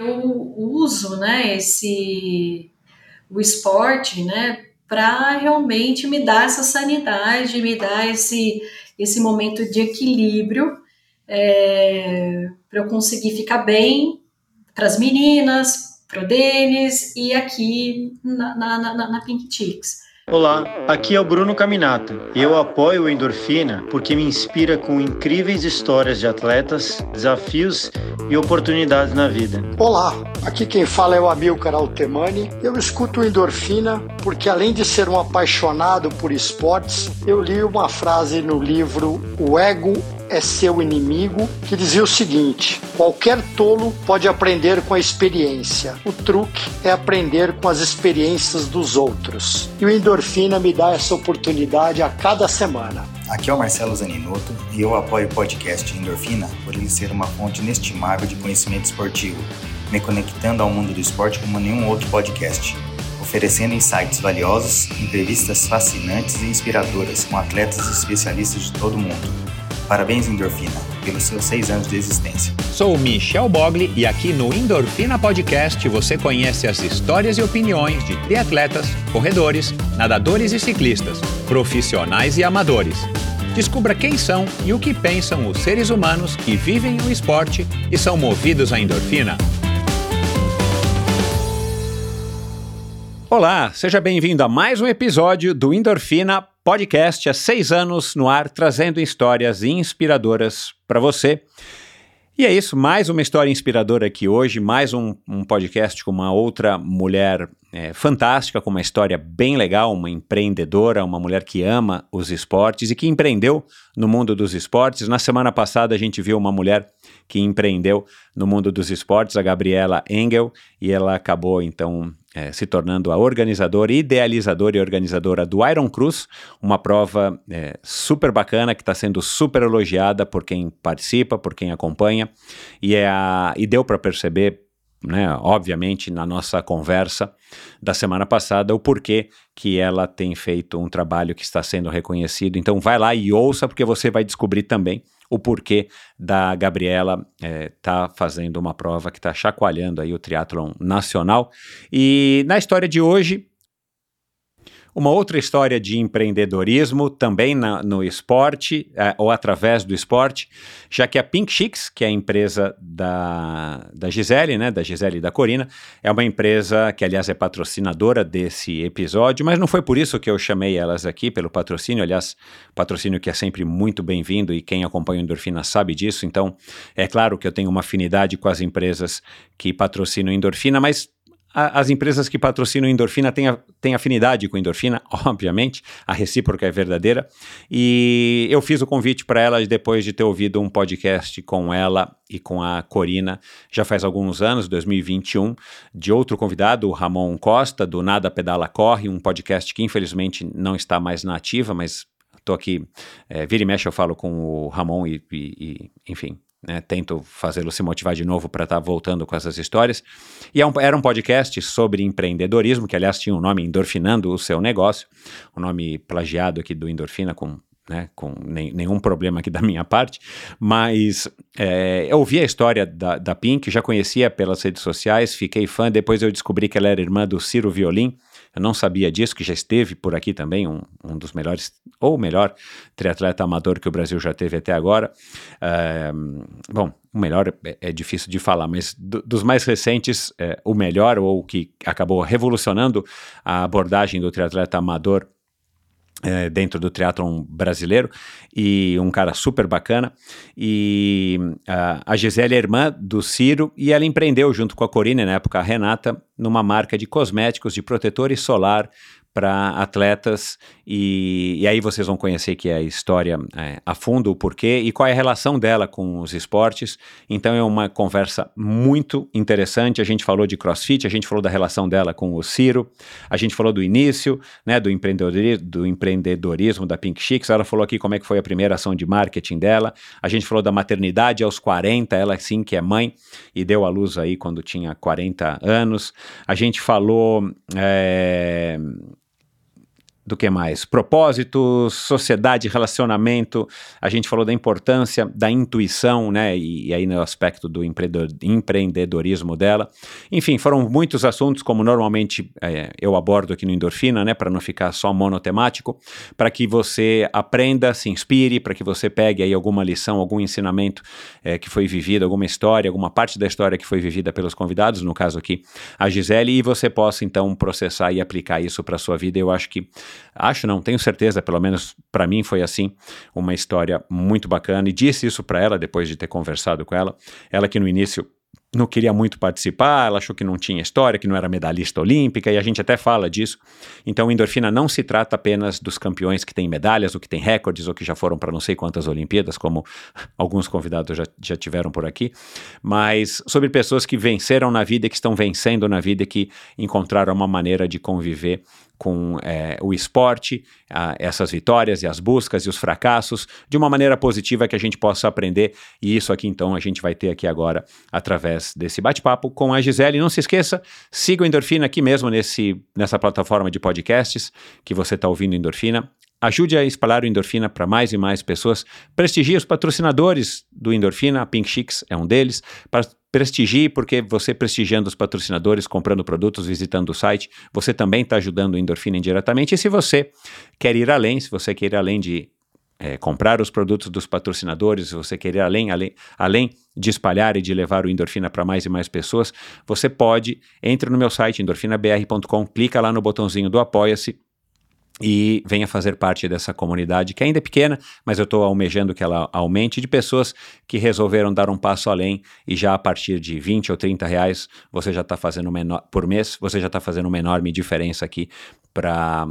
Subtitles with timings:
[0.00, 2.72] Eu uso, né, esse
[3.28, 8.62] o esporte, né, para realmente me dar essa sanidade, me dar esse
[8.98, 10.78] esse momento de equilíbrio
[11.28, 14.22] é, para eu conseguir ficar bem
[14.74, 20.00] para as meninas, para o Denis e aqui na, na, na, na Pink Chicks.
[20.32, 25.00] Olá, aqui é o Bruno Caminato e eu apoio o Endorfina porque me inspira com
[25.00, 27.90] incríveis histórias de atletas, desafios
[28.28, 29.60] e oportunidades na vida.
[29.76, 30.14] Olá,
[30.46, 32.48] aqui quem fala é o Amilcar Altemani.
[32.62, 37.88] Eu escuto o Endorfina porque além de ser um apaixonado por esportes, eu li uma
[37.88, 39.94] frase no livro O Ego
[40.30, 45.96] é seu inimigo, que dizia o seguinte: qualquer tolo pode aprender com a experiência.
[46.06, 49.68] O truque é aprender com as experiências dos outros.
[49.80, 53.04] E o Endorfina me dá essa oportunidade a cada semana.
[53.28, 57.26] Aqui é o Marcelo Zaninotto e eu apoio o podcast Endorfina por ele ser uma
[57.26, 59.38] fonte inestimável de conhecimento esportivo,
[59.90, 62.76] me conectando ao mundo do esporte como nenhum outro podcast
[63.20, 69.59] oferecendo insights valiosos, entrevistas fascinantes e inspiradoras com atletas e especialistas de todo o mundo.
[69.90, 70.70] Parabéns, Endorfina,
[71.04, 72.54] pelos seus seis anos de existência.
[72.72, 78.16] Sou Michel Bogli e aqui no Endorfina Podcast você conhece as histórias e opiniões de
[78.18, 82.98] triatletas, corredores, nadadores e ciclistas, profissionais e amadores.
[83.52, 87.98] Descubra quem são e o que pensam os seres humanos que vivem o esporte e
[87.98, 89.36] são movidos à endorfina.
[93.28, 98.50] Olá, seja bem-vindo a mais um episódio do Endorfina Podcast há seis anos no ar,
[98.50, 101.42] trazendo histórias inspiradoras para você.
[102.36, 106.30] E é isso, mais uma história inspiradora aqui hoje, mais um, um podcast com uma
[106.32, 112.06] outra mulher é, fantástica, com uma história bem legal, uma empreendedora, uma mulher que ama
[112.12, 113.64] os esportes e que empreendeu
[113.96, 115.08] no mundo dos esportes.
[115.08, 116.90] Na semana passada a gente viu uma mulher
[117.26, 118.04] que empreendeu
[118.36, 123.16] no mundo dos esportes, a Gabriela Engel, e ela acabou então é, se tornando a
[123.16, 126.28] organizadora, idealizadora e organizadora do Iron Cruz,
[126.62, 131.72] uma prova é, super bacana que está sendo super elogiada por quem participa, por quem
[131.72, 132.30] acompanha,
[132.80, 134.60] e, é a, e deu para perceber
[135.02, 137.32] né, obviamente, na nossa conversa
[137.82, 142.58] da semana passada, o porquê que ela tem feito um trabalho que está sendo reconhecido.
[142.58, 147.70] Então, vai lá e ouça, porque você vai descobrir também o porquê da Gabriela é,
[147.80, 151.50] tá fazendo uma prova que está chacoalhando aí o triatlon nacional.
[151.90, 153.49] E na história de hoje,
[154.94, 160.48] uma outra história de empreendedorismo, também na, no esporte, é, ou através do esporte,
[160.90, 165.18] já que a Pink Chicks, que é a empresa da, da Gisele, né, da Gisele
[165.18, 165.68] e da Corina,
[166.02, 170.30] é uma empresa que, aliás, é patrocinadora desse episódio, mas não foi por isso que
[170.30, 172.36] eu chamei elas aqui, pelo patrocínio, aliás,
[172.74, 176.56] patrocínio que é sempre muito bem-vindo e quem acompanha o Endorfina sabe disso, então
[176.96, 179.22] é claro que eu tenho uma afinidade com as empresas
[179.56, 181.08] que patrocinam Endorfina, mas
[181.52, 187.28] as empresas que patrocinam endorfina têm, têm afinidade com endorfina, obviamente, a recíproca é verdadeira.
[187.70, 192.14] E eu fiz o convite para elas depois de ter ouvido um podcast com ela
[192.28, 193.40] e com a Corina,
[193.70, 195.56] já faz alguns anos, 2021,
[195.92, 200.76] de outro convidado, o Ramon Costa, do Nada Pedala Corre, um podcast que infelizmente não
[200.76, 202.06] está mais na ativa, mas
[202.38, 202.86] estou aqui,
[203.28, 207.22] é, vira e mexe eu falo com o Ramon e, e, e enfim, né, tento
[207.22, 210.02] fazê-lo se motivar de novo para estar tá voltando com essas histórias.
[210.54, 214.30] E é um, era um podcast sobre empreendedorismo, que aliás tinha o um nome Endorfinando
[214.30, 215.08] o Seu Negócio,
[215.54, 219.60] o um nome plagiado aqui do Endorfina com né, com nem, nenhum problema aqui da
[219.60, 220.20] minha parte,
[220.60, 221.28] mas
[221.58, 225.90] é, eu ouvi a história da, da Pink, já conhecia pelas redes sociais, fiquei fã,
[225.90, 228.16] depois eu descobri que ela era irmã do Ciro Violim,
[228.54, 232.18] eu não sabia disso, que já esteve por aqui também, um, um dos melhores, ou
[232.18, 232.54] melhor,
[232.96, 235.12] triatleta amador que o Brasil já teve até agora.
[235.60, 236.10] É,
[236.68, 240.74] bom, o melhor é, é, difícil de falar, mas do, dos mais recentes, é, o
[240.74, 243.04] melhor, ou que acabou revolucionando
[243.44, 245.28] a abordagem do triatleta amador
[246.22, 248.10] é, dentro do triatlon brasileiro
[248.54, 250.12] e um cara super bacana.
[250.56, 255.24] E a, a Gisele é irmã do Ciro e ela empreendeu junto com a Corina,
[255.24, 258.90] na época a Renata, numa marca de cosméticos de protetores solar
[259.32, 260.58] para atletas
[260.92, 264.80] e, e, aí vocês vão conhecer que é a história é, a fundo, o porquê
[264.80, 266.98] e qual é a relação dela com os esportes.
[267.28, 270.00] Então é uma conversa muito interessante.
[270.00, 272.90] A gente falou de CrossFit, a gente falou da relação dela com o Ciro,
[273.30, 277.48] a gente falou do início, né, do empreendedorismo, do empreendedorismo da Pink Chicks.
[277.50, 279.94] Ela falou aqui como é que foi a primeira ação de marketing dela.
[280.20, 283.14] A gente falou da maternidade aos 40, ela sim que é mãe
[283.54, 286.12] e deu à luz aí quando tinha 40 anos.
[286.48, 288.76] A gente falou é,
[290.30, 290.84] do que mais?
[290.84, 293.68] Propósitos, sociedade, relacionamento.
[294.00, 296.56] A gente falou da importância da intuição, né?
[296.56, 299.90] E, e aí no aspecto do empreendedorismo dela.
[300.30, 304.32] Enfim, foram muitos assuntos, como normalmente é, eu abordo aqui no Endorfina, né?
[304.32, 305.98] Para não ficar só monotemático,
[306.36, 311.02] para que você aprenda, se inspire, para que você pegue aí alguma lição, algum ensinamento
[311.42, 315.02] é, que foi vivido, alguma história, alguma parte da história que foi vivida pelos convidados,
[315.02, 315.62] no caso aqui
[315.98, 319.38] a Gisele, e você possa então processar e aplicar isso para sua vida.
[319.38, 319.88] Eu acho que
[320.34, 322.94] Acho não, tenho certeza, pelo menos para mim foi assim,
[323.34, 324.88] uma história muito bacana.
[324.88, 327.16] E disse isso para ela depois de ter conversado com ela.
[327.50, 328.26] Ela que no início
[328.74, 332.52] não queria muito participar, ela achou que não tinha história, que não era medalhista olímpica,
[332.52, 333.58] e a gente até fala disso.
[334.06, 337.88] Então, endorfina não se trata apenas dos campeões que têm medalhas, ou que têm recordes,
[337.88, 339.84] ou que já foram para não sei quantas Olimpíadas, como
[340.38, 342.32] alguns convidados já, já tiveram por aqui,
[342.80, 347.48] mas sobre pessoas que venceram na vida, que estão vencendo na vida, que encontraram uma
[347.48, 348.62] maneira de conviver
[349.00, 353.88] com é, o esporte, a, essas vitórias e as buscas e os fracassos, de uma
[353.88, 355.72] maneira positiva que a gente possa aprender.
[356.02, 357.82] E isso aqui, então, a gente vai ter aqui agora
[358.12, 360.18] através desse bate-papo com a Gisele.
[360.18, 364.52] Não se esqueça, siga o Endorfina aqui mesmo nesse, nessa plataforma de podcasts
[364.84, 366.10] que você está ouvindo Endorfina.
[366.38, 368.84] Ajude a espalhar o Endorfina para mais e mais pessoas.
[369.16, 372.62] Prestigie os patrocinadores do Endorfina, a Pink Chicks é um deles.
[373.32, 378.74] Prestigie, porque você prestigiando os patrocinadores, comprando produtos, visitando o site, você também está ajudando
[378.74, 379.74] o Endorfina indiretamente.
[379.74, 380.30] E se você
[380.78, 382.50] quer ir além, se você quer ir além de
[382.98, 387.56] é, comprar os produtos dos patrocinadores, se você quer ir além, além, além de espalhar
[387.56, 389.52] e de levar o Endorfina para mais e mais pessoas,
[389.86, 394.38] você pode, entre no meu site endorfinabr.com, clica lá no botãozinho do Apoia-se
[395.20, 399.22] e venha fazer parte dessa comunidade que ainda é pequena, mas eu estou almejando que
[399.22, 400.54] ela aumente de pessoas
[400.86, 404.68] que resolveram dar um passo além e já a partir de 20 ou 30 reais
[404.90, 408.48] você já está fazendo menor, por mês, você já está fazendo uma enorme diferença aqui
[408.92, 409.46] para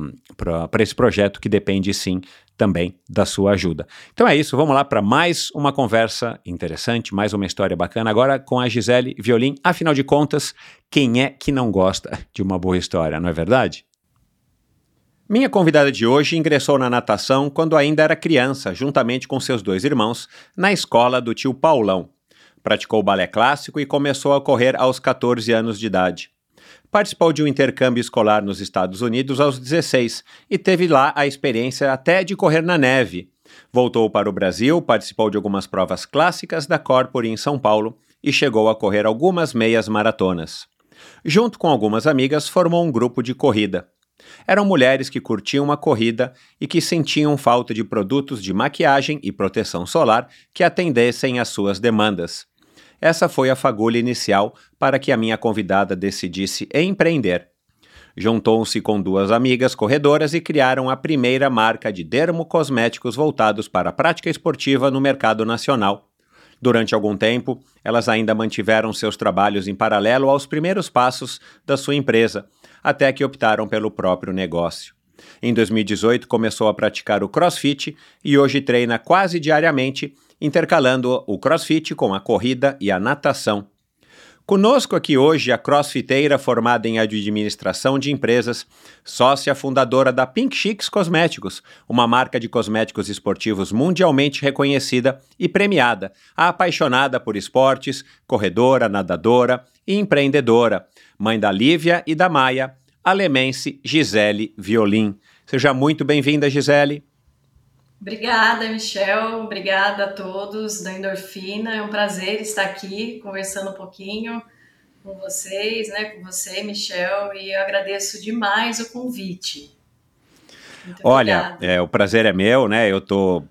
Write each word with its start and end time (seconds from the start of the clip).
esse 0.80 0.95
projeto 0.95 1.39
que 1.39 1.48
depende 1.48 1.94
sim 1.94 2.21
também 2.57 3.00
da 3.10 3.25
sua 3.25 3.51
ajuda. 3.51 3.88
Então 4.13 4.27
é 4.27 4.36
isso, 4.36 4.57
vamos 4.57 4.75
lá 4.75 4.83
para 4.83 5.01
mais 5.01 5.50
uma 5.51 5.71
conversa 5.71 6.39
interessante, 6.45 7.16
mais 7.16 7.31
uma 7.33 7.45
história 7.45 7.75
bacana, 7.75 8.10
agora 8.10 8.38
com 8.38 8.60
a 8.60 8.68
Gisele 8.68 9.16
Violim. 9.18 9.56
Afinal 9.63 9.94
de 9.94 10.04
contas, 10.04 10.54
quem 10.92 11.21
é 11.24 11.30
que 11.30 11.54
não 11.54 11.71
gosta 11.71 12.19
de 12.33 12.42
uma 12.42 12.60
boa 12.60 12.77
história, 12.77 13.19
não 13.19 13.30
é 13.30 13.33
verdade? 13.33 13.86
Minha 15.31 15.48
convidada 15.48 15.92
de 15.92 16.08
hoje 16.08 16.36
ingressou 16.38 16.80
na 16.80 16.90
natação 16.90 17.52
quando 17.52 17.78
ainda 17.78 18.02
era 18.02 18.16
criança, 18.16 18.74
juntamente 18.74 19.28
com 19.28 19.40
seus 19.40 19.62
dois 19.62 19.84
irmãos, 19.84 20.28
na 20.58 20.74
escola 20.74 21.22
do 21.22 21.36
tio 21.36 21.54
Paulão. 21.54 22.10
Praticou 22.64 23.04
balé 23.04 23.28
clássico 23.28 23.80
e 23.80 23.86
começou 23.86 24.34
a 24.34 24.42
correr 24.42 24.76
aos 24.76 24.98
14 24.98 25.52
anos 25.52 25.80
de 25.80 25.86
idade. 25.86 26.31
Participou 26.90 27.31
de 27.31 27.44
um 27.44 27.48
intercâmbio 27.48 28.02
escolar 28.02 28.44
nos 28.44 28.60
Estados 28.60 29.04
Unidos 29.04 29.40
aos 29.40 29.60
16 29.60 30.24
e 30.50 30.58
teve 30.58 30.88
lá 30.88 31.14
a 31.16 31.28
experiência 31.28 31.94
até 31.94 32.24
de 32.24 32.36
correr 32.36 32.64
na 32.64 32.80
neve. 32.80 33.30
Voltou 33.72 34.10
para 34.10 34.28
o 34.28 34.34
Brasil, 34.34 34.81
participou 34.81 35.30
de 35.30 35.38
algumas 35.38 35.68
provas 35.68 36.08
clássicas 36.08 36.66
da 36.66 36.80
Corpore 36.80 37.30
em 37.30 37.38
São 37.38 37.60
Paulo 37.60 38.00
e 38.24 38.34
chegou 38.34 38.68
a 38.68 38.76
correr 38.76 39.06
algumas 39.06 39.54
meias 39.54 39.88
maratonas. 39.88 40.66
Junto 41.24 41.60
com 41.60 41.68
algumas 41.68 42.08
amigas, 42.08 42.50
formou 42.50 42.84
um 42.84 42.92
grupo 42.92 43.22
de 43.22 43.36
corrida. 43.36 43.88
Eram 44.45 44.66
mulheres 44.66 45.10
que 45.10 45.21
curtiam 45.21 45.71
a 45.71 45.77
corrida 45.77 46.33
e 46.60 46.68
que 46.68 46.81
sentiam 46.81 47.38
falta 47.38 47.74
de 47.74 47.83
produtos 47.83 48.42
de 48.42 48.54
maquiagem 48.54 49.19
e 49.24 49.31
proteção 49.31 49.86
solar 49.86 50.27
que 50.54 50.63
atendessem 50.63 51.39
às 51.39 51.50
suas 51.50 51.80
demandas. 51.80 52.45
Essa 53.01 53.30
foi 53.30 53.50
a 53.50 53.56
fagulha 53.56 53.98
inicial 53.98 54.54
para 54.77 55.00
que 55.00 55.12
a 55.12 55.18
minha 55.18 55.38
convidada 55.38 55.95
decidisse 55.95 56.68
empreender. 56.74 57.48
Juntou-se 58.18 58.81
com 58.81 59.01
duas 59.01 59.31
amigas 59.31 59.74
corredoras 59.74 60.33
e 60.33 60.42
criaram 60.42 60.89
a 60.89 60.98
primeira 60.98 61.50
marca 61.50 61.94
de 61.94 62.04
dermocosméticos 62.04 63.16
voltados 63.16 63.68
para 63.68 63.92
a 63.92 63.94
prática 63.94 64.30
esportiva 64.30 64.92
no 64.92 65.00
mercado 65.00 65.45
nacional. 65.45 66.10
Durante 66.62 66.94
algum 66.94 67.16
tempo, 67.16 67.63
elas 67.83 68.10
ainda 68.10 68.36
mantiveram 68.36 68.92
seus 68.92 69.16
trabalhos 69.16 69.68
em 69.68 69.75
paralelo 69.75 70.30
aos 70.30 70.45
primeiros 70.45 70.89
passos 70.89 71.39
da 71.66 71.77
sua 71.77 71.95
empresa, 71.95 72.48
até 72.84 73.12
que 73.12 73.24
optaram 73.24 73.68
pelo 73.68 73.92
próprio 73.92 74.34
negócio. 74.34 74.94
Em 75.42 75.54
2018, 75.54 76.28
começou 76.28 76.68
a 76.68 76.74
praticar 76.74 77.24
o 77.24 77.30
crossfit 77.30 77.96
e 78.24 78.38
hoje 78.38 78.62
treina 78.62 78.98
quase 78.98 79.40
diariamente, 79.40 80.14
intercalando 80.40 81.24
o 81.28 81.38
crossfit 81.38 81.94
com 81.96 82.14
a 82.14 82.20
corrida 82.20 82.78
e 82.80 82.92
a 82.92 83.00
natação. 83.00 83.68
Conosco 84.50 84.96
aqui 84.96 85.16
hoje 85.16 85.52
a 85.52 85.60
crossfiteira 85.60 86.40
formada 86.40 86.88
em 86.88 86.98
administração 86.98 88.00
de 88.00 88.12
empresas, 88.12 88.66
sócia 89.04 89.54
fundadora 89.54 90.12
da 90.12 90.26
Pink 90.26 90.56
Chicks 90.56 90.90
Cosméticos, 90.90 91.62
uma 91.88 92.08
marca 92.08 92.40
de 92.40 92.50
cosméticos 92.50 93.10
esportivos 93.10 93.72
mundialmente 93.72 94.42
reconhecida 94.42 95.22
e 95.38 95.48
premiada, 95.48 96.12
apaixonada 96.36 97.20
por 97.20 97.38
esportes, 97.38 98.04
corredora, 98.26 98.90
nadadora 98.90 99.64
e 99.86 99.94
empreendedora, 99.94 100.88
mãe 101.19 101.38
da 101.38 101.51
Lívia 101.51 102.02
e 102.07 102.16
da 102.16 102.30
Maia, 102.30 102.73
alemense 103.04 103.78
Gisele 103.83 104.54
Violim. 104.57 105.19
Seja 105.45 105.73
muito 105.73 106.06
bem-vinda, 106.06 106.49
Gisele. 106.49 107.04
Obrigada, 107.99 108.69
Michel. 108.69 109.42
Obrigada 109.44 110.06
a 110.06 110.14
todos 110.14 110.81
da 110.81 110.94
Endorfina. 110.94 111.76
É 111.76 111.81
um 111.81 111.90
prazer 111.90 112.40
estar 112.40 112.64
aqui 112.64 113.19
conversando 113.21 113.71
um 113.71 113.73
pouquinho 113.73 114.42
com 115.04 115.14
vocês, 115.16 115.90
né? 115.90 116.06
Com 116.06 116.23
você, 116.23 116.64
Michel, 116.64 117.33
e 117.33 117.54
eu 117.54 117.61
agradeço 117.61 118.21
demais 118.21 118.80
o 118.80 118.90
convite. 118.94 119.78
Muito 120.85 121.02
Olha, 121.04 121.57
é, 121.59 121.81
o 121.81 121.88
prazer 121.88 122.26
é 122.26 122.31
meu, 122.31 122.69
né? 122.69 122.90
Eu 122.90 123.02
tô 123.02 123.44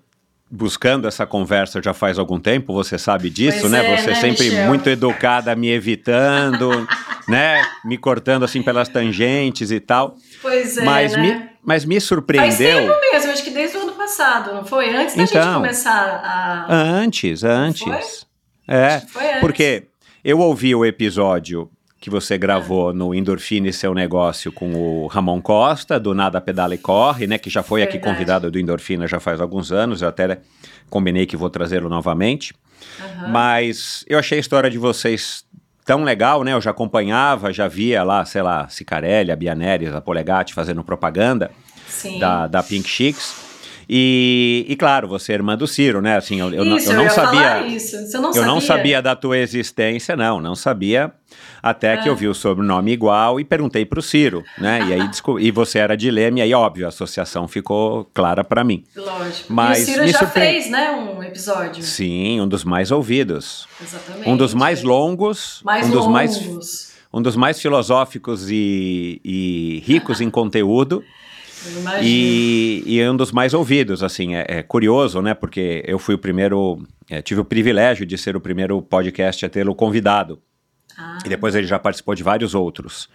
buscando 0.49 1.07
essa 1.07 1.27
conversa 1.27 1.79
já 1.79 1.93
faz 1.93 2.17
algum 2.17 2.39
tempo, 2.39 2.73
você 2.73 2.97
sabe 2.97 3.29
disso, 3.29 3.61
pois 3.61 3.71
né? 3.71 3.85
É, 3.85 3.97
você 3.97 4.09
né, 4.09 4.15
sempre 4.15 4.49
Michel? 4.49 4.67
muito 4.67 4.89
educada, 4.89 5.55
me 5.55 5.69
evitando, 5.69 6.87
né? 7.29 7.61
Me 7.85 7.97
cortando 7.97 8.43
assim 8.43 8.61
pelas 8.61 8.89
tangentes 8.89 9.71
e 9.71 9.79
tal. 9.79 10.15
Pois 10.41 10.77
é, 10.77 10.83
mas 10.83 11.13
né? 11.13 11.21
me, 11.21 11.49
mas 11.63 11.85
me 11.85 11.99
surpreendeu. 11.99 12.49
Faz 12.49 12.57
tempo 12.57 12.99
mesmo, 13.11 13.31
acho 13.31 13.43
que 13.43 13.51
desde 13.51 13.77
o 13.77 13.89
passado, 14.09 14.53
não 14.53 14.65
foi? 14.65 14.89
Antes 14.93 15.15
da 15.15 15.23
então, 15.23 15.43
gente 15.43 15.53
começar 15.53 16.21
a. 16.23 16.73
Antes, 16.73 17.43
antes. 17.43 17.83
Foi? 17.83 18.75
É, 18.75 18.99
foi 19.07 19.27
antes. 19.27 19.39
porque 19.39 19.83
eu 20.23 20.39
ouvi 20.39 20.73
o 20.73 20.85
episódio 20.85 21.69
que 21.99 22.09
você 22.09 22.37
gravou 22.37 22.89
ah. 22.89 22.93
no 22.93 23.13
Endorfine 23.13 23.73
Seu 23.73 23.93
Negócio 23.93 24.51
com 24.51 24.73
o 24.73 25.07
Ramon 25.07 25.41
Costa, 25.41 25.99
do 25.99 26.15
Nada 26.15 26.39
Pedala 26.39 26.73
e 26.73 26.77
Corre, 26.77 27.27
né? 27.27 27.37
Que 27.37 27.49
já 27.49 27.61
foi 27.61 27.81
Verdade. 27.81 27.97
aqui 27.97 28.07
convidado 28.07 28.49
do 28.49 28.57
Endorfina 28.57 29.05
já 29.07 29.19
faz 29.19 29.41
alguns 29.41 29.71
anos, 29.71 30.01
eu 30.01 30.07
até 30.07 30.39
combinei 30.89 31.25
que 31.25 31.37
vou 31.37 31.49
trazê-lo 31.49 31.89
novamente. 31.89 32.53
Uhum. 32.99 33.29
Mas 33.29 34.05
eu 34.07 34.17
achei 34.17 34.37
a 34.37 34.41
história 34.41 34.69
de 34.69 34.77
vocês 34.77 35.43
tão 35.89 36.03
legal, 36.03 36.43
né? 36.43 36.53
Eu 36.53 36.61
já 36.61 36.69
acompanhava, 36.69 37.51
já 37.51 37.67
via 37.67 38.03
lá, 38.03 38.23
sei 38.23 38.43
lá, 38.43 38.69
Cicarelli, 38.69 39.31
a 39.31 39.35
Bianeres, 39.35 39.91
a 39.91 39.99
Polegatti 39.99 40.53
fazendo 40.53 40.83
propaganda 40.83 41.49
da, 42.19 42.45
da 42.45 42.61
Pink 42.61 42.87
Chicks. 42.87 43.48
E, 43.91 44.67
e, 44.69 44.75
claro, 44.75 45.07
você 45.07 45.31
é 45.31 45.35
irmã 45.35 45.57
do 45.57 45.65
Ciro, 45.65 45.99
né? 45.99 46.15
Assim, 46.15 46.39
eu, 46.39 46.49
isso, 46.77 46.91
eu 46.91 46.95
não 46.95 47.05
eu 47.05 47.09
sabia. 47.09 47.65
Isso. 47.65 47.97
Você 47.97 48.17
não 48.19 48.27
eu 48.27 48.33
sabia. 48.33 48.47
não 48.47 48.61
sabia 48.61 49.01
da 49.01 49.15
tua 49.15 49.39
existência, 49.39 50.15
não, 50.15 50.39
não 50.39 50.53
sabia. 50.53 51.11
Até 51.61 51.97
que 51.97 52.07
eu 52.07 52.15
vi 52.15 52.27
o 52.27 52.33
sobrenome 52.35 52.91
igual 52.91 53.39
e 53.39 53.43
perguntei 53.43 53.85
para 53.85 53.99
o 53.99 54.01
Ciro, 54.01 54.43
né? 54.59 54.81
E 54.87 54.93
aí 54.93 55.09
e 55.39 55.51
você 55.51 55.79
era 55.79 55.97
de 55.97 56.11
Leme, 56.11 56.39
e 56.39 56.43
aí, 56.43 56.53
óbvio, 56.53 56.85
a 56.85 56.89
associação 56.89 57.47
ficou 57.47 58.05
clara 58.13 58.43
para 58.43 58.63
mim. 58.63 58.83
Lógico. 58.95 59.51
Mas 59.51 59.79
e 59.79 59.81
o 59.81 59.85
Ciro 59.85 60.07
já 60.07 60.19
surpre... 60.19 60.41
fez, 60.41 60.69
né, 60.69 60.91
um 60.91 61.23
episódio. 61.23 61.83
Sim, 61.83 62.41
um 62.41 62.47
dos 62.47 62.63
mais 62.63 62.91
ouvidos. 62.91 63.67
Exatamente. 63.81 64.29
Um 64.29 64.37
dos 64.37 64.53
mais 64.53 64.83
longos. 64.83 65.61
Mais 65.63 65.87
um 65.87 65.89
dos 65.89 66.05
longos. 66.05 66.13
mais 66.13 66.89
um 67.11 67.21
dos 67.23 67.35
mais 67.35 67.59
filosóficos 67.59 68.51
e, 68.51 69.19
e 69.25 69.83
ricos 69.83 70.21
em 70.21 70.29
conteúdo. 70.29 71.03
E, 72.01 72.83
e 72.85 73.09
um 73.09 73.15
dos 73.15 73.31
mais 73.31 73.53
ouvidos, 73.53 74.03
assim, 74.03 74.35
é, 74.35 74.45
é, 74.47 74.63
curioso, 74.63 75.21
né? 75.21 75.33
Porque 75.33 75.83
eu 75.85 75.99
fui 75.99 76.15
o 76.15 76.17
primeiro, 76.17 76.81
é, 77.09 77.21
tive 77.21 77.41
o 77.41 77.45
privilégio 77.45 78.05
de 78.05 78.17
ser 78.17 78.35
o 78.35 78.39
primeiro 78.39 78.81
podcast 78.81 79.45
a 79.45 79.49
tê-lo 79.49 79.75
convidado. 79.75 80.39
Ah. 80.97 81.19
E 81.25 81.29
depois 81.29 81.55
ele 81.55 81.67
já 81.67 81.79
participou 81.79 82.15
de 82.15 82.23
vários 82.23 82.55
outros. 82.55 83.09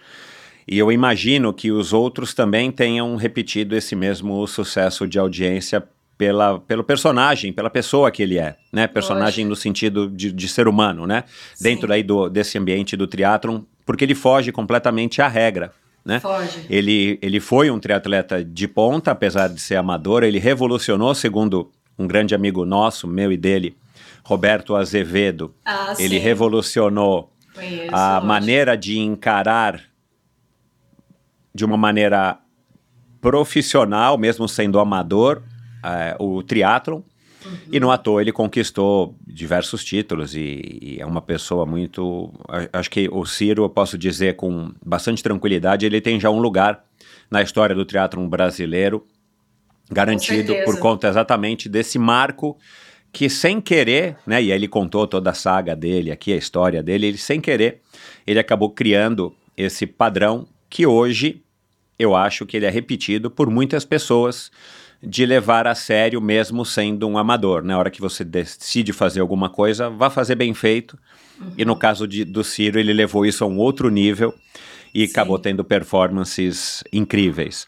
E 0.67 0.77
eu 0.77 0.91
imagino 0.91 1.53
que 1.53 1.71
os 1.71 1.93
outros 1.93 2.33
também 2.33 2.71
tenham 2.71 3.15
repetido 3.15 3.75
esse 3.75 3.95
mesmo 3.95 4.45
sucesso 4.47 5.07
de 5.07 5.19
audiência 5.19 5.83
pela, 6.17 6.59
pelo 6.59 6.83
personagem, 6.83 7.53
pela 7.53 7.69
pessoa 7.69 8.09
que 8.09 8.23
ele 8.23 8.39
é, 8.39 8.55
né? 8.71 8.87
Personagem 8.87 9.45
no 9.45 9.55
sentido 9.55 10.09
de, 10.09 10.31
de 10.31 10.47
ser 10.47 10.67
humano, 10.67 11.05
né? 11.05 11.23
Dentro 11.59 11.91
aí 11.91 12.01
do, 12.01 12.29
desse 12.29 12.57
ambiente 12.57 12.95
do 12.95 13.05
triatlon, 13.05 13.61
porque 13.85 14.03
ele 14.03 14.15
foge 14.15 14.51
completamente 14.51 15.21
à 15.21 15.27
regra. 15.27 15.71
Né? 16.05 16.19
Foge. 16.19 16.67
Ele, 16.69 17.17
ele 17.19 17.39
foi 17.39 17.71
um 17.71 17.79
triatleta 17.79 18.43
de 18.43 18.67
ponta, 18.67 19.09
apesar 19.09 19.47
de 19.49 19.59
ser 19.59 19.75
amador, 19.75 20.23
ele 20.23 20.37
revolucionou, 20.37 21.15
segundo 21.15 21.71
um 21.97 22.05
grande 22.05 22.35
amigo 22.35 22.63
nosso, 22.63 23.07
meu 23.07 23.31
e 23.31 23.37
dele, 23.37 23.75
Roberto 24.23 24.75
Azevedo. 24.75 25.55
Ah, 25.65 25.93
ele 25.97 26.17
sim. 26.17 26.21
revolucionou 26.23 27.33
Conheço, 27.55 27.95
a 27.95 28.21
maneira 28.21 28.77
de 28.77 28.99
encarar 28.99 29.81
de 31.53 31.65
uma 31.65 31.77
maneira 31.77 32.37
profissional, 33.19 34.17
mesmo 34.17 34.47
sendo 34.47 34.77
amador, 34.77 35.41
eh, 35.83 36.15
o 36.19 36.43
triatlon. 36.43 37.01
E 37.71 37.79
não 37.79 37.91
à 37.91 37.97
toa 37.97 38.21
ele 38.21 38.31
conquistou 38.31 39.15
diversos 39.25 39.83
títulos 39.83 40.35
e, 40.35 40.79
e 40.81 40.97
é 40.99 41.05
uma 41.05 41.21
pessoa 41.21 41.65
muito. 41.65 42.33
Acho 42.73 42.89
que 42.89 43.09
o 43.11 43.25
Ciro, 43.25 43.63
eu 43.63 43.69
posso 43.69 43.97
dizer 43.97 44.35
com 44.35 44.71
bastante 44.85 45.21
tranquilidade, 45.21 45.85
ele 45.85 46.01
tem 46.01 46.19
já 46.19 46.29
um 46.29 46.39
lugar 46.39 46.83
na 47.29 47.41
história 47.41 47.75
do 47.75 47.85
triatlon 47.85 48.27
brasileiro 48.27 49.05
garantido 49.91 50.53
por 50.65 50.79
conta 50.79 51.07
exatamente 51.07 51.69
desse 51.69 51.99
marco 51.99 52.57
que 53.11 53.29
sem 53.29 53.61
querer, 53.61 54.17
né, 54.27 54.43
e 54.43 54.51
aí 54.51 54.57
ele 54.57 54.67
contou 54.67 55.07
toda 55.07 55.29
a 55.29 55.33
saga 55.33 55.73
dele 55.73 56.11
aqui, 56.11 56.33
a 56.33 56.35
história 56.35 56.83
dele, 56.83 57.07
ele 57.07 57.17
sem 57.17 57.39
querer, 57.39 57.81
ele 58.27 58.39
acabou 58.39 58.69
criando 58.69 59.33
esse 59.55 59.87
padrão 59.87 60.45
que 60.69 60.85
hoje 60.85 61.41
eu 61.97 62.13
acho 62.13 62.45
que 62.45 62.57
ele 62.57 62.65
é 62.65 62.69
repetido 62.69 63.31
por 63.31 63.49
muitas 63.49 63.85
pessoas 63.85 64.51
de 65.05 65.25
levar 65.25 65.67
a 65.67 65.75
sério 65.75 66.19
mesmo 66.21 66.65
sendo 66.65 67.07
um 67.07 67.17
amador. 67.17 67.63
Na 67.63 67.77
hora 67.77 67.89
que 67.91 68.01
você 68.01 68.23
decide 68.23 68.91
fazer 68.93 69.19
alguma 69.21 69.49
coisa, 69.49 69.89
vá 69.89 70.09
fazer 70.09 70.35
bem 70.35 70.53
feito. 70.53 70.97
E 71.57 71.63
no 71.65 71.75
caso 71.75 72.07
de- 72.07 72.23
do 72.25 72.43
Ciro, 72.43 72.79
ele 72.79 72.93
levou 72.93 73.25
isso 73.25 73.43
a 73.43 73.47
um 73.47 73.57
outro 73.57 73.89
nível 73.89 74.33
e 74.93 75.05
Sim. 75.05 75.11
acabou 75.11 75.37
tendo 75.37 75.63
performances 75.63 76.83
incríveis. 76.93 77.67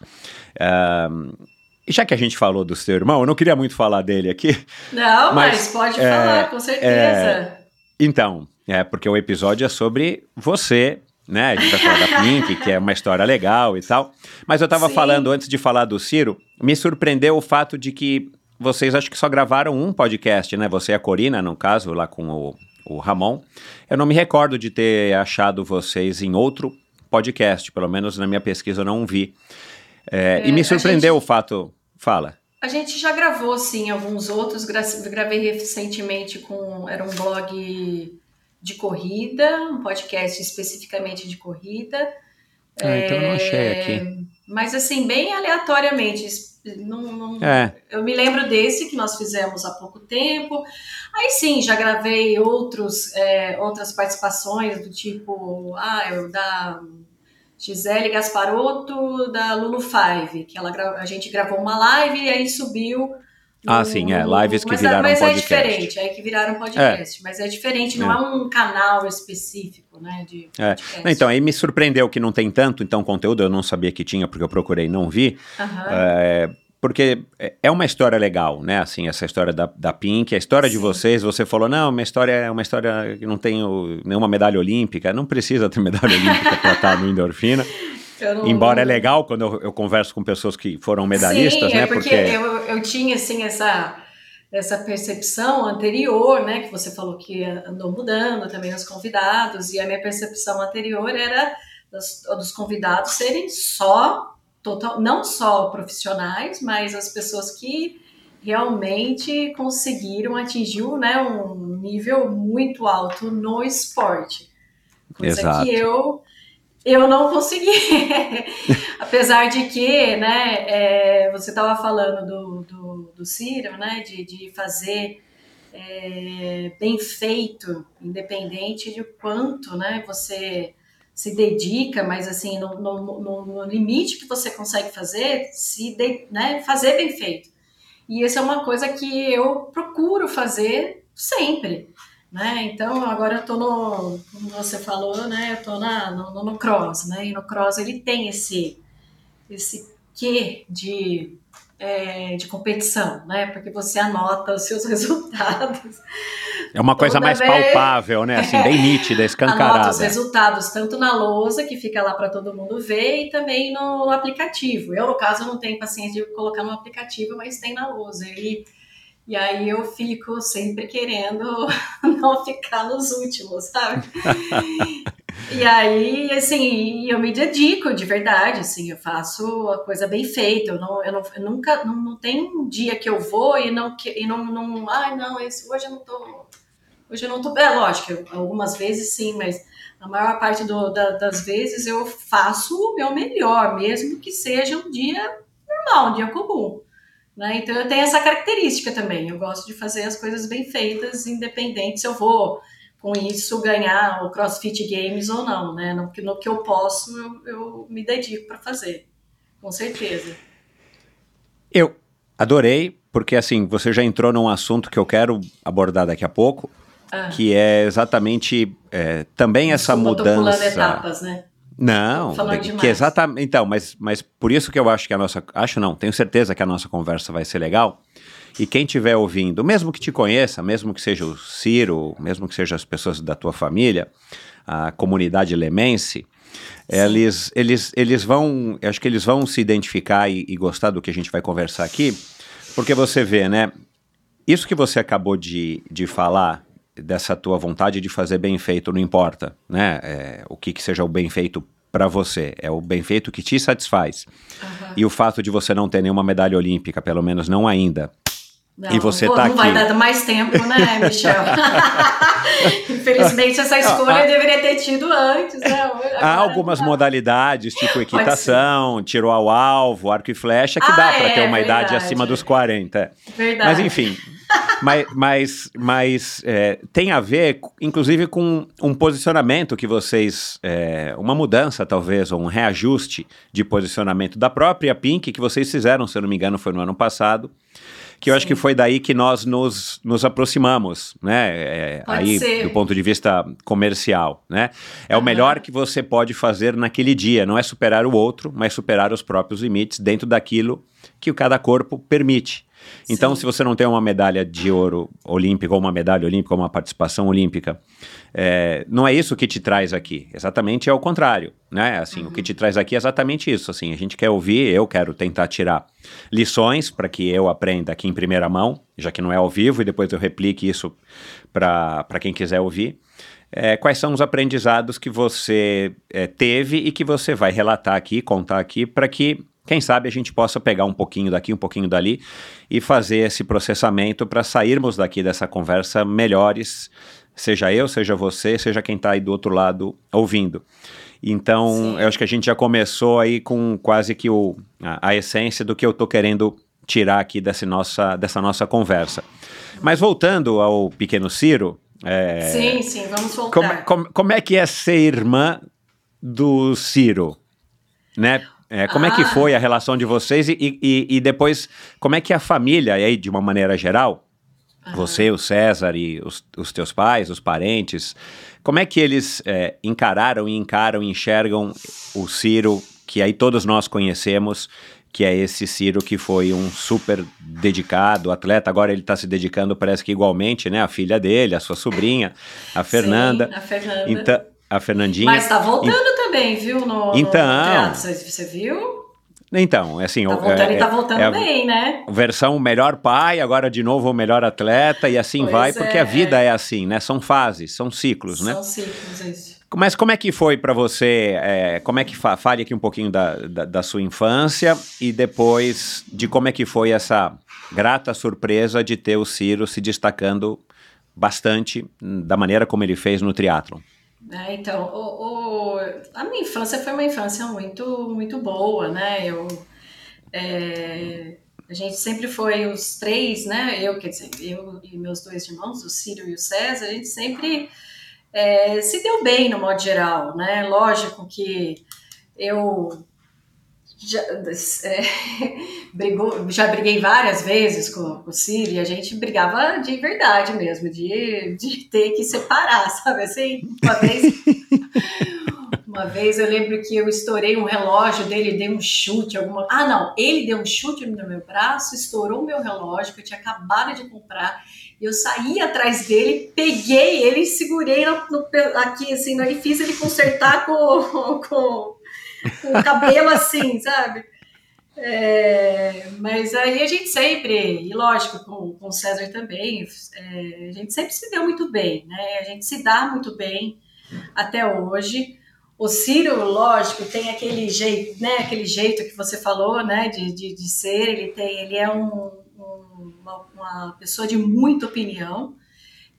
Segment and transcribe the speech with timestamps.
[1.88, 4.30] E já que a gente falou do seu irmão, eu não queria muito falar dele
[4.30, 4.58] aqui.
[4.92, 7.58] Não, mas, Mas, pode é, falar, com certeza.
[8.00, 11.52] Então, é porque o episódio é sobre você, né?
[11.52, 14.14] A gente vai falar da Pink, que é uma história legal e tal.
[14.48, 14.94] Mas eu tava Sim.
[14.96, 19.18] falando, antes de falar do Ciro, me surpreendeu o fato de que vocês acho que
[19.18, 20.68] só gravaram um podcast, né?
[20.70, 22.56] Você e a Corina, no caso, lá com o,
[22.86, 23.42] o Ramon.
[23.90, 26.74] Eu não me recordo de ter achado vocês em outro
[27.10, 29.34] podcast, pelo menos na minha pesquisa eu não vi.
[30.12, 31.74] É, e É, me a surpreendeu gente- o fato.
[31.98, 32.36] Fala.
[32.62, 34.66] A gente já gravou, sim, alguns outros.
[34.66, 36.88] Gra- Gravei recentemente com.
[36.90, 38.12] Era um blog
[38.62, 41.98] de corrida, um podcast especificamente de corrida.
[42.82, 44.28] Ah, então eu não achei É, aqui.
[44.48, 46.26] Mas, assim, bem aleatoriamente.
[46.78, 50.64] Não, não- É, Eu me lembro desse que nós fizemos há pouco tempo.
[51.16, 56.80] Aí sim, já gravei outros, é, outras participações do tipo, ah, eu da
[57.58, 63.14] Gisele Gasparotto da Lulu Five, que ela a gente gravou uma live e aí subiu.
[63.66, 65.54] Ah, sim, é, lives que mas, viraram mas podcast.
[65.54, 70.26] é diferente, aí que viraram podcast, mas é diferente, não é, um canal específico, né,
[70.28, 70.76] de É.
[70.76, 71.02] podcast.
[71.06, 74.28] Então, aí me surpreendeu que não tem tanto, então, conteúdo, eu não sabia que tinha,
[74.28, 75.84] porque eu procurei e não vi, Aham.
[75.90, 76.50] é,
[76.80, 77.24] porque
[77.62, 80.82] é uma história legal, né, assim, essa história da, da Pink, a história de Sim.
[80.82, 83.60] vocês, você falou, não, minha história é uma história que não tem
[84.06, 87.66] nenhuma medalha olímpica, não precisa ter medalha olímpica para estar no endorfina,
[88.22, 91.84] não- embora é legal quando eu, eu converso com pessoas que foram medalhistas, Sim, né,
[91.84, 94.04] é porque, eu, eu tinha assim essa
[94.50, 99.86] essa percepção anterior, né, que você falou que andou mudando também nos convidados e a
[99.86, 101.54] minha percepção anterior era
[101.92, 108.02] dos, dos convidados serem só total, não só profissionais, mas as pessoas que
[108.42, 114.50] realmente conseguiram atingir, né, um nível muito alto no esporte.
[115.14, 115.66] Coisa Exato.
[115.66, 116.22] que eu
[116.92, 117.70] eu não consegui.
[119.00, 124.52] Apesar de que, né, é, você estava falando do, do, do Ciro, né, de, de
[124.52, 125.22] fazer
[125.74, 130.74] é, bem feito, independente de quanto, né, você
[131.14, 136.62] se dedica, mas assim, no, no, no- limite que você consegue fazer, se de- né,
[136.64, 137.50] fazer bem feito.
[138.08, 141.90] E isso é uma coisa que eu procuro fazer sempre.
[142.32, 142.64] Né?
[142.74, 145.58] Então, agora eu tô no, como você falou, né?
[145.66, 147.26] Eu na, no, no- cross, né?
[147.28, 148.78] E no cross ele tem esse,
[149.50, 151.38] esse quê de,
[151.80, 153.48] é, de competição, né?
[153.48, 156.02] Porque você anota os seus resultados.
[156.74, 159.90] é uma coisa mais vez- palpável, né, assim, bem nítida, Anota escancarada.
[159.92, 164.00] os resultados tanto na lousa, que fica lá para todo mundo ver, e também no,
[164.06, 164.94] no aplicativo.
[164.94, 168.26] Eu, no caso, não tenho paciência de colocar no aplicativo, mas tem na lousa.
[168.28, 168.66] E,
[169.28, 171.68] e aí eu fico sempre querendo
[172.02, 174.08] não ficar nos últimos, sabe?
[175.52, 180.72] E aí, assim, eu me dedico de verdade, assim, eu faço a coisa bem feita.
[180.72, 183.72] Eu, não, eu, não, eu nunca, não, não tem um dia que eu vou e
[183.72, 186.46] não, e não, não ai, não, esse, hoje eu não tô,
[187.10, 189.64] hoje eu não tô, é lógico, algumas vezes sim, mas
[190.02, 194.78] a maior parte do, da, das vezes eu faço o meu melhor, mesmo que seja
[194.78, 196.82] um dia normal, um dia comum.
[197.38, 197.58] Né?
[197.58, 199.30] Então eu tenho essa característica também.
[199.30, 202.60] Eu gosto de fazer as coisas bem feitas, independente se eu vou
[203.00, 205.94] com isso ganhar o CrossFit Games ou não, né?
[205.94, 209.08] No, no que eu posso, eu, eu me dedico para fazer,
[209.62, 210.36] com certeza.
[211.72, 211.96] Eu
[212.36, 216.72] adorei, porque assim, você já entrou num assunto que eu quero abordar daqui a pouco,
[217.12, 217.30] ah.
[217.30, 220.58] que é exatamente é, também essa Desculpa, mudança.
[220.58, 221.46] Tô etapas, né?
[221.78, 222.34] Não,
[222.80, 223.44] que exatamente.
[223.44, 225.44] Então, mas, mas por isso que eu acho que a nossa.
[225.54, 228.02] Acho não, tenho certeza que a nossa conversa vai ser legal.
[228.60, 232.56] E quem estiver ouvindo, mesmo que te conheça, mesmo que seja o Ciro, mesmo que
[232.56, 234.08] sejam as pessoas da tua família,
[234.66, 236.26] a comunidade lemense,
[236.90, 238.80] eles, eles, eles vão.
[238.82, 241.84] Acho que eles vão se identificar e, e gostar do que a gente vai conversar
[241.84, 242.18] aqui,
[242.74, 243.72] porque você vê, né?
[244.48, 246.66] Isso que você acabou de, de falar
[247.02, 250.00] dessa tua vontade de fazer bem feito, não importa, né?
[250.04, 253.42] É, o que, que seja o bem feito para você, é o bem feito que
[253.42, 254.26] te satisfaz.
[254.62, 254.88] Uhum.
[254.98, 258.12] E o fato de você não ter nenhuma medalha olímpica, pelo menos não ainda,
[258.78, 259.56] não, e você está aqui.
[259.56, 261.34] Não vai dar mais tempo, né, Michel?
[262.88, 265.60] Infelizmente, essa escolha eu deveria ter tido antes.
[265.60, 265.92] Né?
[266.20, 271.28] Há algumas modalidades, tipo equitação, tiro ao alvo, arco e flecha, que ah, dá para
[271.28, 271.90] é, ter uma verdade.
[271.90, 273.12] idade acima dos 40.
[273.36, 273.68] Verdade.
[273.68, 274.16] Mas, enfim,
[274.82, 281.34] mas, mas, mas é, tem a ver, inclusive, com um posicionamento que vocês, é, uma
[281.34, 286.22] mudança talvez, ou um reajuste de posicionamento da própria Pink que vocês fizeram, se eu
[286.22, 287.50] não me engano, foi no ano passado
[288.20, 288.38] que eu Sim.
[288.38, 291.50] acho que foi daí que nós nos, nos aproximamos, né?
[291.54, 292.64] É, aí, ser.
[292.64, 294.72] do ponto de vista comercial, né?
[295.08, 295.22] É uhum.
[295.22, 299.14] o melhor que você pode fazer naquele dia, não é superar o outro, mas superar
[299.14, 300.84] os próprios limites dentro daquilo
[301.20, 302.66] que cada corpo permite.
[303.10, 303.40] Então, Sim.
[303.42, 306.70] se você não tem uma medalha de ouro olímpica, ou uma medalha olímpica, ou uma
[306.70, 307.80] participação olímpica,
[308.34, 310.28] é, não é isso que te traz aqui.
[310.34, 312.00] Exatamente é o contrário, né?
[312.00, 312.28] Assim, uhum.
[312.28, 312.44] o que uhum.
[312.44, 313.72] te traz aqui é exatamente isso.
[313.72, 315.86] Assim, a gente quer ouvir, eu quero tentar tirar
[316.32, 319.82] lições para que eu aprenda aqui em primeira mão, já que não é ao vivo,
[319.82, 320.96] e depois eu replique isso
[321.54, 323.00] para quem quiser ouvir.
[323.52, 328.22] É, quais são os aprendizados que você é, teve e que você vai relatar aqui,
[328.22, 331.88] contar aqui, para que quem sabe a gente possa pegar um pouquinho daqui, um pouquinho
[331.88, 332.22] dali
[332.72, 336.90] e fazer esse processamento para sairmos daqui dessa conversa melhores,
[337.36, 340.64] seja eu, seja você, seja quem está aí do outro lado ouvindo.
[341.22, 342.00] Então, Sim.
[342.00, 345.66] eu acho que a gente já começou aí com quase que o, a, a essência
[345.66, 349.22] do que eu estou querendo tirar aqui dessa nossa, dessa nossa conversa.
[349.82, 351.78] Mas voltando ao pequeno Ciro.
[352.06, 353.54] É, sim, sim, vamos voltar.
[353.54, 355.60] Como, como, como é que é ser irmã
[356.22, 357.36] do Ciro?
[358.16, 358.42] Né?
[358.70, 359.08] É, como ah.
[359.08, 359.28] é que ah.
[359.28, 363.16] foi a relação de vocês e, e, e, depois, como é que a família, aí,
[363.16, 364.28] de uma maneira geral,
[364.84, 364.94] ah.
[364.96, 368.16] você, o César e os, os, teus pais, os parentes,
[368.62, 371.72] como é que eles é, encararam e encaram e enxergam
[372.14, 374.70] o Ciro, que aí todos nós conhecemos,
[375.14, 379.78] que é esse Ciro que foi um super dedicado atleta, agora ele está se dedicando,
[379.78, 382.34] parece que igualmente, né, a filha dele, a sua sobrinha,
[382.76, 383.48] a Fernanda.
[383.48, 384.12] Sim, a Fernanda.
[384.12, 385.26] Então, a Fernandinha.
[385.26, 386.86] Mas está voltando também, viu?
[386.86, 387.90] No, então.
[387.90, 388.98] No você, você viu?
[389.52, 390.26] Então, é assim.
[390.28, 392.04] Tá voltando, é, ele tá voltando é bem, né?
[392.10, 396.02] Versão melhor pai, agora de novo o melhor atleta, e assim pois vai, porque a
[396.02, 396.06] é.
[396.06, 397.00] vida é assim, né?
[397.00, 398.54] São fases, são ciclos, são né?
[398.56, 399.58] São ciclos, isso.
[399.76, 401.38] Mas como é que foi para você?
[401.42, 405.12] É, como é que fa fale aqui um pouquinho da, da, da, sua infância e
[405.12, 407.34] depois de como é que foi essa
[407.72, 410.58] grata surpresa de ter o Ciro se destacando
[411.14, 413.80] bastante da maneira como ele fez no triatlon.
[414.32, 415.80] É, então, o, o,
[416.14, 419.26] a minha infância foi uma infância muito, muito boa, né?
[419.26, 419.48] Eu,
[420.34, 421.38] é,
[421.70, 423.82] a gente sempre foi os três, né?
[423.82, 427.08] Eu, quer dizer, eu e meus dois irmãos, o Círio e o César, a gente
[427.08, 427.70] sempre
[428.34, 430.68] é, se deu bem no modo geral, né?
[430.68, 431.86] Lógico que
[432.36, 433.07] eu
[433.98, 434.22] já,
[434.84, 435.02] é,
[435.92, 440.54] brigou, já briguei várias vezes com, com o Ciro e a gente brigava de verdade
[440.54, 443.62] mesmo, de, de ter que separar, sabe assim?
[443.84, 444.34] Uma vez,
[445.88, 449.68] uma vez eu lembro que eu estourei um relógio dele, dei um chute, alguma.
[449.70, 453.26] Ah, não, ele deu um chute no meu braço, estourou o meu relógio que eu
[453.26, 454.64] tinha acabado de comprar.
[455.02, 460.66] Eu saí atrás dele, peguei ele, segurei no, no, aqui assim, e fiz ele consertar
[460.66, 461.97] com, com
[462.62, 464.26] com o cabelo assim, sabe?
[464.98, 470.72] É, mas aí a gente sempre, e lógico, com, com o César também, é, a
[470.72, 472.40] gente sempre se deu muito bem, né?
[472.40, 473.80] A gente se dá muito bem
[474.36, 475.40] até hoje.
[475.78, 480.56] o Ciro, lógico, tem aquele jeito, né, aquele jeito que você falou, né, de, de,
[480.56, 485.56] de ser, ele tem, ele é um, um, uma, uma, pessoa de muita opinião.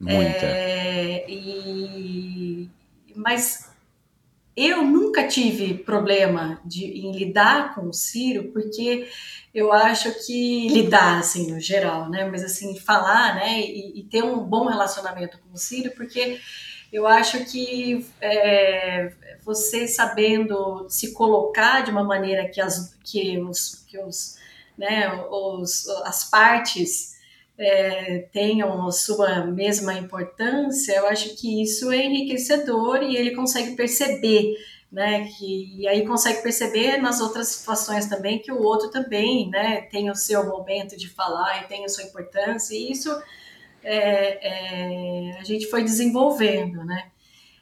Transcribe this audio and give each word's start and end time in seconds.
Muita. 0.01 0.47
É, 0.47 1.25
e, 1.29 2.71
mas 3.17 3.68
eu 4.67 4.83
nunca 4.83 5.27
tive 5.29 5.75
problema 5.75 6.61
de, 6.65 6.85
em 6.85 7.13
lidar 7.13 7.75
com 7.75 7.89
o 7.89 7.93
Ciro, 7.93 8.51
porque 8.53 9.09
eu 9.55 9.73
acho 9.73 10.27
que 10.27 10.69
lidar, 10.69 11.19
assim, 11.19 11.51
no 11.51 11.61
geral, 11.61 12.11
né, 12.11 12.29
mas 12.29 12.43
assim, 12.43 12.77
falar, 12.77 13.37
né, 13.37 13.61
e, 13.61 14.01
e 14.01 14.03
ter 14.05 14.25
um 14.25 14.39
bom 14.41 14.67
relacionamento 14.67 15.39
com 15.39 15.55
o 15.55 15.59
Ciro, 15.59 15.93
porque 15.97 16.41
eu 16.93 17.07
acho 17.07 17.45
que 17.45 18.05
é, 18.21 19.13
você 19.45 19.87
sabendo 19.87 20.87
se 20.89 21.13
colocar 21.13 21.83
de 21.83 21.91
uma 21.91 22.03
maneira 22.03 22.49
que 22.49 22.61
as, 22.61 22.97
que 23.05 23.39
os, 23.39 23.85
que 23.87 23.99
os, 23.99 24.37
né, 24.77 25.13
os, 25.31 25.89
as 26.05 26.29
partes 26.29 27.18
é, 27.59 28.29
tenham 28.33 28.87
a 28.87 28.93
sua 28.93 29.45
mesma 29.45 29.95
importância, 29.95 30.93
eu 30.93 31.09
acho 31.09 31.35
que 31.37 31.61
isso 31.63 31.91
é 31.91 32.05
enriquecedor 32.05 33.03
e 33.03 33.17
ele 33.17 33.35
consegue 33.35 33.75
perceber, 33.75 34.55
né, 34.91 35.27
que, 35.27 35.77
e 35.77 35.89
aí 35.89 36.07
consegue 36.07 36.43
perceber 36.43 36.99
nas 36.99 37.21
outras 37.21 37.49
situações 37.49 38.07
também 38.07 38.39
que 38.39 38.53
o 38.53 38.63
outro 38.63 38.91
também, 38.91 39.51
né, 39.51 39.83
tem 39.91 40.09
o 40.09 40.15
seu 40.15 40.47
momento 40.47 40.97
de 40.97 41.09
falar 41.09 41.63
e 41.63 41.67
tem 41.67 41.85
a 41.85 41.89
sua 41.89 42.05
importância, 42.05 42.75
e 42.75 42.93
isso 42.93 43.11
é, 43.83 45.33
é, 45.33 45.39
a 45.39 45.45
gente 45.45 45.67
foi 45.67 45.83
desenvolvendo, 45.83 46.85
né? 46.85 47.11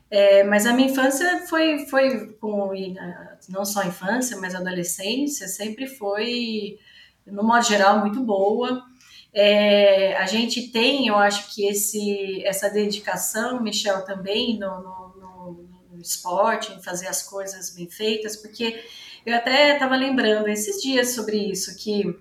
É, 0.09 0.45
mas 0.45 0.67
a 0.67 0.73
minha 0.73 0.89
infância 0.89 1.47
foi, 1.49 1.87
foi 1.87 2.33
com, 2.35 2.71
não 3.49 3.65
só 3.65 3.81
a 3.81 3.87
infância, 3.87 4.37
mas 4.37 4.55
a 4.55 4.59
adolescência, 4.59 5.49
sempre 5.49 5.87
foi, 5.87 6.79
no 7.27 7.43
modo 7.43 7.65
geral, 7.65 8.01
muito 8.01 8.23
boa. 8.23 8.85
É, 9.39 10.17
a 10.17 10.25
gente 10.25 10.69
tem, 10.69 11.09
eu 11.09 11.17
acho 11.17 11.55
que 11.55 11.67
esse, 11.67 12.43
essa 12.43 12.71
dedicação, 12.71 13.63
Michel, 13.63 14.03
também 14.03 14.59
no, 14.59 14.81
no, 14.81 15.15
no, 15.21 15.69
no 15.93 16.01
esporte, 16.01 16.73
em 16.73 16.83
fazer 16.83 17.07
as 17.07 17.23
coisas 17.23 17.69
bem 17.75 17.87
feitas, 17.87 18.35
porque 18.35 18.83
eu 19.27 19.37
até 19.37 19.75
estava 19.75 19.95
lembrando 19.95 20.49
esses 20.49 20.81
dias 20.81 21.15
sobre 21.15 21.37
isso, 21.37 21.77
que 21.77 22.19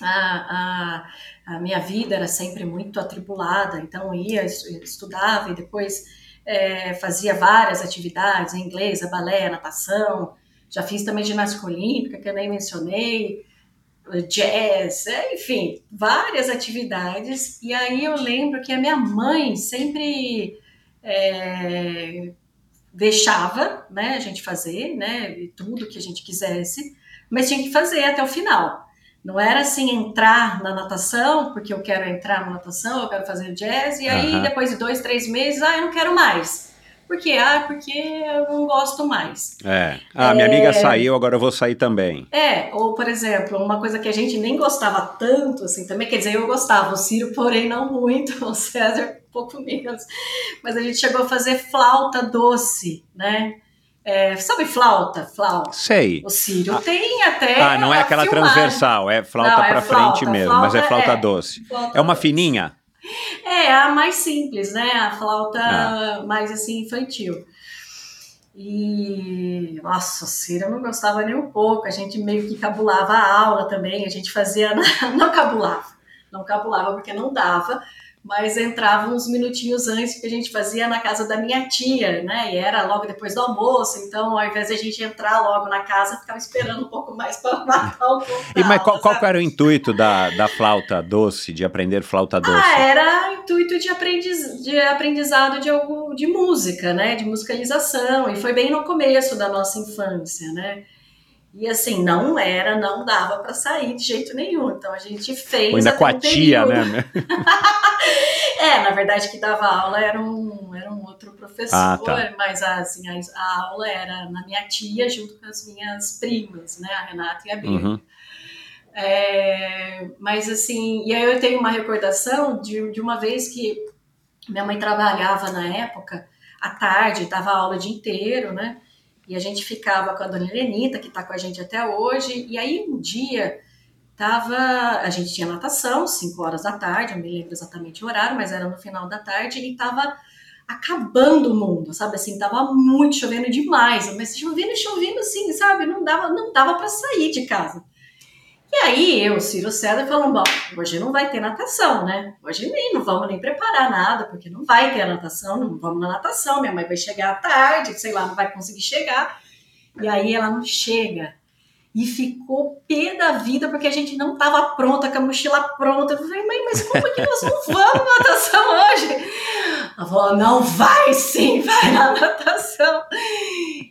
a, 0.00 1.04
a, 1.46 1.56
a, 1.56 1.60
minha 1.60 1.78
vida 1.78 2.14
era 2.14 2.26
sempre 2.26 2.64
muito 2.64 2.98
atribulada, 2.98 3.78
então 3.78 4.14
ia, 4.14 4.42
estudava 4.42 5.50
e 5.50 5.54
depois 5.54 6.06
é, 6.46 6.94
fazia 6.94 7.34
várias 7.34 7.82
atividades, 7.82 8.54
inglês, 8.54 9.02
balé, 9.10 9.50
natação, 9.50 10.34
já 10.70 10.82
fiz 10.82 11.04
também 11.04 11.22
ginástica 11.22 11.66
olímpica, 11.66 12.16
que 12.16 12.26
eu 12.26 12.32
nem 12.32 12.48
mencionei, 12.48 13.44
jazz, 14.26 15.06
é, 15.06 15.34
enfim, 15.34 15.82
várias 15.90 16.48
atividades. 16.48 17.60
E 17.62 17.72
aí 17.72 18.04
eu 18.04 18.14
lembro 18.16 18.62
que 18.62 18.72
a 18.72 18.78
minha 18.78 18.96
mãe 18.96 19.56
sempre 19.56 20.58
é, 21.02 22.32
deixava 22.92 23.86
né, 23.90 24.16
a 24.16 24.20
gente 24.20 24.42
fazer 24.42 24.94
né, 24.96 25.48
tudo 25.56 25.88
que 25.88 25.98
a 25.98 26.02
gente 26.02 26.24
quisesse, 26.24 26.96
mas 27.30 27.48
tinha 27.48 27.62
que 27.62 27.72
fazer 27.72 28.04
até 28.04 28.22
o 28.22 28.28
final. 28.28 28.88
Não 29.24 29.38
era 29.38 29.60
assim 29.60 29.90
entrar 29.90 30.62
na 30.62 30.74
natação, 30.74 31.52
porque 31.52 31.72
eu 31.72 31.82
quero 31.82 32.08
entrar 32.08 32.46
na 32.46 32.54
natação, 32.54 33.02
eu 33.02 33.08
quero 33.08 33.26
fazer 33.26 33.52
jazz, 33.52 34.00
e 34.00 34.08
aí 34.08 34.34
uhum. 34.34 34.42
depois 34.42 34.70
de 34.70 34.76
dois, 34.76 35.00
três 35.00 35.28
meses, 35.28 35.62
ah, 35.62 35.76
eu 35.76 35.82
não 35.82 35.90
quero 35.90 36.14
mais. 36.14 36.69
Por 37.10 37.18
quê? 37.18 37.32
Ah, 37.32 37.64
porque 37.66 37.90
eu 37.90 38.48
não 38.48 38.66
gosto 38.66 39.04
mais. 39.04 39.56
É. 39.64 39.98
Ah, 40.14 40.32
minha 40.32 40.46
é... 40.46 40.48
amiga 40.48 40.72
saiu, 40.72 41.12
agora 41.12 41.34
eu 41.34 41.40
vou 41.40 41.50
sair 41.50 41.74
também. 41.74 42.24
É, 42.30 42.72
ou 42.72 42.94
por 42.94 43.08
exemplo, 43.08 43.58
uma 43.58 43.80
coisa 43.80 43.98
que 43.98 44.08
a 44.08 44.12
gente 44.12 44.38
nem 44.38 44.56
gostava 44.56 45.00
tanto, 45.18 45.64
assim, 45.64 45.88
também, 45.88 46.06
quer 46.06 46.18
dizer, 46.18 46.36
eu 46.36 46.46
gostava, 46.46 46.94
o 46.94 46.96
Ciro, 46.96 47.32
porém, 47.34 47.68
não 47.68 47.92
muito, 47.92 48.32
o 48.46 48.54
César, 48.54 49.16
um 49.28 49.32
pouco 49.32 49.60
menos. 49.60 50.04
Mas 50.62 50.76
a 50.76 50.80
gente 50.80 50.98
chegou 50.98 51.22
a 51.22 51.28
fazer 51.28 51.56
flauta 51.56 52.22
doce, 52.22 53.04
né? 53.12 53.54
É, 54.04 54.36
sabe 54.36 54.64
flauta? 54.64 55.26
Flauta. 55.26 55.72
Sei. 55.72 56.22
O 56.24 56.30
Círio 56.30 56.76
ah, 56.76 56.80
tem 56.80 57.24
até. 57.24 57.60
Ah, 57.60 57.76
não 57.76 57.92
é 57.92 57.98
aquela 57.98 58.22
filmagem. 58.22 58.54
transversal, 58.54 59.10
é 59.10 59.24
flauta 59.24 59.56
para 59.56 59.78
é 59.78 59.82
frente 59.82 60.26
mesmo, 60.26 60.52
flauta, 60.52 60.60
mas 60.64 60.74
é 60.76 60.82
flauta 60.82 61.10
é, 61.10 61.16
doce. 61.16 61.64
Flauta 61.66 61.98
é 61.98 62.00
uma 62.00 62.14
doce. 62.14 62.22
fininha? 62.22 62.72
É, 63.44 63.72
a 63.72 63.90
mais 63.90 64.16
simples, 64.16 64.72
né? 64.72 64.90
A 64.92 65.10
flauta 65.12 65.60
ah. 65.60 66.22
mais 66.26 66.50
assim 66.50 66.82
infantil. 66.82 67.46
E 68.54 69.80
nossa, 69.82 70.26
eu 70.52 70.70
não 70.70 70.82
gostava 70.82 71.22
nem 71.22 71.34
um 71.34 71.50
pouco. 71.50 71.86
A 71.86 71.90
gente 71.90 72.18
meio 72.18 72.48
que 72.48 72.58
cabulava 72.58 73.12
a 73.14 73.40
aula 73.40 73.68
também. 73.68 74.04
A 74.04 74.10
gente 74.10 74.30
fazia. 74.30 74.74
Não 75.16 75.32
cabulava, 75.32 75.86
não 76.30 76.44
cabulava 76.44 76.92
porque 76.92 77.12
não 77.12 77.32
dava 77.32 77.82
mas 78.22 78.56
entrava 78.56 79.12
uns 79.12 79.26
minutinhos 79.26 79.88
antes 79.88 80.20
que 80.20 80.26
a 80.26 80.30
gente 80.30 80.50
fazia 80.50 80.86
na 80.86 81.00
casa 81.00 81.26
da 81.26 81.38
minha 81.38 81.66
tia, 81.68 82.22
né? 82.22 82.54
E 82.54 82.56
era 82.58 82.86
logo 82.86 83.06
depois 83.06 83.34
do 83.34 83.40
almoço, 83.40 83.98
então 84.06 84.38
ao 84.38 84.46
invés 84.46 84.68
de 84.68 84.74
a 84.74 84.76
gente 84.76 85.02
entrar 85.02 85.40
logo 85.40 85.68
na 85.68 85.80
casa, 85.80 86.18
ficava 86.18 86.38
esperando 86.38 86.84
um 86.84 86.88
pouco 86.88 87.16
mais 87.16 87.38
para 87.38 87.64
matar 87.64 88.06
o 88.06 88.18
pouco. 88.20 88.44
E 88.54 88.62
mas 88.62 88.82
qual, 88.82 89.00
qual, 89.00 89.16
era 89.24 89.38
o 89.38 89.40
intuito 89.40 89.92
da, 89.94 90.30
da 90.30 90.48
flauta 90.48 91.02
doce, 91.02 91.52
de 91.52 91.64
aprender 91.64 92.02
flauta 92.02 92.38
doce? 92.40 92.52
Ah, 92.52 92.80
era 92.80 93.34
intuito 93.34 93.78
de, 93.78 93.88
aprendiz, 93.88 94.62
de 94.62 94.78
aprendizado 94.78 95.58
de 95.58 95.70
algo 95.70 96.14
de 96.14 96.26
música, 96.26 96.92
né? 96.92 97.16
De 97.16 97.24
musicalização, 97.24 98.30
e 98.30 98.36
foi 98.36 98.52
bem 98.52 98.70
no 98.70 98.84
começo 98.84 99.36
da 99.36 99.48
nossa 99.48 99.78
infância, 99.78 100.52
né? 100.52 100.84
E 101.52 101.68
assim, 101.68 102.04
não 102.04 102.38
era, 102.38 102.78
não 102.78 103.04
dava 103.04 103.38
para 103.38 103.52
sair 103.52 103.96
de 103.96 104.04
jeito 104.04 104.34
nenhum. 104.34 104.70
Então 104.70 104.92
a 104.92 104.98
gente 104.98 105.34
fez. 105.34 105.70
Ou 105.70 105.78
ainda 105.78 105.92
com 105.92 106.06
a 106.06 106.14
tia, 106.14 106.64
né? 106.64 107.04
é, 108.58 108.82
na 108.82 108.90
verdade, 108.90 109.28
que 109.30 109.38
dava 109.38 109.66
aula 109.66 110.00
era 110.00 110.20
um, 110.20 110.74
era 110.74 110.92
um 110.92 111.04
outro 111.04 111.32
professor, 111.32 111.76
ah, 111.76 111.98
tá. 111.98 112.34
mas 112.38 112.62
assim, 112.62 113.08
a, 113.08 113.20
a, 113.36 113.62
aula 113.64 113.88
era 113.88 114.30
na 114.30 114.46
minha 114.46 114.66
tia, 114.68 115.08
junto 115.08 115.34
com 115.38 115.46
as 115.46 115.66
minhas 115.66 116.18
primas, 116.20 116.78
né? 116.78 116.88
A 116.92 117.06
Renata 117.06 117.42
e 117.46 117.50
a 117.50 117.56
Bia. 117.56 117.70
Uhum. 117.70 118.00
É, 118.92 120.10
mas 120.18 120.48
assim, 120.48 121.04
e 121.06 121.14
aí 121.14 121.22
eu 121.22 121.40
tenho 121.40 121.58
uma 121.58 121.70
recordação 121.70 122.60
de, 122.60 122.92
de 122.92 123.00
uma 123.00 123.18
vez 123.18 123.48
que 123.48 123.76
minha 124.48 124.64
mãe 124.64 124.78
trabalhava 124.78 125.50
na 125.50 125.66
época, 125.66 126.28
à 126.60 126.70
tarde, 126.70 127.26
dava 127.26 127.50
aula 127.50 127.76
o 127.76 127.78
dia 127.78 127.92
inteiro, 127.92 128.52
né? 128.52 128.80
E 129.30 129.36
a 129.36 129.38
gente 129.38 129.64
ficava 129.64 130.16
com 130.16 130.24
a 130.24 130.26
dona 130.26 130.44
Helenita, 130.44 130.98
que 130.98 131.06
está 131.06 131.22
com 131.22 131.32
a 131.32 131.38
gente 131.38 131.60
até 131.60 131.86
hoje. 131.86 132.46
E 132.48 132.58
aí 132.58 132.84
um 132.88 133.00
dia 133.00 133.60
tava, 134.16 134.56
a 134.56 135.08
gente 135.08 135.32
tinha 135.32 135.46
natação, 135.46 136.04
5 136.04 136.42
horas 136.42 136.64
da 136.64 136.72
tarde, 136.72 137.12
eu 137.12 137.18
me 137.20 137.30
lembro 137.30 137.52
exatamente 137.52 138.04
o 138.04 138.08
horário, 138.08 138.36
mas 138.36 138.50
era 138.50 138.68
no 138.68 138.76
final 138.76 139.08
da 139.08 139.20
tarde, 139.20 139.60
e 139.60 139.76
tava 139.76 140.16
acabando 140.66 141.52
o 141.52 141.54
mundo, 141.54 141.94
sabe 141.94 142.16
assim, 142.16 142.38
tava 142.40 142.74
muito 142.74 143.16
chovendo 143.16 143.48
demais, 143.48 144.12
mas 144.16 144.36
chovendo, 144.36 144.76
chovendo 144.76 145.20
assim, 145.20 145.52
sabe, 145.52 145.86
não 145.86 146.02
dava, 146.02 146.28
não 146.28 146.52
dava 146.52 146.74
para 146.74 146.88
sair 146.88 147.30
de 147.30 147.46
casa. 147.46 147.84
E 148.72 148.76
aí 148.76 149.24
eu, 149.24 149.40
Ciro 149.40 149.72
César, 149.72 150.06
falando, 150.06 150.32
bom, 150.32 150.44
hoje 150.76 151.00
não 151.00 151.10
vai 151.10 151.28
ter 151.28 151.40
natação, 151.40 152.04
né? 152.04 152.34
Hoje 152.40 152.70
nem, 152.70 152.94
não 152.94 153.02
vamos 153.02 153.26
nem 153.26 153.40
preparar 153.40 153.90
nada, 153.90 154.26
porque 154.26 154.48
não 154.48 154.64
vai 154.64 154.94
ter 154.94 155.02
a 155.02 155.06
natação, 155.06 155.58
não 155.58 155.76
vamos 155.76 156.00
na 156.00 156.08
natação, 156.08 156.60
minha 156.60 156.72
mãe 156.72 156.86
vai 156.86 156.96
chegar 156.96 157.32
à 157.32 157.34
tarde, 157.34 157.98
sei 157.98 158.12
lá, 158.12 158.26
não 158.26 158.36
vai 158.36 158.52
conseguir 158.52 158.80
chegar. 158.80 159.40
E 160.00 160.06
aí 160.06 160.34
ela 160.34 160.50
não 160.50 160.62
chega. 160.62 161.34
E 161.92 162.06
ficou 162.06 162.80
pé 162.86 163.16
da 163.16 163.32
vida, 163.38 163.68
porque 163.68 163.88
a 163.88 163.90
gente 163.90 164.16
não 164.16 164.34
estava 164.34 164.76
pronta, 164.76 165.10
com 165.10 165.18
a 165.18 165.20
mochila 165.20 165.60
pronta. 165.76 166.14
Eu 166.14 166.18
falei, 166.18 166.46
mãe, 166.46 166.64
mas 166.66 166.82
como 166.82 167.04
é 167.04 167.10
que 167.10 167.26
nós 167.26 167.42
não 167.42 167.62
vamos 167.74 167.94
na 167.94 168.18
natação 168.18 168.62
hoje? 168.62 169.30
Ela 170.00 170.08
falou, 170.08 170.36
não 170.36 170.62
vai 170.62 171.12
sim, 171.12 171.60
vai 171.60 171.92
na 171.92 172.18
natação. 172.18 173.02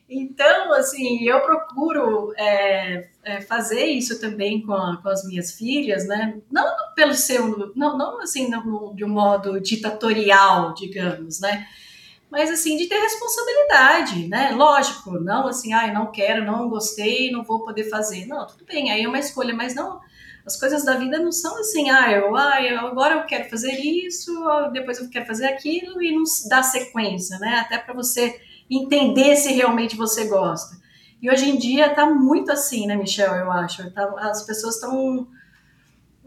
Então, 0.10 0.74
assim, 0.74 1.24
eu 1.24 1.39
procuro 1.41 2.34
é, 2.36 3.10
é, 3.24 3.41
fazer 3.41 3.86
isso 3.86 4.19
também 4.19 4.65
com, 4.65 4.74
a, 4.74 4.98
com, 4.98 5.08
as 5.08 5.24
minhas 5.24 5.52
filhas, 5.52 6.08
né? 6.08 6.39
Não 6.52 6.65
pelo 6.95 7.13
seu, 7.13 7.72
não, 7.76 7.95
não 7.95 8.22
assim, 8.22 8.50
não, 8.50 8.95
de 8.95 9.06
um 9.06 9.10
modo 9.10 9.62
ditatorial, 9.62 10.74
digamos, 10.74 11.39
né? 11.39 11.67
Mas 12.28 12.50
assim, 12.50 12.76
de 12.76 12.88
ter 12.88 13.00
responsabilidade, 13.00 14.28
né? 14.28 14.50
Lógico, 14.56 15.12
não 15.12 15.45
assim, 15.45 15.74
ai, 15.74 15.91
ah, 15.91 15.93
não 15.93 16.12
quero, 16.12 16.43
não 16.43 16.69
gostei, 16.69 17.30
não 17.30 17.43
vou 17.43 17.63
poder 17.63 17.88
fazer. 17.88 18.26
Não, 18.26 18.48
tudo 18.48 18.65
bem, 18.65 18.89
aí 18.89 19.04
é 19.04 19.08
uma 19.08 19.19
escolha, 19.19 19.54
mas 19.54 19.76
não 19.76 20.02
as 20.49 20.59
coisas 20.59 20.83
da 20.83 20.95
vida 20.95 21.19
não 21.19 21.31
são 21.31 21.59
assim, 21.59 21.91
ah, 21.91 22.12
eu, 22.12 22.35
ah, 22.35 22.59
eu, 22.59 22.79
agora 22.88 23.15
eu 23.15 23.25
quero 23.25 23.47
fazer 23.51 23.71
isso, 23.71 24.33
depois 24.73 24.99
eu 24.99 25.07
quero 25.07 25.27
fazer 25.27 25.45
aquilo 25.45 26.01
e 26.01 26.12
não 26.12 26.23
dá 26.49 26.63
sequência, 26.63 27.38
né? 27.38 27.59
Até 27.59 27.77
para 27.77 27.93
você 27.93 28.41
entender 28.67 29.35
se 29.35 29.53
realmente 29.53 29.95
você 29.95 30.25
gosta. 30.25 30.75
E 31.21 31.29
hoje 31.29 31.47
em 31.47 31.55
dia 31.55 31.93
tá 31.93 32.09
muito 32.09 32.51
assim, 32.51 32.88
né, 32.88 32.95
Michel? 32.95 33.31
Eu 33.35 33.51
acho. 33.51 33.91
Tá, 33.91 34.12
as 34.17 34.43
pessoas 34.43 34.75
estão 34.75 35.27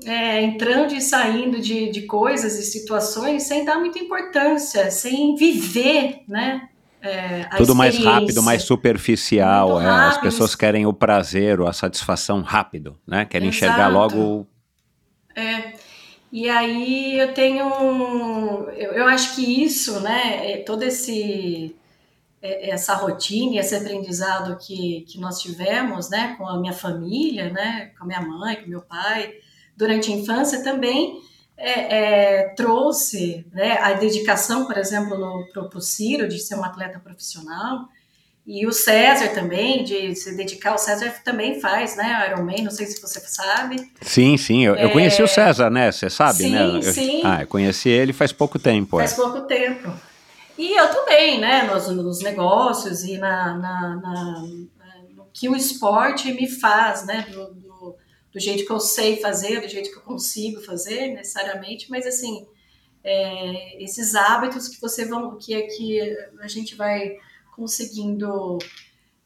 é, 0.05 0.41
entrando 0.41 0.95
e 0.95 1.01
saindo 1.01 1.61
de, 1.61 1.91
de 1.91 2.03
coisas 2.03 2.57
e 2.57 2.63
situações 2.63 3.43
sem 3.43 3.65
dar 3.65 3.81
muita 3.81 3.99
importância, 3.99 4.89
sem 4.93 5.35
viver, 5.35 6.23
né? 6.29 6.69
É, 7.03 7.49
Tudo 7.57 7.75
mais 7.75 7.99
rápido, 7.99 8.41
mais 8.43 8.63
superficial. 8.63 9.81
É, 9.81 9.85
rápido. 9.85 10.09
As 10.09 10.19
pessoas 10.19 10.55
querem 10.55 10.87
o 10.87 10.93
prazer 10.93 11.61
a 11.61 11.73
satisfação 11.73 12.43
rápido, 12.43 12.97
né? 13.05 13.25
Querem 13.25 13.49
Exato. 13.49 13.65
enxergar 13.65 13.89
logo. 13.89 14.47
É. 15.35 15.73
E 16.31 16.49
aí 16.49 17.19
eu 17.19 17.35
tenho. 17.35 17.69
Eu, 18.77 18.93
eu 18.93 19.05
acho 19.07 19.35
que 19.35 19.65
isso, 19.65 19.99
né? 20.01 20.53
é, 20.53 20.57
Todo 20.59 20.85
esse. 20.85 21.75
é, 22.41 22.71
Essa 22.71 22.95
rotina 22.95 23.59
esse 23.59 23.75
aprendizado 23.75 24.57
que, 24.57 25.05
que 25.09 25.19
nós 25.19 25.41
tivemos, 25.41 26.09
né, 26.09 26.37
com 26.39 26.47
a 26.47 26.59
minha 26.59 26.73
família, 26.73 27.51
né, 27.51 27.91
com 27.99 28.05
a 28.05 28.07
minha 28.07 28.21
mãe, 28.21 28.63
com 28.63 28.71
meu 28.71 28.83
pai, 28.83 29.35
durante 29.77 30.13
a 30.13 30.15
infância 30.15 30.63
também 30.63 31.21
é, 31.65 31.97
é, 32.41 32.49
trouxe 32.57 33.47
né, 33.53 33.79
a 33.79 33.93
dedicação, 33.93 34.67
por 34.67 34.77
exemplo, 34.77 35.47
para 35.53 35.79
o 35.79 35.81
Ciro, 35.81 36.27
de 36.29 36.39
ser 36.41 36.57
um 36.57 36.65
atleta 36.65 36.99
profissional, 36.99 37.89
e 38.45 38.67
o 38.67 38.73
César 38.73 39.29
também, 39.29 39.85
de 39.85 40.17
se 40.17 40.37
dedicar. 40.37 40.75
O 40.75 40.79
César 40.79 41.15
também 41.25 41.61
faz, 41.61 41.97
né, 41.97 42.27
Ironman, 42.29 42.65
não 42.65 42.71
sei 42.73 42.87
se 42.87 43.01
você 43.01 43.21
sabe. 43.21 43.77
Sim, 44.01 44.37
sim. 44.37 44.65
Eu, 44.65 44.75
eu 44.75 44.91
conheci 44.91 45.23
o 45.23 45.29
César, 45.29 45.71
né? 45.71 45.93
Você 45.93 46.11
sabe, 46.11 46.43
É. 46.43 46.47
Sim, 46.49 46.51
né? 46.53 46.77
Eu- 46.79 46.93
sim. 46.93 47.21
Ah, 47.25 47.43
eu 47.43 47.47
conheci 47.47 47.89
ele 47.89 48.13
faz 48.13 48.33
pouco 48.33 48.59
tempo. 48.59 48.99
é. 49.01 49.05
Faz 49.07 49.13
pouco 49.15 49.43
tempo. 49.43 49.93
E 50.59 50.77
eu 50.77 50.89
também, 50.93 51.41
né, 51.41 51.63
nos, 51.63 51.87
nos 51.89 52.21
negócios 52.21 53.05
e 53.05 53.17
na, 53.17 53.55
na- 53.57 53.97
na- 54.03 54.43
no 55.17 55.27
que 55.33 55.49
o 55.49 55.55
esporte 55.57 56.33
me 56.33 56.49
faz, 56.51 57.07
né, 57.07 57.25
do, 57.31 57.55
do, 58.33 58.41
jeito 58.41 58.65
que 58.65 58.73
eu 58.73 58.81
sei 58.81 59.17
fazer, 59.17 59.61
do 59.61 59.69
jeito 59.69 59.91
que 59.91 59.97
eu 59.97 60.03
consigo 60.03 60.61
fazer, 60.61 61.09
necessariamente, 61.09 61.91
mas 61.91 62.07
assim, 62.07 62.47
é, 63.05 63.83
esses 63.83 64.15
hábitos 64.15 64.69
que 64.69 64.81
você 64.81 65.05
vão, 65.05 65.37
que, 65.37 65.55
é 65.55 65.63
que 65.63 66.01
a 66.41 66.49
gente 66.49 66.75
vai 66.75 67.17
conseguindo 67.55 68.59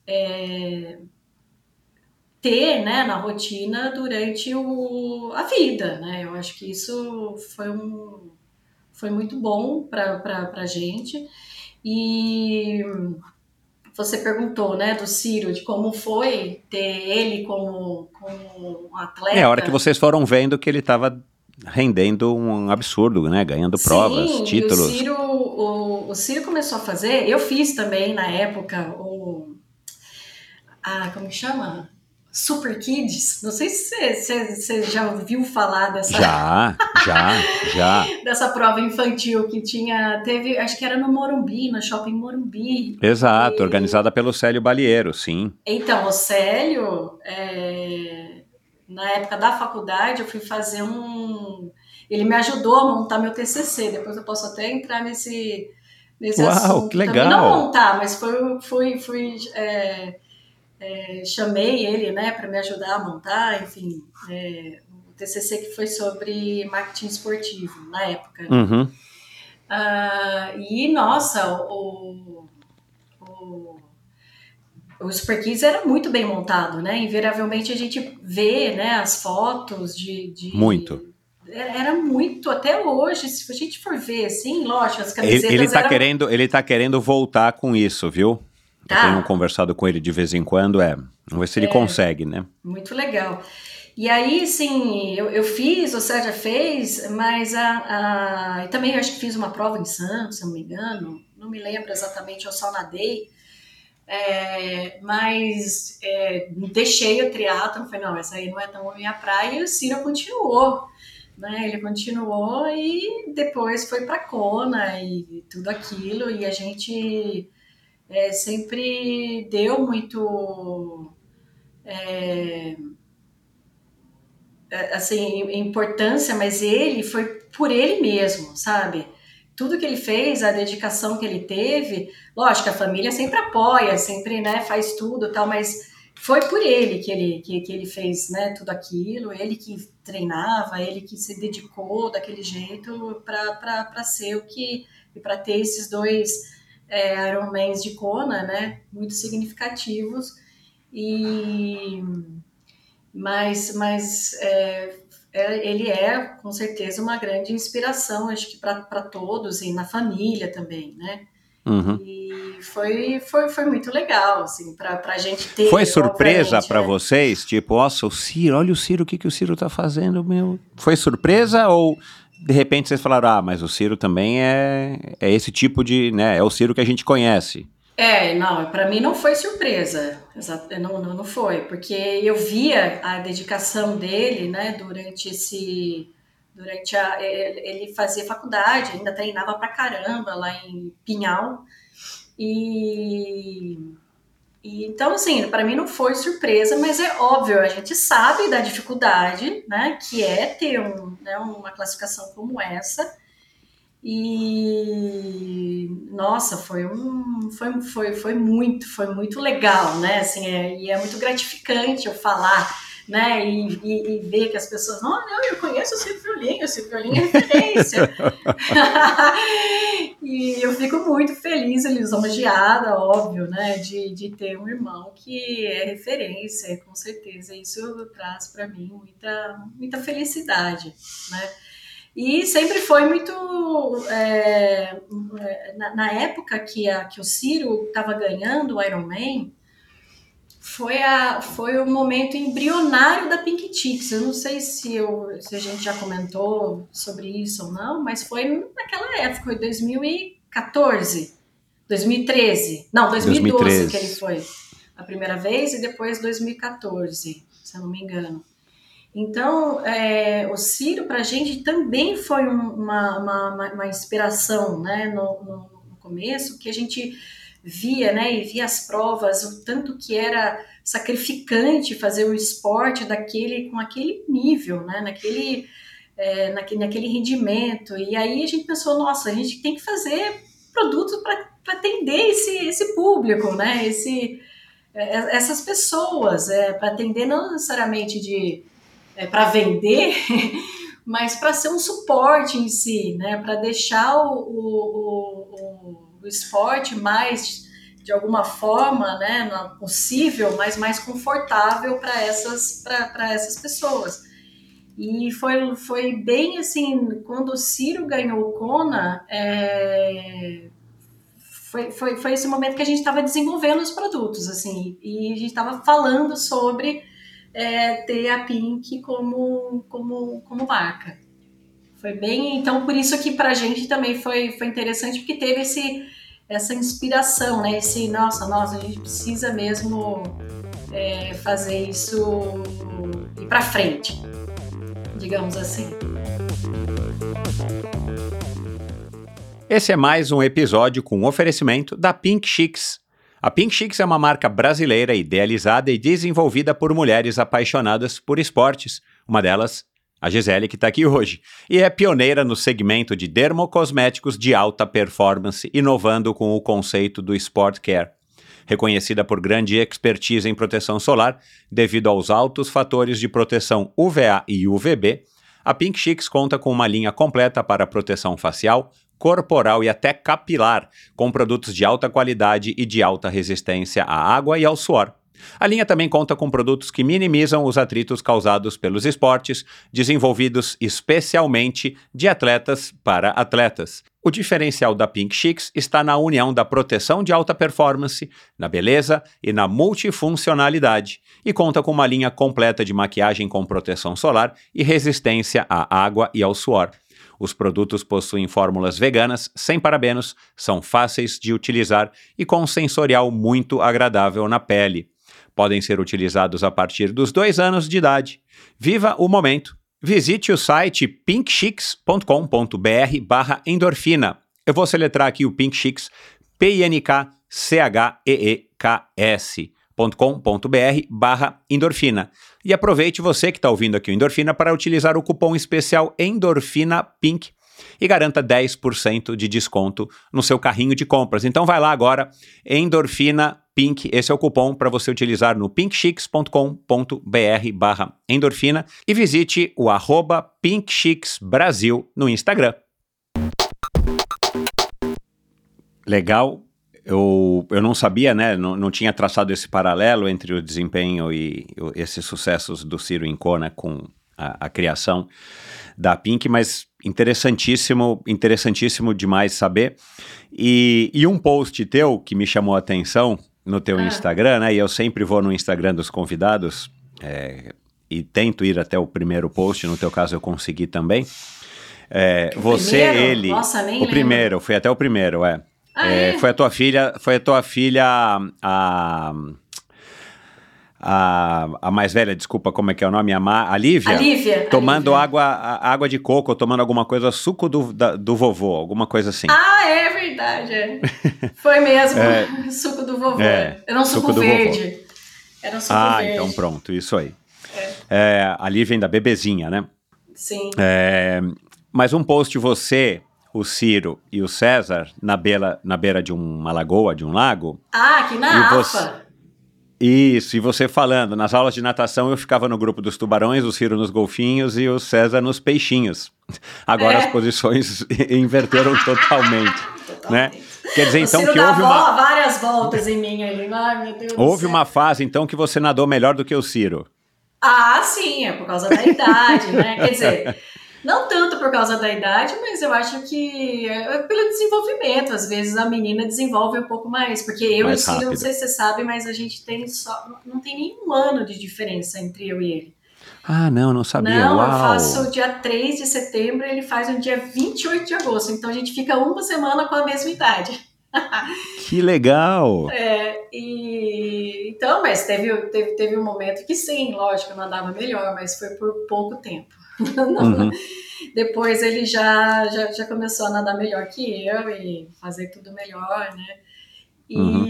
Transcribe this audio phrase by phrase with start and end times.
[0.06, 0.98] é,
[2.40, 8.36] ter, né, na rotina durante o, a vida, né, eu acho que isso foi um
[8.96, 11.28] foi muito bom para a gente.
[11.84, 12.82] E
[13.96, 19.38] você perguntou, né, do Ciro, de como foi ter ele como, como um atleta.
[19.38, 21.22] É a hora que vocês foram vendo que ele estava
[21.64, 23.44] rendendo um absurdo, né?
[23.44, 24.78] Ganhando provas, Sim, títulos.
[24.80, 29.56] O Ciro, o, o Ciro começou a fazer, eu fiz também na época o.
[30.82, 31.88] Ah, como que chama?
[32.36, 33.40] Super Kids.
[33.42, 36.12] Não sei se você, já ouviu falar dessa.
[36.12, 37.30] Já, já,
[37.74, 38.06] já.
[38.24, 42.98] dessa prova infantil que tinha, teve, acho que era no Morumbi, no Shopping Morumbi.
[43.00, 45.50] Exato, E- organizada pelo Célio Balieiro, sim.
[45.64, 48.42] Então, o Célio, é,
[48.86, 51.70] na época da faculdade, eu fui fazer um...
[52.10, 55.70] Ele me ajudou a montar meu TCC, depois eu posso até entrar nesse,
[56.20, 56.88] nesse Uau, assunto.
[56.90, 57.08] que também.
[57.14, 57.30] legal.
[57.30, 60.16] Não montar, mas foi, fui, fui é,
[60.86, 65.86] é, chamei ele, né, para me ajudar a montar, enfim, é, o TCC que foi
[65.86, 68.42] sobre marketing esportivo, na época.
[68.50, 68.90] Uhum.
[69.68, 72.46] Ah, e, nossa, o,
[73.20, 73.76] o,
[75.00, 76.96] o Super Kids era muito bem montado, né?
[76.98, 80.30] Invariavelmente a gente vê né, as fotos de.
[80.32, 81.12] de- Muito.
[81.48, 85.52] Era era muito, até hoje, se a gente for ver, assim, lógico, as Ele, camisetas
[85.54, 88.42] ele, tá eram- querendo, ele tá querendo voltar com isso, viu?
[88.88, 89.02] Eu Tá.
[89.10, 90.94] tenho conversado com ele de vez em quando, é.
[90.94, 92.46] Vamos ver se ele consegue, né?
[92.62, 93.42] Muito legal.
[93.96, 97.78] E aí, sim, eu, eu fiz, o Sérgio fez, mas a,
[98.64, 101.20] a- também eu acho que fiz uma prova em Santos, se eu não me engano,
[101.36, 103.28] não me lembro exatamente, eu só nadei,
[104.08, 109.58] É, mas é, deixei o triatlon, falei, não, essa aí não é tão minha praia,
[109.58, 110.84] e o Ciro continuou,
[111.36, 117.50] né, ele continuou e depois foi para Kona e tudo aquilo, e a gente
[118.08, 121.12] é, sempre deu muito...
[121.84, 122.76] é,
[124.92, 127.24] assim, importância, mas ele foi
[127.56, 129.06] por ele mesmo, sabe?
[129.56, 134.40] Tudo que ele fez, a dedicação que ele teve, lógico, a família sempre apoia, sempre,
[134.40, 138.54] né, faz tudo tal, mas foi por ele que ele, que, que ele fez, né,
[138.56, 144.86] tudo aquilo, ele que treinava, ele que se dedicou daquele jeito para ser o que,
[145.14, 146.55] e para ter esses dois
[146.88, 150.34] é, Ironmans de Kona, né, muito significativos,
[150.92, 152.02] e
[153.12, 154.94] mas, mas é,
[155.32, 160.52] é, ele é com certeza uma grande inspiração, acho que para todos e na família
[160.52, 161.26] também, né?
[161.66, 161.98] Uhum.
[162.00, 165.68] E foi, foi, foi muito legal, assim, para a gente ter.
[165.68, 166.86] Foi surpresa pra né?
[166.86, 167.44] vocês?
[167.44, 170.60] Tipo, nossa, o Ciro, olha o Ciro, o que, que o Ciro tá fazendo, meu?
[170.76, 171.98] Foi surpresa ou
[172.38, 176.36] de repente vocês falaram, ah, mas o Ciro também é, é esse tipo de, né,
[176.36, 177.66] é o Ciro que a gente conhece.
[177.96, 183.00] É, não, para mim não foi surpresa, Exa- não, não, não foi, porque eu via
[183.02, 186.10] a dedicação dele, né, durante esse,
[186.54, 191.64] durante a, ele fazia faculdade, ainda treinava pra caramba lá em Pinhal,
[192.38, 193.78] e,
[194.66, 198.60] e então, assim, para mim não foi surpresa, mas é óbvio, a gente sabe da
[198.60, 203.16] dificuldade, né, que é ter um, né, uma classificação como essa,
[204.02, 210.20] e nossa, foi um foi, foi, foi muito, foi muito legal, né?
[210.20, 212.72] Assim, é, e é muito gratificante eu falar,
[213.08, 213.48] né?
[213.48, 216.68] E, e, e ver que as pessoas, oh, não, eu conheço o Silvio Violinho, o
[216.68, 218.14] Silvio Violinho é referência.
[220.22, 223.78] e eu fico muito feliz e lisonjeada, óbvio, né?
[223.78, 227.54] De, de ter um irmão que é referência, com certeza.
[227.54, 230.92] Isso traz para mim muita, muita felicidade,
[231.30, 231.50] né?
[232.16, 233.30] E sempre foi muito.
[234.10, 234.98] É,
[235.76, 239.54] na, na, época que, a, que o Ciro estava ganhando o Ironman,
[240.66, 244.10] foi, a, foi o momento embrionário da Pink Chicks.
[244.10, 248.24] Eu não sei se, eu, se a gente já comentou sobre isso ou não, mas
[248.24, 251.36] foi naquela época, foi 2014,
[251.88, 252.88] 2013.
[252.92, 253.90] Não, 2012 2013.
[253.90, 254.44] que ele foi
[254.96, 258.44] a primeira vez e depois 2014, se eu não me engano.
[259.14, 265.44] Então, é, o Ciro para a gente também foi uma, uma, uma, inspiração né, no,
[265.44, 267.16] no, no, começo, que a gente
[267.66, 273.68] via, né, e via as provas, o tanto que era sacrificante fazer o esporte daquele
[273.68, 275.68] com aquele nível, né, naquele,
[276.16, 277.98] é, naquele, naquele rendimento.
[277.98, 282.68] E aí a gente pensou, nossa, a gente tem que fazer produtos para atender esse,
[282.68, 284.40] esse público, né, esse,
[284.94, 288.62] é, essas pessoas, é, para atender não necessariamente de
[289.16, 290.14] é, para vender,
[291.04, 293.38] mas para ser um suporte em si, né?
[293.38, 297.66] Para deixar o, o, o, esporte mais
[298.02, 304.22] de alguma forma, né, possível, mas mais confortável para essas, para essas pessoas.
[304.96, 310.70] E foi, foi bem assim, quando o Ciro ganhou o Kona, é,
[311.76, 315.36] foi, foi, foi esse momento que a gente estava desenvolvendo os produtos, assim, e a
[315.36, 317.02] gente estava falando sobre
[317.52, 321.18] é, ter a Pink como, como, como marca.
[321.96, 325.62] Foi bem, então por isso que para a gente também foi, foi interessante, porque teve
[325.62, 326.06] esse,
[326.48, 327.78] essa inspiração, né?
[327.78, 330.22] Esse, nossa, nossa, a gente precisa mesmo
[330.92, 332.62] é, fazer isso
[333.40, 334.20] ir para frente,
[335.18, 335.90] digamos assim.
[339.68, 343.00] Esse é mais um episódio com um oferecimento da Pink Chicks
[343.46, 349.00] a Pink Chicks é uma marca brasileira idealizada e desenvolvida por mulheres apaixonadas por esportes.
[349.28, 349.84] Uma delas,
[350.26, 354.84] a Gisele, que está aqui hoje, e é pioneira no segmento de dermocosméticos de alta
[354.84, 358.10] performance, inovando com o conceito do Sport Care.
[358.66, 361.38] Reconhecida por grande expertise em proteção solar,
[361.70, 365.22] devido aos altos fatores de proteção UVA e UVB,
[365.64, 370.90] a Pink Chicks conta com uma linha completa para proteção facial, corporal e até capilar,
[371.14, 375.12] com produtos de alta qualidade e de alta resistência à água e ao suor.
[375.58, 381.96] A linha também conta com produtos que minimizam os atritos causados pelos esportes, desenvolvidos especialmente
[382.14, 384.02] de atletas para atletas.
[384.26, 389.22] O diferencial da Pink Chicks está na união da proteção de alta performance, na beleza
[389.40, 394.82] e na multifuncionalidade, e conta com uma linha completa de maquiagem com proteção solar e
[394.82, 396.90] resistência à água e ao suor.
[397.38, 403.30] Os produtos possuem fórmulas veganas, sem parabenos, são fáceis de utilizar e com um sensorial
[403.30, 405.08] muito agradável na pele.
[405.56, 408.40] Podem ser utilizados a partir dos dois anos de idade.
[408.78, 409.74] Viva o momento!
[410.02, 414.38] Visite o site pinkchicks.com.br barra endorfina.
[414.66, 416.10] Eu vou soletrar aqui o Pink Chicks,
[416.58, 417.32] P-I-N-K-C-H-E-E-K-S
[420.14, 422.30] com.br barra endorfina.
[422.64, 427.02] E aproveite você que está ouvindo aqui o Endorfina para utilizar o cupom especial Endorfina
[427.02, 427.50] Pink
[428.00, 431.44] e garanta 10% de desconto no seu carrinho de compras.
[431.44, 432.30] Então vai lá agora,
[432.64, 436.50] Endorfina Pink, esse é o cupom para você utilizar no pinkchicks.com.br
[437.74, 440.50] barra endorfina e visite o arroba
[441.42, 442.72] Brasil no Instagram.
[446.06, 446.62] Legal,
[447.04, 448.56] eu, eu não sabia, né?
[448.56, 453.68] Não, não tinha traçado esse paralelo entre o desempenho e esses sucessos do Ciro Incona
[453.68, 454.08] com
[454.38, 455.28] a, a, criação
[455.96, 459.96] da Pink, mas interessantíssimo, interessantíssimo demais saber.
[460.52, 464.02] E, e um post teu que me chamou a atenção no teu ah.
[464.02, 464.74] Instagram, né?
[464.74, 467.72] E eu sempre vou no Instagram dos convidados é,
[468.10, 471.26] e tento ir até o primeiro post, no teu caso eu consegui também.
[472.10, 473.18] É, você, primeiro?
[473.18, 473.48] ele.
[473.48, 474.10] Nossa, nem o lembro.
[474.10, 475.60] primeiro, fui até o primeiro, é.
[475.94, 476.38] Ah, é, é?
[476.38, 479.34] Foi a tua filha, foi a tua filha a, a,
[480.98, 483.32] a mais velha, desculpa, como é que é o nome?
[483.32, 484.14] A, Ma, a Lívia?
[484.14, 484.66] A Lívia.
[484.70, 485.24] Tomando a Lívia.
[485.24, 489.30] água, a, água de coco, tomando alguma coisa, suco do, da, do vovô, alguma coisa
[489.30, 489.46] assim.
[489.50, 490.72] Ah, é verdade.
[490.72, 491.00] É.
[491.56, 493.40] Foi mesmo, é, suco do vovô.
[493.40, 495.00] É, Era um suco, suco verde.
[495.62, 496.32] Era um suco ah, verde.
[496.32, 497.34] então pronto, isso aí.
[497.76, 497.92] É.
[498.08, 499.84] é a Lívia ainda bebezinha, né?
[500.34, 500.70] Sim.
[500.78, 501.40] É,
[501.92, 506.72] mas um post você o Ciro e o César na beira, na beira de uma
[506.72, 507.80] lagoa, de um lago.
[507.90, 509.25] Ah, aqui na AFA.
[509.98, 513.72] Isso, e você falando, nas aulas de natação eu ficava no grupo dos tubarões, o
[513.72, 516.30] Ciro nos golfinhos e o César nos peixinhos.
[516.86, 517.16] Agora é.
[517.24, 519.72] as posições inverteram totalmente,
[520.06, 520.50] totalmente, né?
[520.94, 523.68] Quer dizer, então que houve uma várias voltas em mim ali.
[523.72, 527.06] Ai, meu Deus Houve uma fase então que você nadou melhor do que o Ciro.
[527.60, 529.96] Ah, sim, é por causa da idade, né?
[529.96, 530.56] Quer dizer,
[531.06, 535.32] Não tanto por causa da idade, mas eu acho que é pelo desenvolvimento.
[535.32, 538.36] Às vezes a menina desenvolve um pouco mais, porque eu Mais e o Ciro, não
[538.36, 540.40] sei se você sabe, mas a gente tem só.
[540.44, 542.96] Não tem nenhum ano de diferença entre eu e ele.
[543.44, 544.34] Ah, não, não sabia.
[544.34, 544.66] Não, Uau.
[544.66, 548.50] eu faço dia 3 de setembro, ele faz no dia 28 de agosto.
[548.50, 550.86] Então a gente fica uma semana com a mesma idade.
[551.88, 552.90] Que legal.
[552.90, 558.34] É, e então, mas teve, teve, teve um momento que sim, lógico, eu nadava melhor,
[558.34, 559.72] mas foi por pouco tempo.
[560.16, 560.70] Uhum.
[561.34, 566.34] Depois ele já, já, já começou a nadar melhor que eu e fazer tudo melhor,
[566.34, 566.58] né?
[567.28, 567.66] E, Uhum.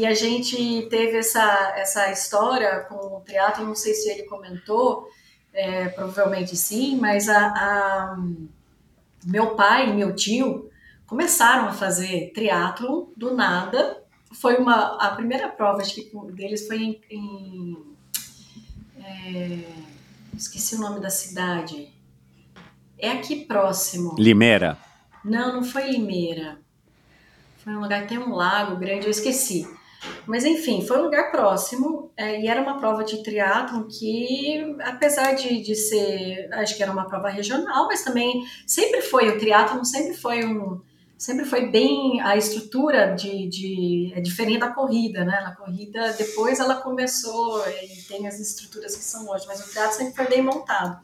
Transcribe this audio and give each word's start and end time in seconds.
e 0.00 0.06
a 0.06 0.14
gente 0.14 0.86
teve 0.88 1.18
essa, 1.18 1.74
essa 1.76 2.10
história 2.12 2.80
com 2.88 3.16
o 3.16 3.20
triatlo, 3.20 3.66
não 3.66 3.74
sei 3.74 3.92
se 3.94 4.08
ele 4.10 4.22
comentou, 4.24 5.08
é, 5.52 5.88
provavelmente 5.88 6.56
sim, 6.56 6.96
mas 6.96 7.28
a, 7.28 7.46
a- 7.48 8.16
meu 9.24 9.54
pai 9.56 9.88
e 9.90 9.92
meu 9.94 10.14
tio 10.14 10.70
começaram 11.06 11.66
a 11.68 11.72
fazer 11.72 12.30
triatlo 12.34 13.12
do 13.16 13.34
nada. 13.34 14.02
Foi 14.40 14.56
uma 14.56 14.96
a 15.00 15.10
primeira 15.14 15.48
prova 15.48 15.82
que 15.82 16.10
deles 16.32 16.66
foi 16.66 16.76
em, 16.82 17.00
em 17.10 17.76
é, 19.02 19.60
esqueci 20.36 20.74
o 20.74 20.80
nome 20.80 21.00
da 21.00 21.10
cidade. 21.10 21.92
É 22.98 23.10
aqui 23.10 23.44
próximo. 23.44 24.14
Limeira. 24.18 24.78
Não, 25.24 25.54
não 25.54 25.64
foi 25.64 25.90
Limeira. 25.90 26.58
Foi 27.58 27.74
um 27.74 27.80
lugar 27.80 28.02
que 28.02 28.08
tem 28.08 28.18
um 28.18 28.34
lago 28.34 28.76
grande, 28.76 29.06
eu 29.06 29.10
esqueci. 29.10 29.66
Mas 30.26 30.44
enfim, 30.44 30.86
foi 30.86 30.98
um 30.98 31.04
lugar 31.04 31.30
próximo 31.30 32.12
é, 32.16 32.40
e 32.40 32.46
era 32.46 32.60
uma 32.60 32.78
prova 32.78 33.04
de 33.04 33.22
triatlon 33.22 33.84
que, 33.84 34.76
apesar 34.82 35.32
de, 35.32 35.62
de 35.62 35.74
ser, 35.74 36.48
acho 36.52 36.76
que 36.76 36.82
era 36.82 36.92
uma 36.92 37.06
prova 37.06 37.30
regional, 37.30 37.86
mas 37.86 38.04
também 38.04 38.44
sempre 38.66 39.00
foi, 39.00 39.30
o 39.30 39.38
triatlon 39.38 39.82
sempre 39.82 40.14
foi 40.14 40.44
um, 40.44 40.80
sempre 41.24 41.46
foi 41.46 41.70
bem, 41.70 42.20
a 42.20 42.36
estrutura 42.36 43.14
de, 43.14 43.48
de 43.48 44.12
é 44.14 44.20
diferente 44.20 44.58
da 44.58 44.68
corrida, 44.68 45.24
né? 45.24 45.40
Na 45.40 45.56
corrida, 45.56 46.12
depois 46.12 46.60
ela 46.60 46.82
começou 46.82 47.66
e 47.66 48.02
tem 48.02 48.26
as 48.28 48.38
estruturas 48.38 48.94
que 48.94 49.02
são 49.02 49.26
hoje, 49.30 49.46
mas 49.46 49.58
o 49.58 49.70
triatlon 49.70 49.92
sempre 49.96 50.14
foi 50.14 50.28
bem 50.28 50.42
montado. 50.42 51.02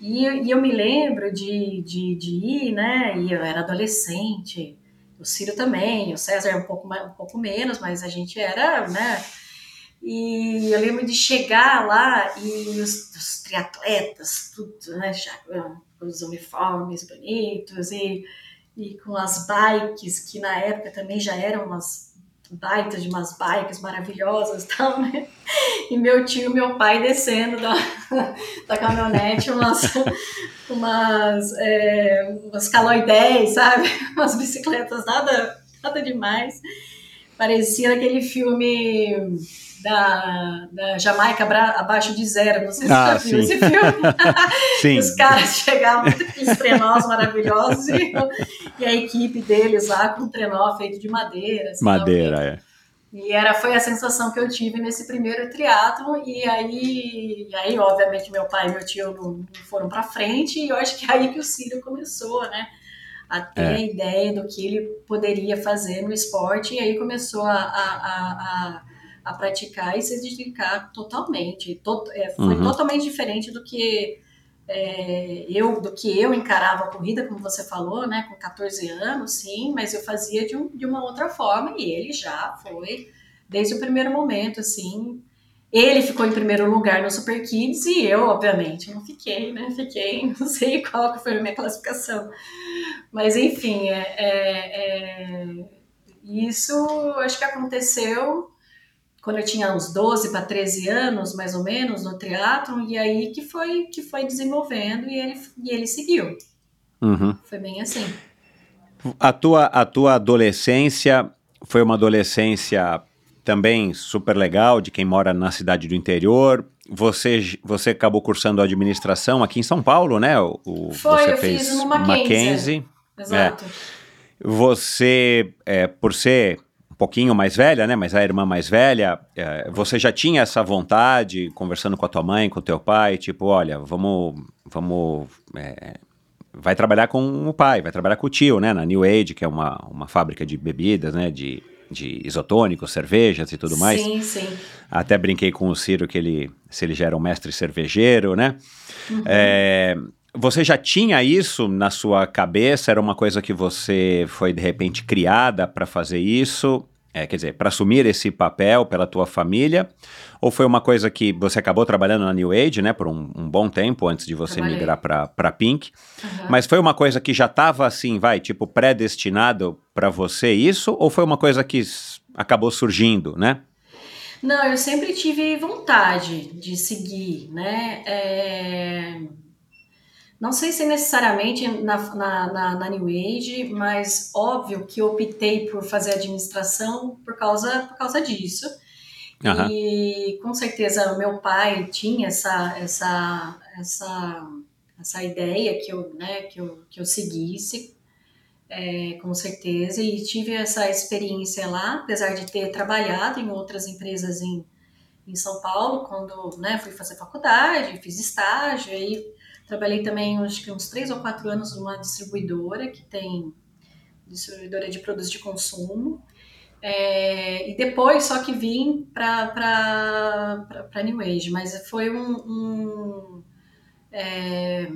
E, 0.00 0.24
e 0.24 0.50
eu 0.52 0.62
me 0.62 0.70
lembro 0.70 1.32
de, 1.32 1.82
de, 1.82 2.14
de 2.14 2.30
ir, 2.30 2.72
né? 2.74 3.18
E 3.18 3.32
eu 3.32 3.42
era 3.42 3.62
adolescente, 3.62 4.78
o 5.18 5.24
Ciro 5.24 5.56
também, 5.56 6.14
o 6.14 6.18
César 6.18 6.56
um 6.56 6.62
pouco, 6.62 6.86
mais, 6.86 7.04
um 7.04 7.14
pouco 7.14 7.36
menos, 7.36 7.80
mas 7.80 8.04
a 8.04 8.08
gente 8.08 8.38
era, 8.38 8.86
né? 8.86 9.20
E 10.00 10.70
eu 10.72 10.78
lembro 10.78 11.04
de 11.04 11.12
chegar 11.12 11.88
lá 11.88 12.38
e 12.38 12.80
os, 12.80 13.10
os 13.16 13.42
triatletas, 13.42 14.52
tudo, 14.54 14.96
né? 14.96 15.10
Os 16.00 16.22
uniformes 16.22 17.02
bonitos 17.04 17.90
e, 17.90 18.22
e 18.76 18.98
com 18.98 19.16
as 19.16 19.46
bikes, 19.46 20.20
que 20.30 20.40
na 20.40 20.58
época 20.58 20.90
também 20.90 21.20
já 21.20 21.34
eram 21.34 21.66
umas 21.66 22.14
baitas 22.50 23.02
de 23.02 23.08
umas 23.08 23.36
bikes 23.36 23.80
maravilhosas 23.80 24.64
e 24.64 24.68
tal, 24.68 25.00
né? 25.00 25.26
E 25.90 25.96
meu 25.96 26.24
tio 26.24 26.50
e 26.50 26.54
meu 26.54 26.76
pai 26.76 27.02
descendo 27.02 27.60
da, 27.60 27.74
da 28.66 28.76
caminhonete, 28.76 29.50
umas, 29.50 29.94
umas, 30.68 31.52
é, 31.58 32.38
umas 32.44 32.68
Caloi 32.68 33.04
10, 33.04 33.50
sabe? 33.50 33.88
Umas 34.14 34.36
bicicletas, 34.36 35.04
nada, 35.04 35.60
nada 35.82 36.02
demais. 36.02 36.60
Parecia 37.36 37.92
aquele 37.92 38.22
filme 38.22 39.38
da, 39.84 40.66
da 40.72 40.98
Jamaica 40.98 41.44
abaixo 41.44 42.16
de 42.16 42.26
zero, 42.26 42.64
não 42.64 42.72
sei 42.72 42.86
se 42.86 42.92
ah, 42.92 43.18
você 43.18 43.28
já 43.28 43.36
viu 43.36 43.46
sim. 43.46 43.52
esse 43.52 43.58
filme. 44.80 44.98
Os 44.98 45.14
caras 45.14 45.56
chegavam 45.58 46.10
com 46.10 46.22
aqueles 46.22 46.56
trenós 46.56 47.06
maravilhosos 47.06 47.88
e, 47.88 48.14
e, 48.78 48.84
a 48.84 48.94
equipe 48.94 49.42
deles 49.42 49.86
lá 49.88 50.08
com 50.08 50.22
um 50.22 50.28
trenó 50.28 50.74
feito 50.78 50.98
de 50.98 51.06
madeira. 51.06 51.70
Assim, 51.70 51.84
Madeira, 51.84 52.42
é. 52.42 52.58
E 53.12 53.30
era, 53.30 53.52
foi 53.52 53.74
a 53.74 53.80
sensação 53.80 54.32
que 54.32 54.40
eu 54.40 54.48
tive 54.48 54.80
nesse 54.80 55.06
primeiro 55.06 55.50
triatlo 55.50 56.22
e 56.26 56.48
aí, 56.48 57.46
e 57.48 57.54
aí, 57.54 57.78
obviamente, 57.78 58.32
meu 58.32 58.46
pai 58.46 58.68
e 58.68 58.72
meu 58.72 58.84
tio 58.86 59.12
não, 59.12 59.32
não 59.32 59.46
foram 59.68 59.88
para 59.88 60.02
frente 60.02 60.58
e 60.58 60.70
eu 60.70 60.76
acho 60.76 60.98
que 60.98 61.04
é 61.04 61.14
aí 61.14 61.32
que 61.32 61.38
o 61.38 61.44
Círio 61.44 61.82
começou, 61.82 62.42
né? 62.48 62.66
A 63.28 63.42
ter 63.42 63.60
é. 63.60 63.74
a 63.74 63.80
ideia 63.80 64.32
do 64.32 64.48
que 64.48 64.66
ele 64.66 64.80
poderia 65.06 65.62
fazer 65.62 66.00
no 66.02 66.12
esporte 66.12 66.74
e 66.74 66.80
aí 66.80 66.98
começou 66.98 67.42
a, 67.42 67.52
a, 67.52 67.56
a, 67.56 68.80
a 68.80 68.93
praticar 69.32 69.96
e 69.96 70.02
se 70.02 70.20
dedicar 70.20 70.92
totalmente. 70.92 71.76
To, 71.76 72.04
é, 72.12 72.30
foi 72.30 72.54
uhum. 72.54 72.62
totalmente 72.62 73.04
diferente 73.04 73.50
do 73.50 73.64
que 73.64 74.20
é, 74.66 75.46
eu 75.48 75.80
do 75.80 75.92
que 75.92 76.20
eu 76.20 76.32
encarava 76.32 76.84
a 76.84 76.88
corrida, 76.88 77.26
como 77.26 77.40
você 77.40 77.64
falou, 77.64 78.06
né, 78.06 78.26
com 78.28 78.36
14 78.36 78.88
anos, 78.88 79.32
sim, 79.32 79.72
mas 79.74 79.92
eu 79.94 80.02
fazia 80.02 80.46
de, 80.46 80.56
um, 80.56 80.68
de 80.74 80.86
uma 80.86 81.02
outra 81.02 81.28
forma 81.28 81.74
e 81.78 81.92
ele 81.92 82.12
já 82.12 82.58
foi 82.62 83.10
desde 83.48 83.74
o 83.74 83.80
primeiro 83.80 84.10
momento, 84.10 84.60
assim. 84.60 85.22
Ele 85.70 86.02
ficou 86.02 86.24
em 86.24 86.32
primeiro 86.32 86.70
lugar 86.70 87.02
no 87.02 87.10
Super 87.10 87.42
Kids 87.42 87.84
e 87.86 88.06
eu, 88.06 88.28
obviamente, 88.28 88.94
não 88.94 89.04
fiquei, 89.04 89.52
né? 89.52 89.70
Fiquei, 89.74 90.32
não 90.38 90.46
sei 90.46 90.82
qual 90.82 91.12
que 91.12 91.22
foi 91.22 91.36
a 91.36 91.42
minha 91.42 91.54
classificação. 91.54 92.30
Mas, 93.10 93.36
enfim, 93.36 93.88
é, 93.88 94.14
é, 94.16 94.82
é, 94.82 95.64
isso 96.22 96.74
acho 97.18 97.38
que 97.38 97.44
aconteceu 97.44 98.53
quando 99.24 99.38
eu 99.38 99.44
tinha 99.44 99.74
uns 99.74 99.90
12 99.90 100.30
para 100.30 100.42
13 100.42 100.88
anos, 100.90 101.34
mais 101.34 101.54
ou 101.54 101.64
menos, 101.64 102.04
no 102.04 102.18
triatlon, 102.18 102.84
e 102.86 102.98
aí 102.98 103.32
que 103.32 103.40
foi 103.40 103.84
que 103.84 104.02
foi 104.02 104.26
desenvolvendo 104.26 105.08
e 105.08 105.18
ele, 105.18 105.40
e 105.62 105.74
ele 105.74 105.86
seguiu. 105.86 106.36
Uhum. 107.00 107.34
Foi 107.44 107.58
bem 107.58 107.80
assim. 107.80 108.04
A 109.18 109.32
tua, 109.32 109.64
a 109.64 109.84
tua 109.86 110.14
adolescência 110.14 111.30
foi 111.62 111.82
uma 111.82 111.94
adolescência 111.94 113.02
também 113.42 113.94
super 113.94 114.36
legal, 114.36 114.80
de 114.80 114.90
quem 114.90 115.04
mora 115.06 115.32
na 115.32 115.50
cidade 115.50 115.88
do 115.88 115.94
interior. 115.94 116.66
Você, 116.88 117.58
você 117.62 117.90
acabou 117.90 118.20
cursando 118.20 118.60
administração 118.60 119.42
aqui 119.42 119.58
em 119.58 119.62
São 119.62 119.82
Paulo, 119.82 120.20
né? 120.20 120.38
O, 120.38 120.60
o 120.66 120.92
foi, 120.92 121.22
você 121.22 121.32
eu 121.32 121.36
fez 121.38 121.68
fiz 121.68 121.76
no 121.78 121.86
Mackenzie. 121.86 122.18
Mackenzie. 122.18 122.84
Exato. 123.18 123.64
É. 123.64 123.68
Você, 124.46 125.54
é, 125.64 125.86
por 125.86 126.12
ser 126.12 126.60
pouquinho 127.04 127.34
mais 127.34 127.54
velha, 127.54 127.86
né? 127.86 127.94
Mas 127.94 128.14
a 128.14 128.24
irmã 128.24 128.46
mais 128.46 128.66
velha, 128.68 129.18
é, 129.36 129.70
você 129.70 129.98
já 129.98 130.10
tinha 130.10 130.40
essa 130.40 130.62
vontade, 130.62 131.50
conversando 131.54 131.98
com 131.98 132.06
a 132.06 132.08
tua 132.08 132.22
mãe, 132.22 132.48
com 132.48 132.60
o 132.60 132.62
teu 132.62 132.80
pai, 132.80 133.18
tipo, 133.18 133.44
olha, 133.44 133.78
vamos, 133.78 134.42
vamos, 134.64 135.28
é, 135.54 135.96
vai 136.52 136.74
trabalhar 136.74 137.08
com 137.08 137.46
o 137.46 137.52
pai, 137.52 137.82
vai 137.82 137.92
trabalhar 137.92 138.16
com 138.16 138.26
o 138.26 138.30
tio, 138.30 138.58
né? 138.58 138.72
Na 138.72 138.86
New 138.86 139.04
Age, 139.04 139.34
que 139.34 139.44
é 139.44 139.48
uma, 139.48 139.76
uma 139.90 140.08
fábrica 140.08 140.46
de 140.46 140.56
bebidas, 140.56 141.14
né? 141.14 141.30
De, 141.30 141.62
de 141.90 142.22
isotônicos, 142.24 142.90
cervejas 142.90 143.52
e 143.52 143.58
tudo 143.58 143.76
mais. 143.76 144.00
Sim, 144.00 144.22
sim. 144.22 144.48
Até 144.90 145.18
brinquei 145.18 145.52
com 145.52 145.68
o 145.68 145.76
Ciro 145.76 146.08
que 146.08 146.16
ele, 146.16 146.50
se 146.70 146.86
ele 146.86 146.94
já 146.94 147.06
era 147.06 147.16
um 147.16 147.20
mestre 147.20 147.52
cervejeiro, 147.52 148.34
né? 148.34 148.56
Uhum. 149.10 149.22
É, 149.26 149.94
você 150.34 150.64
já 150.64 150.78
tinha 150.78 151.22
isso 151.22 151.68
na 151.68 151.90
sua 151.90 152.26
cabeça? 152.26 152.90
Era 152.90 153.00
uma 153.00 153.14
coisa 153.14 153.42
que 153.42 153.52
você 153.52 154.24
foi 154.26 154.54
de 154.54 154.62
repente 154.62 155.04
criada 155.04 155.66
para 155.68 155.84
fazer 155.84 156.18
isso? 156.18 156.88
É, 157.16 157.28
quer 157.28 157.36
dizer, 157.36 157.54
para 157.54 157.68
assumir 157.68 158.04
esse 158.06 158.28
papel 158.28 158.84
pela 158.84 159.06
tua 159.06 159.24
família? 159.24 159.88
Ou 160.40 160.50
foi 160.50 160.66
uma 160.66 160.80
coisa 160.80 161.08
que 161.08 161.32
você 161.32 161.60
acabou 161.60 161.86
trabalhando 161.86 162.24
na 162.24 162.34
New 162.34 162.50
Age, 162.50 162.82
né, 162.82 162.92
por 162.92 163.06
um, 163.06 163.30
um 163.36 163.48
bom 163.48 163.68
tempo 163.68 164.08
antes 164.08 164.26
de 164.26 164.34
você 164.34 164.54
Trabalhei. 164.54 164.78
migrar 164.78 164.98
para 164.98 165.52
Pink? 165.52 165.92
Uhum. 166.22 166.46
Mas 166.50 166.66
foi 166.66 166.78
uma 166.80 166.92
coisa 166.92 167.20
que 167.20 167.32
já 167.32 167.46
estava 167.46 167.86
assim, 167.86 168.18
vai, 168.18 168.40
tipo, 168.40 168.66
predestinado 168.66 169.78
para 169.94 170.10
você 170.10 170.52
isso? 170.52 170.96
Ou 170.98 171.08
foi 171.08 171.22
uma 171.22 171.36
coisa 171.36 171.62
que 171.62 171.80
acabou 172.34 172.72
surgindo, 172.72 173.36
né? 173.38 173.60
Não, 174.42 174.64
eu 174.64 174.76
sempre 174.76 175.14
tive 175.14 175.56
vontade 175.56 176.52
de 176.52 176.76
seguir, 176.76 177.48
né? 177.52 178.02
É... 178.04 179.20
Não 180.44 180.52
sei 180.52 180.72
se 180.72 180.84
necessariamente 180.84 181.66
na, 181.66 181.96
na, 182.14 182.52
na, 182.52 182.74
na, 182.74 182.90
New 182.90 183.06
Age, 183.06 183.64
mas 183.64 184.30
óbvio 184.34 184.84
que 184.84 185.00
optei 185.00 185.70
por 185.70 185.82
fazer 185.82 186.12
administração 186.12 187.18
por 187.24 187.34
causa, 187.34 187.86
por 187.88 187.96
causa 187.96 188.20
disso. 188.20 188.68
Uhum. 189.42 189.70
E 189.70 190.38
com 190.42 190.52
certeza 190.52 191.14
o 191.14 191.16
meu 191.16 191.38
pai 191.38 191.86
tinha 191.86 192.28
essa, 192.28 192.76
essa, 192.78 193.58
essa, 193.78 194.46
essa 195.00 195.24
ideia 195.24 195.82
que 195.82 195.90
eu, 195.90 196.14
né, 196.14 196.42
que 196.42 196.60
eu, 196.60 196.84
que 196.90 197.00
eu 197.00 197.06
seguisse, 197.06 197.96
é, 198.68 199.14
com 199.22 199.32
certeza, 199.32 200.02
e 200.02 200.22
tive 200.24 200.52
essa 200.52 200.90
experiência 200.90 201.66
lá, 201.66 202.00
apesar 202.02 202.34
de 202.34 202.52
ter 202.52 202.70
trabalhado 202.70 203.40
em 203.40 203.48
outras 203.48 203.86
empresas 203.86 204.42
em, 204.42 204.62
em 205.26 205.36
São 205.36 205.62
Paulo, 205.62 206.04
quando 206.04 206.58
né, 206.58 206.78
fui 206.78 206.92
fazer 206.92 207.16
faculdade, 207.16 207.98
fiz 208.02 208.20
estágio, 208.20 208.92
aí 208.92 209.32
Trabalhei 209.66 210.02
também, 210.02 210.38
acho 210.38 210.62
que 210.62 210.70
uns 210.70 210.88
três 210.88 211.10
ou 211.10 211.20
quatro 211.20 211.48
anos 211.48 211.76
numa 211.76 211.96
distribuidora 211.96 212.88
que 212.88 213.02
tem 213.02 213.52
distribuidora 214.26 214.90
de 214.90 214.98
produtos 214.98 215.30
de 215.30 215.38
consumo. 215.38 216.22
É, 216.82 217.70
e 217.70 217.76
depois 217.76 218.24
só 218.24 218.42
que 218.42 218.52
vim 218.52 219.08
para 219.14 220.66
New 221.02 221.20
Age, 221.20 221.50
mas 221.50 221.88
foi 221.88 222.10
um, 222.10 222.34
um 222.36 223.42
é, 224.12 224.90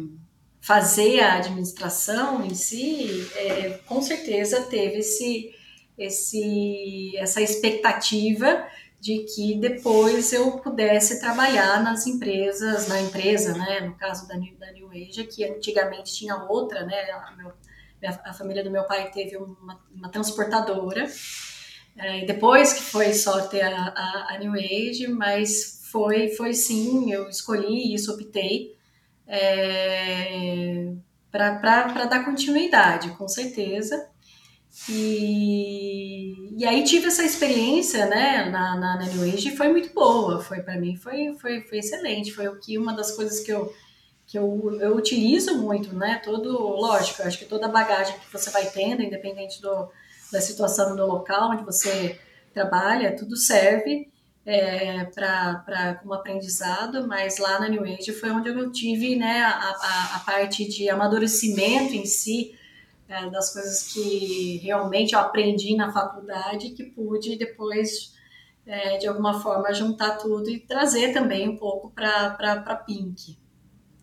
fazer 0.61 1.21
a 1.21 1.37
administração 1.37 2.45
em 2.45 2.55
si, 2.55 3.27
é, 3.35 3.81
com 3.87 4.03
certeza 4.03 4.65
teve 4.65 4.99
esse, 4.99 5.51
esse, 5.97 7.17
essa 7.17 7.41
expectativa 7.41 8.67
de 9.01 9.21
que 9.21 9.55
depois 9.61 10.33
eu 10.33 10.59
pudesse 10.59 11.21
trabalhar 11.21 11.83
nas 11.83 12.07
empresas, 12.07 12.89
na 12.89 13.01
empresa, 13.01 13.53
né, 13.57 13.81
no 13.81 13.95
caso 13.95 14.27
da 14.27 14.37
New, 14.37 14.57
da 14.57 14.73
New 14.73 14.91
Age, 14.91 15.25
que 15.25 15.45
antigamente 15.45 16.13
tinha 16.13 16.37
outra, 16.37 16.85
né, 16.85 17.11
a, 17.13 17.35
meu, 17.37 17.53
a 18.25 18.33
família 18.33 18.65
do 18.65 18.71
meu 18.71 18.85
pai 18.85 19.11
teve 19.11 19.37
uma, 19.37 19.81
uma 19.95 20.09
transportadora, 20.09 21.07
é, 21.97 22.25
depois 22.25 22.73
que 22.73 22.83
foi 22.83 23.13
só 23.13 23.41
ter 23.47 23.63
a, 23.63 23.89
a, 23.89 24.35
a, 24.35 24.39
New 24.39 24.55
Age, 24.55 25.09
mas 25.09 25.81
foi, 25.91 26.29
foi 26.29 26.53
sim, 26.53 27.13
eu 27.13 27.29
escolhi 27.29 27.95
isso, 27.95 28.13
optei 28.13 28.77
é, 29.27 30.93
para 31.31 32.05
dar 32.07 32.25
continuidade, 32.25 33.11
com 33.11 33.29
certeza. 33.29 34.09
E, 34.89 36.55
e 36.57 36.65
aí 36.65 36.85
tive 36.85 37.07
essa 37.07 37.23
experiência 37.23 38.07
né, 38.07 38.49
na, 38.51 38.77
na, 38.77 38.97
na 38.97 39.07
New 39.07 39.23
Age 39.23 39.49
e 39.49 39.57
foi 39.57 39.69
muito 39.69 39.93
boa, 39.93 40.41
foi 40.41 40.61
para 40.61 40.79
mim, 40.79 40.97
foi, 40.97 41.35
foi, 41.41 41.63
foi 41.63 41.79
excelente, 41.79 42.33
foi 42.33 42.49
o 42.49 42.59
que 42.59 42.79
uma 42.79 42.95
das 42.95 43.13
coisas 43.13 43.41
que 43.41 43.53
eu 43.53 43.73
que 44.29 44.39
eu, 44.39 44.79
eu 44.79 44.95
utilizo 44.95 45.57
muito, 45.57 45.97
né? 45.97 46.21
Todo, 46.23 46.53
lógico, 46.59 47.23
acho 47.23 47.39
que 47.39 47.47
toda 47.47 47.65
a 47.65 47.71
bagagem 47.71 48.15
que 48.19 48.31
você 48.31 48.51
vai 48.51 48.67
tendo, 48.67 49.03
independente 49.03 49.59
do, 49.63 49.89
da 50.31 50.39
situação 50.39 50.95
do 50.95 51.07
local 51.07 51.53
onde 51.53 51.65
você 51.65 52.21
trabalha, 52.53 53.17
tudo 53.17 53.39
serve 53.39 54.07
é, 54.45 55.05
para 55.05 55.99
como 56.03 56.13
aprendizado, 56.13 57.07
mas 57.09 57.39
lá 57.39 57.59
na 57.59 57.69
New 57.69 57.85
Age 57.85 58.13
foi 58.13 58.31
onde 58.31 58.51
eu 58.51 58.71
tive 58.71 59.17
né, 59.17 59.41
a, 59.41 59.51
a, 59.51 60.17
a 60.17 60.19
parte 60.21 60.69
de 60.69 60.91
amadurecimento 60.91 61.95
em 61.95 62.05
si, 62.05 62.55
é, 63.09 63.31
das 63.31 63.53
coisas 63.53 63.93
que 63.93 64.59
realmente 64.59 65.15
eu 65.15 65.19
aprendi 65.19 65.75
na 65.75 65.93
faculdade 65.93 66.71
que 66.71 66.85
pude 66.85 67.37
depois, 67.37 68.15
é, 68.67 68.99
de 68.99 69.07
alguma 69.07 69.41
forma, 69.41 69.73
juntar 69.73 70.17
tudo 70.19 70.51
e 70.51 70.61
trazer 70.61 71.13
também 71.13 71.49
um 71.49 71.57
pouco 71.57 71.91
para 71.91 72.83
Pink 72.87 73.39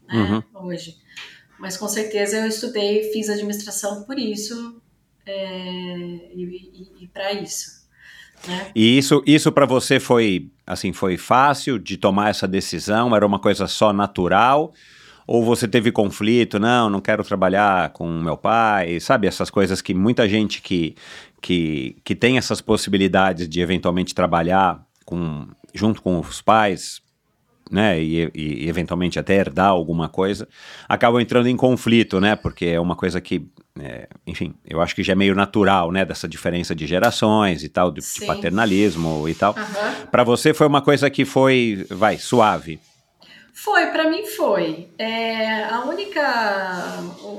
né, 0.08 0.44
uhum. 0.54 0.68
hoje. 0.68 0.98
Mas 1.60 1.78
com 1.78 1.88
certeza 1.88 2.38
eu 2.38 2.48
estudei, 2.48 3.12
fiz 3.14 3.30
administração 3.30 4.04
por 4.04 4.18
isso, 4.18 4.82
é, 5.26 5.34
e, 6.34 6.92
e, 7.00 7.04
e 7.04 7.08
para 7.08 7.32
isso. 7.32 7.86
Né? 8.48 8.72
E 8.76 8.98
isso, 8.98 9.24
isso 9.26 9.52
para 9.52 9.66
você 9.66 10.00
foi 10.00 10.52
assim 10.68 10.92
foi 10.92 11.18
fácil 11.18 11.80
de 11.80 11.98
tomar 11.98 12.30
essa 12.30 12.48
decisão? 12.48 13.16
Era 13.16 13.26
uma 13.26 13.40
coisa 13.40 13.68
só 13.68 13.94
natural? 13.94 14.74
Ou 15.28 15.44
você 15.44 15.68
teve 15.68 15.92
conflito? 15.92 16.60
Não, 16.60 16.90
não 16.90 17.02
quero 17.02 17.24
trabalhar 17.24 17.90
com 17.90 18.08
meu 18.08 18.38
pai, 18.38 19.00
sabe? 19.00 19.28
Essas 19.28 19.50
coisas 19.50 19.82
que 19.82 19.94
muita 19.94 20.30
gente 20.30 20.62
que, 20.62 20.96
que, 21.42 21.98
que 22.04 22.16
tem 22.16 22.38
essas 22.38 22.62
possibilidades 22.62 23.50
de 23.50 23.60
eventualmente 23.60 24.14
trabalhar 24.14 24.86
com, 25.04 25.48
junto 25.74 26.02
com 26.02 26.20
os 26.20 26.42
pais, 26.42 27.02
né, 27.70 28.02
e, 28.02 28.32
e, 28.34 28.70
eventualmente 28.70 29.18
até 29.18 29.36
herdar 29.36 29.70
alguma 29.70 30.08
coisa, 30.08 30.48
acabam 30.88 31.20
entrando 31.20 31.48
em 31.48 31.56
conflito, 31.56 32.20
né, 32.20 32.36
porque 32.36 32.66
é 32.66 32.80
uma 32.80 32.96
coisa 32.96 33.20
que, 33.20 33.48
é, 33.80 34.08
enfim, 34.26 34.54
eu 34.68 34.82
acho 34.82 34.96
que 34.96 35.04
já 35.04 35.14
é 35.14 35.16
meio 35.16 35.36
natural, 35.36 35.92
né, 35.92 36.06
dessa 36.06 36.28
diferença 36.28 36.76
de 36.76 36.86
gerações 36.86 37.64
e 37.64 37.70
tal, 37.70 37.92
de, 37.92 38.02
de 38.02 38.26
paternalismo 38.26 39.28
e 39.28 39.34
tal. 39.34 39.56
Uhum. 39.56 40.06
Para 40.12 40.24
você 40.24 40.54
foi 40.54 40.68
uma 40.68 40.82
coisa 40.82 41.10
que 41.10 41.26
foi, 41.26 41.86
vai, 41.90 42.18
suave. 42.18 42.80
Foi, 43.56 43.88
para 43.88 44.10
mim 44.10 44.26
foi. 44.26 44.90
É, 44.98 45.64
a 45.64 45.86
única. 45.86 46.22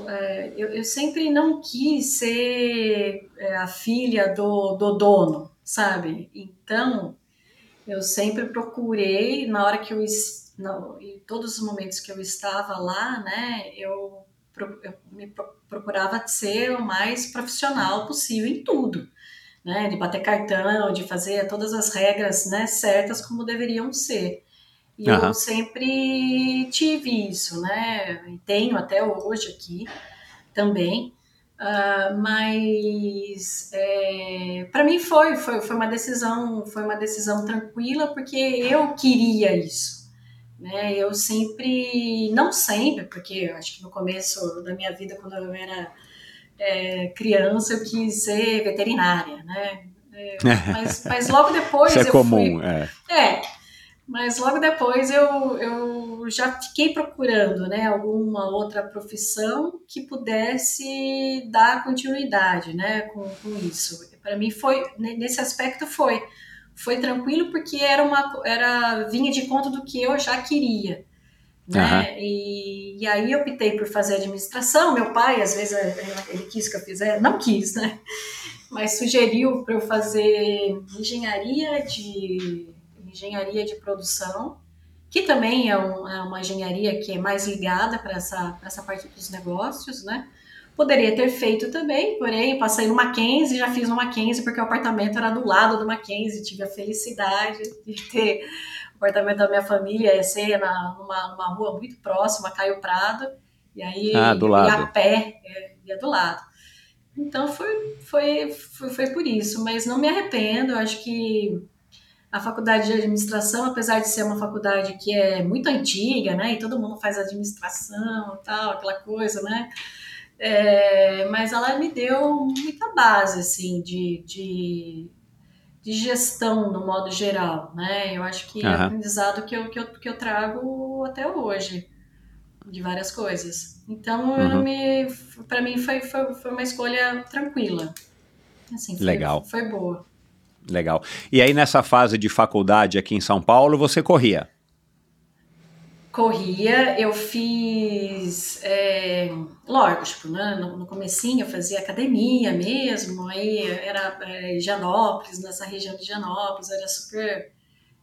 É, 0.09 0.51
eu, 0.57 0.69
eu, 0.69 0.83
sempre 0.83 1.29
não 1.29 1.61
quis 1.61 2.17
ser 2.17 3.29
é, 3.37 3.55
a 3.55 3.67
filha 3.67 4.33
do, 4.33 4.75
do 4.75 4.97
dono, 4.97 5.51
sabe? 5.63 6.31
Então, 6.33 7.15
eu 7.87 8.01
sempre 8.01 8.45
procurei, 8.47 9.45
na 9.45 9.63
hora 9.63 9.77
que 9.77 9.93
eu, 9.93 10.03
em 10.03 11.19
todos 11.19 11.59
os 11.59 11.63
momentos 11.63 11.99
que 11.99 12.11
eu 12.11 12.19
estava 12.19 12.79
lá, 12.79 13.19
né, 13.19 13.71
eu, 13.77 14.25
eu 14.83 14.93
me 15.11 15.31
procurava 15.69 16.27
ser 16.27 16.71
o 16.71 16.81
mais 16.81 17.31
profissional 17.31 18.07
possível 18.07 18.49
em 18.49 18.63
tudo, 18.63 19.07
né, 19.63 19.87
de 19.87 19.95
bater 19.95 20.23
cartão, 20.23 20.91
de 20.91 21.07
fazer 21.07 21.47
todas 21.47 21.73
as 21.73 21.93
regras, 21.93 22.47
né, 22.47 22.65
certas 22.65 23.23
como 23.23 23.45
deveriam 23.45 23.93
ser. 23.93 24.46
E 24.97 25.09
uhum. 25.09 25.27
eu 25.27 25.33
sempre 25.33 26.67
tive 26.71 27.29
isso, 27.29 27.61
né, 27.61 28.23
e 28.27 28.37
tenho 28.39 28.75
até 28.77 29.03
hoje 29.03 29.49
aqui 29.49 29.85
também. 30.53 31.13
Uh, 31.59 32.15
mas 32.19 33.71
é, 33.73 34.69
para 34.71 34.83
mim 34.83 34.99
foi, 34.99 35.35
foi, 35.35 35.59
foi 35.59 35.75
uma 35.75 35.87
decisão 35.87 36.63
foi 36.67 36.83
uma 36.83 36.93
decisão 36.93 37.45
tranquila 37.45 38.13
porque 38.13 38.37
eu 38.37 38.93
queria 38.93 39.57
isso 39.57 40.07
né 40.59 40.93
eu 40.93 41.15
sempre 41.15 42.29
não 42.31 42.51
sempre 42.51 43.05
porque 43.05 43.51
acho 43.57 43.77
que 43.77 43.81
no 43.81 43.89
começo 43.89 44.61
da 44.61 44.75
minha 44.75 44.91
vida 44.91 45.17
quando 45.19 45.33
eu 45.33 45.51
era 45.51 45.91
é, 46.59 47.07
criança 47.07 47.73
eu 47.73 47.83
quis 47.83 48.25
ser 48.25 48.63
veterinária 48.63 49.43
né 49.43 49.87
é, 50.13 50.37
mas, 50.73 51.03
mas 51.05 51.27
logo 51.27 51.53
depois 51.53 51.95
isso 51.95 52.07
é 52.07 52.11
comum 52.11 52.59
fui, 52.59 52.67
é. 52.67 52.89
é 53.19 53.41
mas 54.07 54.37
logo 54.37 54.57
depois 54.59 55.11
eu, 55.11 55.57
eu 55.57 56.29
já 56.29 56.53
fiquei 56.61 56.93
procurando 56.93 57.67
né, 57.67 57.87
alguma 57.87 58.49
outra 58.49 58.81
profissão 58.81 59.81
que 59.85 60.01
pudesse 60.01 61.49
dar 61.51 61.83
continuidade 61.83 62.73
né, 62.73 63.01
com, 63.01 63.23
com 63.23 63.49
isso. 63.57 64.09
Para 64.21 64.37
mim 64.37 64.49
foi, 64.49 64.81
nesse 64.97 65.41
aspecto 65.41 65.85
foi, 65.85 66.23
foi 66.73 67.01
tranquilo 67.01 67.51
porque 67.51 67.77
era 67.77 68.01
uma, 68.01 68.41
era, 68.45 69.09
vinha 69.09 69.31
de 69.31 69.45
conta 69.45 69.69
do 69.69 69.83
que 69.83 70.01
eu 70.01 70.17
já 70.17 70.41
queria. 70.41 71.05
Né? 71.67 72.11
Uhum. 72.11 72.17
E, 72.19 72.97
e 73.01 73.07
aí 73.07 73.29
eu 73.29 73.41
optei 73.41 73.77
por 73.77 73.87
fazer 73.87 74.15
administração. 74.15 74.93
Meu 74.93 75.11
pai, 75.11 75.41
às 75.41 75.53
vezes, 75.53 75.77
ele 76.29 76.45
quis 76.45 76.69
que 76.69 76.77
eu 76.77 76.81
fizesse, 76.81 77.21
não 77.21 77.37
quis, 77.37 77.75
né? 77.75 77.99
Mas 78.71 78.97
sugeriu 78.97 79.65
para 79.65 79.75
eu 79.75 79.81
fazer 79.81 80.81
engenharia 80.97 81.83
de 81.83 82.69
engenharia 83.09 83.65
de 83.65 83.75
produção, 83.75 84.57
que 85.09 85.21
também 85.23 85.69
é, 85.69 85.77
um, 85.77 86.07
é 86.07 86.21
uma 86.21 86.39
engenharia 86.39 86.99
que 86.99 87.13
é 87.13 87.17
mais 87.17 87.47
ligada 87.47 87.97
para 87.97 88.13
essa, 88.13 88.57
essa 88.63 88.83
parte 88.83 89.07
dos 89.07 89.29
negócios, 89.29 90.03
né? 90.03 90.27
Poderia 90.75 91.15
ter 91.15 91.29
feito 91.29 91.71
também, 91.71 92.19
porém, 92.19 92.59
passei 92.59 92.85
no 92.87 92.93
Mackenzie, 92.93 93.57
já 93.57 93.71
fiz 93.71 93.89
no 93.89 93.95
Mackenzie, 93.95 94.43
porque 94.43 94.59
o 94.59 94.63
apartamento 94.63 95.17
era 95.17 95.31
do 95.31 95.45
lado 95.45 95.79
do 95.79 95.87
Mackenzie, 95.87 96.43
tive 96.43 96.61
a 96.61 96.67
felicidade 96.67 97.63
de 97.85 98.09
ter 98.11 98.45
o 98.93 98.97
apartamento 98.97 99.37
da 99.37 99.49
minha 99.49 99.63
família, 99.63 100.21
ser 100.23 100.59
na, 100.59 100.95
numa, 100.99 101.31
numa 101.31 101.55
rua 101.55 101.73
muito 101.73 101.97
próxima, 101.97 102.51
Caio 102.51 102.79
Prado, 102.79 103.27
e 103.75 103.81
aí 103.81 104.15
ah, 104.15 104.35
do 104.35 104.45
lado. 104.45 104.67
ia 104.67 104.83
a 104.83 104.87
pé, 104.87 105.41
é, 105.43 105.75
ia 105.85 105.97
do 105.97 106.07
lado. 106.07 106.45
Então 107.17 107.47
foi, 107.47 107.97
foi, 108.01 108.51
foi, 108.51 108.89
foi 108.89 109.07
por 109.07 109.25
isso, 109.25 109.63
mas 109.63 109.87
não 109.87 109.97
me 109.97 110.07
arrependo, 110.07 110.75
acho 110.75 111.03
que 111.03 111.59
a 112.31 112.39
faculdade 112.39 112.87
de 112.87 112.93
administração, 112.93 113.65
apesar 113.65 113.99
de 113.99 114.09
ser 114.09 114.23
uma 114.23 114.37
faculdade 114.37 114.97
que 114.97 115.13
é 115.13 115.43
muito 115.43 115.67
antiga, 115.69 116.35
né, 116.35 116.53
e 116.53 116.59
todo 116.59 116.79
mundo 116.79 116.97
faz 116.97 117.17
administração, 117.17 118.39
tal, 118.43 118.71
aquela 118.71 118.95
coisa, 118.95 119.41
né, 119.41 119.69
é, 120.37 121.27
mas 121.29 121.53
ela 121.53 121.79
me 121.79 121.91
deu 121.91 122.35
muita 122.35 122.93
base, 122.93 123.39
assim, 123.39 123.81
de, 123.81 124.23
de, 124.25 125.09
de, 125.81 125.93
gestão 125.93 126.71
no 126.71 126.85
modo 126.85 127.09
geral, 127.09 127.73
né, 127.73 128.15
eu 128.15 128.23
acho 128.23 128.51
que 128.51 128.61
uhum. 128.61 128.71
é 128.71 128.75
aprendizado 128.75 129.45
que 129.45 129.55
eu, 129.55 129.69
que, 129.69 129.79
eu, 129.79 129.87
que 129.87 130.09
eu 130.09 130.17
trago 130.17 131.05
até 131.05 131.25
hoje, 131.25 131.89
de 132.69 132.81
várias 132.81 133.11
coisas. 133.11 133.81
Então, 133.87 134.31
uhum. 134.31 135.07
para 135.47 135.61
mim 135.61 135.77
foi, 135.77 136.01
foi, 136.01 136.33
foi 136.33 136.51
uma 136.51 136.61
escolha 136.61 137.23
tranquila. 137.29 137.93
Assim, 138.73 138.97
foi, 138.97 139.05
Legal. 139.05 139.41
Foi 139.45 139.69
boa. 139.69 140.05
Legal. 140.69 141.01
E 141.31 141.41
aí, 141.41 141.53
nessa 141.53 141.81
fase 141.81 142.17
de 142.17 142.29
faculdade 142.29 142.97
aqui 142.97 143.15
em 143.15 143.21
São 143.21 143.41
Paulo, 143.41 143.77
você 143.77 144.03
corria? 144.03 144.49
Corria, 146.11 146.99
eu 146.99 147.13
fiz, 147.13 148.59
é, 148.63 149.29
lógico, 149.67 150.03
tipo, 150.03 150.27
né, 150.29 150.57
no, 150.59 150.75
no 150.75 150.87
comecinho 150.87 151.45
eu 151.45 151.49
fazia 151.49 151.77
academia 151.77 152.51
mesmo, 152.53 153.27
aí 153.27 153.69
era 153.69 154.17
é, 154.23 154.59
Janópolis, 154.59 155.43
nessa 155.43 155.63
região 155.63 155.95
de 155.95 156.03
Janópolis, 156.03 156.71
era 156.71 156.87
super 156.87 157.51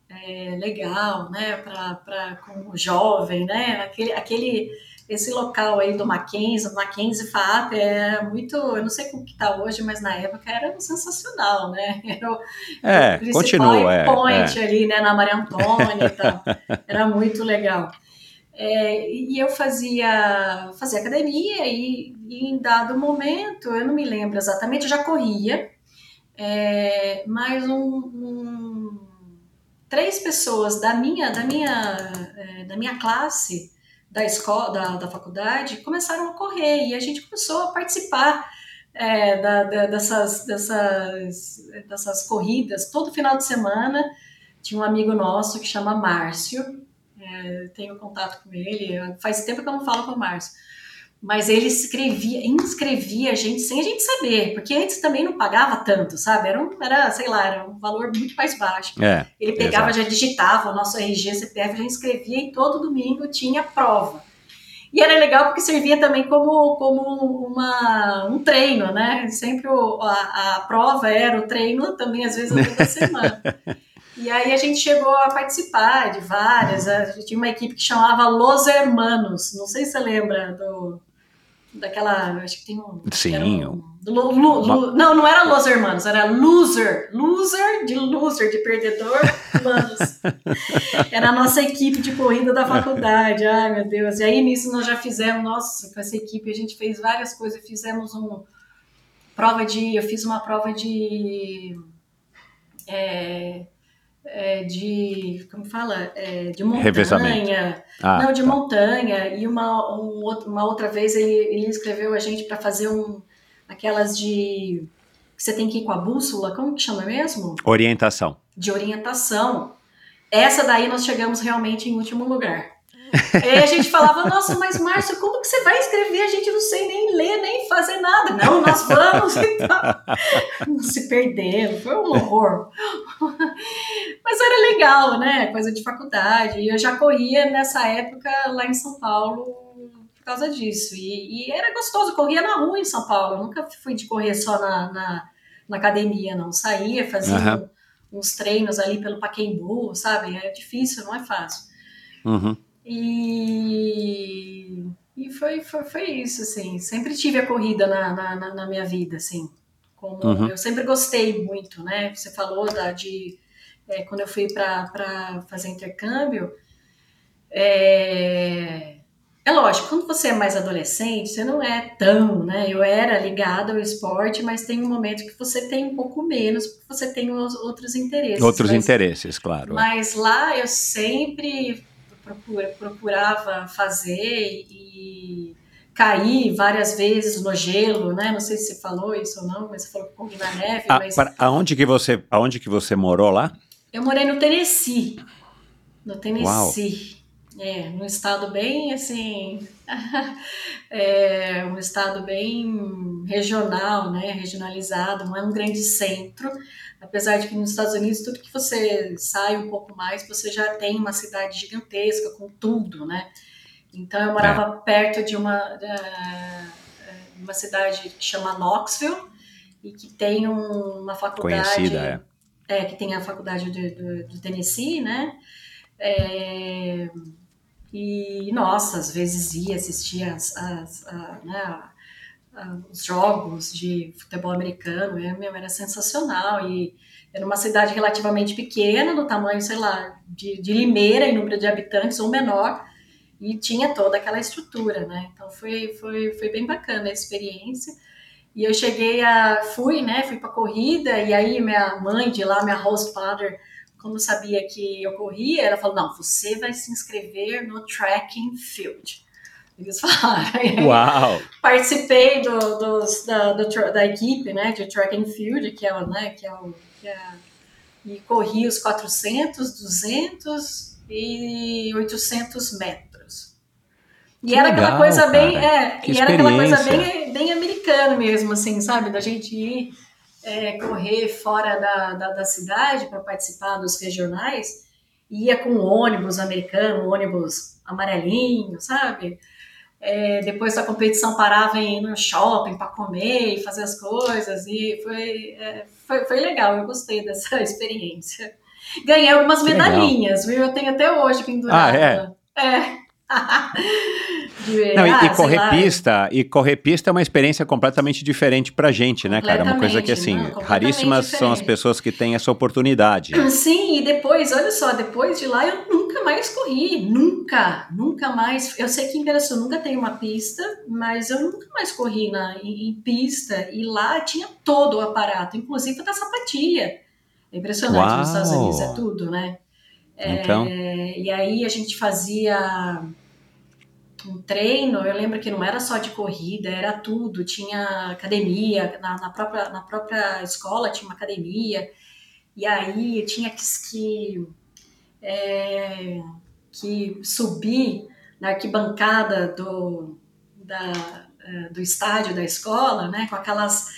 é, 0.08 0.56
legal, 0.60 1.28
né, 1.28 1.56
para 1.56 2.36
com 2.46 2.76
jovem, 2.76 3.46
né, 3.46 3.80
aquele, 3.82 4.12
aquele 4.12 4.70
esse 5.09 5.30
local 5.30 5.80
aí 5.80 5.96
do 5.96 6.07
Mackenzie, 6.07 6.68
o 6.68 6.74
Mackenzie 6.74 7.30
FAP 7.30 7.74
é 7.74 8.22
muito, 8.22 8.57
eu 8.57 8.82
não 8.82 8.88
sei 8.88 9.11
como 9.11 9.24
que 9.24 9.36
tá 9.36 9.57
hoje, 9.62 9.82
mas 9.82 10.00
na 10.00 10.14
época 10.14 10.50
era 10.50 10.78
sensacional, 10.80 11.70
né? 11.70 12.00
Era 12.09 12.32
o, 12.32 12.38
é, 12.82 13.20
o 13.22 13.32
continua, 13.32 13.92
é, 13.92 14.05
point 14.05 14.59
é. 14.59 14.64
ali, 14.64 14.86
né, 14.86 15.00
na 15.00 15.14
Maria 15.14 15.36
Antônia 15.36 16.07
e 16.07 16.11
tal. 16.11 16.42
Era 16.88 17.07
muito 17.07 17.44
legal. 17.44 17.90
É, 18.55 19.11
e 19.11 19.38
eu 19.38 19.48
fazia, 19.48 20.70
fazia 20.78 21.00
academia 21.00 21.66
e, 21.66 22.14
e, 22.28 22.50
em 22.50 22.59
dado 22.59 22.96
momento, 22.96 23.68
eu 23.68 23.86
não 23.86 23.94
me 23.94 24.05
lembro 24.05 24.38
exatamente, 24.38 24.84
eu 24.84 24.88
já 24.88 25.02
corria, 25.02 25.70
é, 26.38 27.24
mas 27.26 27.68
um, 27.68 27.96
um, 27.96 29.00
três 29.88 30.20
pessoas 30.20 30.80
da 30.80 30.94
minha, 30.94 31.30
da 31.30 31.44
minha, 31.44 31.96
é, 32.36 32.64
da 32.64 32.76
minha 32.76 32.98
classe 32.98 33.73
da 34.14 34.24
escola, 34.24 34.70
da, 34.70 34.96
da 34.96 35.10
faculdade, 35.10 35.78
começaram 35.78 36.28
a 36.28 36.34
correr 36.34 36.86
e 36.86 36.94
a 36.94 37.00
gente 37.00 37.22
começou 37.22 37.62
a 37.62 37.72
participar 37.72 38.48
é, 38.94 39.42
da, 39.42 39.64
da, 39.64 39.86
dessas, 39.86 40.46
dessas, 40.46 41.66
dessas 41.88 42.22
corridas 42.28 42.92
todo 42.92 43.12
final 43.12 43.36
de 43.36 43.44
semana. 43.44 44.04
Tinha 44.62 44.80
um 44.80 44.84
amigo 44.84 45.12
nosso 45.12 45.58
que 45.58 45.66
chama 45.66 45.96
Márcio, 45.96 46.86
é, 47.20 47.66
tenho 47.74 47.98
contato 47.98 48.44
com 48.44 48.54
ele, 48.54 48.96
faz 49.20 49.44
tempo 49.44 49.62
que 49.62 49.68
eu 49.68 49.72
não 49.72 49.84
falo 49.84 50.04
com 50.04 50.12
o 50.12 50.18
Márcio. 50.18 50.52
Mas 51.24 51.48
ele 51.48 51.68
escrevia, 51.68 52.46
inscrevia 52.46 53.32
a 53.32 53.34
gente 53.34 53.62
sem 53.62 53.80
a 53.80 53.82
gente 53.82 54.02
saber, 54.02 54.52
porque 54.52 54.74
antes 54.74 55.00
também 55.00 55.24
não 55.24 55.38
pagava 55.38 55.76
tanto, 55.76 56.18
sabe? 56.18 56.50
Era, 56.50 56.62
um, 56.62 56.68
era 56.82 57.10
sei 57.12 57.26
lá, 57.26 57.46
era 57.46 57.66
um 57.66 57.78
valor 57.78 58.12
muito 58.14 58.36
mais 58.36 58.58
baixo. 58.58 59.02
É, 59.02 59.24
ele 59.40 59.52
pegava, 59.52 59.88
exato. 59.88 60.04
já 60.04 60.08
digitava 60.10 60.70
o 60.70 60.74
nosso 60.74 60.98
RG, 60.98 61.34
CPF, 61.34 61.78
já 61.78 61.82
inscrevia 61.82 62.40
e 62.40 62.52
todo 62.52 62.78
domingo 62.78 63.26
tinha 63.26 63.62
prova. 63.62 64.22
E 64.92 65.00
era 65.00 65.18
legal 65.18 65.46
porque 65.46 65.62
servia 65.62 65.98
também 65.98 66.24
como, 66.24 66.76
como 66.76 67.00
uma, 67.46 68.26
um 68.26 68.40
treino, 68.40 68.92
né? 68.92 69.26
Sempre 69.28 69.66
o, 69.66 70.02
a, 70.02 70.56
a 70.56 70.60
prova 70.68 71.08
era 71.08 71.38
o 71.38 71.48
treino 71.48 71.96
também, 71.96 72.26
às 72.26 72.36
vezes, 72.36 72.50
toda 72.50 72.84
semana. 72.84 73.42
E 74.16 74.30
aí 74.30 74.52
a 74.52 74.56
gente 74.56 74.78
chegou 74.78 75.12
a 75.12 75.28
participar 75.28 76.12
de 76.12 76.20
várias. 76.20 76.86
A 76.86 77.06
gente 77.06 77.26
tinha 77.26 77.36
uma 77.36 77.48
equipe 77.48 77.74
que 77.74 77.82
chamava 77.82 78.28
Los 78.28 78.64
Hermanos. 78.68 79.52
Não 79.54 79.66
sei 79.66 79.84
se 79.84 79.90
você 79.90 79.98
lembra 79.98 80.52
do 80.52 81.00
daquela, 81.74 82.32
acho 82.42 82.60
que 82.60 82.66
tem 82.66 82.78
um. 82.78 83.02
Sim. 83.12 83.64
Um, 83.64 83.82
não, 84.06 85.14
não 85.14 85.26
era 85.26 85.44
Los 85.44 85.66
Hermanos, 85.66 86.06
era 86.06 86.24
Loser. 86.26 87.10
Loser 87.12 87.84
de 87.84 87.94
loser, 87.94 88.50
de 88.50 88.58
perdedor, 88.58 89.18
manos. 89.62 90.20
era 91.10 91.30
a 91.30 91.32
nossa 91.32 91.62
equipe 91.62 92.00
de 92.00 92.14
corrida 92.14 92.52
da 92.52 92.66
faculdade. 92.66 93.44
Ai, 93.44 93.74
meu 93.74 93.88
Deus. 93.88 94.20
E 94.20 94.24
aí 94.24 94.42
nisso 94.42 94.70
nós 94.70 94.86
já 94.86 94.96
fizemos, 94.96 95.42
nossa, 95.42 95.92
com 95.92 96.00
essa 96.00 96.16
equipe 96.16 96.50
a 96.50 96.54
gente 96.54 96.76
fez 96.76 97.00
várias 97.00 97.34
coisas. 97.34 97.66
Fizemos 97.66 98.14
um 98.14 98.42
prova 99.34 99.64
de. 99.64 99.96
Eu 99.96 100.02
fiz 100.02 100.24
uma 100.24 100.40
prova 100.40 100.72
de. 100.72 101.78
É, 102.86 103.66
é, 104.26 104.64
de 104.64 105.46
como 105.50 105.64
fala? 105.64 106.12
É, 106.14 106.50
de 106.50 106.64
montanha. 106.64 107.82
Ah, 108.02 108.22
não 108.22 108.32
de 108.32 108.42
tá. 108.42 108.46
montanha. 108.48 109.34
E 109.34 109.46
uma 109.46 109.98
um, 109.98 110.20
uma 110.46 110.64
outra 110.64 110.88
vez 110.88 111.14
ele, 111.14 111.30
ele 111.30 111.66
escreveu 111.66 112.14
a 112.14 112.18
gente 112.18 112.44
para 112.44 112.56
fazer 112.56 112.88
um 112.88 113.20
aquelas 113.68 114.18
de 114.18 114.86
que 115.36 115.42
você 115.42 115.52
tem 115.52 115.68
que 115.68 115.78
ir 115.78 115.84
com 115.84 115.92
a 115.92 115.98
bússola 115.98 116.54
como 116.54 116.74
que 116.74 116.82
chama 116.82 117.02
mesmo? 117.02 117.56
Orientação. 117.64 118.36
De 118.56 118.70
orientação. 118.70 119.74
Essa 120.30 120.64
daí 120.64 120.88
nós 120.88 121.04
chegamos 121.04 121.40
realmente 121.40 121.88
em 121.88 121.96
último 121.96 122.24
lugar 122.24 122.73
Aí 123.42 123.58
a 123.62 123.66
gente 123.66 123.90
falava, 123.90 124.28
nossa, 124.28 124.58
mas 124.58 124.78
Márcio, 124.78 125.20
como 125.20 125.40
que 125.40 125.46
você 125.46 125.62
vai 125.62 125.78
escrever? 125.78 126.22
A 126.22 126.28
gente 126.28 126.50
não 126.50 126.60
sei 126.60 126.88
nem 126.88 127.16
ler, 127.16 127.36
nem 127.40 127.68
fazer 127.68 128.00
nada. 128.00 128.34
Não, 128.34 128.60
nós 128.60 128.86
vamos. 128.88 129.36
Então, 129.36 130.80
se 130.80 131.08
perdendo, 131.08 131.80
foi 131.80 131.94
um 131.94 132.10
horror. 132.10 132.70
Mas 134.24 134.40
era 134.40 134.72
legal, 134.72 135.18
né? 135.18 135.46
Coisa 135.48 135.72
de 135.72 135.82
faculdade. 135.82 136.60
E 136.60 136.68
eu 136.68 136.78
já 136.78 136.96
corria 136.96 137.50
nessa 137.50 137.86
época 137.86 138.30
lá 138.48 138.66
em 138.66 138.74
São 138.74 138.98
Paulo 138.98 139.64
por 140.16 140.24
causa 140.24 140.48
disso. 140.48 140.94
E, 140.96 141.48
e 141.48 141.52
era 141.52 141.72
gostoso, 141.74 142.16
corria 142.16 142.42
na 142.42 142.56
rua 142.56 142.78
em 142.78 142.84
São 142.84 143.06
Paulo. 143.06 143.36
Eu 143.36 143.44
nunca 143.44 143.68
fui 143.82 143.94
de 143.94 144.06
correr 144.06 144.34
só 144.34 144.58
na, 144.58 144.92
na, 144.92 145.30
na 145.68 145.76
academia, 145.76 146.34
não. 146.34 146.50
Saía, 146.50 147.08
fazia 147.08 147.36
uhum. 147.36 147.68
uns 148.18 148.34
treinos 148.34 148.78
ali 148.78 149.00
pelo 149.00 149.20
Paquembu, 149.20 149.94
sabe? 149.94 150.36
É 150.36 150.50
difícil, 150.50 151.04
não 151.04 151.14
é 151.14 151.20
fácil. 151.20 151.64
Uhum. 152.24 152.56
E, 152.85 154.85
e 155.16 155.32
foi, 155.32 155.62
foi, 155.62 155.85
foi 155.85 156.11
isso, 156.11 156.43
assim. 156.43 156.78
Sempre 156.78 157.14
tive 157.14 157.39
a 157.39 157.47
corrida 157.47 157.87
na, 157.87 158.14
na, 158.14 158.55
na 158.55 158.66
minha 158.66 158.85
vida, 158.85 159.16
assim. 159.16 159.49
Como 159.97 160.22
uhum. 160.22 160.49
Eu 160.49 160.59
sempre 160.59 160.85
gostei 160.85 161.43
muito, 161.43 161.82
né? 161.82 162.14
Você 162.14 162.30
falou 162.30 162.66
da, 162.66 162.93
de 162.93 163.39
é, 163.89 164.03
quando 164.03 164.20
eu 164.20 164.28
fui 164.28 164.47
para 164.53 165.43
fazer 165.49 165.68
intercâmbio. 165.68 166.53
É, 167.51 168.97
é 169.45 169.53
lógico, 169.53 169.89
quando 169.89 170.07
você 170.07 170.28
é 170.28 170.32
mais 170.32 170.57
adolescente, 170.57 171.30
você 171.30 171.45
não 171.45 171.62
é 171.62 171.95
tão, 171.99 172.45
né? 172.45 172.66
Eu 172.68 172.82
era 172.82 173.18
ligada 173.18 173.72
ao 173.72 173.78
esporte, 173.78 174.43
mas 174.43 174.66
tem 174.66 174.82
um 174.82 174.89
momento 174.89 175.26
que 175.26 175.39
você 175.39 175.68
tem 175.68 175.85
um 175.85 175.95
pouco 175.95 176.22
menos, 176.22 176.66
porque 176.66 176.85
você 176.89 177.12
tem 177.12 177.30
outros 177.30 177.95
interesses. 177.95 178.43
Outros 178.43 178.70
mas, 178.70 178.82
interesses, 178.82 179.39
claro. 179.39 179.74
Mas 179.74 180.14
lá 180.14 180.59
eu 180.59 180.66
sempre 180.66 181.87
procura, 182.24 182.68
procurava 182.78 183.68
fazer 183.68 184.66
e 184.70 185.56
cair 185.94 186.54
várias 186.54 186.96
vezes 186.96 187.40
no 187.42 187.54
gelo, 187.54 188.12
né? 188.12 188.32
Não 188.32 188.40
sei 188.40 188.56
se 188.56 188.74
você 188.74 188.80
falou 188.80 189.14
isso 189.14 189.40
ou 189.40 189.46
não, 189.46 189.68
mas 189.68 189.82
você 189.82 189.92
falou 189.92 190.08
que 190.08 190.14
corri 190.14 190.36
na 190.36 190.54
neve. 190.54 190.86
Ah, 190.88 190.98
mas... 190.98 191.14
para, 191.14 191.34
aonde 191.38 191.76
que 191.76 191.86
você, 191.86 192.22
aonde 192.30 192.58
que 192.58 192.68
você 192.68 192.96
morou 192.96 193.30
lá? 193.30 193.52
Eu 193.92 194.02
morei 194.02 194.24
no 194.24 194.38
Tennessee, 194.38 195.24
no 196.04 196.16
Tennessee. 196.16 197.14
Uau. 197.14 197.24
É, 197.56 197.88
num 197.88 198.04
estado 198.04 198.50
bem 198.50 198.92
assim, 198.92 199.64
é, 200.90 201.64
um 201.64 201.78
estado 201.78 202.24
bem 202.24 203.24
regional, 203.28 204.10
né, 204.10 204.32
regionalizado, 204.32 205.24
não 205.24 205.36
é 205.36 205.42
um 205.42 205.52
grande 205.52 205.78
centro, 205.78 206.50
apesar 207.05 207.38
de 207.38 207.48
que 207.48 207.55
nos 207.55 207.70
Estados 207.70 207.94
Unidos 207.94 208.22
tudo 208.22 208.40
que 208.40 208.52
você 208.52 209.16
sai 209.18 209.57
um 209.57 209.70
pouco 209.70 209.94
mais, 209.96 210.26
você 210.26 210.50
já 210.50 210.74
tem 210.74 210.96
uma 210.96 211.12
cidade 211.12 211.59
gigantesca 211.59 212.30
com 212.30 212.48
tudo, 212.48 213.07
né? 213.07 213.30
Então 213.92 214.20
eu 214.20 214.32
morava 214.32 214.76
é. 214.76 214.80
perto 214.80 215.24
de 215.24 215.36
uma 215.36 215.78
uma 217.38 217.55
cidade 217.55 218.09
que 218.09 218.24
chama 218.24 218.59
Knoxville 218.59 219.28
e 219.82 219.92
que 219.92 220.12
tem 220.12 220.48
um, 220.48 221.02
uma 221.02 221.14
faculdade 221.14 221.74
Conhecida, 221.74 222.24
é. 222.68 222.78
é 222.78 222.84
que 222.86 222.96
tem 222.96 223.14
a 223.14 223.20
faculdade 223.20 223.70
do, 223.70 223.94
do, 223.94 224.28
do 224.28 224.40
Tennessee, 224.40 225.00
né? 225.02 225.38
É, 225.98 227.11
e, 227.92 228.50
nossa, 228.52 228.98
às 228.98 229.12
vezes 229.12 229.55
ia 229.55 229.76
assistir 229.76 230.24
as, 230.24 230.57
as, 230.57 231.07
a, 231.07 231.40
né, 231.44 231.57
a, 231.57 231.92
os 232.90 233.05
jogos 233.05 233.72
de 233.72 234.14
futebol 234.18 234.52
americano, 234.52 235.18
era, 235.18 235.59
era 235.59 235.68
sensacional. 235.68 236.68
E 236.68 236.94
era 237.32 237.44
uma 237.44 237.57
cidade 237.57 237.92
relativamente 237.92 238.55
pequena, 238.55 239.14
do 239.14 239.26
tamanho, 239.26 239.61
sei 239.61 239.76
lá, 239.76 240.20
de, 240.28 240.62
de 240.62 240.72
Limeira 240.72 241.26
em 241.26 241.34
número 241.34 241.59
de 241.59 241.66
habitantes 241.66 242.20
ou 242.20 242.30
menor, 242.30 242.84
e 243.40 243.59
tinha 243.59 243.92
toda 243.92 244.16
aquela 244.16 244.38
estrutura, 244.38 245.05
né? 245.07 245.30
Então 245.32 245.50
foi, 245.50 245.94
foi, 245.94 246.32
foi 246.34 246.48
bem 246.50 246.64
bacana 246.64 247.09
a 247.09 247.12
experiência. 247.12 247.92
E 248.55 248.62
eu 248.62 248.72
cheguei 248.72 249.20
a. 249.20 249.64
fui, 249.74 250.00
né? 250.00 250.22
Fui 250.22 250.38
pra 250.38 250.48
corrida, 250.48 251.18
e 251.18 251.34
aí 251.34 251.61
minha 251.61 252.00
mãe 252.00 252.30
de 252.30 252.44
lá, 252.44 252.62
minha 252.62 252.76
host 252.76 253.12
father, 253.12 253.59
como 253.98 254.18
sabia 254.18 254.64
que 254.68 255.02
eu 255.02 255.14
corria, 255.14 255.62
ela 255.62 255.76
falou: 255.76 255.96
não, 255.96 256.16
você 256.16 256.57
vai 256.61 256.72
se 256.72 256.92
inscrever 256.92 257.66
no 257.66 257.84
tracking 257.84 258.57
field. 258.57 259.24
Eles 259.78 259.98
falaram. 260.00 260.86
Uau! 260.86 261.42
Participei 261.60 262.42
do, 262.42 262.58
dos, 262.78 263.24
da, 263.24 263.52
do, 263.52 263.68
da 263.92 264.06
equipe 264.06 264.52
né, 264.52 264.72
de 264.72 264.86
tracking 264.86 265.26
field, 265.26 265.70
que 265.72 265.86
é, 265.86 266.06
né, 266.06 266.30
que 266.30 266.46
é 266.46 266.52
o. 266.52 266.74
Que 267.00 267.08
é, 267.08 267.18
e 268.04 268.20
corri 268.20 268.66
os 268.66 268.78
400, 268.78 269.80
200 269.80 270.96
e 271.08 271.92
800 271.94 272.78
metros. 272.78 273.54
E 274.42 274.48
que 274.48 274.54
era 274.54 274.68
legal, 274.68 274.84
aquela 274.84 274.98
coisa 274.98 275.20
cara. 275.22 275.32
bem. 275.32 275.56
É, 275.56 276.02
e 276.06 276.20
era 276.20 276.34
aquela 276.34 276.52
coisa 276.52 276.82
bem, 276.84 277.32
bem 277.32 277.52
americana 277.52 278.16
mesmo, 278.16 278.52
assim, 278.52 278.80
sabe? 278.80 279.10
Da 279.10 279.20
gente 279.20 279.56
ir 279.56 279.94
é, 280.42 280.78
correr 280.78 281.28
fora 281.28 281.80
da, 281.80 282.12
da, 282.12 282.28
da 282.34 282.44
cidade 282.44 283.06
para 283.06 283.20
participar 283.20 283.78
dos 283.78 283.98
regionais, 284.00 284.84
ia 285.30 285.56
com 285.56 285.76
ônibus 285.78 286.38
americano, 286.38 287.08
ônibus 287.08 287.80
amarelinho, 287.86 288.78
sabe? 288.80 289.38
É, 290.07 290.40
depois 290.42 290.74
da 290.74 290.82
competição 290.82 291.34
parava 291.34 291.78
em 291.78 291.96
ir 291.96 292.00
no 292.02 292.14
shopping 292.14 292.76
para 292.76 292.88
comer 292.88 293.55
e 293.55 293.62
fazer 293.62 293.84
as 293.84 293.98
coisas, 293.98 294.66
e 294.66 295.00
foi, 295.02 295.57
é, 295.59 295.86
foi, 296.07 296.26
foi, 296.26 296.40
legal, 296.40 296.76
eu 296.76 296.84
gostei 296.84 297.24
dessa 297.24 297.57
experiência. 297.64 298.55
Ganhei 299.07 299.30
algumas 299.30 299.62
medalhinhas, 299.62 300.44
viu? 300.44 300.59
Eu 300.59 300.74
tenho 300.74 300.90
até 300.90 301.11
hoje 301.11 301.42
pendurada. 301.42 302.36
Ah, 302.55 302.62
é? 302.62 302.66
É. 302.66 302.98
de, 304.61 304.94
Não, 304.94 305.02
ah, 305.02 305.24
e, 305.24 305.30
correr 305.30 305.57
lá, 305.57 305.70
pista, 305.70 306.28
e 306.30 306.44
correr 306.44 306.76
pista 306.76 307.11
é 307.11 307.12
uma 307.12 307.22
experiência 307.22 307.66
completamente 307.66 308.22
diferente 308.22 308.72
pra 308.72 308.92
gente, 308.92 309.28
né, 309.28 309.42
cara? 309.42 309.61
É 309.61 309.62
uma 309.62 309.78
coisa 309.78 310.00
que, 310.00 310.12
assim, 310.12 310.36
não, 310.36 310.61
raríssimas 310.61 311.26
diferente. 311.26 311.38
são 311.38 311.52
as 311.52 311.61
pessoas 311.61 312.00
que 312.00 312.12
têm 312.12 312.34
essa 312.34 312.50
oportunidade. 312.50 313.32
Sim, 313.50 313.98
e 313.98 314.05
depois, 314.05 314.52
olha 314.52 314.70
só, 314.70 314.92
depois 314.92 315.38
de 315.38 315.46
lá 315.46 315.66
eu 315.66 315.86
nunca 315.88 316.22
mais 316.22 316.48
corri, 316.50 317.00
nunca, 317.00 317.88
nunca 317.90 318.30
mais. 318.30 318.78
Eu 318.78 318.88
sei 318.88 319.09
que 319.09 319.18
em 319.18 319.24
Piraçu 319.24 319.57
nunca 319.57 319.78
tem 319.78 319.96
uma 319.96 320.12
pista, 320.12 320.62
mas 320.88 321.30
eu 321.30 321.40
nunca 321.40 321.66
mais 321.74 321.92
corri 321.92 322.30
na, 322.30 322.57
em, 322.62 322.88
em 322.88 322.94
pista, 322.94 323.68
e 323.72 323.84
lá 323.84 324.20
tinha 324.20 324.48
todo 324.64 324.98
o 324.98 325.00
aparato, 325.00 325.57
inclusive 325.57 326.02
da 326.02 326.12
sapatilha. 326.12 327.00
É 327.52 327.59
impressionante, 327.59 328.09
Uau. 328.09 328.18
nos 328.18 328.28
Estados 328.28 328.50
Unidos 328.50 328.80
é 328.80 328.94
tudo, 328.94 329.30
né? 329.30 329.59
Então. 330.18 330.66
É, 330.66 331.18
e 331.18 331.30
aí 331.30 331.64
a 331.64 331.68
gente 331.68 331.96
fazia 331.96 333.02
um 334.28 334.42
treino, 334.42 334.98
eu 335.00 335.14
lembro 335.14 335.40
que 335.40 335.50
não 335.50 335.62
era 335.62 335.80
só 335.80 335.98
de 335.98 336.10
corrida, 336.10 336.68
era 336.68 336.92
tudo, 336.92 337.44
tinha 337.44 338.10
academia, 338.10 338.98
na, 339.00 339.16
na 339.16 339.30
própria, 339.30 339.68
na 339.70 339.80
própria 339.80 340.42
escola 340.42 340.90
tinha 340.90 341.08
uma 341.08 341.14
academia, 341.14 341.90
e 342.56 342.66
aí 342.66 343.24
tinha 343.26 343.50
que, 343.50 343.62
que, 343.90 344.46
é, 345.22 346.22
que 346.72 347.20
subir 347.22 348.08
na 348.40 348.50
arquibancada 348.50 349.48
do, 349.48 350.18
da, 350.56 351.26
é, 351.40 351.68
do 351.70 351.80
estádio 351.80 352.34
da 352.34 352.42
escola, 352.42 353.08
né, 353.08 353.26
com 353.28 353.36
aquelas 353.36 353.88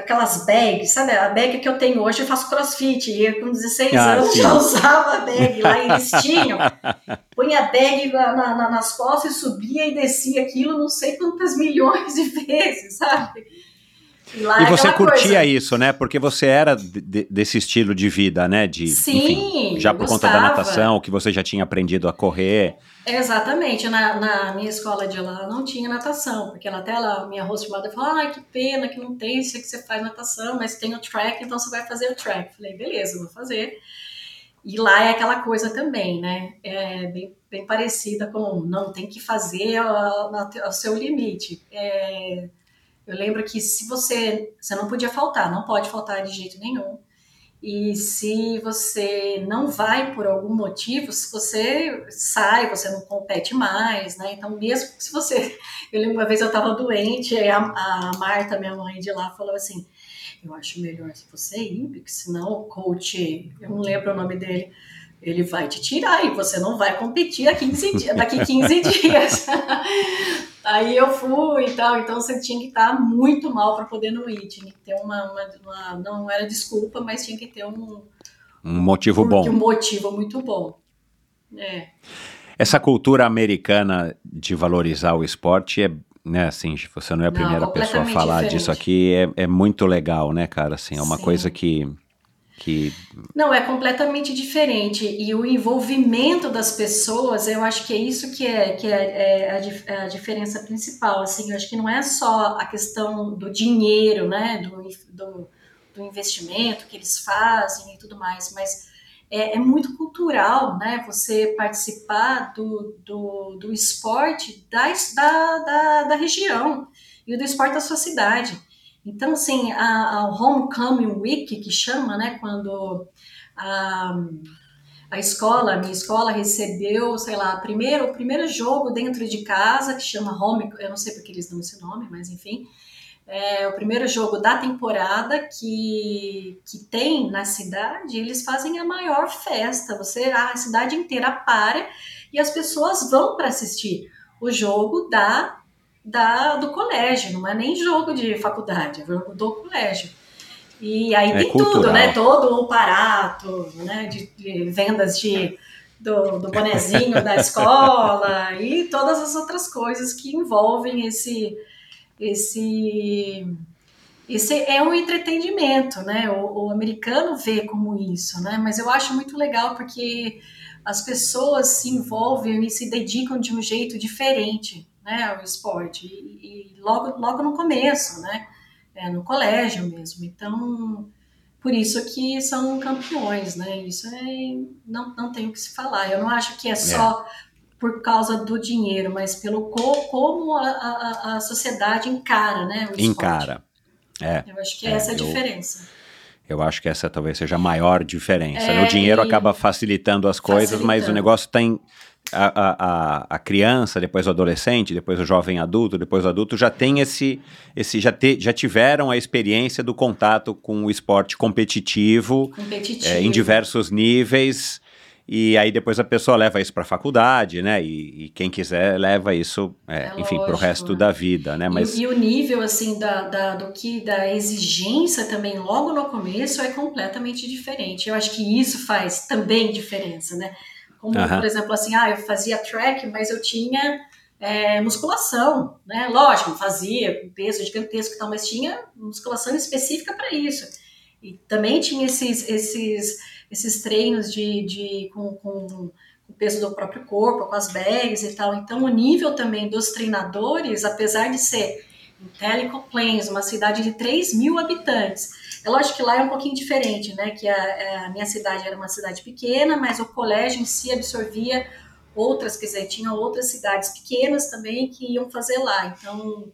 aquelas 0.00 0.44
bags, 0.44 0.92
sabe? 0.92 1.12
A 1.12 1.28
bag 1.28 1.58
que 1.58 1.68
eu 1.68 1.78
tenho 1.78 2.02
hoje, 2.02 2.20
eu 2.20 2.26
faço 2.26 2.48
crossfit, 2.48 3.10
e 3.10 3.24
eu, 3.24 3.40
com 3.40 3.52
16 3.52 3.94
ah, 3.94 4.12
anos 4.14 4.32
sim. 4.32 4.42
já 4.42 4.54
usava 4.54 5.16
a 5.16 5.20
bag 5.20 5.62
lá, 5.62 5.78
eles 5.78 6.10
tinham, 6.22 6.58
punha 7.34 7.60
a 7.60 7.72
bag 7.72 8.12
na, 8.12 8.34
na, 8.34 8.70
nas 8.70 8.96
costas 8.96 9.36
e 9.36 9.40
subia 9.40 9.86
e 9.86 9.94
descia 9.94 10.42
aquilo 10.42 10.78
não 10.78 10.88
sei 10.88 11.16
quantas 11.16 11.56
milhões 11.56 12.14
de 12.14 12.24
vezes, 12.24 12.98
sabe? 12.98 13.44
E, 14.36 14.62
e 14.62 14.66
você 14.66 14.92
curtia 14.92 15.38
coisa. 15.38 15.44
isso, 15.44 15.78
né? 15.78 15.92
Porque 15.92 16.18
você 16.18 16.46
era 16.46 16.74
de, 16.74 17.26
desse 17.30 17.58
estilo 17.58 17.94
de 17.94 18.08
vida, 18.08 18.48
né? 18.48 18.66
De, 18.66 18.88
Sim, 18.88 19.16
enfim, 19.16 19.80
já 19.80 19.92
por 19.92 20.06
gostava. 20.06 20.20
conta 20.20 20.32
da 20.32 20.40
natação, 20.40 21.00
que 21.00 21.10
você 21.10 21.32
já 21.32 21.42
tinha 21.42 21.62
aprendido 21.62 22.08
a 22.08 22.12
correr. 22.12 22.76
Exatamente. 23.06 23.88
Na, 23.88 24.18
na, 24.18 24.54
minha 24.54 24.68
escola 24.68 25.06
de 25.06 25.20
lá 25.20 25.46
não 25.46 25.64
tinha 25.64 25.88
natação, 25.88 26.50
porque 26.50 26.66
ela 26.66 26.78
até 26.78 26.92
ela, 26.92 27.26
minha 27.26 27.44
host 27.44 27.66
chamada 27.66 27.90
falou: 27.90 28.10
ai, 28.16 28.32
que 28.32 28.40
pena 28.40 28.88
que 28.88 28.98
não 28.98 29.16
tem, 29.16 29.42
sei 29.42 29.60
que 29.60 29.66
você 29.66 29.82
faz 29.82 30.02
natação, 30.02 30.56
mas 30.56 30.76
tem 30.76 30.94
o 30.94 30.98
track, 30.98 31.44
então 31.44 31.58
você 31.58 31.70
vai 31.70 31.86
fazer 31.86 32.10
o 32.10 32.14
track. 32.14 32.56
Falei, 32.56 32.76
beleza, 32.76 33.18
vou 33.18 33.28
fazer. 33.28 33.78
E 34.64 34.78
lá 34.78 35.04
é 35.04 35.10
aquela 35.10 35.42
coisa 35.42 35.74
também, 35.74 36.20
né? 36.20 36.54
É 36.62 37.06
bem, 37.08 37.36
bem 37.50 37.66
parecida 37.66 38.26
com 38.26 38.60
não 38.60 38.92
tem 38.92 39.06
que 39.06 39.20
fazer 39.20 39.76
ao, 39.76 40.34
ao 40.34 40.72
seu 40.72 40.96
limite. 40.96 41.62
É, 41.70 42.48
eu 43.06 43.16
lembro 43.16 43.44
que 43.44 43.60
se 43.60 43.86
você, 43.86 44.54
você 44.60 44.74
não 44.74 44.88
podia 44.88 45.08
faltar, 45.08 45.52
não 45.52 45.64
pode 45.64 45.90
faltar 45.90 46.22
de 46.22 46.32
jeito 46.32 46.58
nenhum. 46.58 46.98
E 47.62 47.96
se 47.96 48.58
você 48.58 49.42
não 49.48 49.68
vai 49.68 50.14
por 50.14 50.26
algum 50.26 50.54
motivo, 50.54 51.10
se 51.10 51.32
você 51.32 52.04
sai, 52.10 52.68
você 52.68 52.90
não 52.90 53.00
compete 53.02 53.54
mais, 53.54 54.18
né? 54.18 54.34
Então, 54.34 54.50
mesmo 54.50 54.90
se 54.98 55.10
você. 55.10 55.58
Eu 55.90 56.00
lembro 56.00 56.16
uma 56.16 56.26
vez 56.26 56.40
eu 56.40 56.48
estava 56.48 56.74
doente, 56.74 57.34
e 57.34 57.48
a, 57.48 57.56
a 57.56 58.10
Marta, 58.18 58.58
minha 58.58 58.74
mãe 58.74 58.98
de 58.98 59.12
lá, 59.12 59.30
falou 59.30 59.54
assim: 59.54 59.86
Eu 60.44 60.52
acho 60.54 60.80
melhor 60.80 61.14
se 61.14 61.24
você 61.30 61.56
ir, 61.56 61.88
porque 61.88 62.10
senão 62.10 62.52
o 62.52 62.64
coach, 62.64 63.50
eu 63.60 63.70
não 63.70 63.80
lembro 63.80 64.12
o 64.12 64.16
nome 64.16 64.36
dele, 64.36 64.72
ele 65.24 65.42
vai 65.42 65.66
te 65.68 65.80
tirar 65.80 66.24
e 66.24 66.30
você 66.30 66.60
não 66.60 66.76
vai 66.76 66.96
competir 66.96 67.46
daqui 67.46 67.66
15 67.66 67.96
dias. 67.96 68.16
Daqui 68.16 68.44
15 68.44 68.80
dias. 68.80 69.46
Aí 70.64 70.96
eu 70.96 71.08
fui 71.10 71.66
e 71.66 71.72
tal, 71.72 71.98
então 71.98 72.20
você 72.20 72.40
tinha 72.40 72.58
que 72.58 72.68
estar 72.68 72.98
muito 72.98 73.52
mal 73.52 73.76
para 73.76 73.84
poder 73.84 74.10
não 74.10 74.28
ir, 74.28 74.48
tinha 74.48 74.72
que 74.72 74.78
ter 74.78 74.94
uma, 74.94 75.30
uma, 75.30 75.50
uma, 75.62 75.98
não 75.98 76.30
era 76.30 76.46
desculpa, 76.46 77.02
mas 77.02 77.24
tinha 77.26 77.36
que 77.36 77.46
ter 77.46 77.66
um 77.66 78.02
um 78.64 78.80
motivo 78.80 79.26
bom. 79.26 79.46
Um 79.48 79.52
motivo 79.52 80.10
muito 80.10 80.40
bom. 80.40 80.78
É. 81.56 81.88
Essa 82.58 82.80
cultura 82.80 83.26
americana 83.26 84.16
de 84.24 84.54
valorizar 84.54 85.14
o 85.14 85.22
esporte 85.22 85.82
é, 85.82 85.90
né, 86.24 86.46
assim, 86.46 86.74
você 86.94 87.14
não 87.14 87.24
é 87.24 87.28
a 87.28 87.32
primeira 87.32 87.66
não, 87.66 87.72
pessoa 87.72 88.04
a 88.04 88.06
falar 88.06 88.36
diferente. 88.36 88.52
disso 88.52 88.72
aqui, 88.72 89.12
é, 89.12 89.42
é 89.42 89.46
muito 89.46 89.84
legal, 89.84 90.32
né, 90.32 90.46
cara, 90.46 90.76
assim, 90.76 90.96
é 90.96 91.02
uma 91.02 91.18
Sim. 91.18 91.22
coisa 91.22 91.50
que 91.50 91.86
que 92.56 92.92
não 93.34 93.52
é 93.52 93.60
completamente 93.60 94.32
diferente. 94.32 95.04
E 95.04 95.34
o 95.34 95.44
envolvimento 95.44 96.48
das 96.48 96.72
pessoas 96.72 97.48
eu 97.48 97.64
acho 97.64 97.86
que 97.86 97.92
é 97.92 97.96
isso 97.96 98.32
que 98.32 98.46
é 98.46 98.76
que 98.76 98.86
é, 98.86 99.46
é, 99.46 99.50
a, 99.50 99.92
é 99.92 100.02
a, 100.02 100.08
diferença 100.08 100.60
principal 100.60 101.22
assim. 101.22 101.50
Eu 101.50 101.56
acho 101.56 101.68
que 101.68 101.76
não 101.76 101.88
é 101.88 102.00
só 102.02 102.56
a 102.58 102.66
questão 102.66 103.34
do 103.34 103.50
dinheiro 103.50 104.28
né 104.28 104.58
do, 104.58 104.88
do, 105.10 105.48
do 105.94 106.02
investimento 106.02 106.86
que 106.86 106.96
eles 106.96 107.18
fazem 107.18 107.94
e 107.94 107.98
tudo 107.98 108.16
mais 108.16 108.52
mas 108.54 108.88
é, 109.30 109.56
é, 109.56 109.58
muito 109.58 109.96
cultural 109.96 110.78
né 110.78 111.02
você 111.06 111.54
participar 111.56 112.52
do, 112.54 112.96
do, 113.04 113.58
do 113.60 113.72
esporte 113.72 114.64
da, 114.70 114.92
da, 115.14 115.58
da, 115.58 116.02
da 116.04 116.14
região 116.14 116.86
e 117.26 117.36
do 117.36 117.42
esporte 117.42 117.74
da 117.74 117.80
sua 117.80 117.96
cidade 117.96 118.56
então, 119.04 119.32
assim, 119.32 119.70
a, 119.72 120.18
a 120.18 120.28
Homecoming 120.30 121.20
Week, 121.20 121.56
que 121.60 121.70
chama, 121.70 122.16
né, 122.16 122.38
quando 122.40 123.06
a, 123.56 124.16
a 125.10 125.18
escola, 125.18 125.74
a 125.74 125.78
minha 125.78 125.92
escola 125.92 126.32
recebeu, 126.32 127.16
sei 127.18 127.36
lá, 127.36 127.56
primeiro, 127.58 128.06
o 128.06 128.12
primeiro 128.12 128.48
jogo 128.48 128.90
dentro 128.90 129.28
de 129.28 129.42
casa, 129.42 129.94
que 129.94 130.02
chama 130.02 130.42
Home, 130.42 130.72
eu 130.78 130.88
não 130.88 130.96
sei 130.96 131.14
porque 131.14 131.32
eles 131.32 131.50
dão 131.50 131.60
esse 131.60 131.80
nome, 131.80 132.08
mas 132.10 132.30
enfim, 132.30 132.66
é 133.26 133.66
o 133.68 133.74
primeiro 133.74 134.06
jogo 134.06 134.38
da 134.38 134.58
temporada 134.58 135.48
que, 135.48 136.60
que 136.64 136.78
tem 136.90 137.30
na 137.30 137.44
cidade, 137.44 138.18
eles 138.18 138.42
fazem 138.42 138.78
a 138.78 138.84
maior 138.84 139.28
festa, 139.28 139.96
você, 139.96 140.24
a 140.24 140.56
cidade 140.56 140.94
inteira 140.94 141.30
para 141.30 141.88
e 142.32 142.38
as 142.38 142.50
pessoas 142.50 143.10
vão 143.10 143.36
para 143.36 143.48
assistir 143.48 144.10
o 144.40 144.50
jogo 144.50 145.08
da 145.08 145.63
da, 146.04 146.56
do 146.56 146.70
colégio, 146.70 147.32
não 147.32 147.48
é 147.48 147.54
nem 147.54 147.74
jogo 147.74 148.12
de 148.12 148.36
faculdade, 148.36 149.02
é 149.02 149.06
jogo 149.06 149.34
do 149.34 149.52
colégio. 149.52 150.10
E 150.80 151.14
aí 151.14 151.30
é 151.30 151.38
tem 151.38 151.50
cultural. 151.50 151.72
tudo, 151.72 151.92
né? 151.92 152.12
Todo 152.12 152.60
o 152.60 152.64
aparato, 152.64 153.72
né? 153.76 154.06
De, 154.06 154.26
de 154.36 154.70
vendas 154.70 155.18
de, 155.18 155.58
do, 155.98 156.38
do 156.38 156.50
bonezinho 156.50 157.24
da 157.24 157.36
escola 157.40 158.52
e 158.60 158.84
todas 158.84 159.18
as 159.20 159.34
outras 159.34 159.72
coisas 159.72 160.12
que 160.12 160.36
envolvem 160.36 161.06
esse, 161.06 161.56
esse, 162.20 163.46
esse 164.28 164.54
é 164.64 164.82
um 164.82 164.92
entretenimento, 164.92 166.02
né? 166.02 166.30
O, 166.30 166.66
o, 166.66 166.70
americano 166.70 167.34
vê 167.36 167.62
como 167.62 167.96
isso, 167.96 168.42
né? 168.42 168.60
Mas 168.62 168.78
eu 168.78 168.90
acho 168.90 169.14
muito 169.14 169.38
legal 169.38 169.74
porque 169.74 170.40
as 170.84 171.00
pessoas 171.00 171.68
se 171.68 171.88
envolvem 171.88 172.62
e 172.62 172.68
se 172.68 172.90
dedicam 172.90 173.40
de 173.40 173.54
um 173.54 173.62
jeito 173.62 173.98
diferente 173.98 174.86
né, 175.04 175.36
o 175.38 175.44
esporte, 175.44 176.06
e, 176.06 176.76
e 176.76 176.80
logo, 176.80 177.18
logo 177.18 177.42
no 177.42 177.54
começo, 177.54 178.20
né, 178.22 178.46
é, 178.94 179.10
no 179.10 179.22
colégio 179.22 179.84
mesmo. 179.84 180.24
Então, 180.24 181.08
por 181.60 181.74
isso 181.74 182.14
que 182.14 182.40
são 182.40 182.80
campeões, 182.80 183.54
né, 183.54 183.78
isso 183.78 184.06
é, 184.08 184.22
não, 184.86 185.14
não 185.14 185.30
tem 185.30 185.48
o 185.48 185.52
que 185.52 185.60
se 185.60 185.74
falar. 185.74 186.10
Eu 186.10 186.20
não 186.20 186.30
acho 186.30 186.56
que 186.56 186.68
é 186.68 186.74
só 186.74 187.20
é. 187.20 187.54
por 187.78 188.00
causa 188.02 188.44
do 188.44 188.58
dinheiro, 188.58 189.12
mas 189.12 189.36
pelo 189.36 189.68
co, 189.68 190.04
como 190.08 190.56
a, 190.56 190.68
a, 190.68 191.36
a, 191.36 191.40
sociedade 191.40 192.08
encara, 192.08 192.66
né, 192.66 192.88
o 192.90 192.98
esporte. 192.98 193.04
Encara, 193.04 193.64
é. 194.20 194.44
Eu 194.46 194.58
acho 194.58 194.80
que 194.80 194.86
é, 194.86 194.92
essa 194.92 195.12
é 195.12 195.14
a 195.14 195.18
eu... 195.18 195.26
diferença. 195.26 195.88
Eu 196.46 196.62
acho 196.62 196.82
que 196.82 196.88
essa 196.90 197.08
talvez 197.08 197.38
seja 197.38 197.56
a 197.56 197.58
maior 197.58 198.04
diferença. 198.04 198.66
É, 198.66 198.84
o 198.84 198.86
dinheiro 198.86 199.22
acaba 199.22 199.54
facilitando 199.54 200.28
as 200.28 200.38
coisas, 200.38 200.72
facilitando. 200.72 200.86
mas 200.86 201.08
o 201.08 201.12
negócio 201.12 201.48
tem 201.48 201.80
a, 202.32 202.52
a, 202.56 203.26
a, 203.30 203.38
criança, 203.38 204.00
depois 204.00 204.26
o 204.26 204.30
adolescente, 204.30 204.94
depois 204.94 205.20
o 205.20 205.24
jovem 205.24 205.58
adulto, 205.58 205.98
depois 205.98 206.24
o 206.24 206.28
adulto, 206.28 206.56
já 206.56 206.70
tem 206.70 207.00
esse, 207.00 207.40
esse 207.76 208.00
já, 208.00 208.10
te, 208.10 208.38
já 208.40 208.52
tiveram 208.52 209.10
a 209.10 209.16
experiência 209.16 209.84
do 209.84 209.94
contato 209.94 210.54
com 210.54 210.84
o 210.84 210.90
esporte 210.90 211.36
competitivo, 211.36 212.50
competitivo. 212.54 213.14
É, 213.14 213.20
em 213.20 213.30
diversos 213.30 213.90
níveis. 213.90 214.80
E 215.26 215.56
aí 215.56 215.72
depois 215.72 215.98
a 215.98 216.04
pessoa 216.04 216.36
leva 216.36 216.60
isso 216.60 216.72
para 216.72 216.82
a 216.82 216.86
faculdade, 216.86 217.62
né? 217.62 217.82
E, 217.82 218.24
e, 218.24 218.28
quem 218.28 218.50
quiser 218.50 218.98
leva 219.00 219.34
isso, 219.34 219.74
é, 219.88 220.12
é 220.14 220.20
enfim, 220.20 220.36
para 220.36 220.52
o 220.52 220.56
resto 220.56 220.92
né? 220.92 220.98
da 220.98 221.10
vida, 221.10 221.56
né? 221.56 221.66
Mas... 221.66 221.96
E, 221.96 222.02
e 222.02 222.06
o 222.06 222.12
nível, 222.12 222.60
assim, 222.60 222.98
da, 222.98 223.22
da, 223.22 223.54
do 223.54 223.72
que, 223.72 224.02
da 224.02 224.30
exigência 224.34 225.24
também 225.24 225.58
logo 225.58 225.94
no 225.94 226.04
começo 226.06 226.60
é 226.60 226.72
completamente 226.72 227.48
diferente. 227.48 228.06
Eu 228.06 228.14
acho 228.14 228.32
que 228.32 228.60
isso 228.60 228.86
faz 228.86 229.26
também 229.26 229.72
diferença, 229.72 230.36
né? 230.36 230.54
Como, 231.04 231.18
uhum. 231.18 231.28
por 231.28 231.44
exemplo, 231.44 231.70
assim, 231.70 231.94
ah, 231.94 232.08
eu 232.08 232.16
fazia 232.16 232.56
track, 232.56 233.06
mas 233.08 233.28
eu 233.28 233.42
tinha 233.42 234.00
é, 234.40 234.80
musculação, 234.80 235.76
né? 235.84 236.08
Lógico, 236.10 236.56
fazia 236.56 237.20
com 237.20 237.28
peso 237.28 237.62
gigantesco 237.62 238.14
e 238.14 238.18
tal, 238.18 238.30
mas 238.30 238.48
tinha 238.48 238.82
musculação 238.96 239.54
específica 239.54 240.14
para 240.14 240.32
isso. 240.32 240.66
E 241.22 241.34
também 241.46 241.78
tinha 241.78 242.06
esses, 242.06 242.48
esses, 242.48 243.18
esses 243.50 243.82
treinos 243.82 244.32
de, 244.32 244.64
de 244.64 245.10
com, 245.12 245.34
com, 245.34 245.92
o 246.26 246.32
peso 246.32 246.58
do 246.58 246.74
próprio 246.74 247.04
corpo, 247.04 247.50
com 247.50 247.54
as 247.54 247.70
bags 247.70 248.22
e 248.22 248.34
tal. 248.34 248.54
Então, 248.54 248.82
o 248.82 248.88
nível 248.88 249.34
também 249.34 249.68
dos 249.68 249.90
treinadores, 249.90 250.86
apesar 250.86 251.30
de 251.30 251.36
ser 251.36 251.84
em 252.18 252.26
Telecom 252.38 252.80
Plains, 252.80 253.28
uma 253.28 253.42
cidade 253.42 253.82
de 253.82 253.92
3 253.92 254.32
mil 254.32 254.58
habitantes, 254.58 255.28
é 255.64 255.70
lógico 255.70 255.96
que 255.96 256.02
lá 256.02 256.18
é 256.18 256.22
um 256.22 256.28
pouquinho 256.28 256.54
diferente, 256.54 257.14
né? 257.14 257.30
Que 257.30 257.48
a, 257.48 258.06
a 258.06 258.10
minha 258.10 258.26
cidade 258.26 258.66
era 258.66 258.76
uma 258.76 258.88
cidade 258.88 259.22
pequena, 259.22 259.76
mas 259.76 259.98
o 259.98 260.06
colégio 260.06 260.60
em 260.60 260.64
si 260.64 260.92
absorvia 260.92 261.66
outras, 262.14 262.56
quer 262.56 262.66
dizer, 262.66 262.86
tinha 262.86 263.12
outras 263.12 263.50
cidades 263.50 263.88
pequenas 263.98 264.50
também 264.50 264.88
que 264.88 265.12
iam 265.12 265.30
fazer 265.30 265.58
lá. 265.58 265.86
Então, 265.86 266.52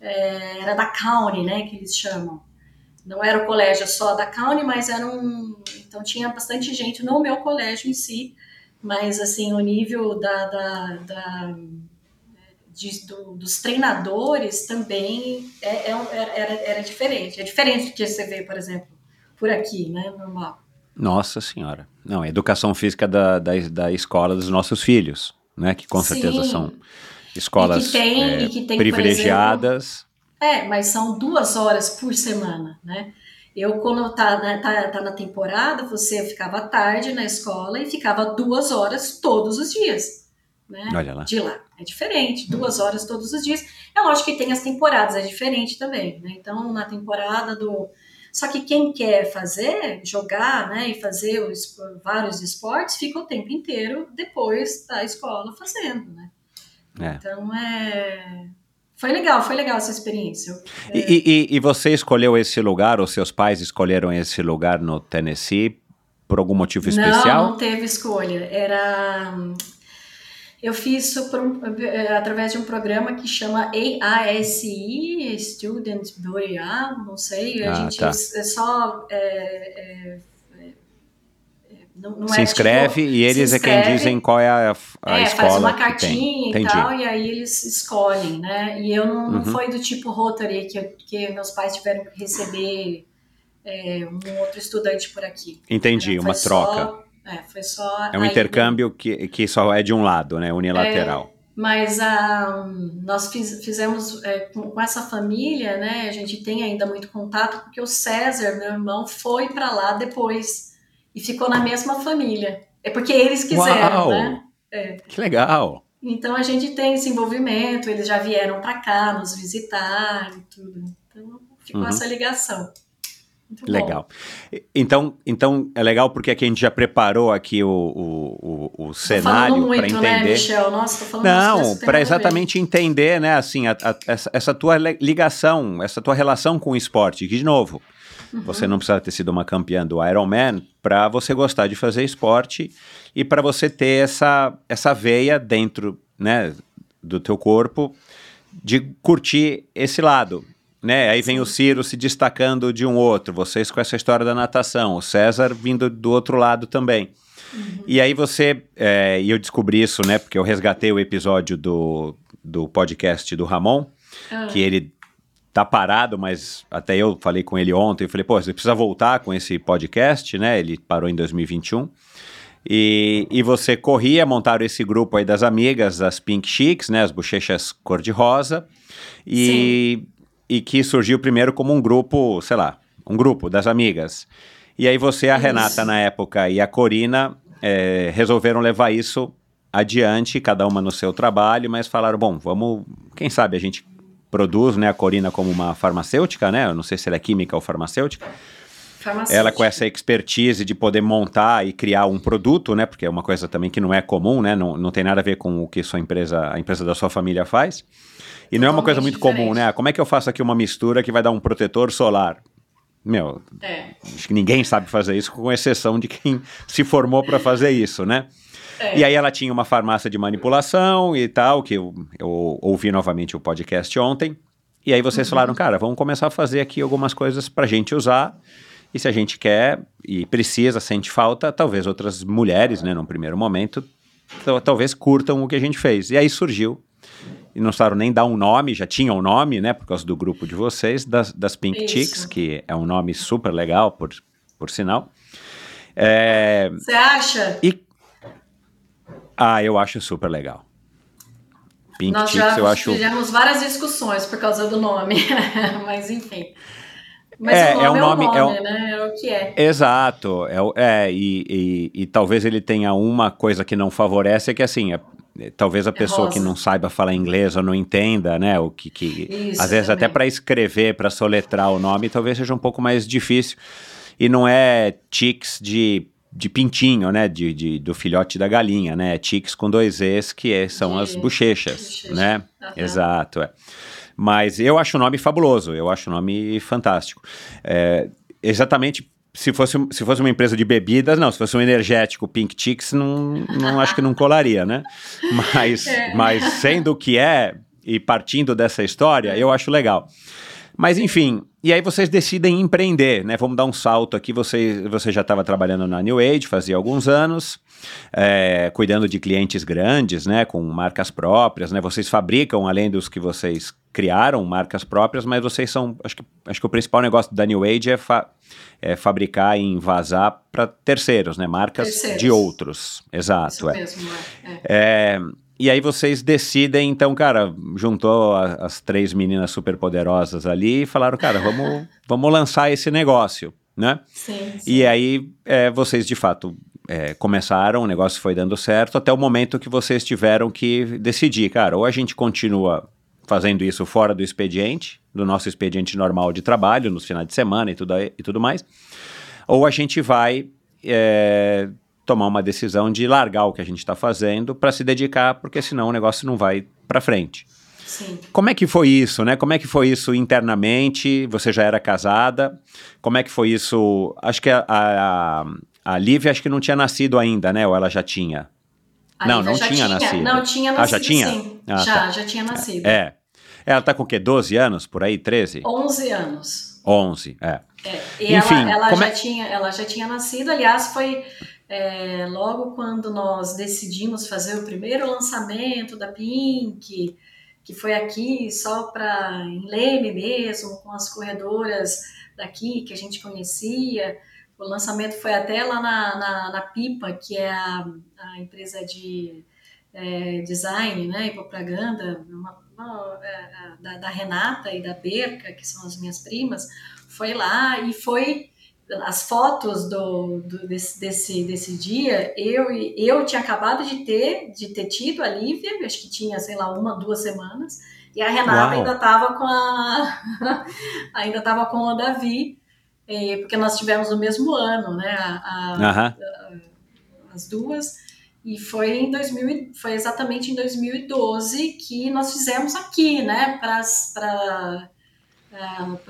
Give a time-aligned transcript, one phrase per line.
[0.00, 1.66] é, era da County, né?
[1.66, 2.42] Que eles chamam.
[3.04, 5.56] Não era o colégio só da County, mas era um.
[5.86, 8.34] Então, tinha bastante gente no meu colégio em si
[8.86, 11.56] mas assim o nível da, da, da
[12.76, 17.40] de, do, dos treinadores também é, é, era, era diferente.
[17.40, 18.88] É diferente do que você vê, por exemplo,
[19.38, 20.12] por aqui, né?
[20.16, 20.62] Normal.
[20.94, 21.88] Nossa Senhora.
[22.04, 25.74] Não, a educação física da, da, da escola dos nossos filhos, né?
[25.74, 26.14] Que com Sim.
[26.14, 26.70] certeza são
[27.34, 30.06] escolas tem, é, tem, privilegiadas.
[30.42, 33.14] Exemplo, é, mas são duas horas por semana, né?
[33.54, 38.34] Eu, quando tá, né, tá, tá na temporada, você ficava tarde na escola e ficava
[38.34, 40.25] duas horas todos os dias.
[40.68, 40.88] Né?
[40.94, 41.24] Olha lá.
[41.24, 41.60] De lá.
[41.78, 43.64] É diferente, duas horas todos os dias.
[43.94, 46.20] É lógico que tem as temporadas, é diferente também.
[46.20, 46.34] Né?
[46.38, 47.88] Então, na temporada do.
[48.32, 53.50] Só que quem quer fazer, jogar, né, e fazer os, vários esportes, fica o tempo
[53.50, 56.30] inteiro depois da escola fazendo, né?
[57.00, 57.14] É.
[57.14, 58.50] Então, é
[58.96, 60.58] foi legal, foi legal essa experiência.
[60.92, 61.06] E, é...
[61.08, 65.78] e, e, você escolheu esse lugar, ou seus pais escolheram esse lugar no Tennessee
[66.26, 67.42] por algum motivo especial?
[67.42, 68.48] Não, não teve escolha.
[68.50, 69.34] Era.
[70.66, 76.56] Eu fiz isso um, é, através de um programa que chama AISE, Student Body
[77.06, 77.62] não sei.
[77.62, 78.08] A ah, gente tá.
[78.08, 79.06] é só.
[79.08, 80.18] É, é,
[81.94, 84.76] não, não se é, inscreve tipo, e eles inscreve, é quem dizem qual é a,
[85.02, 85.50] a é, escola.
[85.50, 88.82] Faz uma cartinha e tal, e aí eles escolhem, né?
[88.82, 89.30] E eu não, uhum.
[89.30, 93.06] não foi do tipo Rotary que, que meus pais tiveram que receber
[93.64, 95.62] é, um outro estudante por aqui.
[95.70, 96.86] Entendi, uma troca.
[96.86, 98.10] Só, é, foi só.
[98.12, 100.52] É um intercâmbio que, que só é de um lado, né?
[100.52, 101.32] Unilateral.
[101.32, 102.64] É, mas ah,
[103.02, 106.08] nós fiz, fizemos é, com, com, essa família, né?
[106.08, 110.76] A gente tem ainda muito contato, porque o César, meu irmão, foi para lá depois
[111.14, 112.62] e ficou na mesma família.
[112.84, 114.42] É porque eles quiseram, Uau, né?
[114.70, 114.96] É.
[115.08, 115.84] Que legal!
[116.00, 120.84] Então a gente tem esse envolvimento, eles já vieram para cá nos visitar e tudo.
[121.08, 121.88] Então ficou uhum.
[121.88, 122.72] essa ligação.
[123.48, 124.08] Muito legal.
[124.52, 124.58] Bom.
[124.74, 128.94] Então, então é legal porque aqui a gente já preparou aqui o, o, o, o
[128.94, 130.00] cenário para né, entender.
[130.00, 130.70] Né, Michel?
[130.70, 135.82] Nossa, tô falando Não, para exatamente entender, né, assim, a, a, essa, essa tua ligação,
[135.82, 137.28] essa tua relação com o esporte.
[137.28, 137.80] Que de novo,
[138.32, 138.42] Uhum.
[138.42, 142.70] Você não precisa ter sido uma campeã do Ironman para você gostar de fazer esporte
[143.14, 146.52] e para você ter essa, essa veia dentro né,
[147.02, 147.94] do teu corpo
[148.62, 150.44] de curtir esse lado.
[150.82, 151.08] Né?
[151.08, 151.26] Aí Sim.
[151.26, 155.02] vem o Ciro se destacando de um outro, vocês com essa história da natação, o
[155.02, 157.10] César vindo do outro lado também.
[157.52, 157.84] Uhum.
[157.86, 162.16] E aí você, é, e eu descobri isso, né, porque eu resgatei o episódio do,
[162.44, 163.86] do podcast do Ramon,
[164.30, 164.46] uhum.
[164.48, 164.92] que ele
[165.56, 169.20] tá parado, mas até eu falei com ele ontem, eu falei, pô, você precisa voltar
[169.20, 170.60] com esse podcast, né?
[170.60, 171.88] Ele parou em 2021.
[172.68, 177.02] E, e você corria, montaram esse grupo aí das amigas, das Pink Chicks, né?
[177.02, 178.66] As bochechas cor-de-rosa.
[179.26, 180.02] E,
[180.48, 182.78] e que surgiu primeiro como um grupo, sei lá,
[183.08, 184.26] um grupo das amigas.
[184.78, 185.46] E aí você, a isso.
[185.46, 189.32] Renata na época e a Corina é, resolveram levar isso
[189.72, 192.84] adiante, cada uma no seu trabalho, mas falaram, bom, vamos,
[193.14, 193.84] quem sabe a gente
[194.30, 196.66] produz né, a Corina como uma farmacêutica, né?
[196.66, 198.26] Eu não sei se ela é química ou farmacêutica.
[199.30, 202.86] Ela com essa expertise de poder montar e criar um produto, né?
[202.86, 204.56] Porque é uma coisa também que não é comum, né?
[204.56, 207.10] Não, não tem nada a ver com o que sua empresa, a empresa da sua
[207.10, 207.84] família faz.
[208.50, 209.38] E não é uma coisa muito diferente.
[209.38, 209.72] comum, né?
[209.72, 212.38] Como é que eu faço aqui uma mistura que vai dar um protetor solar?
[213.04, 213.90] Meu, é.
[214.02, 218.04] acho que ninguém sabe fazer isso, com exceção de quem se formou para fazer isso,
[218.04, 218.26] né?
[218.78, 218.98] É.
[218.98, 223.36] E aí ela tinha uma farmácia de manipulação e tal, que eu, eu ouvi novamente
[223.36, 224.36] o podcast ontem.
[224.84, 225.30] E aí vocês uhum.
[225.30, 228.38] falaram, cara, vamos começar a fazer aqui algumas coisas pra gente usar.
[228.96, 233.36] E se a gente quer e precisa, sente falta, talvez outras mulheres, né, num primeiro
[233.36, 233.84] momento,
[234.64, 236.10] talvez curtam o que a gente fez.
[236.10, 236.82] E aí surgiu,
[237.54, 240.16] e não precisaram nem dar um nome, já tinha um nome, né, por causa do
[240.16, 241.92] grupo de vocês, das, das Pink Isso.
[241.92, 244.08] Chicks, que é um nome super legal, por,
[244.58, 245.12] por sinal.
[245.94, 247.58] É, Você acha?
[247.62, 247.78] E
[249.36, 250.64] ah, eu acho super legal.
[251.98, 252.92] Pink Nós Chicks, já eu acho...
[252.92, 255.16] fizemos várias discussões por causa do nome,
[255.84, 256.54] mas enfim.
[257.38, 258.62] Mas é, o nome é, um nome, é, o nome, é um...
[258.62, 258.90] né?
[258.92, 259.54] É o que é.
[259.56, 260.46] Exato.
[260.46, 264.62] É, é e, e, e, talvez ele tenha uma coisa que não favorece, é que
[264.62, 265.00] assim, é,
[265.56, 268.88] talvez a é pessoa que não saiba falar inglês ou não entenda, né, o que,
[268.90, 270.04] que Isso, às vezes também.
[270.04, 273.56] até para escrever, para soletrar o nome, talvez seja um pouco mais difícil.
[274.18, 276.06] E não é chicks de
[276.36, 277.28] de pintinho, né?
[277.28, 279.18] De, de, do filhote da galinha, né?
[279.20, 282.14] Chicks com dois Es, que é, são De- as bochechas, bochecha.
[282.14, 282.42] né?
[282.62, 282.72] Aham.
[282.76, 283.50] Exato, é.
[284.16, 287.22] Mas eu acho o nome fabuloso, eu acho o nome fantástico.
[287.62, 288.08] É,
[288.42, 292.54] exatamente, se fosse, se fosse uma empresa de bebidas, não, se fosse um energético Pink
[292.56, 294.82] Chicks, não, não acho que não colaria, né?
[295.54, 296.14] Mas, É.
[296.14, 297.54] mas sendo o que é,
[297.84, 300.08] e partindo dessa história, eu acho legal.
[300.76, 303.36] Mas enfim, e aí vocês decidem empreender, né?
[303.36, 304.32] Vamos dar um salto aqui.
[304.32, 307.58] Você, você já estava trabalhando na New Age fazia alguns anos,
[308.12, 310.44] é, cuidando de clientes grandes, né?
[310.44, 311.80] Com marcas próprias, né?
[311.80, 315.96] Vocês fabricam, além dos que vocês criaram, marcas próprias, mas vocês são.
[316.04, 318.28] Acho que, acho que o principal negócio da New Age é, fa-
[318.82, 321.46] é fabricar e envasar para terceiros, né?
[321.46, 322.20] Marcas Terceiros.
[322.20, 323.02] de outros.
[323.12, 323.54] Exato.
[323.54, 323.72] Isso é.
[323.74, 324.10] mesmo,
[324.44, 324.60] é.
[324.68, 325.20] é.
[325.58, 331.16] E aí vocês decidem, então, cara, juntou a- as três meninas superpoderosas ali e falaram,
[331.16, 334.00] cara, vamos, vamos lançar esse negócio, né?
[334.06, 334.70] Sim, sim.
[334.72, 336.56] E aí é, vocês, de fato,
[336.88, 341.48] é, começaram, o negócio foi dando certo, até o momento que vocês tiveram que decidir,
[341.50, 342.88] cara, ou a gente continua
[343.26, 347.70] fazendo isso fora do expediente, do nosso expediente normal de trabalho, nos finais de semana
[347.70, 348.64] e tudo, e tudo mais,
[349.48, 350.46] ou a gente vai
[350.84, 351.68] é,
[352.06, 355.60] tomar uma decisão de largar o que a gente está fazendo para se dedicar, porque
[355.60, 357.46] senão o negócio não vai para frente.
[357.84, 358.18] Sim.
[358.32, 359.36] Como é que foi isso, né?
[359.36, 361.26] Como é que foi isso internamente?
[361.28, 362.58] Você já era casada?
[363.00, 364.14] Como é que foi isso?
[364.22, 365.44] Acho que a, a,
[365.84, 367.66] a Lívia acho que não tinha nascido ainda, né?
[367.66, 368.48] Ou ela já tinha?
[369.18, 370.22] A Não, Lívia não já tinha nascido.
[370.22, 371.28] Não, tinha Ah, nascido já tinha?
[371.28, 371.60] sim.
[371.66, 372.10] Ah, já, tá.
[372.10, 372.86] já tinha nascido.
[372.86, 373.14] É.
[373.64, 374.18] Ela tá com o quê?
[374.18, 375.18] 12 anos, por aí?
[375.18, 375.62] 13?
[375.64, 376.80] 11 anos.
[376.86, 377.60] 11, é.
[377.84, 381.24] É, e Enfim, ela, ela já é- tinha, ela já tinha nascido, aliás, foi
[381.68, 387.16] é, logo quando nós decidimos fazer o primeiro lançamento da Pink,
[387.64, 392.00] que foi aqui só para em Leme mesmo, com as corredoras
[392.36, 394.16] daqui que a gente conhecia.
[394.58, 397.84] O lançamento foi até lá na, na, na Pipa, que é a,
[398.18, 399.44] a empresa de
[399.92, 405.66] é, design né, e propaganda uma- uma, é, da, da Renata e da Berca, que
[405.66, 406.68] são as minhas primas,
[407.08, 408.50] foi lá e foi
[409.04, 414.68] as fotos do, do- desse, desse, desse dia, eu, eu tinha acabado de ter, de
[414.68, 417.80] ter tido a Lívia, acho que tinha, sei lá, uma, duas semanas,
[418.14, 418.70] e a Renata Uau.
[418.70, 420.22] ainda estava com a
[421.14, 422.58] ainda estava com a Davi,
[423.08, 425.10] eh, porque nós tivemos no mesmo ano, né?
[425.18, 426.16] a- a- Aham.
[427.34, 428.04] as duas.
[428.44, 434.88] E foi em 2000, e- foi exatamente em 2012 que nós fizemos aqui, né, para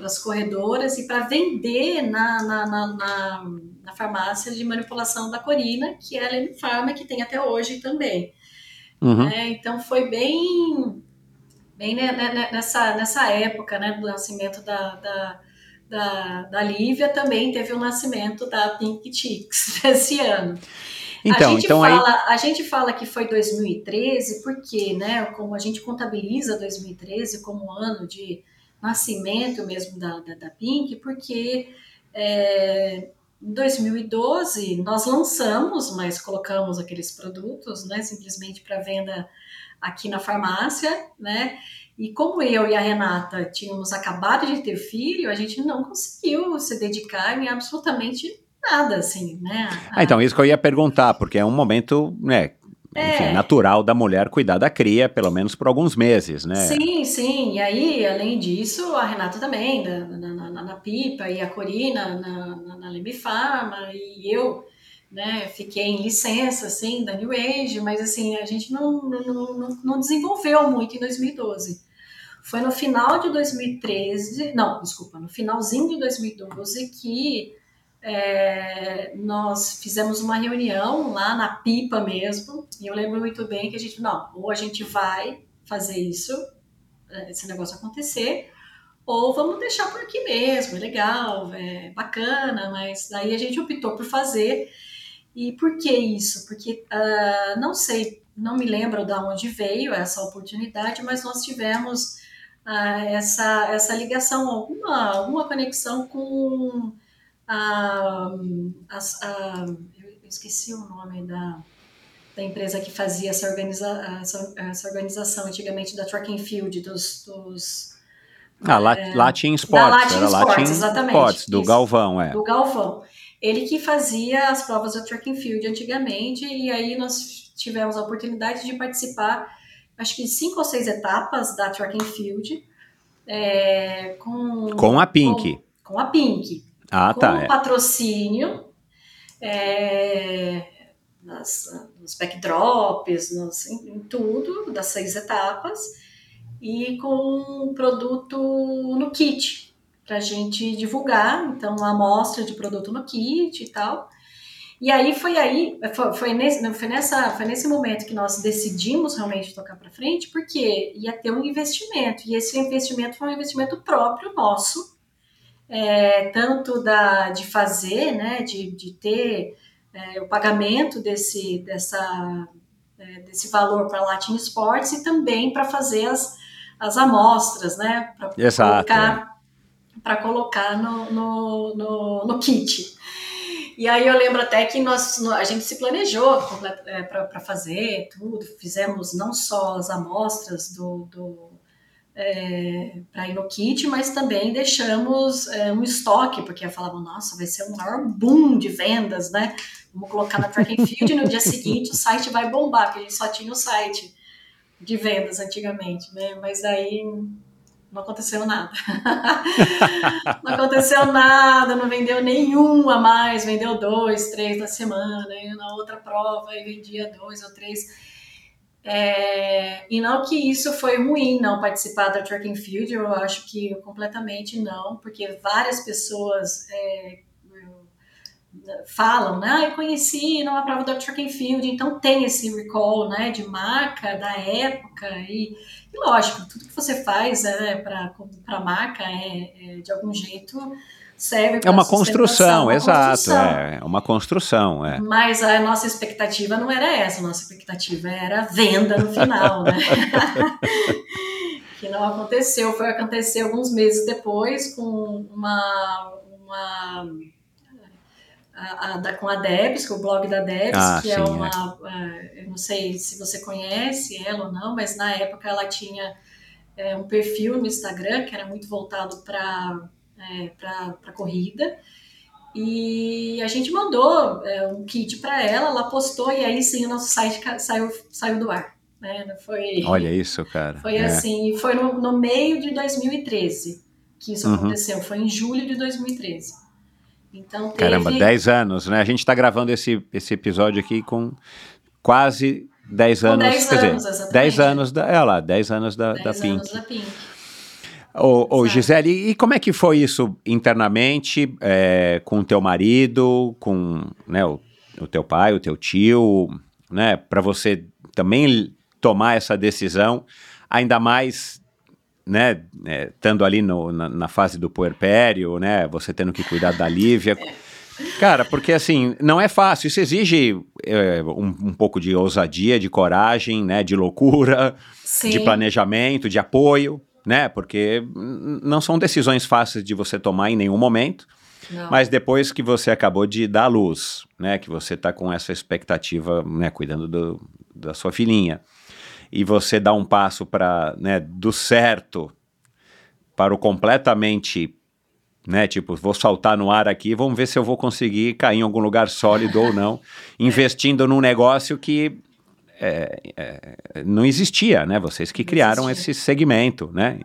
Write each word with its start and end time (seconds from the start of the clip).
as 0.03 0.19
corredoras 0.19 0.97
e 0.97 1.07
para 1.07 1.27
vender 1.27 2.01
na, 2.03 2.43
na, 2.43 2.65
na, 2.65 2.87
na, 2.87 3.51
na 3.83 3.95
farmácia 3.95 4.53
de 4.53 4.63
manipulação 4.63 5.31
da 5.31 5.39
Corina, 5.39 5.95
que 5.95 6.17
é 6.17 6.25
a 6.25 6.31
Leme 6.31 6.59
Pharma, 6.59 6.93
que 6.93 7.05
tem 7.05 7.21
até 7.21 7.41
hoje 7.41 7.79
também. 7.79 8.33
Uhum. 9.01 9.25
né? 9.25 9.49
Então 9.49 9.79
foi 9.79 10.09
bem, 10.09 11.03
bem 11.75 11.95
né, 11.95 12.49
nessa, 12.51 12.95
nessa 12.95 13.29
época 13.29 13.77
né, 13.79 13.93
do 13.93 14.07
nascimento 14.07 14.63
da, 14.63 14.95
da, 14.95 15.39
da, 15.89 16.41
da 16.43 16.63
Lívia, 16.63 17.09
também 17.09 17.51
teve 17.51 17.73
o 17.73 17.79
nascimento 17.79 18.49
da 18.49 18.69
Pink 18.69 19.13
Chicks 19.13 19.83
esse 19.85 20.19
ano. 20.19 20.59
Então, 21.23 21.49
a 21.49 21.53
gente 21.53 21.65
então 21.65 21.83
aí. 21.83 21.91
fala, 21.91 22.25
a 22.27 22.37
gente 22.37 22.63
fala 22.63 22.93
que 22.93 23.05
foi 23.05 23.27
2013 23.27 24.43
porque, 24.43 24.93
né, 24.93 25.25
como 25.25 25.55
a 25.55 25.59
gente 25.59 25.81
contabiliza 25.81 26.57
2013 26.57 27.41
como 27.41 27.71
ano 27.71 28.07
de 28.07 28.43
nascimento 28.81 29.65
mesmo 29.65 29.99
da, 29.99 30.19
da, 30.19 30.35
da 30.35 30.49
Pink, 30.49 30.95
porque 30.97 31.69
é, 32.13 33.09
em 33.41 33.53
2012 33.53 34.81
nós 34.81 35.05
lançamos, 35.05 35.95
mas 35.95 36.19
colocamos 36.19 36.79
aqueles 36.79 37.11
produtos, 37.11 37.87
né, 37.87 38.01
simplesmente 38.01 38.61
para 38.61 38.79
venda 38.79 39.27
aqui 39.81 40.09
na 40.09 40.19
farmácia, 40.19 40.89
né? 41.19 41.59
E 41.97 42.11
como 42.13 42.41
eu 42.41 42.67
e 42.67 42.75
a 42.75 42.79
Renata 42.79 43.45
tínhamos 43.45 43.91
acabado 43.91 44.45
de 44.45 44.61
ter 44.61 44.75
filho, 44.75 45.29
a 45.29 45.35
gente 45.35 45.61
não 45.61 45.83
conseguiu 45.83 46.59
se 46.59 46.79
dedicar 46.79 47.41
em 47.41 47.47
absolutamente 47.47 48.39
nada, 48.61 48.97
assim, 48.97 49.39
né? 49.41 49.69
Ah, 49.91 50.03
então, 50.03 50.21
isso 50.21 50.35
que 50.35 50.41
eu 50.41 50.45
ia 50.45 50.57
perguntar, 50.57 51.13
porque 51.15 51.37
é 51.37 51.45
um 51.45 51.51
momento, 51.51 52.15
né? 52.19 52.51
Enfim, 52.97 53.23
É. 53.25 53.31
natural 53.31 53.83
da 53.83 53.93
mulher 53.93 54.27
cuidar 54.29 54.57
da 54.57 54.69
cria, 54.71 55.07
pelo 55.07 55.29
menos 55.29 55.53
por 55.53 55.67
alguns 55.67 55.95
meses, 55.95 56.45
né? 56.45 56.55
Sim, 56.55 57.03
sim. 57.05 57.53
E 57.53 57.59
aí, 57.59 58.05
além 58.05 58.39
disso, 58.39 58.95
a 58.95 59.05
Renata 59.05 59.39
também, 59.39 59.83
da- 59.83 59.99
na, 60.05 60.27
na- 60.33 60.63
na- 60.63 60.75
Pipa, 60.75 61.29
e 61.29 61.39
a 61.39 61.47
Corina 61.49 62.19
na, 62.19 62.55
na, 62.55 62.77
na 62.77 62.89
Leme 62.89 63.13
Pharma, 63.13 63.89
e 63.93 64.33
eu, 64.33 64.65
né, 65.11 65.47
fiquei 65.47 65.83
em 65.83 66.01
licença, 66.01 66.67
assim, 66.67 67.03
da 67.05 67.13
New 67.15 67.31
Age, 67.31 67.79
mas, 67.81 68.01
assim, 68.01 68.35
a 68.37 68.45
gente 68.45 68.71
não, 68.71 69.01
não, 69.03 69.57
não, 69.57 69.77
não 69.83 69.99
desenvolveu 69.99 70.69
muito 70.71 70.95
em 70.95 70.99
2012. 70.99 71.81
Foi 72.43 72.61
no 72.61 72.71
final 72.71 73.19
de 73.19 73.29
2013, 73.31 74.53
não, 74.55 74.81
desculpa, 74.81 75.19
no 75.19 75.27
finalzinho 75.27 75.89
de 75.89 75.99
2012 75.99 76.89
que 76.89 77.53
é, 78.01 79.13
nós 79.15 79.81
fizemos 79.81 80.21
uma 80.21 80.37
reunião 80.37 81.11
lá 81.13 81.35
na 81.35 81.49
Pipa 81.49 81.99
mesmo, 81.99 82.67
e 82.79 82.87
eu 82.87 82.93
lembro 82.93 83.19
muito 83.19 83.47
bem 83.47 83.69
que 83.69 83.75
a 83.75 83.79
gente, 83.79 84.01
não, 84.01 84.31
ou 84.35 84.51
a 84.51 84.55
gente 84.55 84.83
vai 84.83 85.41
fazer 85.65 85.97
isso, 85.97 86.33
eh, 87.09 87.31
esse 87.31 87.47
negócio 87.47 87.77
acontecer, 87.77 88.49
ou 89.05 89.33
vamos 89.33 89.59
deixar 89.59 89.91
por 89.91 90.01
aqui 90.01 90.23
mesmo, 90.25 90.77
é 90.77 90.79
legal, 90.79 91.53
é 91.53 91.91
bacana, 91.91 92.69
mas 92.71 93.07
daí 93.09 93.33
a 93.33 93.37
gente 93.37 93.59
optou 93.59 93.95
por 93.95 94.05
fazer. 94.05 94.69
E 95.33 95.53
por 95.53 95.77
que 95.77 95.91
isso? 95.91 96.45
Porque 96.45 96.83
ah, 96.91 97.55
não 97.57 97.73
sei, 97.73 98.21
não 98.35 98.57
me 98.57 98.65
lembro 98.65 99.05
de 99.05 99.13
onde 99.13 99.47
veio 99.47 99.93
essa 99.93 100.21
oportunidade, 100.23 101.01
mas 101.03 101.23
nós 101.23 101.41
tivemos 101.43 102.17
ah, 102.65 103.05
essa, 103.05 103.69
essa 103.71 103.95
ligação, 103.95 104.49
alguma, 104.49 105.11
alguma 105.15 105.47
conexão 105.47 106.07
com 106.07 106.93
a, 107.47 108.29
as- 108.89 109.21
a- 109.23 109.65
eu 109.67 110.27
esqueci 110.29 110.73
o 110.73 110.79
nome 110.79 111.23
da, 111.25 111.59
da 112.35 112.43
empresa 112.43 112.79
que 112.81 112.91
fazia 112.91 113.29
essa, 113.29 113.47
organiza, 113.49 113.87
essa, 114.21 114.53
essa 114.57 114.87
organização 114.89 115.45
antigamente 115.47 115.95
da 115.95 116.05
Track 116.05 116.33
and 116.33 116.39
Field, 116.39 116.81
dos, 116.81 117.23
dos 117.25 117.95
Ah, 118.61 118.77
lá, 118.77 118.97
Latin 119.15 119.53
Sports, 119.55 119.87
É. 119.87 119.89
Latin 119.89 120.15
era 120.17 120.25
Sports, 120.25 120.47
Latin 120.57 120.61
exatamente, 120.71 121.13
Sports, 121.15 121.45
do 121.47 121.59
isso. 121.61 121.67
Galvão, 121.67 122.21
é. 122.21 122.31
do 122.31 122.43
Galvão. 122.43 123.03
Ele 123.41 123.67
que 123.67 123.79
fazia 123.79 124.49
as 124.49 124.63
provas 124.63 124.93
do 124.93 125.05
track 125.05 125.29
and 125.29 125.35
field 125.35 125.65
antigamente, 125.67 126.43
e 126.45 126.71
aí 126.71 126.97
nós 126.97 127.51
tivemos 127.55 127.95
a 127.95 128.01
oportunidade 128.01 128.65
de 128.65 128.73
participar, 128.73 129.47
acho 129.97 130.15
que 130.15 130.27
cinco 130.27 130.57
ou 130.59 130.65
seis 130.65 130.87
etapas 130.87 131.55
da 131.55 131.69
track 131.69 131.95
and 131.95 132.05
field, 132.05 132.63
é, 133.25 134.15
com, 134.19 134.69
Com 134.75 134.99
a 134.99 135.05
Pink. 135.05 135.59
com, 135.83 135.93
com 135.93 135.99
a 135.99 136.05
Pink, 136.05 136.63
Ah, 136.91 137.13
com 137.13 137.19
tá. 137.19 137.33
o 137.33 137.37
É. 137.37 137.47
patrocínio 137.47 138.65
é, 139.41 140.65
nas, 141.21 141.65
nos 141.99 142.15
backdrops, 142.15 143.35
nos, 143.35 143.65
em, 143.67 143.95
em 143.95 143.99
tudo, 143.99 144.71
das 144.71 144.87
seis 144.87 145.15
etapas, 145.15 145.79
e 146.61 146.97
com 146.97 147.67
um 147.69 147.73
produto 147.73 148.37
no 148.97 149.11
kit, 149.11 149.75
para 150.05 150.17
a 150.17 150.21
gente 150.21 150.75
divulgar, 150.75 151.45
então, 151.55 151.75
a 151.83 151.89
amostra 151.91 152.43
de 152.43 152.53
produto 152.53 152.91
no 152.91 153.03
kit 153.03 153.63
e 153.63 153.69
tal. 153.69 154.09
E 154.79 154.89
aí 154.91 155.13
foi 155.13 155.37
aí, 155.37 155.79
foi, 155.93 156.13
foi, 156.13 156.33
nesse, 156.33 156.73
foi, 156.73 156.87
nessa, 156.87 157.31
foi 157.31 157.45
nesse 157.45 157.67
momento 157.67 158.05
que 158.05 158.13
nós 158.13 158.41
decidimos 158.41 159.17
realmente 159.17 159.53
tocar 159.53 159.75
para 159.75 159.89
frente, 159.89 160.29
porque 160.29 160.93
ia 160.95 161.11
ter 161.13 161.31
um 161.31 161.43
investimento, 161.43 162.23
e 162.25 162.35
esse 162.35 162.57
investimento 162.57 163.17
foi 163.17 163.29
um 163.29 163.33
investimento 163.33 163.81
próprio 163.81 164.33
nosso, 164.33 164.96
é, 165.69 166.29
tanto 166.29 166.81
da, 166.81 167.29
de 167.29 167.45
fazer, 167.45 168.13
né, 168.13 168.41
de, 168.41 168.71
de 168.71 168.93
ter 168.93 169.57
é, 169.93 170.21
o 170.21 170.27
pagamento 170.27 171.01
desse, 171.01 171.59
dessa, 171.59 172.47
é, 172.97 173.21
desse 173.21 173.49
valor 173.49 173.87
para 173.87 174.01
Latin 174.01 174.35
Sports 174.35 174.93
e 174.93 175.03
também 175.03 175.51
para 175.51 175.65
fazer 175.65 176.05
as, 176.05 176.37
as 176.79 176.97
amostras, 176.97 177.77
né, 177.77 178.13
para 178.17 178.29
colocar, 178.29 179.39
é. 180.05 180.15
colocar 180.15 180.77
no, 180.81 181.11
no, 181.11 181.75
no, 181.75 182.25
no 182.25 182.39
kit. 182.39 182.95
E 183.77 183.87
aí 183.87 184.07
eu 184.07 184.17
lembro 184.17 184.41
até 184.41 184.65
que 184.65 184.81
nós, 184.81 185.23
a 185.23 185.43
gente 185.43 185.63
se 185.63 185.77
planejou 185.77 186.41
é, 186.87 187.03
para 187.03 187.39
fazer 187.39 188.09
tudo, 188.17 188.43
fizemos 188.59 189.13
não 189.13 189.31
só 189.31 189.75
as 189.75 189.91
amostras 189.91 190.73
do, 190.73 191.07
do 191.11 191.56
é, 192.19 192.93
para 193.13 193.27
ir 193.27 193.35
no 193.35 193.47
kit, 193.47 193.85
mas 193.85 194.09
também 194.09 194.51
deixamos 194.51 195.47
é, 195.49 195.71
um 195.71 195.83
estoque, 195.83 196.41
porque 196.41 196.67
falavam, 196.67 196.99
nossa, 196.99 197.37
vai 197.37 197.45
ser 197.45 197.63
o 197.71 197.77
maior 197.77 198.03
boom 198.07 198.57
de 198.57 198.69
vendas, 198.69 199.31
né? 199.31 199.55
Vamos 199.93 200.09
colocar 200.09 200.39
na 200.39 200.49
track 200.49 200.81
and 200.81 200.87
field 200.87 201.13
e 201.13 201.15
no 201.15 201.29
dia 201.29 201.39
seguinte 201.39 201.91
o 201.91 201.95
site 201.95 202.31
vai 202.31 202.49
bombar, 202.49 202.85
porque 202.85 202.99
a 202.99 203.01
gente 203.03 203.13
só 203.13 203.27
tinha 203.27 203.51
o 203.51 203.55
site 203.55 204.15
de 204.81 204.97
vendas 204.97 205.39
antigamente, 205.39 206.11
né? 206.15 206.33
Mas 206.41 206.63
aí 206.63 207.03
não 207.91 208.01
aconteceu 208.01 208.47
nada. 208.47 208.71
não 210.43 210.53
aconteceu 210.55 211.05
nada, 211.05 211.75
não 211.75 211.87
vendeu 211.87 212.23
nenhum 212.23 212.89
a 212.89 212.99
mais, 212.99 213.45
vendeu 213.45 213.79
dois, 213.79 214.31
três 214.31 214.57
na 214.57 214.67
semana, 214.67 215.27
e 215.35 215.53
na 215.55 215.67
outra 215.75 215.97
prova 215.97 216.55
e 216.55 216.63
vendia 216.63 217.11
dois 217.15 217.43
ou 217.43 217.53
três. 217.53 218.06
É, 218.89 219.85
e 219.93 219.99
não 219.99 220.23
que 220.23 220.49
isso 220.49 220.71
foi 220.71 220.95
ruim, 220.95 221.41
não 221.41 221.59
participar 221.59 222.07
da 222.07 222.21
track 222.21 222.49
and 222.49 222.55
field, 222.55 222.93
eu 222.93 223.05
acho 223.07 223.45
que 223.51 223.75
completamente 223.81 224.57
não, 224.61 224.95
porque 224.95 225.39
várias 225.43 225.81
pessoas 225.81 226.69
é, 226.71 227.19
falam, 228.85 229.39
né, 229.39 229.49
ah, 229.49 229.63
eu 229.65 229.75
conheci 229.75 230.41
numa 230.41 230.63
prova 230.63 230.85
da 230.85 230.95
track 230.95 231.21
and 231.21 231.27
field, 231.27 231.67
então 231.67 231.99
tem 231.99 232.23
esse 232.23 232.49
recall, 232.55 233.09
né, 233.09 233.29
de 233.29 233.43
marca 233.43 234.15
da 234.15 234.37
época 234.37 235.09
e 235.19 235.53
e 235.93 235.99
lógico, 235.99 236.47
tudo 236.47 236.65
que 236.65 236.75
você 236.75 237.03
faz 237.03 237.43
é, 237.43 237.75
para 237.75 238.13
a 238.45 238.59
marca 238.59 239.03
é, 239.03 239.77
é, 239.77 239.81
de 239.81 239.91
algum 239.91 240.13
jeito 240.13 240.57
serve 241.17 241.59
para 241.59 241.69
É 241.69 241.71
uma 241.71 241.85
construção, 241.85 242.71
exato. 242.71 243.31
É, 243.31 243.79
é 243.81 243.83
uma 243.83 244.01
construção. 244.01 244.85
É. 244.85 244.99
Mas 244.99 245.41
a 245.41 245.59
nossa 245.59 245.87
expectativa 245.87 246.57
não 246.57 246.71
era 246.71 246.95
essa, 246.95 247.19
a 247.19 247.23
nossa 247.23 247.41
expectativa 247.41 248.09
era 248.09 248.43
venda 248.43 248.97
no 248.97 249.11
final, 249.11 249.63
né? 249.63 249.77
que 251.79 251.89
não 251.89 252.03
aconteceu, 252.03 252.73
foi 252.73 252.89
acontecer 252.89 253.41
alguns 253.41 253.71
meses 253.71 254.05
depois 254.05 254.75
com 254.75 255.27
uma, 255.33 256.13
uma 256.43 257.07
a, 258.55 258.93
a, 258.93 258.97
da, 258.97 259.13
com 259.13 259.27
a 259.27 259.35
Debs, 259.35 259.87
com 259.87 259.95
o 259.95 260.01
blog 260.01 260.27
da 260.27 260.41
Debs, 260.41 260.79
ah, 260.79 260.99
que 261.01 261.11
é 261.11 261.15
sim, 261.15 261.21
é 261.21 261.23
uma. 261.23 261.77
É. 261.85 262.43
eu 262.43 262.49
não 262.49 262.57
sei 262.57 262.93
se 262.93 263.19
você 263.19 263.39
conhece 263.41 264.25
ela 264.25 264.45
ou 264.45 264.51
não, 264.51 264.75
mas 264.75 264.97
na 264.97 265.13
época 265.13 265.47
ela 265.47 265.67
tinha 265.67 266.15
é, 266.75 266.95
um 266.95 267.03
perfil 267.03 267.57
no 267.57 267.67
Instagram 267.67 268.25
que 268.25 268.33
era 268.33 268.45
muito 268.45 268.67
voltado 268.67 269.17
para 269.17 269.87
é, 270.19 270.47
para 270.49 271.11
corrida. 271.13 271.77
E 272.55 273.41
a 273.43 273.47
gente 273.47 273.71
mandou 273.71 274.43
é, 274.43 274.67
um 274.67 274.83
kit 274.83 275.17
para 275.17 275.43
ela, 275.43 275.69
ela 275.69 275.83
postou 275.83 276.31
e 276.31 276.43
aí 276.43 276.63
sim 276.63 276.85
o 276.85 276.89
nosso 276.89 277.09
site 277.13 277.39
saiu, 277.59 277.91
saiu 278.09 278.39
do 278.39 278.49
ar. 278.49 278.75
Né? 278.99 279.35
Foi, 279.45 279.83
Olha 279.85 280.11
isso, 280.11 280.43
cara. 280.45 280.79
Foi 280.79 280.95
é. 280.95 281.05
assim, 281.05 281.55
foi 281.57 281.75
no, 281.75 282.01
no, 282.01 282.17
meio 282.17 282.59
de 282.59 282.73
2013 282.73 283.85
que 284.19 284.33
isso 284.33 284.47
uhum. 284.47 284.55
aconteceu, 284.55 284.99
foi 285.01 285.19
em 285.19 285.29
julho 285.29 285.67
de 285.67 285.75
2013. 285.75 286.53
Então, 287.31 287.69
teve... 287.69 287.77
Caramba, 287.77 288.11
10 288.11 288.47
anos, 288.47 288.87
né? 288.87 288.99
A 288.99 289.05
gente 289.05 289.19
está 289.19 289.35
gravando 289.35 289.71
esse, 289.71 290.03
esse 290.11 290.33
episódio 290.33 290.79
aqui 290.79 291.03
com 291.03 291.31
quase 292.01 292.67
10 292.89 293.25
anos. 293.25 293.45
10 293.45 293.69
quer 293.69 293.85
anos, 293.85 294.03
dizer, 294.03 294.31
10 294.31 294.59
anos 294.59 294.91
da. 294.91 295.05
É 295.07 295.23
lá, 295.23 295.39
10 295.39 295.71
anos 295.71 295.95
da, 295.95 296.13
10 296.13 296.23
da 296.23 296.33
Pink. 296.33 296.47
Anos 296.47 296.71
da 296.71 296.81
Pink. 296.81 297.05
Ô, 298.19 298.47
ô 298.49 298.67
Gisele, 298.67 299.29
e 299.29 299.35
como 299.35 299.53
é 299.53 299.59
que 299.59 299.71
foi 299.71 299.99
isso 299.99 300.35
internamente 300.45 301.53
é, 301.61 302.19
com 302.25 302.39
o 302.39 302.43
teu 302.43 302.59
marido, 302.59 303.55
com 303.59 304.03
né, 304.27 304.43
o, 304.43 304.59
o 304.99 305.05
teu 305.05 305.23
pai, 305.23 305.53
o 305.53 305.59
teu 305.59 305.77
tio, 305.77 306.49
né? 306.89 307.15
Para 307.15 307.41
você 307.41 307.83
também 308.15 308.73
tomar 308.99 309.37
essa 309.37 309.55
decisão, 309.55 310.25
ainda 310.67 310.99
mais 310.99 311.61
né, 312.25 312.61
é, 312.85 313.09
estando 313.09 313.45
ali 313.45 313.61
no, 313.61 313.91
na, 313.91 314.09
na, 314.09 314.27
fase 314.27 314.57
do 314.57 314.69
puerpério, 314.69 315.59
né, 315.59 315.87
você 315.87 316.13
tendo 316.13 316.33
que 316.33 316.43
cuidar 316.43 316.73
da 316.73 316.89
Lívia. 316.89 317.37
Cara, 318.19 318.43
porque 318.43 318.73
assim, 318.73 319.15
não 319.21 319.39
é 319.39 319.47
fácil, 319.47 319.87
isso 319.87 319.99
exige 319.99 320.59
é, 320.85 321.23
um, 321.23 321.55
um, 321.69 321.73
pouco 321.73 321.99
de 321.99 322.15
ousadia, 322.15 322.79
de 322.79 322.89
coragem, 322.89 323.63
né, 323.63 323.83
de 323.83 323.95
loucura, 323.95 324.75
Sim. 325.03 325.29
de 325.29 325.39
planejamento, 325.39 326.27
de 326.27 326.37
apoio, 326.37 327.01
né, 327.27 327.49
porque 327.49 328.01
não 328.15 328.79
são 328.79 328.97
decisões 328.97 329.45
fáceis 329.45 329.83
de 329.83 329.93
você 329.93 330.17
tomar 330.17 330.49
em 330.49 330.55
nenhum 330.55 330.77
momento, 330.77 331.27
não. 331.69 331.91
mas 331.91 332.07
depois 332.07 332.53
que 332.53 332.63
você 332.63 332.89
acabou 332.89 333.27
de 333.27 333.45
dar 333.47 333.67
luz, 333.67 334.23
né, 334.39 334.57
que 334.57 334.69
você 334.69 334.93
está 334.93 335.11
com 335.11 335.31
essa 335.31 335.51
expectativa, 335.51 336.41
né, 336.43 336.69
cuidando 336.69 337.05
do, 337.05 337.41
da 337.75 337.93
sua 337.93 338.13
filhinha, 338.13 338.61
e 339.29 339.43
você 339.43 339.77
dá 339.77 339.91
um 339.91 340.05
passo 340.05 340.45
para, 340.45 340.95
né, 340.97 341.19
do 341.19 341.51
certo 341.51 342.31
para 343.35 343.53
o 343.53 343.57
completamente, 343.57 344.73
né, 345.45 345.67
tipo, 345.67 345.97
vou 345.97 346.13
saltar 346.13 346.57
no 346.57 346.71
ar 346.71 346.87
aqui, 346.87 347.13
vamos 347.13 347.35
ver 347.35 347.45
se 347.45 347.59
eu 347.59 347.63
vou 347.63 347.75
conseguir 347.75 348.35
cair 348.35 348.59
em 348.59 348.61
algum 348.61 348.79
lugar 348.79 349.09
sólido 349.09 349.61
ou 349.61 349.73
não, 349.73 349.99
investindo 350.39 351.05
num 351.05 351.19
negócio 351.19 351.77
que 351.77 352.21
é, 352.79 353.19
é, 353.35 354.03
não 354.05 354.25
existia, 354.25 354.85
né? 354.85 354.99
Vocês 354.99 355.31
que 355.31 355.43
criaram 355.43 355.89
esse 355.89 356.13
segmento, 356.13 356.89
né? 356.93 357.19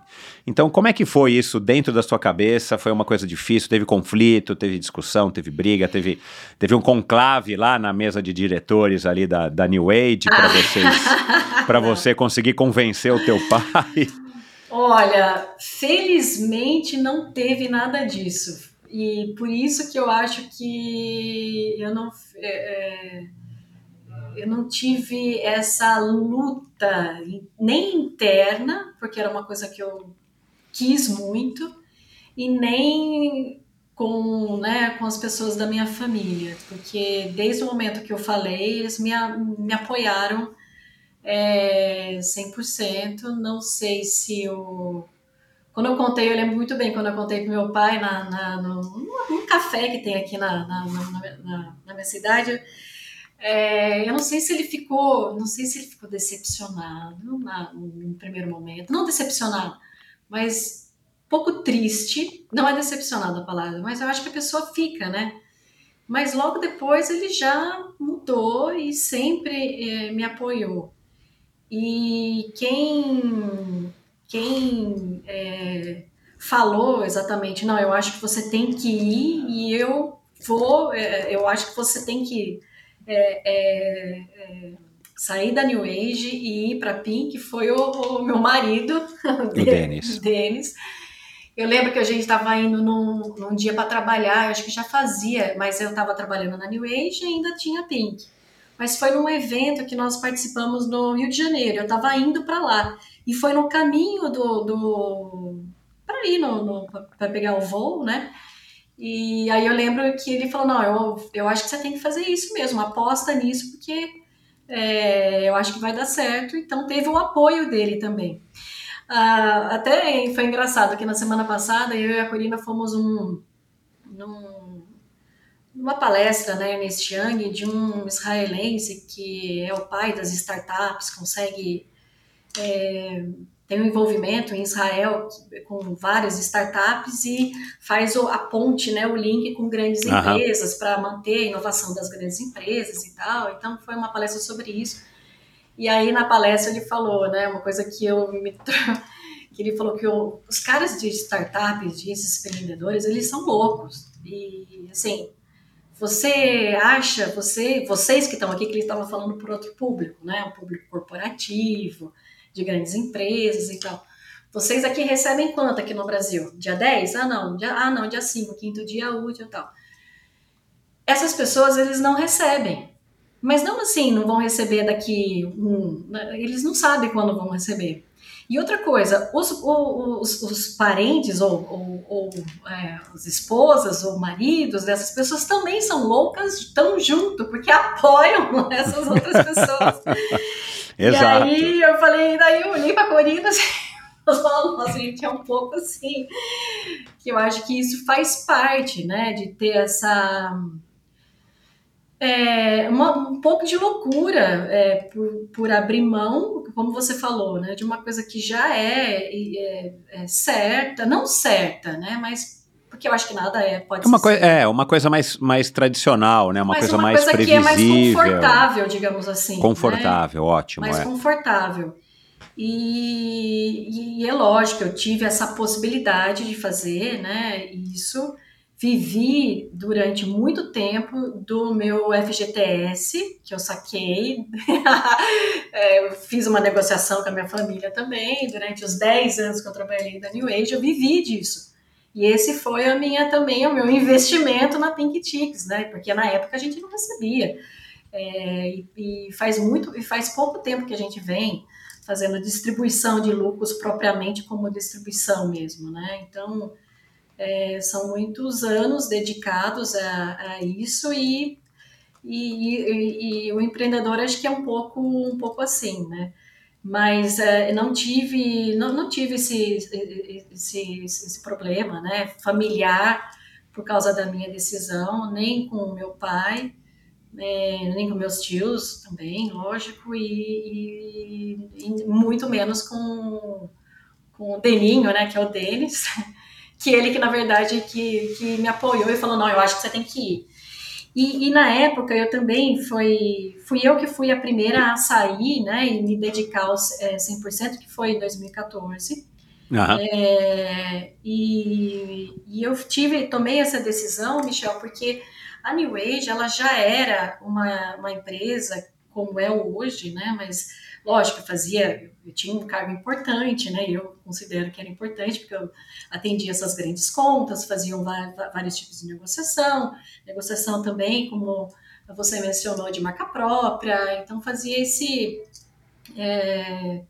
Então, 0.47 0.71
como 0.71 0.89
é 0.89 0.93
que 0.93 1.05
foi 1.05 1.33
isso 1.33 1.61
dentro 1.61 1.93
da 1.93 2.03
sua 2.03 2.19
cabeça? 2.19 2.79
Foi 2.79 2.91
uma 2.91 3.05
coisa 3.05 3.27
difícil? 3.27 3.69
Teve 3.69 3.85
conflito, 3.85 4.57
teve 4.57 4.79
discussão, 4.79 5.31
teve 5.31 5.51
briga, 5.51 5.87
teve, 5.87 6.19
teve 6.59 6.75
um 6.75 6.81
conclave 6.81 7.55
lá 7.57 7.79
na 7.79 7.93
mesa 7.93 8.23
de 8.23 8.33
diretores 8.33 9.05
ali 9.05 9.27
da, 9.27 9.49
da 9.49 9.69
New 9.69 9.91
Age 9.91 10.25
para 10.25 10.49
vocês, 10.49 10.97
para 11.67 11.81
você 11.81 12.15
conseguir 12.15 12.55
convencer 12.55 13.13
o 13.13 13.25
teu 13.25 13.39
pai? 13.49 14.09
Olha, 14.71 15.49
felizmente 15.59 16.97
não 16.97 17.31
teve 17.31 17.69
nada 17.69 18.05
disso. 18.05 18.73
E 18.91 19.35
por 19.37 19.49
isso 19.49 19.93
que 19.93 19.99
eu 19.99 20.11
acho 20.11 20.49
que 20.57 21.77
eu 21.79 21.95
não. 21.95 22.11
É, 22.37 23.19
é 23.19 23.42
eu 24.37 24.47
não 24.47 24.69
tive 24.69 25.41
essa 25.41 25.99
luta 25.99 27.21
nem 27.59 27.97
interna, 27.97 28.95
porque 28.99 29.21
era 29.21 29.31
uma 29.31 29.45
coisa 29.45 29.69
que 29.69 29.83
eu 29.83 30.15
quis 30.73 31.09
muito, 31.09 31.75
e 32.37 32.49
nem 32.49 33.63
com, 33.95 34.57
né, 34.57 34.97
com 34.99 35.05
as 35.05 35.19
pessoas 35.19 35.57
da 35.57 35.67
minha 35.67 35.87
família, 35.87 36.57
porque 36.69 37.31
desde 37.35 37.63
o 37.63 37.67
momento 37.67 38.03
que 38.03 38.13
eu 38.13 38.19
falei, 38.19 38.81
eles 38.81 38.99
me, 38.99 39.11
me 39.59 39.73
apoiaram 39.73 40.55
é, 41.23 42.19
100%. 42.19 43.23
Não 43.41 43.61
sei 43.61 44.05
se 44.05 44.43
eu. 44.43 45.09
Quando 45.73 45.87
eu 45.87 45.97
contei, 45.97 46.31
eu 46.31 46.37
lembro 46.37 46.57
muito 46.57 46.77
bem 46.77 46.93
quando 46.93 47.07
eu 47.07 47.15
contei 47.15 47.45
para 47.45 47.51
meu 47.51 47.73
pai 47.73 47.99
na, 47.99 48.29
na, 48.29 48.63
no, 48.63 48.83
num 49.31 49.47
café 49.47 49.89
que 49.89 50.03
tem 50.03 50.17
aqui 50.17 50.37
na, 50.37 50.67
na, 50.67 50.85
na, 50.87 51.77
na 51.87 51.95
minha 51.95 52.05
cidade 52.05 52.61
é, 53.43 54.09
eu 54.09 54.13
não 54.13 54.21
sei 54.21 54.41
se 54.41 54.53
ele 54.53 54.65
ficou, 54.65 55.35
não 55.37 55.47
sei 55.47 55.67
se 55.67 55.81
ele 55.81 55.89
ficou 55.89 56.09
decepcionado 56.09 57.39
na, 57.39 57.73
no 57.75 58.15
primeiro 58.15 58.49
momento, 58.49 58.93
não 58.93 59.05
decepcionado, 59.05 59.77
mas 60.29 60.83
pouco 61.29 61.63
triste. 61.63 62.47
Não 62.53 62.69
é 62.69 62.75
decepcionado 62.75 63.41
a 63.41 63.45
palavra, 63.45 63.81
mas 63.81 64.01
eu 64.01 64.07
acho 64.07 64.23
que 64.23 64.29
a 64.29 64.33
pessoa 64.33 64.73
fica, 64.75 65.09
né? 65.09 65.41
Mas 66.07 66.35
logo 66.35 66.59
depois 66.59 67.09
ele 67.11 67.31
já 67.31 67.89
mudou 67.99 68.73
e 68.75 68.93
sempre 68.93 69.91
é, 69.91 70.13
me 70.13 70.23
apoiou. 70.23 70.93
E 71.71 72.53
quem 72.57 73.93
quem 74.29 75.23
é, 75.27 76.05
falou 76.39 77.05
exatamente, 77.05 77.65
não, 77.65 77.79
eu 77.79 77.93
acho 77.93 78.13
que 78.15 78.21
você 78.21 78.51
tem 78.51 78.71
que 78.73 78.89
ir 78.89 79.47
e 79.49 79.75
eu 79.75 80.19
vou, 80.47 80.93
é, 80.93 81.35
eu 81.35 81.49
acho 81.49 81.71
que 81.71 81.77
você 81.77 82.05
tem 82.05 82.25
que 82.25 82.61
é, 82.61 82.72
é, 83.07 83.43
é 83.45 84.73
sair 85.17 85.53
da 85.53 85.63
New 85.63 85.83
Age 85.83 86.31
e 86.35 86.73
ir 86.73 86.79
para 86.81 86.95
Pink. 86.95 87.39
Foi 87.39 87.71
o, 87.71 87.77
o, 87.77 88.25
meu 88.25 88.39
marido, 88.39 89.07
o 89.25 89.49
Denis. 89.49 90.19
Denis. 90.21 90.75
Eu 91.57 91.69
lembro 91.69 91.93
que 91.93 91.99
a 91.99 92.05
gente 92.05 92.21
estava 92.21 92.57
indo 92.57 92.83
num, 92.83 93.35
num 93.37 93.55
dia 93.55 93.75
para 93.75 93.85
trabalhar, 93.85 94.51
acho 94.51 94.65
que 94.65 94.71
já 94.71 94.83
fazia, 94.83 95.55
mas 95.59 95.81
eu 95.81 95.91
estava 95.91 96.15
trabalhando 96.15 96.57
na 96.57 96.67
New 96.67 96.85
Age 96.85 97.21
e 97.23 97.27
ainda 97.27 97.55
tinha 97.55 97.85
Pink. 97.85 98.27
Mas 98.79 98.99
foi 98.99 99.13
num 99.13 99.29
evento 99.29 99.87
que 99.87 99.95
nós 99.95 100.17
participamos 100.17 100.89
no 100.89 101.15
Rio 101.15 101.29
de 101.29 101.37
Janeiro. 101.37 101.79
Eu 101.79 101.83
estava 101.83 102.17
indo 102.17 102.43
para 102.45 102.59
lá 102.59 102.99
e 103.25 103.35
foi 103.35 103.53
no 103.53 103.69
caminho 103.69 104.29
do, 104.31 104.65
do 104.65 105.63
para 106.05 106.27
ir 106.27 106.39
no, 106.39 106.65
no 106.65 106.87
para 106.87 107.29
pegar 107.29 107.57
o 107.57 107.61
voo, 107.61 108.03
né? 108.03 108.33
E 109.05 109.51
aí 109.51 109.67
eu 109.67 109.75
lembro 109.75 110.15
que 110.17 110.33
ele 110.33 110.49
falou: 110.49 110.69
não, 110.69 110.83
eu, 110.85 111.31
eu 111.35 111.49
acho 111.49 111.65
que 111.65 111.71
você 111.71 111.79
tem 111.79 111.95
que 111.95 111.99
fazer 111.99 112.23
isso 112.23 112.55
mesmo, 112.55 112.81
aposta 112.81 113.35
nisso, 113.35 113.73
porque 113.73 114.09
é, 114.69 115.49
eu 115.49 115.57
acho 115.57 115.75
que 115.75 115.81
vai 115.81 115.93
dar 115.93 116.07
certo. 116.07 116.57
Então 116.57 116.87
teve 116.87 117.09
o 117.09 117.19
apoio 117.19 117.69
dele 117.69 117.97
também. 117.97 118.41
Ah, 119.09 119.75
até 119.75 120.33
foi 120.33 120.45
engraçado 120.45 120.97
que 120.97 121.05
na 121.05 121.15
semana 121.15 121.45
passada 121.45 121.97
eu 121.97 122.11
e 122.13 122.21
a 122.21 122.31
Corina 122.31 122.59
fomos 122.59 122.95
um, 122.95 123.43
num, 124.07 124.85
numa 125.75 125.95
palestra 125.95 126.55
né, 126.55 126.75
Ernest 126.75 127.13
Young 127.13 127.51
de 127.51 127.67
um 127.69 128.07
israelense 128.07 129.05
que 129.09 129.63
é 129.63 129.75
o 129.75 129.85
pai 129.87 130.15
das 130.15 130.33
startups, 130.33 131.11
consegue 131.11 131.89
é, 132.57 133.27
tem 133.73 133.81
um 133.81 133.87
envolvimento 133.87 134.55
em 134.55 134.63
Israel 134.63 135.29
com 135.67 135.95
várias 135.95 136.39
startups 136.39 137.25
e 137.25 137.53
faz 137.81 138.15
a 138.15 138.37
ponte, 138.37 138.93
né, 138.93 139.07
o 139.07 139.17
link 139.17 139.55
com 139.55 139.67
grandes 139.67 140.05
uhum. 140.05 140.19
empresas 140.19 140.75
para 140.75 141.01
manter 141.01 141.37
a 141.37 141.49
inovação 141.49 141.95
das 141.95 142.11
grandes 142.11 142.39
empresas 142.39 143.03
e 143.07 143.17
tal. 143.17 143.51
Então 143.53 143.79
foi 143.79 143.95
uma 143.95 144.13
palestra 144.13 144.43
sobre 144.43 144.71
isso. 144.71 145.03
E 145.79 145.89
aí 145.89 146.13
na 146.13 146.27
palestra 146.27 146.71
ele 146.71 146.83
falou, 146.83 147.31
né, 147.31 147.49
uma 147.49 147.63
coisa 147.63 147.83
que 147.83 148.05
eu 148.05 148.31
me 148.31 148.53
que 149.55 149.63
ele 149.63 149.75
falou 149.75 149.97
que 149.97 150.07
o, 150.07 150.41
os 150.47 150.61
caras 150.61 151.01
de 151.01 151.09
startups, 151.09 151.99
de 151.99 152.13
empreendedores, 152.13 153.07
eles 153.07 153.27
são 153.27 153.41
loucos. 153.41 154.13
E 154.23 154.87
assim, 154.91 155.31
você 155.95 156.77
acha, 156.79 157.29
você, 157.29 157.87
vocês 157.87 158.27
que 158.27 158.35
estão 158.35 158.51
aqui, 158.51 158.67
que 158.67 158.73
ele 158.73 158.81
estava 158.81 159.09
falando 159.09 159.39
por 159.39 159.51
outro 159.51 159.73
público, 159.77 160.19
né, 160.23 160.45
um 160.45 160.51
público 160.51 160.85
corporativo, 160.91 162.13
de 162.53 162.65
grandes 162.65 162.95
empresas 162.95 163.71
e 163.71 163.79
tal. 163.79 164.05
Vocês 164.53 164.85
aqui 164.85 165.03
recebem 165.03 165.53
quanto 165.53 165.81
aqui 165.81 165.95
no 165.95 166.05
Brasil? 166.05 166.53
Dia 166.57 166.77
10? 166.77 167.15
Ah, 167.17 167.27
não. 167.27 167.57
Dia, 167.57 167.73
ah, 167.73 167.91
não, 167.91 168.09
dia 168.09 168.21
5, 168.21 168.55
quinto 168.57 168.85
dia 168.85 169.11
útil 169.11 169.47
e 169.47 169.49
tal. 169.49 169.71
Essas 171.07 171.33
pessoas, 171.33 171.79
eles 171.79 172.01
não 172.01 172.15
recebem. 172.15 172.93
Mas 173.41 173.65
não 173.65 173.81
assim, 173.81 174.13
não 174.13 174.27
vão 174.27 174.37
receber 174.37 174.85
daqui 174.85 175.45
um. 175.59 176.05
Né, 176.09 176.41
eles 176.41 176.63
não 176.63 176.75
sabem 176.75 177.11
quando 177.11 177.35
vão 177.35 177.49
receber. 177.49 178.05
E 178.49 178.59
outra 178.59 178.79
coisa, 178.79 179.31
os, 179.33 179.51
os, 179.51 180.43
os 180.43 180.69
parentes 180.77 181.41
ou, 181.41 181.67
ou, 181.69 182.05
ou 182.07 182.31
é, 182.71 183.01
as 183.15 183.27
esposas 183.27 184.05
ou 184.05 184.19
maridos 184.19 184.85
dessas 184.85 185.13
pessoas 185.13 185.47
também 185.47 185.81
são 185.81 186.07
loucas, 186.07 186.59
estão 186.59 187.01
junto, 187.01 187.47
porque 187.47 187.71
apoiam 187.73 188.71
essas 188.71 189.09
outras 189.09 189.45
pessoas. 189.45 190.03
Exato. 190.99 191.47
E 191.47 191.55
aí 191.55 191.81
eu 191.81 191.99
falei, 191.99 192.39
daí 192.39 192.63
eu 192.63 192.71
olhei 192.71 192.93
pra 192.93 193.09
Corina 193.09 193.49
assim, 193.51 193.63
nossa, 194.27 194.99
gente, 194.99 195.25
é 195.25 195.29
um 195.29 195.43
pouco 195.45 195.75
assim, 195.77 196.27
que 197.19 197.31
eu 197.31 197.39
acho 197.39 197.67
que 197.67 197.79
isso 197.79 198.05
faz 198.05 198.45
parte, 198.45 199.07
né, 199.07 199.33
de 199.33 199.49
ter 199.55 199.77
essa 199.77 200.53
é, 202.21 202.89
uma, 202.89 203.31
um 203.31 203.41
pouco 203.41 203.65
de 203.65 203.77
loucura 203.77 204.69
é, 204.71 205.03
por, 205.13 205.49
por, 205.53 205.73
abrir 205.73 206.03
mão, 206.03 206.63
como 206.73 206.93
você 206.93 207.19
falou, 207.19 207.61
né, 207.61 207.75
de 207.75 207.83
uma 207.83 208.01
coisa 208.01 208.23
que 208.23 208.39
já 208.39 208.77
é, 208.77 209.29
é, 209.35 209.95
é, 210.09 210.27
certa, 210.29 211.05
não 211.05 211.27
certa, 211.27 211.97
né, 211.97 212.17
mas 212.21 212.62
porque 213.03 213.09
eu 213.09 213.13
acho 213.13 213.27
que 213.27 213.35
nada 213.35 213.61
é 213.61 213.81
pode 213.81 214.05
é 214.05 214.09
uma 214.09 214.21
coisa 214.21 214.39
É, 214.39 214.69
uma 214.69 214.87
coisa 214.87 215.11
mais, 215.11 215.37
mais 215.39 215.71
tradicional, 215.71 216.53
né, 216.53 216.63
uma 216.63 216.75
mas 216.75 216.79
coisa 216.79 216.97
uma 216.97 217.03
mais 217.03 217.17
coisa 217.17 217.33
previsível. 217.33 217.63
que 217.63 217.69
é 217.69 217.75
mais 217.75 218.15
confortável, 218.15 218.87
digamos 218.87 219.29
assim. 219.29 219.57
Né? 219.57 219.63
Confortável, 219.63 220.45
né? 220.45 220.49
ótimo. 220.49 220.87
Mais 220.87 221.01
é. 221.01 221.05
confortável. 221.05 221.97
E, 222.57 224.21
e 224.23 224.29
é 224.29 224.33
lógico, 224.33 224.85
eu 224.85 224.95
tive 224.95 225.25
essa 225.25 225.49
possibilidade 225.49 226.47
de 226.47 226.55
fazer, 226.55 227.21
né, 227.21 227.67
isso 227.73 228.37
vivi 228.79 229.69
durante 229.73 230.27
muito 230.27 230.71
tempo 230.71 231.43
do 231.47 231.75
meu 231.75 232.11
FGTS, 232.13 233.41
que 233.43 233.55
eu 233.55 233.59
saquei, 233.59 234.45
é, 235.73 236.07
eu 236.07 236.13
fiz 236.13 236.47
uma 236.47 236.61
negociação 236.61 237.23
com 237.23 237.31
a 237.31 237.33
minha 237.33 237.49
família 237.49 237.91
também, 237.91 238.47
durante 238.49 238.85
os 238.85 238.97
10 238.99 239.39
anos 239.39 239.61
que 239.61 239.69
eu 239.69 239.73
trabalhei 239.73 240.21
na 240.21 240.31
New 240.31 240.47
Age, 240.47 240.73
eu 240.73 240.81
vivi 240.81 241.23
disso. 241.23 241.72
E 242.15 242.27
esse 242.27 242.59
foi 242.59 242.85
a 242.85 242.99
minha 242.99 243.31
também 243.31 243.67
o 243.67 243.75
meu 243.75 243.89
investimento 243.89 244.79
na 244.79 244.91
Pink 244.91 245.21
Ticks, 245.21 245.67
né? 245.67 245.85
Porque 245.85 246.13
na 246.13 246.27
época 246.27 246.57
a 246.57 246.59
gente 246.59 246.81
não 246.81 246.91
recebia. 246.91 247.59
É, 248.13 248.69
e, 248.69 248.89
e, 248.97 249.33
faz 249.33 249.59
muito 249.59 249.97
e 249.97 250.03
faz 250.03 250.31
pouco 250.31 250.59
tempo 250.59 250.85
que 250.85 250.93
a 250.93 250.99
gente 250.99 251.19
vem 251.19 251.65
fazendo 252.03 252.43
distribuição 252.43 253.21
de 253.21 253.33
lucros 253.33 253.73
propriamente 253.75 254.43
como 254.43 254.71
distribuição 254.71 255.49
mesmo, 255.49 255.91
né? 255.91 256.27
Então 256.29 256.75
é, 257.39 257.81
são 257.81 258.09
muitos 258.09 258.63
anos 258.63 259.09
dedicados 259.09 259.95
a, 259.95 260.37
a 260.37 260.63
isso 260.63 261.13
e, 261.13 261.59
e, 262.23 262.77
e, 262.77 263.47
e, 263.47 263.53
o 263.53 263.61
empreendedor 263.61 264.21
acho 264.21 264.41
que 264.41 264.47
é 264.47 264.51
um 264.51 264.63
pouco, 264.63 265.01
um 265.01 265.39
pouco 265.39 265.63
assim, 265.63 266.07
né? 266.09 266.33
Mas 266.85 267.39
é, 267.39 267.73
não 267.73 267.93
tive, 267.93 268.75
não, 268.77 268.93
não 268.93 269.09
tive 269.09 269.35
esse, 269.35 269.77
esse, 270.51 271.05
esse 271.05 271.43
problema, 271.43 272.01
né? 272.01 272.33
Familiar 272.43 273.31
por 273.73 273.85
causa 273.85 274.13
da 274.13 274.27
minha 274.27 274.51
decisão, 274.51 275.33
nem 275.33 275.67
com 275.67 275.93
meu 275.93 276.11
pai, 276.11 276.75
é, 277.39 277.93
nem 277.95 278.09
com 278.09 278.15
meus 278.15 278.41
tios 278.41 279.03
também, 279.03 279.51
lógico, 279.51 280.15
e, 280.15 281.71
e, 281.75 282.03
e, 282.03 282.05
muito 282.05 282.49
menos 282.49 282.83
com, 282.83 283.71
com 284.33 284.57
o 284.57 284.61
Deninho, 284.61 285.05
né, 285.05 285.27
que 285.27 285.39
é 285.39 285.41
o 285.41 285.49
Denis, 285.49 286.05
que 286.79 286.91
ele 286.91 287.13
que 287.13 287.19
na 287.19 287.31
verdade 287.31 287.81
que, 287.83 288.35
que 288.37 288.57
me 288.59 288.69
apoiou 288.69 289.09
e 289.09 289.17
falou, 289.17 289.37
não, 289.37 289.49
eu 289.49 289.59
acho 289.59 289.77
que 289.77 289.83
você 289.83 289.91
tem 289.91 290.03
que 290.03 290.21
ir. 290.21 290.52
E, 291.15 291.49
e, 291.49 291.51
na 291.51 291.69
época 291.69 292.15
eu 292.15 292.31
também 292.31 292.83
foi, 292.83 293.59
fui 293.67 293.81
eu 293.83 293.97
que 293.97 294.07
fui 294.07 294.31
a 294.31 294.41
primeira 294.41 294.93
a 294.93 294.97
sair, 294.97 295.63
né, 295.63 295.87
e 295.87 296.03
me 296.03 296.17
dedicar 296.17 296.65
aos 296.65 296.99
é, 297.01 297.17
100%, 297.17 297.79
que 297.79 297.91
foi 297.91 298.13
em 298.13 298.19
2014. 298.19 299.27
Uhum. 299.71 299.79
É, 299.79 301.13
e, 301.23 302.35
e 302.47 302.63
eu 302.63 302.75
tive, 302.77 303.27
tomei 303.27 303.59
essa 303.59 303.81
decisão, 303.81 304.43
Michel, 304.43 304.75
porque 304.81 305.23
a 305.63 305.75
New 305.75 305.97
Age, 305.97 306.31
ela 306.31 306.49
já 306.49 306.79
era 306.79 307.39
uma, 307.43 307.97
uma 307.97 308.11
empresa 308.11 308.87
como 309.11 309.39
é 309.39 309.51
hoje, 309.51 310.13
né, 310.13 310.35
mas 310.37 310.69
lógico, 311.05 311.47
fazia, 311.47 312.11
eu 312.25 312.33
tinha 312.33 312.55
um 312.55 312.67
cargo 312.67 312.93
importante, 312.93 313.71
né? 313.71 313.85
Eu 313.89 314.17
considero 314.25 314.71
que 314.71 314.81
era 314.81 314.89
importante 314.89 315.41
porque 315.41 315.55
eu 315.55 315.71
atendia 316.11 316.51
essas 316.51 316.75
grandes 316.75 317.11
contas, 317.11 317.65
faziam 317.65 318.05
vários 318.05 318.77
tipos 318.77 319.01
de 319.01 319.09
negociação, 319.09 319.93
negociação 320.27 320.83
também, 320.83 321.29
como 321.29 321.69
você 322.15 322.41
mencionou, 322.41 322.91
de 322.91 323.01
marca 323.01 323.25
própria, 323.25 324.21
então 324.23 324.41
fazia 324.41 324.81
esse 324.81 325.43
é, 326.17 327.03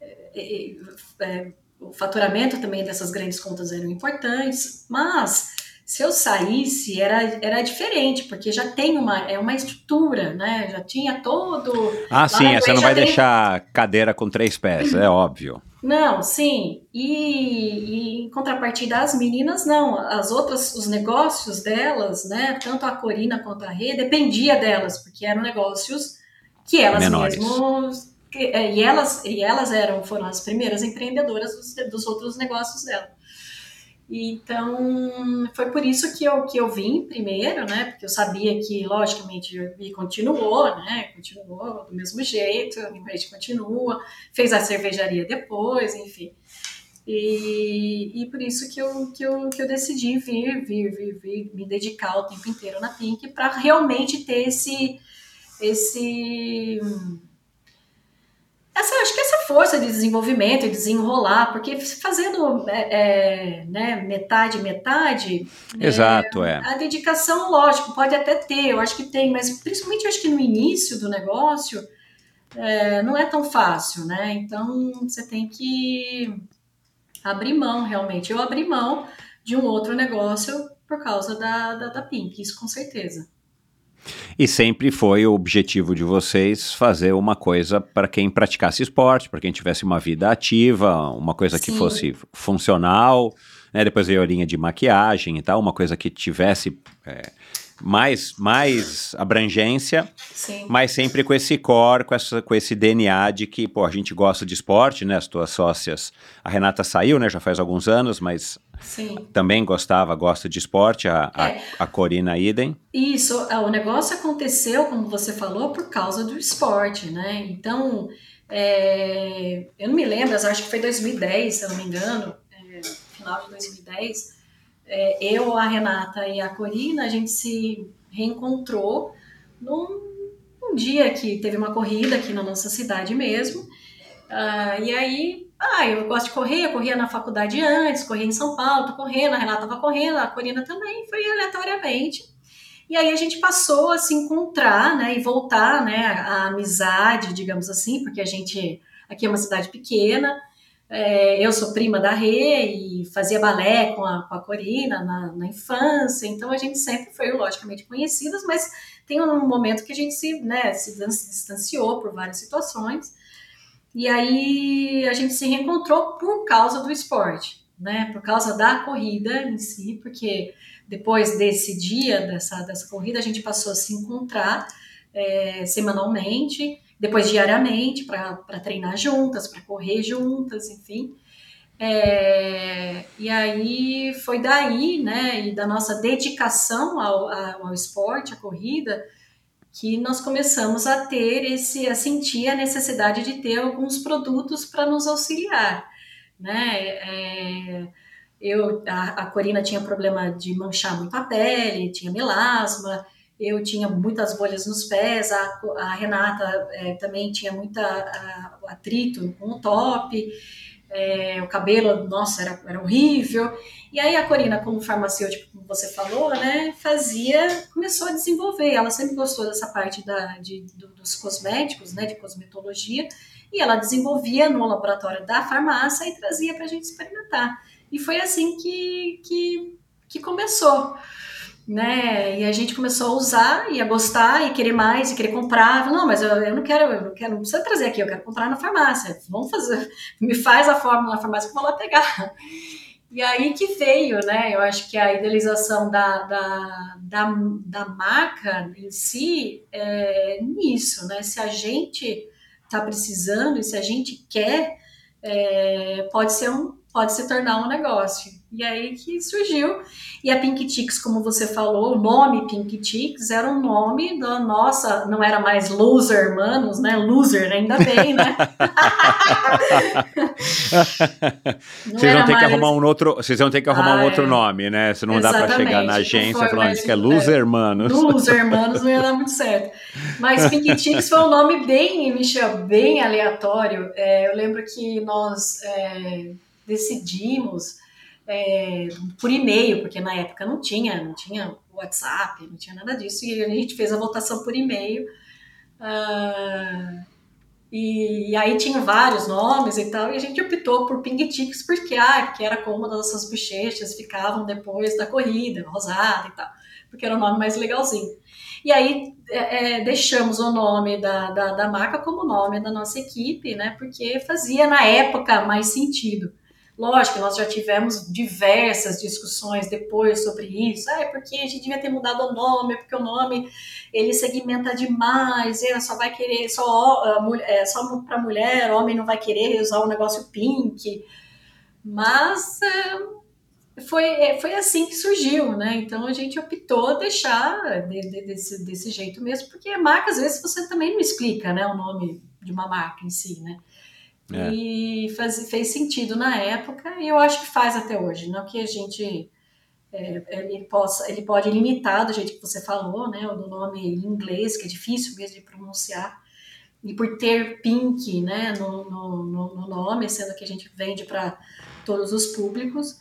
é, 0.00 0.76
é, 1.20 1.52
o 1.80 1.92
faturamento 1.92 2.60
também 2.60 2.84
dessas 2.84 3.10
grandes 3.10 3.40
contas 3.40 3.72
eram 3.72 3.90
importantes, 3.90 4.84
mas 4.88 5.56
se 5.90 6.04
eu 6.04 6.12
saísse 6.12 7.02
era, 7.02 7.40
era 7.42 7.62
diferente, 7.62 8.22
porque 8.22 8.52
já 8.52 8.70
tem 8.70 8.96
uma, 8.96 9.28
é 9.28 9.36
uma 9.36 9.52
estrutura, 9.52 10.32
né? 10.32 10.68
Já 10.70 10.84
tinha 10.84 11.20
todo. 11.20 11.92
Ah, 12.08 12.28
sim, 12.28 12.54
você 12.54 12.72
não 12.72 12.80
vai 12.80 12.94
tem... 12.94 13.06
deixar 13.06 13.58
cadeira 13.72 14.14
com 14.14 14.30
três 14.30 14.56
pés, 14.56 14.94
é 14.94 15.10
óbvio. 15.10 15.60
Não, 15.82 16.22
sim. 16.22 16.82
E, 16.94 18.20
e, 18.22 18.24
em 18.24 18.30
contrapartida, 18.30 18.98
as 18.98 19.18
meninas 19.18 19.66
não. 19.66 19.98
As 19.98 20.30
outras, 20.30 20.76
os 20.76 20.86
negócios 20.86 21.60
delas, 21.64 22.24
né? 22.28 22.56
Tanto 22.62 22.86
a 22.86 22.92
Corina 22.92 23.40
quanto 23.42 23.64
a 23.64 23.70
Rê, 23.70 23.96
dependia 23.96 24.60
delas, 24.60 25.02
porque 25.02 25.26
eram 25.26 25.42
negócios 25.42 26.18
que 26.68 26.80
elas 26.80 27.02
Menores. 27.02 27.36
mesmas. 27.36 28.14
É, 28.32 28.72
e 28.72 28.80
elas, 28.80 29.24
e 29.24 29.42
elas 29.42 29.72
eram, 29.72 30.04
foram 30.04 30.26
as 30.26 30.40
primeiras 30.40 30.84
empreendedoras 30.84 31.56
dos, 31.56 31.74
dos 31.90 32.06
outros 32.06 32.36
negócios 32.36 32.84
dela. 32.84 33.08
Então, 34.12 35.48
foi 35.54 35.70
por 35.70 35.84
isso 35.84 36.18
que 36.18 36.24
eu, 36.24 36.44
que 36.44 36.58
eu 36.58 36.68
vim 36.68 37.06
primeiro, 37.06 37.64
né? 37.64 37.92
Porque 37.92 38.04
eu 38.04 38.08
sabia 38.08 38.58
que, 38.60 38.84
logicamente, 38.84 39.56
e 39.78 39.92
continuou, 39.92 40.64
né? 40.74 41.12
Continuou 41.14 41.84
do 41.84 41.94
mesmo 41.94 42.20
jeito, 42.24 42.80
a 42.80 42.90
gente 42.90 43.30
continua, 43.30 44.02
fez 44.32 44.52
a 44.52 44.58
cervejaria 44.58 45.24
depois, 45.24 45.94
enfim. 45.94 46.32
E, 47.06 48.22
e 48.22 48.26
por 48.30 48.42
isso 48.42 48.68
que 48.74 48.80
eu, 48.80 49.12
que, 49.12 49.22
eu, 49.22 49.48
que 49.48 49.62
eu 49.62 49.68
decidi 49.68 50.18
vir, 50.18 50.64
vir, 50.64 50.90
vir, 50.90 51.18
vir, 51.20 51.50
me 51.54 51.64
dedicar 51.64 52.18
o 52.18 52.26
tempo 52.26 52.48
inteiro 52.48 52.80
na 52.80 52.88
Pink 52.88 53.28
para 53.28 53.58
realmente 53.58 54.24
ter 54.24 54.48
esse, 54.48 54.98
esse 55.60 56.80
essa, 58.80 58.94
acho 59.02 59.14
que 59.14 59.20
essa 59.20 59.46
força 59.46 59.78
de 59.78 59.86
desenvolvimento 59.86 60.66
e 60.66 60.70
desenrolar, 60.70 61.52
porque 61.52 61.78
fazendo 61.80 62.68
é, 62.68 63.60
é, 63.60 63.64
né, 63.66 64.02
metade, 64.02 64.58
metade. 64.58 65.46
Exato, 65.78 66.42
é, 66.42 66.52
é. 66.52 66.56
A 66.64 66.76
dedicação, 66.76 67.50
lógico, 67.50 67.94
pode 67.94 68.14
até 68.14 68.34
ter, 68.36 68.68
eu 68.68 68.80
acho 68.80 68.96
que 68.96 69.04
tem, 69.04 69.30
mas 69.30 69.60
principalmente 69.60 70.04
eu 70.04 70.08
acho 70.08 70.20
que 70.20 70.28
no 70.28 70.40
início 70.40 70.98
do 70.98 71.08
negócio 71.08 71.86
é, 72.56 73.02
não 73.02 73.16
é 73.16 73.26
tão 73.26 73.44
fácil, 73.44 74.06
né? 74.06 74.32
Então 74.32 74.92
você 75.02 75.26
tem 75.26 75.48
que 75.48 76.34
abrir 77.22 77.54
mão 77.54 77.84
realmente. 77.84 78.32
Eu 78.32 78.40
abri 78.40 78.66
mão 78.66 79.06
de 79.44 79.56
um 79.56 79.64
outro 79.64 79.94
negócio 79.94 80.70
por 80.86 81.02
causa 81.02 81.38
da, 81.38 81.74
da, 81.74 81.86
da 81.88 82.02
Pink, 82.02 82.40
isso 82.40 82.58
com 82.58 82.66
certeza. 82.66 83.28
E 84.40 84.48
sempre 84.48 84.90
foi 84.90 85.26
o 85.26 85.34
objetivo 85.34 85.94
de 85.94 86.02
vocês 86.02 86.72
fazer 86.72 87.12
uma 87.12 87.36
coisa 87.36 87.78
para 87.78 88.08
quem 88.08 88.30
praticasse 88.30 88.82
esporte, 88.82 89.28
para 89.28 89.38
quem 89.38 89.52
tivesse 89.52 89.84
uma 89.84 90.00
vida 90.00 90.30
ativa, 90.30 91.10
uma 91.10 91.34
coisa 91.34 91.58
Sim. 91.58 91.64
que 91.64 91.76
fosse 91.76 92.16
funcional, 92.32 93.34
né? 93.70 93.84
Depois 93.84 94.06
veio 94.06 94.22
a 94.22 94.24
linha 94.24 94.46
de 94.46 94.56
maquiagem 94.56 95.36
e 95.36 95.42
tal, 95.42 95.60
uma 95.60 95.74
coisa 95.74 95.94
que 95.94 96.08
tivesse 96.08 96.74
é, 97.04 97.30
mais, 97.82 98.32
mais 98.38 99.14
abrangência, 99.18 100.10
Sim. 100.16 100.64
mas 100.70 100.92
sempre 100.92 101.22
com 101.22 101.34
esse 101.34 101.58
core, 101.58 102.04
com, 102.04 102.14
essa, 102.14 102.40
com 102.40 102.54
esse 102.54 102.74
DNA 102.74 103.32
de 103.32 103.46
que, 103.46 103.68
pô, 103.68 103.84
a 103.84 103.90
gente 103.90 104.14
gosta 104.14 104.46
de 104.46 104.54
esporte, 104.54 105.04
né? 105.04 105.18
As 105.18 105.28
tuas 105.28 105.50
sócias, 105.50 106.14
a 106.42 106.48
Renata 106.48 106.82
saiu, 106.82 107.18
né? 107.18 107.28
Já 107.28 107.40
faz 107.40 107.60
alguns 107.60 107.88
anos, 107.88 108.20
mas 108.20 108.58
Sim. 108.80 109.28
também 109.32 109.64
gostava, 109.64 110.14
gosta 110.14 110.48
de 110.48 110.58
esporte, 110.58 111.08
a, 111.08 111.30
é. 111.36 111.62
a, 111.78 111.84
a 111.84 111.86
Corina 111.86 112.36
Idem. 112.38 112.76
Isso, 112.92 113.34
é, 113.50 113.58
o 113.58 113.68
negócio 113.68 114.16
aconteceu, 114.16 114.86
como 114.86 115.08
você 115.08 115.32
falou, 115.32 115.70
por 115.70 115.88
causa 115.88 116.24
do 116.24 116.38
esporte, 116.38 117.10
né? 117.10 117.46
Então, 117.48 118.08
é, 118.48 119.66
eu 119.78 119.88
não 119.88 119.94
me 119.94 120.04
lembro, 120.04 120.34
acho 120.34 120.62
que 120.64 120.70
foi 120.70 120.80
2010, 120.80 121.54
se 121.54 121.64
eu 121.64 121.68
não 121.68 121.76
me 121.76 121.84
engano, 121.84 122.34
é, 122.52 122.80
final 123.12 123.44
de 123.44 123.50
2010, 123.50 124.40
é, 124.86 125.24
eu, 125.24 125.56
a 125.56 125.68
Renata 125.68 126.26
e 126.26 126.40
a 126.40 126.48
Corina, 126.48 127.04
a 127.04 127.08
gente 127.08 127.30
se 127.30 127.86
reencontrou 128.10 129.14
num, 129.60 130.00
num 130.60 130.74
dia 130.74 131.12
que 131.12 131.38
teve 131.38 131.56
uma 131.56 131.72
corrida 131.72 132.16
aqui 132.16 132.32
na 132.32 132.42
nossa 132.42 132.68
cidade 132.68 133.14
mesmo. 133.14 133.62
Uh, 133.62 134.82
e 134.82 134.92
aí, 134.92 135.49
ah, 135.60 135.86
eu 135.86 136.08
gosto 136.08 136.26
de 136.26 136.32
correr, 136.32 136.64
eu 136.64 136.72
corria 136.72 136.96
na 136.96 137.06
faculdade 137.06 137.60
antes, 137.60 138.04
corria 138.04 138.24
em 138.24 138.32
São 138.32 138.56
Paulo, 138.56 138.86
tô 138.86 138.94
correndo, 138.94 139.34
a 139.34 139.38
Renata 139.38 139.66
tava 139.66 139.78
correndo, 139.78 140.16
a 140.16 140.26
Corina 140.26 140.64
também, 140.64 141.06
foi 141.08 141.22
aleatoriamente. 141.22 142.24
E 142.88 142.96
aí 142.96 143.12
a 143.12 143.16
gente 143.16 143.38
passou 143.38 143.92
a 143.92 143.98
se 143.98 144.14
encontrar, 144.14 144.96
né, 144.96 145.16
e 145.16 145.22
voltar, 145.22 145.84
né, 145.84 146.06
a, 146.06 146.46
amizade, 146.46 147.34
digamos 147.34 147.68
assim, 147.68 148.02
porque 148.02 148.20
a 148.20 148.24
gente 148.24 148.80
aqui 149.08 149.26
é 149.26 149.28
uma 149.28 149.36
cidade 149.36 149.68
pequena, 149.68 150.40
é, 150.88 151.44
eu 151.44 151.52
sou 151.52 151.72
prima 151.72 152.00
da 152.00 152.10
Rê 152.10 152.66
e 152.66 153.04
fazia 153.12 153.38
balé 153.38 153.92
com 153.92 154.04
a, 154.04 154.26
com 154.28 154.34
a 154.34 154.40
Corina 154.40 155.04
na, 155.04 155.32
na, 155.32 155.46
infância, 155.46 156.26
então 156.26 156.50
a 156.50 156.56
gente 156.56 156.78
sempre 156.78 157.12
foi, 157.12 157.30
logicamente, 157.32 157.84
conhecidas, 157.84 158.42
mas 158.44 158.68
tem 159.06 159.20
um 159.20 159.46
momento 159.46 159.84
que 159.84 159.92
a 159.92 159.96
gente 159.96 160.14
se, 160.14 160.40
né, 160.40 160.72
se 160.72 160.98
distanciou 160.98 162.00
por 162.00 162.12
várias 162.12 162.38
situações, 162.38 163.14
e 163.94 164.06
aí 164.06 165.06
a 165.08 165.12
gente 165.12 165.34
se 165.34 165.48
reencontrou 165.48 166.12
por 166.12 166.44
causa 166.44 166.82
do 166.82 166.90
esporte, 166.90 167.64
né, 167.78 168.10
por 168.12 168.22
causa 168.22 168.56
da 168.56 168.80
corrida 168.80 169.42
em 169.42 169.58
si, 169.58 169.98
porque 170.02 170.54
depois 170.86 171.38
desse 171.38 171.78
dia, 171.78 172.20
dessa, 172.26 172.62
dessa 172.62 172.88
corrida, 172.88 173.18
a 173.18 173.22
gente 173.22 173.42
passou 173.42 173.72
a 173.72 173.74
se 173.74 173.94
encontrar 173.94 174.66
é, 175.14 175.64
semanalmente, 175.66 176.80
depois 176.98 177.30
diariamente 177.30 178.04
para 178.04 178.60
treinar 178.62 178.96
juntas, 178.96 179.48
para 179.48 179.62
correr 179.62 180.02
juntas, 180.02 180.68
enfim. 180.68 181.14
É, 181.78 183.04
e 183.18 183.30
aí 183.30 184.12
foi 184.22 184.40
daí, 184.40 185.02
né, 185.02 185.48
e 185.48 185.54
da 185.54 185.66
nossa 185.66 186.00
dedicação 186.00 187.00
ao, 187.00 187.28
ao 187.28 187.72
esporte, 187.72 188.34
à 188.34 188.36
corrida, 188.36 189.02
que 189.72 189.96
nós 189.96 190.20
começamos 190.20 190.86
a 190.86 191.06
ter 191.06 191.44
esse, 191.44 191.88
a 191.88 191.94
sentir 191.94 192.48
a 192.48 192.56
necessidade 192.56 193.22
de 193.22 193.40
ter 193.40 193.58
alguns 193.58 193.98
produtos 193.98 194.64
para 194.64 194.86
nos 194.86 195.06
auxiliar, 195.06 195.88
né? 196.38 196.80
É, 196.86 197.88
eu, 198.40 198.82
a, 198.86 199.22
a 199.22 199.26
Corina 199.26 199.62
tinha 199.62 199.80
problema 199.80 200.30
de 200.30 200.54
manchar 200.56 200.98
muito 200.98 201.14
a 201.14 201.22
pele, 201.24 201.92
tinha 201.92 202.10
melasma, 202.10 203.06
eu 203.38 203.62
tinha 203.62 203.88
muitas 203.88 204.36
bolhas 204.36 204.66
nos 204.66 204.84
pés, 204.84 205.30
a, 205.30 205.60
a 205.78 205.94
Renata 205.94 206.68
é, 206.72 206.94
também 206.94 207.30
tinha 207.32 207.52
muita 207.52 207.82
a, 207.82 208.58
atrito 208.68 209.34
com 209.38 209.50
o 209.50 209.60
top, 209.60 210.32
é, 210.90 211.40
o 211.40 211.48
cabelo, 211.48 212.08
nossa, 212.08 212.42
era, 212.42 212.60
era 212.66 212.82
horrível. 212.82 213.56
E 213.92 213.98
aí 213.98 214.16
a 214.16 214.26
Corina, 214.26 214.58
como 214.58 214.80
farmacêutica, 214.80 215.46
como 215.52 215.64
você 215.66 215.92
falou, 215.92 216.30
né, 216.30 216.74
fazia, 216.78 217.68
começou 217.72 218.08
a 218.08 218.12
desenvolver. 218.12 218.72
Ela 218.72 218.90
sempre 218.90 219.14
gostou 219.14 219.46
dessa 219.46 219.68
parte 219.68 220.04
da, 220.04 220.38
de, 220.38 220.62
do, 220.74 220.88
dos 220.88 221.14
cosméticos, 221.14 221.94
né, 221.94 222.06
de 222.06 222.16
cosmetologia, 222.16 223.08
e 223.52 223.60
ela 223.60 223.76
desenvolvia 223.76 224.48
no 224.48 224.66
laboratório 224.66 225.24
da 225.24 225.42
farmácia 225.42 226.08
e 226.08 226.14
trazia 226.14 226.54
para 226.54 226.64
a 226.64 226.68
gente 226.68 226.84
experimentar. 226.84 227.62
E 227.90 227.98
foi 227.98 228.20
assim 228.20 228.56
que, 228.56 229.20
que, 229.24 229.78
que 230.08 230.20
começou 230.20 230.94
né? 231.70 232.40
E 232.40 232.44
a 232.44 232.50
gente 232.50 232.74
começou 232.74 233.12
a 233.12 233.16
usar 233.16 233.72
e 233.72 233.80
a 233.80 233.84
gostar 233.84 234.44
e 234.44 234.52
querer 234.52 234.72
mais 234.72 235.12
e 235.12 235.14
querer 235.14 235.30
comprar. 235.30 235.84
Falei, 235.84 235.98
não, 235.98 236.06
mas 236.06 236.20
eu, 236.20 236.28
eu 236.28 236.56
não 236.56 236.64
quero, 236.64 236.92
eu 236.92 237.02
não 237.02 237.14
quero, 237.14 237.34
não 237.34 237.40
precisa 237.42 237.62
trazer 237.62 237.86
aqui, 237.86 238.00
eu 238.00 238.08
quero 238.08 238.24
comprar 238.24 238.50
na 238.50 238.56
farmácia. 238.56 239.16
Vamos 239.28 239.50
fazer, 239.52 239.88
me 240.20 240.34
faz 240.34 240.68
a 240.68 240.74
fórmula 240.74 241.14
na 241.14 241.22
farmácia 241.22 241.48
que 241.48 241.56
eu 241.56 241.62
vou 241.62 241.70
lá 241.70 241.76
pegar. 241.76 242.34
E 243.08 243.22
aí 243.22 243.54
que 243.54 243.74
veio, 243.74 244.18
né? 244.26 244.52
Eu 244.52 244.60
acho 244.60 244.90
que 244.90 244.98
a 244.98 245.14
idealização 245.14 245.90
da, 245.90 246.24
da, 246.24 246.96
da, 246.98 247.34
da 247.64 247.84
marca 247.86 248.72
em 248.76 248.90
si 248.90 249.64
é 249.70 250.40
nisso, 250.42 251.06
né? 251.06 251.22
Se 251.22 251.38
a 251.38 251.46
gente 251.46 252.28
está 252.64 252.80
precisando 252.80 253.60
e 253.60 253.62
se 253.62 253.76
a 253.76 253.82
gente 253.82 254.26
quer, 254.28 254.76
é, 255.22 256.08
pode 256.10 256.32
ser 256.32 256.50
um, 256.50 256.76
pode 256.92 257.12
se 257.12 257.28
tornar 257.28 257.64
um 257.64 257.68
negócio. 257.68 258.39
E 258.52 258.64
aí 258.64 258.94
que 258.96 259.20
surgiu. 259.20 259.78
E 260.24 260.30
a 260.30 260.40
Pink 260.40 260.68
Chicks, 260.68 260.98
como 260.98 261.22
você 261.22 261.46
falou, 261.46 261.96
o 261.96 262.00
nome 262.00 262.48
Pink 262.48 262.84
Chicks 262.84 263.30
era 263.30 263.48
um 263.48 263.60
nome 263.60 264.18
da 264.18 264.40
nossa, 264.40 265.06
não 265.06 265.22
era 265.22 265.38
mais 265.38 265.70
Loser 265.70 266.34
Manos, 266.34 266.80
né? 266.80 266.96
Loser, 266.96 267.52
ainda 267.52 267.78
bem, 267.78 268.12
né? 268.12 268.36
vocês 271.86 272.12
vão 272.12 272.24
ter 272.24 272.32
mais... 272.32 272.38
que 272.38 272.44
arrumar 272.44 272.72
um 272.72 272.84
outro, 272.84 273.14
vocês 273.14 273.38
vão 273.38 273.50
ter 273.50 273.62
que 273.62 273.70
arrumar 273.70 273.98
ah, 273.98 274.02
um 274.02 274.04
outro 274.04 274.24
é. 274.24 274.26
nome, 274.26 274.68
né? 274.68 274.94
Se 274.94 275.06
não 275.06 275.20
dá 275.20 275.32
para 275.32 275.54
chegar 275.54 275.84
na 275.84 275.94
agência 275.94 276.48
falando 276.48 276.72
isso 276.72 276.82
que 276.82 276.90
é 276.90 276.96
Loser 276.96 277.46
Manos. 277.46 277.92
Loser 277.92 278.44
Manos 278.44 278.82
não 278.82 278.90
ia 278.90 279.00
dar 279.00 279.12
muito 279.12 279.30
certo. 279.30 279.70
Mas 280.18 280.48
Pink 280.48 280.74
Chicks 280.76 281.08
foi 281.08 281.20
um 281.20 281.30
nome 281.30 281.64
bem, 281.66 282.12
Michel, 282.12 282.66
bem 282.66 283.00
aleatório. 283.00 283.92
É, 283.94 284.28
eu 284.28 284.36
lembro 284.36 284.64
que 284.64 285.00
nós 285.00 285.62
é, 285.62 286.32
decidimos 286.66 287.79
é, 288.30 288.88
por 289.20 289.30
e-mail, 289.30 289.80
porque 289.80 290.00
na 290.00 290.14
época 290.14 290.46
não 290.46 290.60
tinha, 290.60 291.02
não 291.02 291.14
tinha 291.14 291.56
WhatsApp, 291.72 292.46
não 292.46 292.56
tinha 292.56 292.76
nada 292.76 292.96
disso, 292.96 293.24
e 293.24 293.42
a 293.42 293.48
gente 293.48 293.74
fez 293.74 293.92
a 293.92 293.98
votação 293.98 294.44
por 294.44 294.54
e-mail. 294.54 295.04
Uh, 295.80 297.04
e, 297.72 298.30
e, 298.30 298.36
aí 298.36 298.56
tinha 298.56 298.80
vários 298.80 299.26
nomes 299.26 299.78
e 299.78 299.90
tal, 299.90 300.12
e 300.12 300.16
a 300.16 300.18
gente 300.18 300.40
optou 300.40 300.86
por 300.86 301.02
Ping 301.02 301.28
Ticks 301.28 301.64
porque, 301.66 301.96
ah, 301.96 302.26
porque 302.26 302.44
era 302.44 302.58
como 302.58 302.86
as 302.86 302.92
nossas 302.92 303.30
bochechas 303.30 303.94
ficavam 303.94 304.44
depois 304.44 304.96
da 304.96 305.06
corrida, 305.06 305.68
rosada 305.68 306.28
e 306.28 306.32
tal, 306.32 306.48
porque 306.88 307.06
era 307.06 307.16
o 307.16 307.18
nome 307.18 307.38
mais 307.38 307.56
legalzinho. 307.56 308.16
E 308.64 308.70
aí 308.70 309.14
é, 309.30 309.78
é, 309.78 309.84
deixamos 309.84 310.38
o 310.38 310.52
nome 310.52 311.00
da, 311.00 311.30
da, 311.30 311.52
da 311.54 311.68
marca 311.68 311.98
como 311.98 312.24
nome 312.24 312.60
da 312.60 312.70
nossa 312.70 312.98
equipe, 312.98 313.54
né? 313.54 313.74
Porque 313.78 314.20
fazia 314.20 314.66
na 314.66 314.84
época 314.84 315.44
mais 315.46 315.68
sentido. 315.68 316.32
Lógico, 316.80 317.18
nós 317.18 317.36
já 317.36 317.44
tivemos 317.44 318.10
diversas 318.10 319.02
discussões 319.02 319.68
depois 319.68 320.24
sobre 320.24 320.46
isso. 320.46 320.88
Ah, 320.88 321.02
é 321.02 321.08
porque 321.08 321.36
a 321.36 321.42
gente 321.42 321.60
devia 321.60 321.78
ter 321.78 321.90
mudado 321.90 322.22
o 322.22 322.32
nome, 322.32 322.74
porque 322.78 322.96
o 322.96 323.02
nome 323.02 323.52
ele 323.92 324.14
segmenta 324.14 324.74
demais, 324.74 325.62
ele 325.62 325.78
só 325.82 325.98
vai 325.98 326.10
querer 326.10 326.48
só, 326.48 327.04
é, 327.42 327.66
só 327.66 327.98
para 328.00 328.16
mulher, 328.16 328.72
homem 328.72 328.96
não 328.96 329.04
vai 329.04 329.18
querer 329.18 329.60
usar 329.60 329.80
o 329.80 329.86
negócio 329.86 330.28
pink. 330.32 331.04
Mas 331.84 332.62
é, 332.62 333.82
foi, 333.82 334.04
é, 334.04 334.40
foi 334.40 334.54
assim 334.54 334.86
que 334.86 334.94
surgiu, 334.94 335.58
né? 335.58 335.76
Então 335.76 336.06
a 336.06 336.14
gente 336.14 336.38
optou 336.38 336.98
deixar 336.98 337.88
de, 337.90 338.00
de, 338.00 338.22
desse, 338.22 338.64
desse 338.64 338.90
jeito 338.90 339.20
mesmo, 339.20 339.50
porque 339.50 339.68
a 339.68 339.78
marca, 339.78 340.12
às 340.12 340.16
vezes, 340.18 340.40
você 340.40 340.66
também 340.66 340.94
não 340.94 341.00
explica 341.00 341.52
né, 341.52 341.66
o 341.66 341.76
nome 341.76 342.22
de 342.40 342.52
uma 342.52 342.66
marca 342.66 343.04
em 343.04 343.10
si, 343.10 343.38
né? 343.40 343.58
É. 344.32 344.52
E 344.52 345.08
faz, 345.10 345.50
fez 345.50 345.72
sentido 345.72 346.16
na 346.16 346.36
época 346.36 347.00
e 347.00 347.08
eu 347.08 347.18
acho 347.18 347.40
que 347.40 347.46
faz 347.46 347.76
até 347.76 347.98
hoje. 347.98 348.28
Não 348.28 348.46
que 348.46 348.60
a 348.60 348.66
gente 348.66 349.30
é, 349.92 350.24
ele, 350.28 350.64
possa, 350.64 351.10
ele 351.10 351.22
pode 351.22 351.50
limitar 351.50 352.06
do 352.06 352.12
jeito 352.12 352.34
que 352.34 352.40
você 352.40 352.64
falou, 352.64 353.10
né? 353.10 353.26
O 353.26 353.48
nome 353.48 353.80
em 353.80 354.06
inglês, 354.06 354.56
que 354.56 354.64
é 354.64 354.68
difícil 354.68 355.16
mesmo 355.16 355.36
de 355.36 355.42
pronunciar. 355.42 356.20
E 356.82 356.94
por 356.94 357.18
ter 357.18 357.60
Pink 357.60 358.22
né, 358.22 358.54
no, 358.58 358.88
no, 358.88 359.54
no 359.54 359.68
nome, 359.68 360.08
sendo 360.08 360.34
que 360.34 360.44
a 360.44 360.46
gente 360.46 360.70
vende 360.74 361.04
para 361.04 361.38
todos 361.84 362.12
os 362.12 362.28
públicos. 362.28 362.98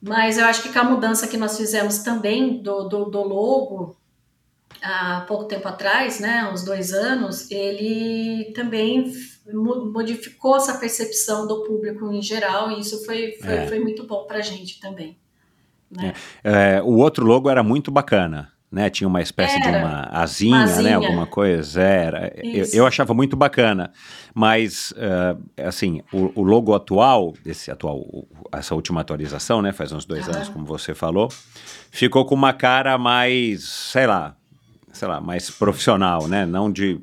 Mas 0.00 0.36
eu 0.36 0.44
acho 0.44 0.62
que 0.62 0.72
com 0.72 0.78
a 0.78 0.84
mudança 0.84 1.26
que 1.26 1.36
nós 1.36 1.56
fizemos 1.56 1.98
também 1.98 2.62
do, 2.62 2.84
do, 2.84 3.04
do 3.06 3.22
logo, 3.22 3.96
há 4.82 5.24
pouco 5.26 5.46
tempo 5.46 5.66
atrás, 5.66 6.20
né, 6.20 6.48
uns 6.52 6.62
dois 6.62 6.92
anos, 6.92 7.50
ele 7.50 8.52
também 8.54 9.12
modificou 9.52 10.56
essa 10.56 10.74
percepção 10.78 11.46
do 11.46 11.62
público 11.64 12.10
em 12.12 12.22
geral 12.22 12.70
e 12.70 12.80
isso 12.80 13.04
foi, 13.04 13.32
foi, 13.40 13.54
é. 13.54 13.66
foi 13.66 13.80
muito 13.80 14.06
bom 14.06 14.24
para 14.24 14.38
a 14.38 14.42
gente 14.42 14.80
também. 14.80 15.18
Né? 15.90 16.12
É. 16.44 16.76
É, 16.76 16.82
o 16.82 16.96
outro 16.96 17.24
logo 17.24 17.48
era 17.48 17.62
muito 17.62 17.90
bacana. 17.90 18.52
Né, 18.70 18.90
tinha 18.90 19.08
uma 19.08 19.22
espécie 19.22 19.56
era. 19.62 19.70
de 19.70 19.78
uma 19.78 20.02
asinha, 20.12 20.56
uma 20.56 20.64
asinha. 20.64 20.82
né, 20.90 20.94
alguma 20.94 21.26
coisa, 21.26 21.80
era, 21.80 22.30
eu, 22.36 22.66
eu, 22.70 22.86
achava 22.86 23.14
muito 23.14 23.34
bacana, 23.34 23.90
mas, 24.34 24.92
uh, 24.92 25.42
assim, 25.66 26.02
o, 26.12 26.30
o, 26.38 26.42
logo 26.42 26.74
atual, 26.74 27.32
esse 27.46 27.70
atual, 27.70 28.04
essa 28.52 28.74
última 28.74 29.00
atualização, 29.00 29.62
né, 29.62 29.72
faz 29.72 29.90
uns 29.90 30.04
dois 30.04 30.28
anos, 30.28 30.50
como 30.50 30.66
você 30.66 30.94
falou, 30.94 31.30
ficou 31.90 32.26
com 32.26 32.34
uma 32.34 32.52
cara 32.52 32.98
mais, 32.98 33.64
sei 33.64 34.06
lá, 34.06 34.36
sei 34.92 35.08
lá, 35.08 35.18
mais 35.18 35.50
profissional, 35.50 36.28
né, 36.28 36.44
não 36.44 36.70
de 36.70 37.00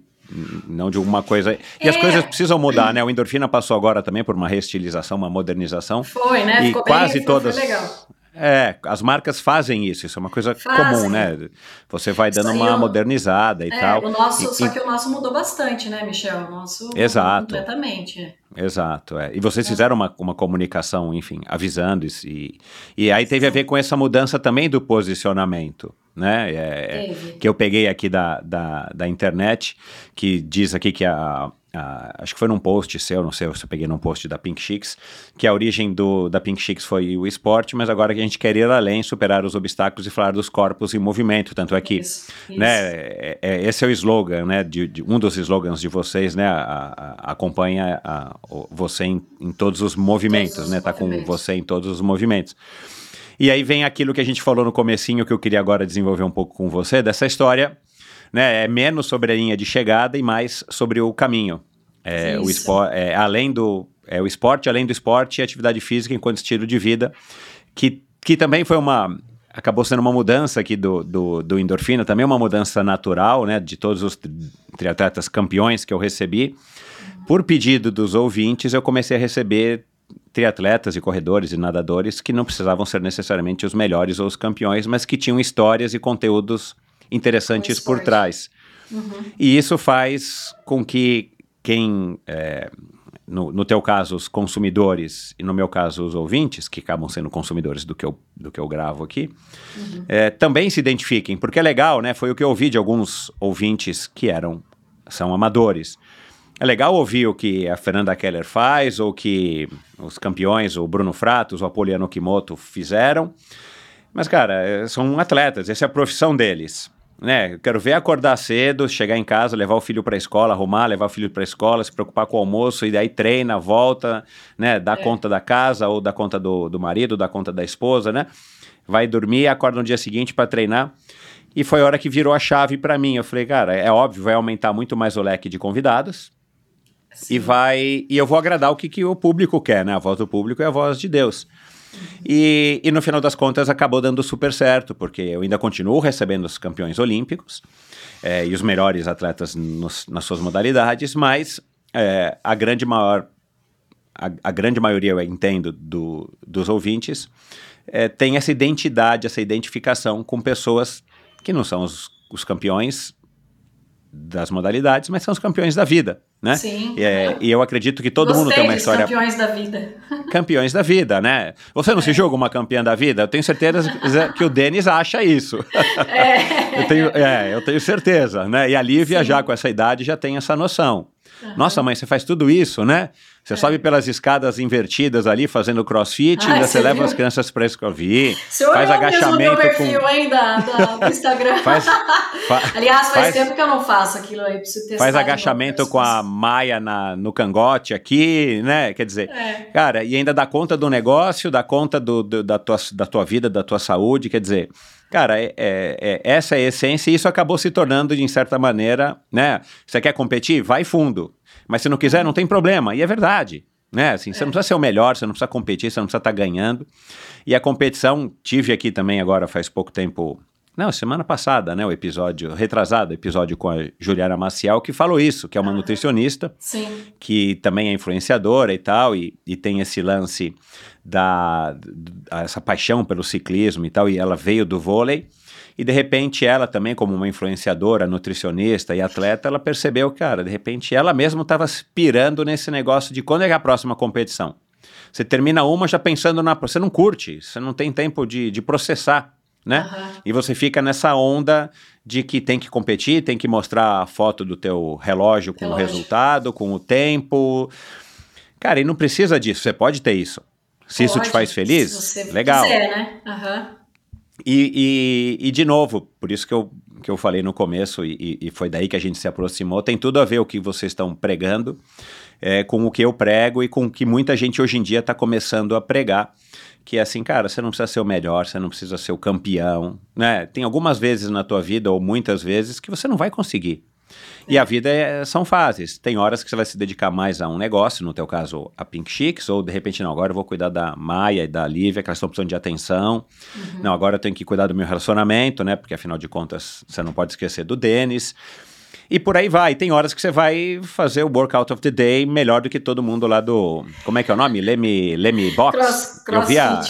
não 0.67 0.89
de 0.89 0.97
alguma 0.97 1.23
coisa. 1.23 1.57
E 1.81 1.87
é. 1.87 1.89
as 1.89 1.97
coisas 1.97 2.23
precisam 2.23 2.59
mudar, 2.59 2.93
né? 2.93 3.03
O 3.03 3.09
Endorfina 3.09 3.47
passou 3.47 3.75
agora 3.75 4.01
também 4.01 4.23
por 4.23 4.35
uma 4.35 4.47
reestilização, 4.47 5.17
uma 5.17 5.29
modernização. 5.29 6.03
Foi, 6.03 6.43
né? 6.43 6.63
E 6.63 6.67
Ficou 6.67 6.83
quase 6.83 7.19
bem, 7.19 7.25
todas. 7.25 7.57
Foi 7.57 7.67
legal. 7.67 8.07
É, 8.35 8.75
as 8.83 9.01
marcas 9.01 9.39
fazem 9.39 9.87
isso, 9.87 10.05
isso 10.05 10.19
é 10.19 10.21
uma 10.21 10.29
coisa 10.29 10.53
fazem. 10.53 10.85
comum, 10.85 11.09
né? 11.09 11.49
Você 11.89 12.11
vai 12.11 12.29
dando 12.31 12.51
uma 12.51 12.71
eu... 12.71 12.77
modernizada 12.77 13.65
e 13.65 13.69
é, 13.69 13.79
tal. 13.79 14.03
O 14.03 14.09
nosso, 14.09 14.43
e, 14.43 14.53
só 14.53 14.67
que 14.67 14.79
o 14.79 14.85
nosso 14.85 15.09
mudou 15.09 15.31
bastante, 15.31 15.89
né, 15.89 16.03
Michel? 16.03 16.47
O 16.47 16.51
nosso 16.51 16.89
Exato. 16.95 17.55
completamente. 17.55 18.35
Exato, 18.55 19.17
é. 19.17 19.31
E 19.33 19.39
vocês 19.39 19.65
é. 19.65 19.69
fizeram 19.69 19.95
uma, 19.95 20.13
uma 20.19 20.35
comunicação, 20.35 21.13
enfim, 21.13 21.39
avisando 21.47 22.05
isso. 22.05 22.27
E, 22.27 22.59
e 22.97 23.11
aí 23.11 23.25
teve 23.25 23.45
Sim. 23.45 23.47
a 23.47 23.51
ver 23.51 23.63
com 23.63 23.77
essa 23.77 23.95
mudança 23.95 24.37
também 24.37 24.69
do 24.69 24.81
posicionamento 24.81 25.93
né? 26.15 26.51
É, 26.51 27.11
é 27.11 27.15
que 27.39 27.47
eu 27.47 27.53
peguei 27.53 27.87
aqui 27.87 28.07
da, 28.07 28.39
da, 28.39 28.89
da, 28.95 29.07
internet, 29.07 29.75
que 30.15 30.39
diz 30.39 30.73
aqui 30.73 30.91
que 30.91 31.03
a, 31.03 31.51
a, 31.75 32.13
Acho 32.19 32.33
que 32.33 32.39
foi 32.39 32.47
num 32.47 32.59
post 32.59 32.97
seu, 32.99 33.23
não 33.23 33.31
sei 33.31 33.51
se 33.53 33.63
eu 33.63 33.67
peguei 33.67 33.87
num 33.87 33.97
post 33.97 34.27
da 34.27 34.37
Pink 34.37 34.61
Chicks, 34.61 34.97
que 35.37 35.45
a 35.45 35.53
origem 35.53 35.93
do, 35.93 36.29
da 36.29 36.39
Pink 36.39 36.61
Chicks 36.61 36.85
foi 36.85 37.15
o 37.17 37.27
esporte, 37.27 37.75
mas 37.75 37.89
agora 37.89 38.13
que 38.13 38.19
a 38.19 38.23
gente 38.23 38.39
quer 38.39 38.55
ir 38.55 38.63
além, 38.63 39.03
superar 39.03 39.45
os 39.45 39.55
obstáculos 39.55 40.07
e 40.07 40.09
falar 40.09 40.31
dos 40.31 40.49
corpos 40.49 40.93
em 40.93 40.99
movimento. 40.99 41.53
Tanto 41.53 41.75
é 41.75 41.81
que, 41.81 41.95
isso, 41.95 42.31
né, 42.49 42.65
É, 42.67 43.39
é, 43.41 43.67
esse 43.67 43.83
é 43.83 43.87
o 43.87 43.91
slogan, 43.91 44.45
né? 44.45 44.63
De, 44.63 44.87
de, 44.87 45.03
um 45.03 45.19
dos 45.19 45.37
slogans 45.37 45.79
de 45.81 45.87
vocês, 45.87 46.35
né? 46.35 46.47
A, 46.47 47.15
a, 47.19 47.31
acompanha 47.31 48.01
você 48.71 49.05
em, 49.05 49.21
em, 49.39 49.51
todos 49.51 49.81
os 49.81 49.95
movimentos, 49.95 50.55
todos 50.55 50.69
né? 50.69 50.77
Os 50.77 50.83
tá 50.83 50.91
movimentos. 50.91 51.25
com 51.25 51.31
você 51.31 51.53
em 51.53 51.63
todos 51.63 51.89
os 51.89 52.01
movimentos. 52.01 52.55
E 53.39 53.51
aí 53.51 53.63
vem 53.63 53.83
aquilo 53.83 54.13
que 54.13 54.21
a 54.21 54.23
gente 54.23 54.41
falou 54.41 54.63
no 54.63 54.71
comecinho, 54.71 55.25
que 55.25 55.33
eu 55.33 55.39
queria 55.39 55.59
agora 55.59 55.85
desenvolver 55.85 56.23
um 56.23 56.31
pouco 56.31 56.55
com 56.55 56.69
você, 56.69 57.03
dessa 57.03 57.25
história, 57.25 57.77
né? 58.35 58.65
É 58.65 58.67
menos 58.67 59.05
sobre 59.05 59.31
a 59.31 59.35
linha 59.35 59.55
de 59.55 59.65
chegada 59.65 60.17
e 60.17 60.21
mais 60.21 60.61
sobre 60.69 60.99
o 60.99 61.13
caminho. 61.13 61.61
É, 62.03 62.37
o 62.37 62.49
esporte, 62.49 62.93
é, 62.93 63.15
além 63.15 63.51
do 63.51 63.87
é, 64.05 64.21
o 64.21 64.27
esporte, 64.27 64.67
além 64.67 64.85
do 64.85 64.91
esporte 64.91 65.39
e 65.39 65.41
atividade 65.41 65.79
física 65.79 66.13
enquanto 66.13 66.37
estilo 66.37 66.67
de 66.67 66.77
vida, 66.77 67.13
que, 67.73 68.03
que 68.19 68.35
também 68.35 68.65
foi 68.65 68.75
uma 68.75 69.17
acabou 69.49 69.85
sendo 69.85 69.99
uma 69.99 70.11
mudança 70.11 70.59
aqui 70.59 70.75
do, 70.75 71.01
do, 71.01 71.41
do 71.41 71.57
endorfina, 71.57 72.03
também 72.03 72.25
uma 72.25 72.37
mudança 72.37 72.83
natural, 72.83 73.45
né, 73.45 73.57
de 73.57 73.77
todos 73.77 74.03
os 74.03 74.19
triatletas 74.77 75.29
campeões 75.29 75.85
que 75.85 75.93
eu 75.93 75.97
recebi. 75.97 76.53
Por 77.25 77.41
pedido 77.41 77.89
dos 77.89 78.15
ouvintes, 78.15 78.73
eu 78.73 78.81
comecei 78.81 79.15
a 79.15 79.19
receber 79.19 79.85
triatletas 80.33 80.97
e 80.97 81.01
corredores 81.01 81.53
e 81.53 81.57
nadadores 81.57 82.19
que 82.19 82.33
não 82.33 82.43
precisavam 82.43 82.85
ser 82.85 82.99
necessariamente 82.99 83.65
os 83.65 83.73
melhores 83.73 84.19
ou 84.19 84.27
os 84.27 84.35
campeões, 84.35 84.85
mas 84.85 85.05
que 85.05 85.15
tinham 85.15 85.39
histórias 85.39 85.93
e 85.93 85.99
conteúdos 85.99 86.75
interessantes 87.11 87.79
por 87.79 87.99
trás. 87.99 88.49
Uhum. 88.91 89.31
E 89.39 89.57
isso 89.57 89.77
faz 89.77 90.53
com 90.63 90.83
que 90.83 91.31
quem, 91.63 92.19
é, 92.27 92.69
no, 93.27 93.51
no 93.51 93.65
teu 93.65 93.81
caso, 93.81 94.15
os 94.15 94.27
consumidores, 94.27 95.33
e 95.39 95.43
no 95.43 95.53
meu 95.53 95.67
caso, 95.67 96.05
os 96.05 96.13
ouvintes, 96.13 96.67
que 96.67 96.79
acabam 96.79 97.09
sendo 97.09 97.29
consumidores 97.29 97.83
do 97.83 97.95
que 97.95 98.05
eu, 98.05 98.17
do 98.35 98.51
que 98.51 98.59
eu 98.59 98.67
gravo 98.67 99.03
aqui, 99.03 99.29
uhum. 99.75 100.05
é, 100.07 100.29
também 100.29 100.69
se 100.69 100.79
identifiquem, 100.79 101.35
porque 101.35 101.59
é 101.59 101.61
legal, 101.63 102.01
né? 102.01 102.13
Foi 102.13 102.29
o 102.29 102.35
que 102.35 102.43
eu 102.43 102.49
ouvi 102.49 102.69
de 102.69 102.77
alguns 102.77 103.31
ouvintes 103.39 104.05
que 104.05 104.29
eram, 104.29 104.63
são 105.09 105.33
amadores. 105.33 105.97
É 106.59 106.65
legal 106.65 106.93
ouvir 106.93 107.27
o 107.27 107.33
que 107.33 107.67
a 107.67 107.75
Fernanda 107.75 108.15
Keller 108.15 108.45
faz, 108.45 108.99
ou 108.99 109.11
que 109.11 109.67
os 109.97 110.17
campeões, 110.17 110.77
o 110.77 110.87
Bruno 110.87 111.11
Fratos, 111.11 111.61
o 111.61 111.65
Apoliano 111.65 112.07
Kimoto 112.07 112.55
fizeram. 112.55 113.33
Mas, 114.13 114.27
cara, 114.27 114.63
é, 114.63 114.87
são 114.87 115.19
atletas, 115.19 115.67
essa 115.67 115.83
é 115.83 115.87
a 115.87 115.89
profissão 115.89 116.33
deles. 116.35 116.89
Né? 117.21 117.53
Eu 117.53 117.59
quero 117.59 117.79
ver 117.79 117.93
acordar 117.93 118.35
cedo, 118.37 118.89
chegar 118.89 119.17
em 119.17 119.23
casa, 119.23 119.55
levar 119.55 119.75
o 119.75 119.81
filho 119.81 120.03
para 120.03 120.15
a 120.15 120.17
escola, 120.17 120.53
arrumar, 120.53 120.85
levar 120.87 121.05
o 121.05 121.09
filho 121.09 121.29
para 121.29 121.41
a 121.41 121.45
escola, 121.45 121.83
se 121.83 121.91
preocupar 121.91 122.25
com 122.25 122.37
o 122.37 122.39
almoço, 122.39 122.85
e 122.85 122.91
daí 122.91 123.07
treina, 123.07 123.57
volta, 123.57 124.23
né? 124.57 124.79
Dá 124.79 124.93
é. 124.93 124.97
conta 124.97 125.29
da 125.29 125.39
casa, 125.39 125.87
ou 125.87 126.01
dá 126.01 126.11
conta 126.11 126.39
do, 126.39 126.67
do 126.67 126.79
marido, 126.79 127.15
dá 127.15 127.27
conta 127.27 127.53
da 127.53 127.63
esposa, 127.63 128.11
né? 128.11 128.27
Vai 128.87 129.07
dormir, 129.07 129.47
acorda 129.47 129.77
no 129.77 129.83
dia 129.83 129.97
seguinte 129.97 130.33
para 130.33 130.45
treinar. 130.45 130.93
E 131.55 131.63
foi 131.63 131.81
a 131.81 131.85
hora 131.85 131.97
que 131.97 132.09
virou 132.09 132.33
a 132.33 132.39
chave 132.39 132.77
para 132.77 132.97
mim. 132.97 133.15
Eu 133.15 133.23
falei, 133.23 133.45
cara, 133.45 133.73
é 133.73 133.89
óbvio, 133.89 134.21
vai 134.21 134.33
aumentar 134.33 134.73
muito 134.73 134.97
mais 134.97 135.15
o 135.15 135.21
leque 135.21 135.47
de 135.47 135.57
convidados, 135.57 136.35
Sim. 137.15 137.35
E 137.35 137.39
vai. 137.39 138.05
E 138.09 138.17
eu 138.17 138.27
vou 138.27 138.37
agradar 138.37 138.69
o 138.69 138.75
que, 138.75 138.89
que 138.89 139.05
o 139.05 139.15
público 139.15 139.61
quer, 139.61 139.85
né? 139.85 139.95
A 139.95 139.99
voz 139.99 140.17
do 140.17 140.27
público 140.27 140.61
é 140.61 140.65
a 140.65 140.69
voz 140.69 140.99
de 140.99 141.07
Deus. 141.07 141.47
E, 142.27 142.81
e 142.83 142.91
no 142.91 143.01
final 143.01 143.21
das 143.21 143.35
contas 143.35 143.69
acabou 143.69 144.01
dando 144.01 144.21
super 144.23 144.51
certo, 144.51 144.95
porque 144.95 145.21
eu 145.21 145.41
ainda 145.41 145.57
continuo 145.57 145.99
recebendo 145.99 146.45
os 146.45 146.57
campeões 146.57 146.99
olímpicos 146.99 147.61
é, 148.23 148.45
e 148.45 148.53
os 148.53 148.61
melhores 148.61 149.07
atletas 149.07 149.55
nos, 149.55 150.07
nas 150.07 150.25
suas 150.25 150.39
modalidades, 150.39 151.13
mas 151.15 151.59
é, 151.93 152.37
a 152.43 152.55
grande 152.55 152.85
maior. 152.85 153.27
A, 154.17 154.31
a, 154.45 154.51
grande 154.51 154.79
maioria, 154.79 155.11
eu 155.11 155.21
entendo, 155.21 155.73
do, 155.73 156.33
dos 156.45 156.69
ouvintes 156.69 157.29
é, 157.85 158.07
tem 158.07 158.37
essa 158.37 158.49
identidade, 158.49 159.27
essa 159.27 159.41
identificação 159.41 160.23
com 160.23 160.39
pessoas 160.39 161.03
que 161.43 161.51
não 161.51 161.65
são 161.65 161.83
os, 161.83 162.09
os 162.31 162.43
campeões 162.45 163.13
das 164.17 164.49
modalidades, 164.49 165.09
mas 165.09 165.23
são 165.23 165.31
os 165.31 165.39
campeões 165.39 165.75
da 165.75 165.83
vida, 165.83 166.21
né? 166.41 166.55
Sim. 166.55 166.95
E, 166.97 167.03
é, 167.03 167.35
e 167.41 167.51
eu 167.51 167.61
acredito 167.61 168.01
que 168.01 168.09
todo 168.09 168.27
Gostei 168.27 168.43
mundo 168.43 168.53
tem 168.53 168.63
uma 168.63 168.75
história. 168.75 169.05
Campeões 169.05 169.35
da 169.35 169.47
vida. 169.47 169.93
Campeões 170.31 170.73
da 170.73 170.81
vida, 170.81 171.19
né? 171.19 171.53
Você 171.73 171.91
não 171.91 171.99
é. 171.99 172.01
se 172.01 172.13
julga 172.13 172.35
uma 172.35 172.49
campeã 172.49 172.83
da 172.83 172.95
vida? 172.95 173.23
Eu 173.23 173.27
tenho 173.27 173.43
certeza 173.43 173.91
que 174.35 174.43
o 174.43 174.49
Denis 174.49 174.87
acha 174.87 175.21
isso. 175.21 175.63
É. 176.07 176.79
eu, 176.79 176.87
tenho, 176.87 177.07
é, 177.13 177.53
eu 177.53 177.63
tenho 177.63 177.79
certeza, 177.81 178.47
né? 178.47 178.69
E 178.69 178.75
a 178.75 178.81
Lívia 178.81 179.19
Sim. 179.19 179.25
já 179.25 179.43
com 179.43 179.51
essa 179.51 179.69
idade 179.69 180.03
já 180.03 180.15
tem 180.15 180.37
essa 180.37 180.55
noção. 180.55 181.07
Uhum. 181.43 181.57
Nossa, 181.57 181.83
mãe, 181.83 181.93
você 181.93 182.05
faz 182.05 182.23
tudo 182.23 182.49
isso, 182.49 182.85
né? 182.85 183.09
Você 183.45 183.53
é. 183.53 183.57
sobe 183.57 183.77
pelas 183.77 184.07
escadas 184.07 184.57
invertidas 184.57 185.27
ali, 185.27 185.47
fazendo 185.47 185.85
crossfit, 185.85 186.43
Ai, 186.47 186.53
ainda 186.53 186.67
você, 186.67 186.79
leva 186.79 187.05
as 187.05 187.13
crianças 187.13 187.51
para 187.51 187.63
escovar, 187.63 187.95
faz 188.73 188.89
agachamento 188.89 189.61
com... 189.77 190.07
aí 190.07 190.27
da, 190.27 190.57
da, 190.57 190.85
do 190.95 191.07
Instagram. 191.07 191.59
faz, 191.59 191.85
fa... 191.85 192.61
Aliás, 192.73 193.09
faz, 193.09 193.25
faz, 193.25 193.35
tempo 193.35 193.53
que 193.53 193.61
eu 193.61 193.67
não 193.67 193.83
faço 193.83 194.17
aquilo 194.17 194.41
aí, 194.41 194.57
preciso 194.57 194.87
testar. 194.87 195.03
Faz 195.03 195.15
agachamento 195.15 195.85
com 195.87 195.99
a 195.99 196.23
maia 196.23 196.79
na, 196.79 197.15
no 197.15 197.31
cangote 197.31 197.93
aqui, 197.93 198.63
né? 198.63 198.95
Quer 198.95 199.05
dizer, 199.05 199.29
é. 199.29 199.69
cara, 199.71 200.03
e 200.03 200.15
ainda 200.15 200.33
dá 200.33 200.47
conta 200.47 200.75
do 200.75 200.89
negócio, 200.89 201.51
dá 201.51 201.61
conta 201.61 201.99
do, 201.99 202.23
do, 202.23 202.41
da, 202.41 202.57
tua, 202.57 202.77
da 202.93 203.05
tua 203.05 203.23
vida, 203.23 203.47
da 203.47 203.61
tua 203.63 203.77
saúde, 203.77 204.27
quer 204.27 204.41
dizer... 204.41 204.69
Cara, 205.11 205.39
é, 205.39 205.53
é, 205.55 205.97
é, 206.01 206.21
essa 206.23 206.55
é 206.55 206.57
a 206.57 206.67
essência 206.67 207.11
e 207.11 207.13
isso 207.13 207.27
acabou 207.27 207.59
se 207.59 207.69
tornando, 207.69 208.15
de 208.15 208.27
certa 208.27 208.57
maneira, 208.57 209.15
né? 209.31 209.61
Você 209.85 210.01
quer 210.01 210.11
competir? 210.13 210.63
Vai 210.63 210.83
fundo. 210.83 211.31
Mas 211.67 211.81
se 211.81 211.89
não 211.89 211.97
quiser, 211.97 212.23
não 212.23 212.33
tem 212.33 212.45
problema. 212.45 212.95
E 212.95 213.01
é 213.01 213.07
verdade. 213.07 213.65
Né? 213.91 214.11
Assim, 214.11 214.33
Você 214.33 214.43
não 214.43 214.51
precisa 214.51 214.67
ser 214.67 214.73
o 214.73 214.79
melhor, 214.79 215.15
você 215.15 215.25
não 215.25 215.31
precisa 215.31 215.47
competir, 215.47 215.89
você 215.89 215.99
não 215.99 216.07
precisa 216.07 216.17
estar 216.17 216.31
tá 216.31 216.35
ganhando. 216.35 216.85
E 217.47 217.55
a 217.55 217.59
competição, 217.59 218.31
tive 218.43 218.73
aqui 218.73 218.91
também 218.91 219.21
agora 219.21 219.47
faz 219.47 219.69
pouco 219.69 219.91
tempo, 219.91 220.41
não, 220.75 220.91
semana 220.91 221.23
passada, 221.23 221.73
né, 221.73 221.85
o 221.85 221.91
episódio, 221.91 222.53
retrasado, 222.53 223.13
episódio 223.13 223.55
com 223.55 223.69
a 223.69 223.87
Juliana 223.97 224.35
Maciel, 224.35 224.81
que 224.81 224.91
falou 224.91 225.17
isso, 225.17 225.47
que 225.47 225.57
é 225.57 225.61
uma 225.61 225.71
ah, 225.71 225.75
nutricionista, 225.75 226.53
sim. 226.59 226.85
que 227.17 227.55
também 227.55 227.87
é 227.87 227.93
influenciadora 227.93 228.73
e 228.73 228.77
tal, 228.77 229.15
e, 229.15 229.33
e 229.47 229.55
tem 229.55 229.79
esse 229.79 230.01
lance 230.01 230.53
da, 231.03 231.73
da, 231.73 232.41
essa 232.41 232.59
paixão 232.59 233.05
pelo 233.05 233.23
ciclismo 233.23 233.85
e 233.85 233.89
tal, 233.89 234.09
e 234.09 234.17
ela 234.17 234.35
veio 234.35 234.65
do 234.65 234.77
vôlei, 234.77 235.29
E 235.77 235.83
de 235.83 235.91
repente 235.91 236.45
ela 236.45 236.67
também, 236.67 236.95
como 236.95 237.13
uma 237.13 237.27
influenciadora, 237.27 238.07
nutricionista 238.07 238.95
e 238.95 239.01
atleta, 239.01 239.49
ela 239.49 239.59
percebeu, 239.59 240.09
cara, 240.11 240.43
de 240.43 240.49
repente 240.49 240.95
ela 240.95 241.13
mesma 241.13 241.41
estava 241.41 241.65
pirando 241.93 242.45
nesse 242.45 242.71
negócio 242.71 243.13
de 243.13 243.21
quando 243.21 243.41
é, 243.41 243.49
é 243.49 243.53
a 243.53 243.59
próxima 243.59 243.95
competição. 243.95 244.55
Você 245.11 245.23
termina 245.23 245.63
uma 245.63 245.87
já 245.87 245.97
pensando 245.99 246.41
na. 246.43 246.53
Você 246.53 246.79
não 246.79 246.89
curte, 246.89 247.41
você 247.41 247.59
não 247.59 247.73
tem 247.73 247.91
tempo 247.91 248.25
de, 248.25 248.51
de 248.51 248.61
processar, 248.61 249.33
né? 249.65 249.89
Uhum. 249.91 250.21
E 250.25 250.31
você 250.31 250.53
fica 250.53 250.81
nessa 250.81 251.15
onda 251.15 251.71
de 252.05 252.21
que 252.21 252.39
tem 252.39 252.59
que 252.59 252.69
competir, 252.69 253.23
tem 253.23 253.37
que 253.37 253.47
mostrar 253.47 254.01
a 254.01 254.05
foto 254.05 254.45
do 254.45 254.55
teu 254.55 254.95
relógio 254.95 255.53
com 255.53 255.65
relógio. 255.65 255.85
o 255.85 255.87
resultado, 255.87 256.53
com 256.53 256.73
o 256.73 256.79
tempo. 256.79 257.69
Cara, 258.59 258.79
e 258.79 258.83
não 258.83 258.95
precisa 258.95 259.39
disso, 259.39 259.61
você 259.61 259.73
pode 259.73 260.01
ter 260.01 260.13
isso. 260.13 260.41
Se 260.87 261.05
pode, 261.05 261.11
isso 261.11 261.19
te 261.21 261.29
faz 261.29 261.51
feliz, 261.51 262.15
legal. 262.31 262.63
Quiser, 262.63 262.89
né? 262.89 263.21
Uhum. 263.25 263.84
E, 264.43 265.37
e, 265.39 265.47
e, 265.47 265.51
de 265.51 265.63
novo, 265.63 266.09
por 266.19 266.31
isso 266.31 266.45
que 266.47 266.53
eu, 266.53 266.69
que 267.01 267.09
eu 267.09 267.15
falei 267.15 267.41
no 267.41 267.53
começo, 267.53 268.03
e, 268.03 268.37
e, 268.41 268.51
foi 268.51 268.69
daí 268.69 268.87
que 268.87 268.95
a 268.95 268.99
gente 268.99 269.17
se 269.17 269.27
aproximou, 269.27 269.81
tem 269.81 269.97
tudo 269.97 270.19
a 270.19 270.25
ver 270.25 270.39
o 270.39 270.45
que 270.45 270.59
vocês 270.59 270.91
estão 270.91 271.15
pregando 271.15 271.77
é, 272.41 272.63
com 272.63 272.85
o 272.85 272.91
que 272.91 273.03
eu 273.03 273.13
prego 273.13 273.63
e 273.63 273.67
com 273.67 273.85
o 273.85 273.91
que 273.91 274.05
muita 274.05 274.35
gente 274.35 274.61
hoje 274.61 274.77
em 274.77 274.83
dia 274.83 274.99
está 274.99 275.13
começando 275.13 275.75
a 275.75 275.81
pregar. 275.81 276.33
Que 276.83 276.97
é 276.97 277.01
assim, 277.01 277.23
cara, 277.23 277.49
você 277.49 277.61
não 277.61 277.69
precisa 277.69 277.87
ser 277.87 277.99
o 277.99 278.05
melhor, 278.05 278.45
você 278.45 278.59
não 278.59 278.69
precisa 278.69 278.97
ser 278.97 279.11
o 279.11 279.17
campeão, 279.17 279.99
né? 280.15 280.45
Tem 280.45 280.63
algumas 280.63 280.99
vezes 280.99 281.29
na 281.29 281.43
tua 281.43 281.59
vida, 281.59 281.91
ou 281.91 281.99
muitas 281.99 282.43
vezes, 282.43 282.79
que 282.79 282.91
você 282.91 283.07
não 283.07 283.17
vai 283.17 283.31
conseguir. 283.31 283.83
E 284.47 284.57
a 284.57 284.63
vida 284.63 284.89
é, 284.89 285.25
são 285.25 285.43
fases. 285.43 285.97
Tem 285.97 286.17
horas 286.17 286.43
que 286.43 286.49
você 286.49 286.55
vai 286.55 286.65
se 286.65 286.77
dedicar 286.77 287.09
mais 287.09 287.41
a 287.41 287.47
um 287.47 287.57
negócio, 287.57 288.05
no 288.05 288.13
teu 288.13 288.27
caso 288.27 288.71
a 288.77 288.85
Pink 288.85 289.09
Chicks, 289.11 289.49
ou 289.49 289.63
de 289.63 289.71
repente, 289.71 290.03
não, 290.03 290.11
agora 290.11 290.31
eu 290.31 290.35
vou 290.35 290.43
cuidar 290.43 290.69
da 290.69 290.95
Maia 290.95 291.43
e 291.43 291.47
da 291.47 291.67
Lívia, 291.67 292.03
que 292.03 292.09
elas 292.09 292.17
estão 292.17 292.29
precisando 292.29 292.49
de 292.49 292.55
atenção. 292.55 293.25
Uhum. 293.55 293.79
Não, 293.83 293.93
agora 293.93 294.15
eu 294.15 294.19
tenho 294.19 294.35
que 294.35 294.45
cuidar 294.45 294.67
do 294.67 294.75
meu 294.75 294.85
relacionamento, 294.85 295.63
né? 295.63 295.75
Porque 295.75 295.93
afinal 295.93 296.17
de 296.17 296.27
contas, 296.27 296.83
você 296.87 297.01
não 297.01 297.11
pode 297.11 297.31
esquecer 297.31 297.63
do 297.63 297.75
Denis. 297.75 298.35
E 299.09 299.19
por 299.19 299.37
aí 299.37 299.49
vai. 299.49 299.75
Tem 299.75 299.91
horas 299.91 300.13
que 300.13 300.21
você 300.21 300.31
vai 300.31 300.79
fazer 300.83 301.23
o 301.23 301.31
workout 301.33 301.71
of 301.71 301.81
the 301.81 301.91
day 301.91 302.25
melhor 302.25 302.61
do 302.61 302.69
que 302.69 302.79
todo 302.79 303.03
mundo 303.03 303.27
lá 303.27 303.39
do. 303.39 303.85
Como 304.03 304.17
é 304.17 304.23
que 304.23 304.31
é 304.31 304.33
o 304.33 304.37
nome? 304.37 304.61
Leme, 304.61 305.15
Leme 305.15 305.51
Box? 305.51 305.77
Cross, 305.77 306.23
crossfit. 306.25 306.33
Eu 306.33 306.47
vi 306.47 306.59
a, 306.59 306.81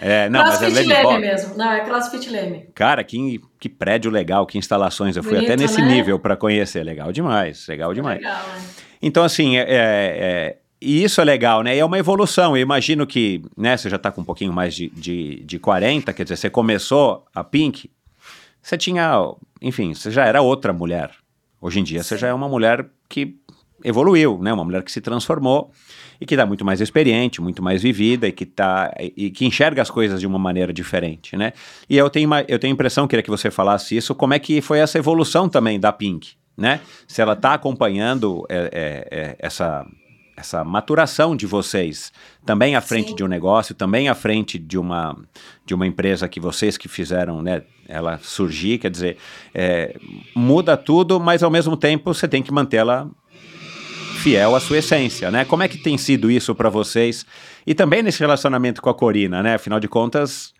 é, 0.00 0.28
não, 0.28 0.44
mas 0.44 0.62
é 0.62 0.68
Leme, 0.68 1.18
mesmo. 1.18 1.56
Não, 1.56 1.72
é 1.72 1.80
CrossFit 1.84 2.30
Leme. 2.30 2.68
Cara, 2.74 3.02
que, 3.02 3.40
que 3.58 3.68
prédio 3.68 4.10
legal, 4.10 4.46
que 4.46 4.56
instalações. 4.56 5.16
Eu 5.16 5.22
Bonito, 5.22 5.38
fui 5.38 5.44
até 5.44 5.56
nesse 5.56 5.80
né? 5.80 5.88
nível 5.88 6.18
para 6.18 6.36
conhecer. 6.36 6.82
Legal 6.84 7.10
demais, 7.12 7.66
legal 7.66 7.92
demais. 7.92 8.18
Legal, 8.18 8.42
né? 8.48 8.62
Então, 9.02 9.24
assim, 9.24 9.56
é, 9.56 9.62
é, 9.62 9.66
é, 9.68 10.56
e 10.80 11.02
isso 11.02 11.20
é 11.20 11.24
legal, 11.24 11.62
né? 11.62 11.74
E 11.74 11.78
é 11.78 11.84
uma 11.84 11.98
evolução. 11.98 12.56
Eu 12.56 12.62
imagino 12.62 13.06
que, 13.06 13.42
né, 13.56 13.76
você 13.76 13.90
já 13.90 13.96
está 13.96 14.12
com 14.12 14.20
um 14.20 14.24
pouquinho 14.24 14.52
mais 14.52 14.74
de, 14.74 14.88
de, 14.90 15.42
de 15.44 15.58
40, 15.58 16.12
quer 16.12 16.22
dizer, 16.22 16.36
você 16.36 16.50
começou 16.50 17.24
a 17.34 17.42
Pink, 17.42 17.90
você 18.62 18.76
tinha, 18.76 19.12
enfim, 19.60 19.94
você 19.94 20.10
já 20.10 20.24
era 20.24 20.42
outra 20.42 20.72
mulher. 20.72 21.10
Hoje 21.60 21.80
em 21.80 21.82
dia 21.82 22.02
Sim. 22.02 22.08
você 22.08 22.16
já 22.18 22.28
é 22.28 22.34
uma 22.34 22.48
mulher 22.48 22.86
que 23.08 23.36
evoluiu, 23.82 24.38
né? 24.40 24.52
Uma 24.52 24.64
mulher 24.64 24.82
que 24.82 24.92
se 24.92 25.00
transformou 25.00 25.72
e 26.20 26.26
que 26.26 26.34
está 26.34 26.44
muito 26.44 26.64
mais 26.64 26.80
experiente, 26.80 27.40
muito 27.40 27.62
mais 27.62 27.82
vivida 27.82 28.26
e 28.26 28.32
que 28.32 28.44
tá 28.44 28.92
e 28.98 29.30
que 29.30 29.46
enxerga 29.46 29.80
as 29.82 29.90
coisas 29.90 30.20
de 30.20 30.26
uma 30.26 30.38
maneira 30.38 30.72
diferente, 30.72 31.36
né? 31.36 31.52
E 31.88 31.96
eu 31.96 32.10
tenho 32.10 32.28
eu 32.48 32.58
tenho 32.58 32.72
a 32.72 32.74
impressão, 32.74 33.06
queria 33.06 33.22
que 33.22 33.30
você 33.30 33.50
falasse 33.50 33.96
isso, 33.96 34.14
como 34.14 34.34
é 34.34 34.38
que 34.38 34.60
foi 34.60 34.78
essa 34.78 34.98
evolução 34.98 35.48
também 35.48 35.78
da 35.78 35.92
Pink, 35.92 36.32
né? 36.56 36.80
Se 37.06 37.22
ela 37.22 37.34
está 37.34 37.54
acompanhando 37.54 38.44
é, 38.48 38.56
é, 38.56 39.18
é, 39.18 39.36
essa 39.38 39.86
essa 40.38 40.62
maturação 40.62 41.34
de 41.34 41.46
vocês 41.46 42.12
também 42.46 42.76
à 42.76 42.80
frente 42.80 43.10
Sim. 43.10 43.16
de 43.16 43.24
um 43.24 43.26
negócio, 43.26 43.74
também 43.74 44.08
à 44.08 44.14
frente 44.14 44.56
de 44.56 44.78
uma, 44.78 45.16
de 45.66 45.74
uma 45.74 45.84
empresa 45.84 46.28
que 46.28 46.38
vocês 46.38 46.78
que 46.78 46.86
fizeram, 46.86 47.42
né, 47.42 47.62
ela 47.88 48.18
surgir, 48.22 48.78
quer 48.78 48.90
dizer, 48.90 49.16
é, 49.52 49.96
muda 50.34 50.76
tudo, 50.76 51.18
mas 51.18 51.42
ao 51.42 51.50
mesmo 51.50 51.76
tempo 51.76 52.14
você 52.14 52.28
tem 52.28 52.40
que 52.40 52.52
mantê-la 52.52 53.08
fiel 54.28 54.54
à 54.54 54.60
sua 54.60 54.78
essência, 54.78 55.30
né? 55.30 55.44
Como 55.44 55.62
é 55.62 55.68
que 55.68 55.78
tem 55.78 55.96
sido 55.96 56.30
isso 56.30 56.54
para 56.54 56.68
vocês? 56.68 57.24
E 57.66 57.74
também 57.74 58.02
nesse 58.02 58.20
relacionamento 58.20 58.82
com 58.82 58.90
a 58.90 58.94
Corina, 58.94 59.42
né? 59.42 59.54
Afinal 59.54 59.80
de 59.80 59.88
contas, 59.88 60.52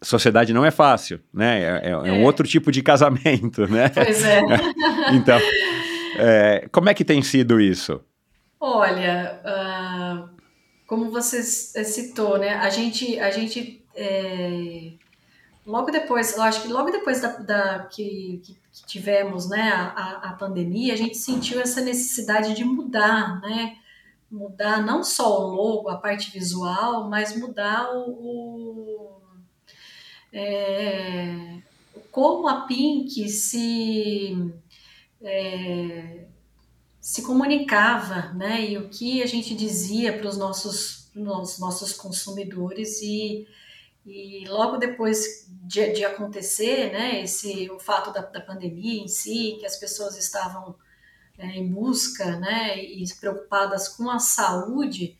sociedade 0.00 0.52
não 0.52 0.64
é 0.64 0.70
fácil, 0.70 1.20
né? 1.34 1.60
É, 1.60 1.88
é, 1.88 1.90
é, 1.90 1.96
um 1.96 2.22
é. 2.22 2.24
outro 2.24 2.46
tipo 2.46 2.70
de 2.70 2.80
casamento, 2.82 3.66
né? 3.66 3.88
Pois 3.88 4.24
é. 4.24 4.40
então, 5.14 5.38
é, 6.16 6.68
como 6.70 6.88
é 6.88 6.94
que 6.94 7.04
tem 7.04 7.22
sido 7.22 7.60
isso? 7.60 8.00
Olha, 8.60 9.40
uh, 9.44 10.28
como 10.86 11.10
você 11.10 11.42
citou, 11.42 12.38
né? 12.38 12.54
A 12.54 12.70
gente, 12.70 13.18
a 13.18 13.30
gente 13.32 13.84
é, 13.96 14.92
logo 15.66 15.90
depois, 15.90 16.36
eu 16.36 16.42
acho 16.42 16.62
que 16.62 16.68
logo 16.68 16.90
depois 16.90 17.20
da, 17.20 17.28
da 17.38 17.78
que, 17.90 18.40
que, 18.44 18.56
tivemos 18.86 19.48
né, 19.48 19.70
a, 19.72 20.30
a 20.30 20.32
pandemia, 20.32 20.94
a 20.94 20.96
gente 20.96 21.16
sentiu 21.16 21.60
essa 21.60 21.80
necessidade 21.80 22.54
de 22.54 22.64
mudar, 22.64 23.40
né? 23.40 23.76
Mudar 24.30 24.84
não 24.84 25.02
só 25.02 25.40
o 25.40 25.54
logo, 25.54 25.88
a 25.88 25.96
parte 25.96 26.30
visual, 26.30 27.08
mas 27.08 27.36
mudar 27.36 27.90
o, 27.94 28.10
o 28.10 29.20
é, 30.32 31.60
como 32.10 32.46
a 32.46 32.62
Pink 32.62 33.28
se 33.28 34.52
é, 35.22 36.26
se 37.00 37.22
comunicava, 37.22 38.34
né? 38.34 38.70
E 38.70 38.76
o 38.76 38.88
que 38.90 39.22
a 39.22 39.26
gente 39.26 39.54
dizia 39.54 40.12
para 40.18 40.28
os 40.28 40.36
nossos, 40.36 41.10
nossos 41.14 41.94
consumidores 41.94 43.00
e 43.00 43.46
e 44.08 44.46
logo 44.48 44.78
depois 44.78 45.46
de, 45.48 45.92
de 45.92 46.04
acontecer, 46.04 46.90
né, 46.90 47.22
esse, 47.22 47.70
o 47.70 47.78
fato 47.78 48.10
da, 48.10 48.22
da, 48.22 48.40
pandemia 48.40 49.02
em 49.02 49.08
si, 49.08 49.56
que 49.60 49.66
as 49.66 49.76
pessoas 49.76 50.16
estavam 50.16 50.74
é, 51.36 51.46
em 51.46 51.68
busca, 51.68 52.36
né, 52.38 52.82
e 52.82 53.04
preocupadas 53.20 53.88
com 53.88 54.08
a 54.08 54.18
saúde, 54.18 55.18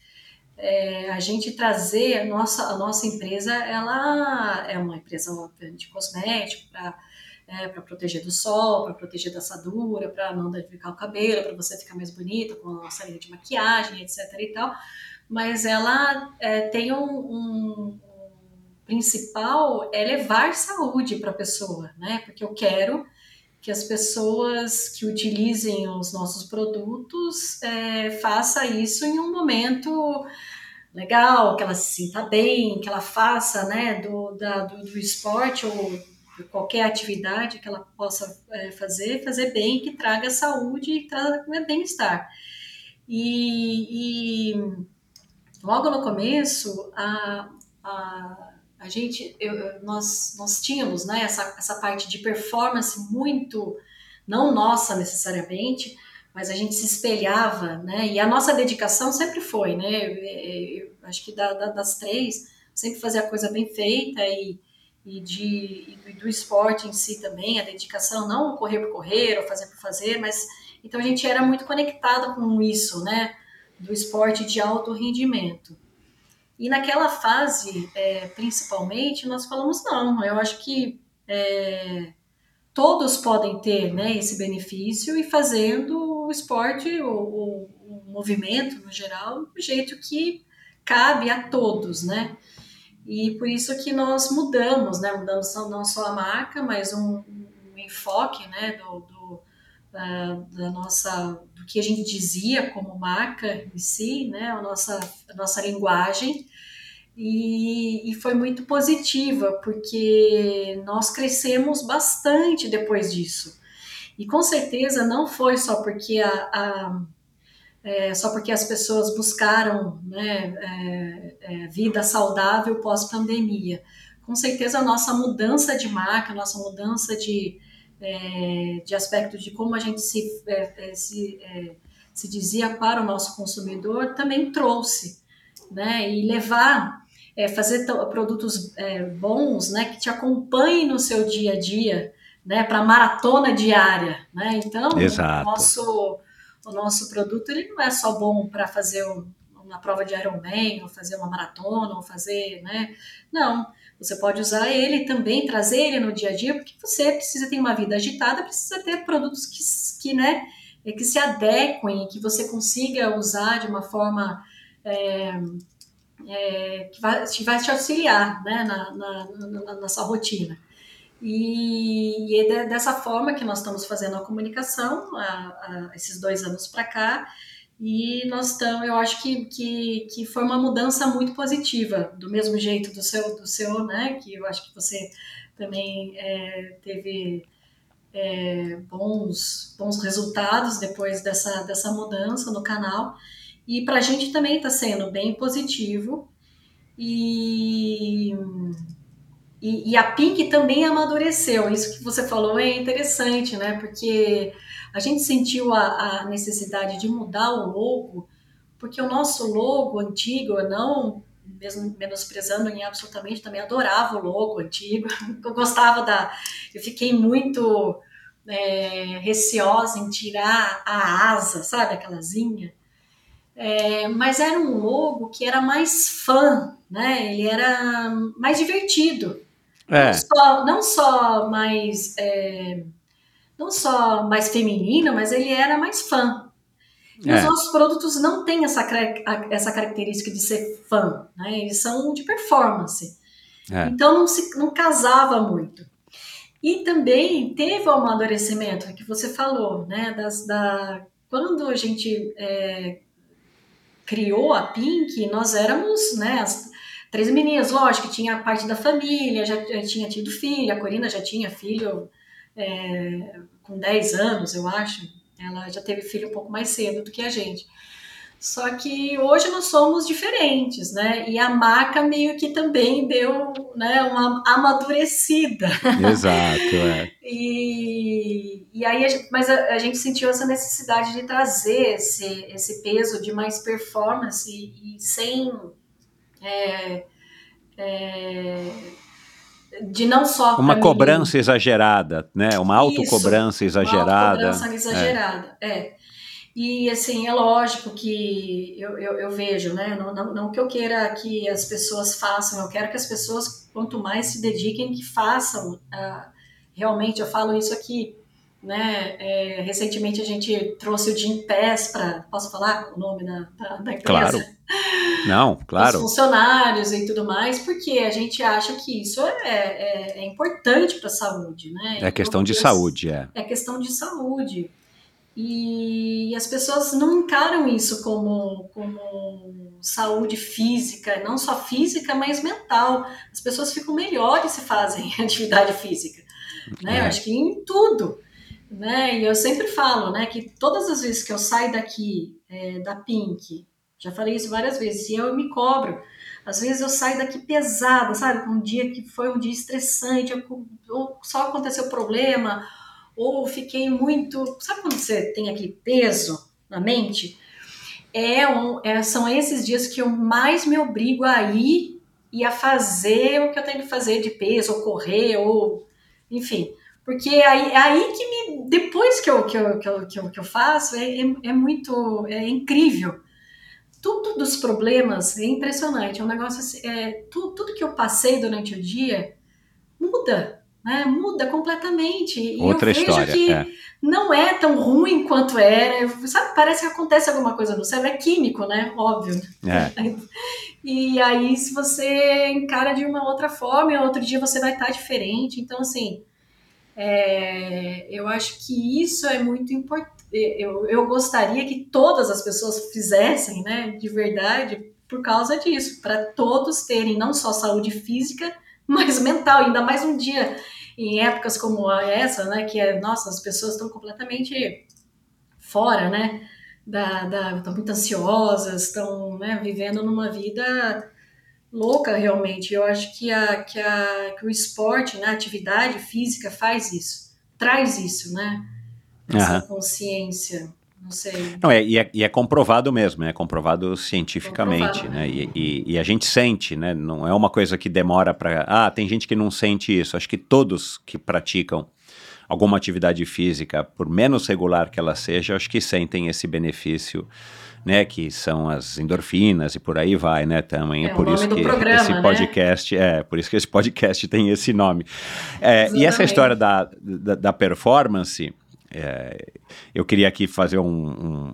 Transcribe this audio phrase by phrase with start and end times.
[0.57, 5.31] é, a gente trazer a nossa, a nossa empresa, ela é uma empresa
[5.75, 6.99] de cosmético para
[7.47, 11.79] é, proteger do sol, para proteger da assadura, para não danificar o cabelo, para você
[11.79, 14.19] ficar mais bonita com a nossa linha de maquiagem, etc.
[14.39, 14.75] e tal.
[15.29, 18.01] Mas ela é, tem um, um,
[18.89, 22.23] principal é levar saúde para a pessoa, né?
[22.25, 23.07] Porque eu quero
[23.61, 30.27] que as pessoas que utilizem os nossos produtos é, faça isso em um momento
[30.95, 35.67] legal, que ela se sinta bem, que ela faça, né, do, da, do, do esporte
[35.67, 36.01] ou
[36.51, 42.31] qualquer atividade que ela possa é, fazer, fazer bem, que traga saúde e traga bem-estar.
[43.07, 44.77] E, e,
[45.63, 47.51] logo no começo, a,
[47.83, 48.48] a
[48.79, 53.77] a gente, eu, nós, nós tínhamos né, essa, essa parte de performance muito,
[54.27, 55.97] não nossa necessariamente,
[56.33, 58.07] mas a gente se espelhava, né?
[58.07, 60.07] E a nossa dedicação sempre foi, né?
[60.07, 64.61] Eu, eu, acho que da, da, das três, sempre fazer a coisa bem feita e,
[65.05, 69.49] e, de, e do esporte em si também, a dedicação, não correr por correr ou
[69.49, 70.47] fazer por fazer, mas
[70.85, 73.35] então a gente era muito conectada com isso, né?
[73.81, 75.77] Do esporte de alto rendimento.
[76.59, 82.13] E naquela fase, é, principalmente, nós falamos: não, eu acho que é,
[82.75, 88.91] todos podem ter né, esse benefício e fazendo o esporte, o, o, o, movimento no
[88.91, 90.45] geral, do jeito que
[90.85, 92.37] cabe a todos, né?
[93.07, 95.13] E por isso que nós mudamos, né?
[95.13, 98.73] Mudamos não só a marca, mas um, um enfoque, né?
[98.73, 99.41] Do, do
[99.93, 104.49] da, da, nossa, que a gente dizia como marca em si, né?
[104.49, 104.99] A nossa,
[105.31, 106.47] a nossa linguagem
[107.21, 113.61] e, e, foi muito positiva, porque nós crescemos bastante depois disso.
[114.17, 117.03] E com certeza não foi só porque a, a
[117.83, 123.83] é, só porque as pessoas buscaram né, é, é, vida saudável pós-pandemia.
[124.23, 127.59] Com certeza a nossa mudança de marca, a nossa mudança de,
[128.01, 131.41] é, de aspecto de como a gente se, é, é, se,
[132.15, 135.27] se dizia para o nosso consumidor também trouxe.
[135.71, 137.05] Né, e levar
[137.37, 142.15] é, fazer produtos é, bons, né, que te acompanhem no seu dia a dia,
[142.45, 144.59] né, para maratona diária, né?
[144.65, 145.43] Então, Exato.
[145.43, 146.21] o nosso
[146.69, 149.03] o nosso produto ele não é só bom para fazer
[149.55, 152.95] uma prova de Ironman, ou fazer uma maratona, ou fazer, né?
[153.33, 153.67] Não,
[154.01, 157.59] você pode usar ele também, trazer ele no dia a dia, porque você precisa ter
[157.59, 159.63] uma vida agitada, precisa ter produtos que,
[160.03, 160.47] que né,
[160.85, 164.43] que se adequem, que você consiga usar de uma forma
[164.85, 165.33] é,
[166.27, 170.59] é, que, vai, vai te auxiliar né, na, na, na, na sua rotina.
[171.21, 176.45] E, e, é dessa forma que nós estamos fazendo a comunicação, a, a, esses dois
[176.45, 177.27] anos para cá,
[177.81, 182.59] e nós estamos, eu acho que, que, que foi uma mudança muito positiva, do mesmo
[182.59, 185.11] jeito do seu, do seu né, que eu acho que você
[185.57, 187.45] também é, teve
[188.13, 193.17] é, bons, bons resultados depois dessa, dessa mudança no canal,
[193.67, 196.29] e para a gente também está sendo bem positivo.
[196.97, 198.33] E,
[199.63, 201.71] e, e, a Pink também amadureceu.
[201.71, 203.79] Isso que você falou é interessante, né?
[203.79, 204.53] Porque
[204.93, 208.29] a gente sentiu a, a necessidade de mudar o logo,
[208.79, 211.23] porque o nosso logo antigo, não
[211.61, 215.09] mesmo menosprezando em absolutamente, também adorava o logo antigo.
[215.43, 216.33] Eu gostava da.
[216.75, 218.01] Eu fiquei muito
[218.47, 222.73] é, receosa em tirar a asa, sabe, aquela asinha.
[223.57, 227.33] É, mas era um logo que era mais fã, né?
[227.33, 229.41] Ele era mais divertido.
[229.89, 230.07] É.
[230.07, 232.85] Não, só, não só mais é,
[233.59, 236.51] não só mais feminino, mas ele era mais fã.
[237.25, 237.35] E é.
[237.37, 238.87] os nossos produtos não têm essa,
[239.51, 241.59] essa característica de ser fã, né?
[241.59, 243.19] Eles são de performance.
[243.71, 243.89] É.
[243.89, 245.85] Então não, se, não casava muito.
[246.63, 250.15] E também teve o amadurecimento que você falou, né?
[250.17, 253.01] Das, da, quando a gente é,
[254.07, 256.71] criou a Pink, nós éramos, né, as
[257.11, 261.11] três meninas, lógico, tinha a parte da família, já, já tinha tido filho, a Corina
[261.11, 262.09] já tinha filho
[262.59, 265.09] é, com 10 anos, eu acho,
[265.39, 267.67] ela já teve filho um pouco mais cedo do que a gente.
[268.41, 271.29] Só que hoje nós somos diferentes, né?
[271.29, 275.69] E a marca meio que também deu né, uma amadurecida.
[276.09, 277.11] Exato, é.
[277.23, 282.45] e, e aí, a gente, mas a, a, gente sentiu essa necessidade de trazer esse,
[282.49, 285.53] esse peso de mais performance e, e sem.
[286.41, 287.05] É,
[287.77, 288.71] é,
[289.83, 292.59] de não só uma cobrança mim, exagerada, né?
[292.59, 294.11] Uma autocobrança exagerada.
[294.13, 295.69] Uma autocobrança exagerada, é.
[295.69, 295.97] é.
[296.61, 299.97] E assim, é lógico que eu, eu, eu vejo, né?
[299.97, 303.71] Não, não, não, que eu queira que as pessoas façam, eu quero que as pessoas,
[303.73, 305.75] quanto mais se dediquem, que façam.
[305.75, 306.33] Uh,
[306.75, 308.17] realmente, eu falo isso aqui,
[308.63, 309.17] né?
[309.19, 312.27] É, recentemente a gente trouxe o Jim Pass para.
[312.31, 314.03] Posso falar o nome da, da, da empresa?
[314.03, 314.39] Claro.
[315.27, 315.99] Não, claro.
[315.99, 320.97] Os funcionários e tudo mais, porque a gente acha que isso é, é, é importante
[320.97, 321.99] para a saúde, né?
[322.03, 323.29] É questão de saúde, é.
[323.35, 324.71] É questão de saúde.
[325.37, 333.07] E as pessoas não encaram isso como, como saúde física, não só física, mas mental.
[333.33, 336.23] As pessoas ficam melhores se fazem atividade física,
[336.83, 336.99] né?
[336.99, 337.01] É.
[337.01, 338.19] Eu acho que em tudo,
[338.71, 339.19] né?
[339.19, 342.97] E eu sempre falo, né, que todas as vezes que eu saio daqui é, da
[342.97, 343.67] Pink,
[343.99, 346.01] já falei isso várias vezes, e eu me cobro.
[346.47, 348.49] Às vezes eu saio daqui pesada, sabe?
[348.49, 350.33] Um dia que foi um dia estressante,
[350.89, 352.67] ou só aconteceu problema,
[353.17, 354.57] ou fiquei muito.
[354.61, 357.39] Sabe quando você tem aquele peso na mente?
[358.15, 362.01] É um, é, são esses dias que eu mais me obrigo a ir
[362.33, 365.87] e a fazer o que eu tenho que fazer de peso, ou correr, ou
[366.31, 366.73] enfim.
[367.09, 368.69] Porque aí, é aí que me.
[368.69, 371.53] Depois que eu, que eu, que eu, que eu, que eu faço, é, é, é
[371.55, 372.27] muito.
[372.29, 373.21] É incrível
[374.01, 376.21] tudo dos problemas é impressionante.
[376.21, 379.35] É um negócio assim, é, tudo, tudo que eu passei durante o dia
[379.99, 380.59] muda
[380.89, 381.05] né?
[381.05, 382.57] Muda completamente.
[382.61, 383.67] Outra e eu história, vejo que é.
[384.01, 386.09] não é tão ruim quanto era.
[386.27, 388.93] Sabe, parece que acontece alguma coisa no cérebro, é químico, né?
[388.97, 389.41] Óbvio.
[389.67, 389.93] É.
[390.85, 395.61] E aí, se você encara de uma outra forma, outro dia você vai estar diferente.
[395.61, 396.23] Então, assim,
[397.01, 400.19] é, eu acho que isso é muito importante.
[400.33, 406.33] Eu, eu gostaria que todas as pessoas fizessem, né, de verdade, por causa disso, para
[406.33, 408.53] todos terem não só saúde física,
[408.85, 410.57] mas mental, ainda mais um dia
[410.99, 414.85] em épocas como essa, né, que é, nossa, as pessoas estão completamente
[415.61, 416.49] fora, né,
[416.85, 421.09] da, da, estão muito ansiosas, estão, né, vivendo numa vida
[421.73, 422.75] louca realmente.
[422.75, 427.33] Eu acho que, a, que, a, que o esporte, né, a atividade física faz isso,
[427.57, 428.65] traz isso, né,
[429.29, 429.77] essa uhum.
[429.77, 430.73] consciência.
[431.01, 431.57] Não sei.
[431.63, 435.15] Não, é, e, é, e é comprovado mesmo, é comprovado cientificamente, comprovado.
[435.15, 435.29] né?
[435.29, 436.93] E, e, e, a gente sente, né?
[436.93, 438.63] Não é uma coisa que demora para.
[438.63, 440.17] Ah, tem gente que não sente isso.
[440.17, 441.87] Acho que todos que praticam
[442.49, 447.29] alguma atividade física, por menos regular que ela seja, acho que sentem esse benefício.
[447.85, 451.49] Né, que são as endorfinas e por aí vai, né, também é, é por isso
[451.49, 452.21] que programa, esse né?
[452.21, 453.19] podcast, né?
[453.19, 455.07] é, por isso que esse podcast tem esse nome.
[455.61, 458.53] É, e essa história da, da, da performance,
[458.91, 459.37] é,
[459.95, 461.53] eu queria aqui fazer um, um,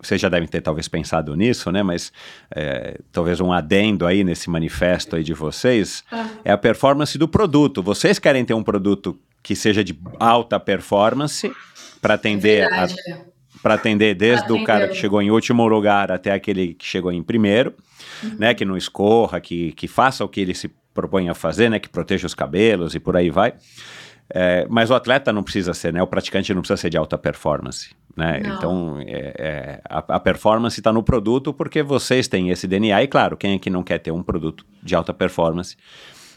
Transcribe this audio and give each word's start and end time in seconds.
Vocês 0.00 0.20
já 0.20 0.28
devem 0.28 0.48
ter 0.48 0.60
talvez 0.60 0.88
pensado 0.88 1.34
nisso, 1.36 1.70
né? 1.70 1.82
Mas 1.82 2.12
é, 2.54 2.98
talvez 3.12 3.40
um 3.40 3.52
adendo 3.52 4.06
aí 4.06 4.24
nesse 4.24 4.50
manifesto 4.50 5.16
aí 5.16 5.22
de 5.22 5.34
vocês 5.34 6.04
ah. 6.10 6.28
é 6.44 6.52
a 6.52 6.58
performance 6.58 7.16
do 7.16 7.28
produto. 7.28 7.82
Vocês 7.82 8.18
querem 8.18 8.44
ter 8.44 8.54
um 8.54 8.62
produto 8.62 9.18
que 9.42 9.54
seja 9.54 9.84
de 9.84 9.96
alta 10.18 10.58
performance 10.58 11.50
para 12.00 12.14
atender 12.14 12.70
é 12.72 13.33
para 13.64 13.76
atender 13.76 14.14
desde 14.14 14.52
o 14.52 14.62
cara 14.62 14.88
que 14.88 14.94
chegou 14.94 15.22
em 15.22 15.30
último 15.30 15.66
lugar 15.66 16.12
até 16.12 16.32
aquele 16.32 16.74
que 16.74 16.84
chegou 16.84 17.10
em 17.10 17.22
primeiro, 17.22 17.72
uhum. 18.22 18.36
né? 18.38 18.52
Que 18.52 18.62
não 18.62 18.76
escorra, 18.76 19.40
que, 19.40 19.72
que 19.72 19.88
faça 19.88 20.22
o 20.22 20.28
que 20.28 20.38
ele 20.38 20.54
se 20.54 20.70
propõe 20.92 21.30
a 21.30 21.34
fazer, 21.34 21.70
né? 21.70 21.78
Que 21.78 21.88
proteja 21.88 22.26
os 22.26 22.34
cabelos 22.34 22.94
e 22.94 23.00
por 23.00 23.16
aí 23.16 23.30
vai. 23.30 23.54
É, 24.28 24.66
mas 24.68 24.90
o 24.90 24.94
atleta 24.94 25.32
não 25.32 25.42
precisa 25.42 25.72
ser, 25.72 25.94
né? 25.94 26.02
O 26.02 26.06
praticante 26.06 26.52
não 26.52 26.60
precisa 26.60 26.76
ser 26.76 26.90
de 26.90 26.98
alta 26.98 27.16
performance. 27.16 27.94
Né? 28.14 28.42
Então, 28.44 28.98
é, 29.00 29.34
é, 29.38 29.80
a, 29.88 29.98
a, 29.98 30.20
performance 30.20 30.78
está 30.78 30.92
no 30.92 31.02
produto 31.02 31.52
porque 31.52 31.82
vocês 31.82 32.28
têm 32.28 32.50
esse 32.50 32.66
DNA. 32.66 33.02
E 33.02 33.08
claro, 33.08 33.34
quem 33.34 33.54
é 33.54 33.58
que 33.58 33.70
não 33.70 33.82
quer 33.82 33.98
ter 33.98 34.10
um 34.10 34.22
produto 34.22 34.66
de 34.82 34.94
alta 34.94 35.14
performance? 35.14 35.74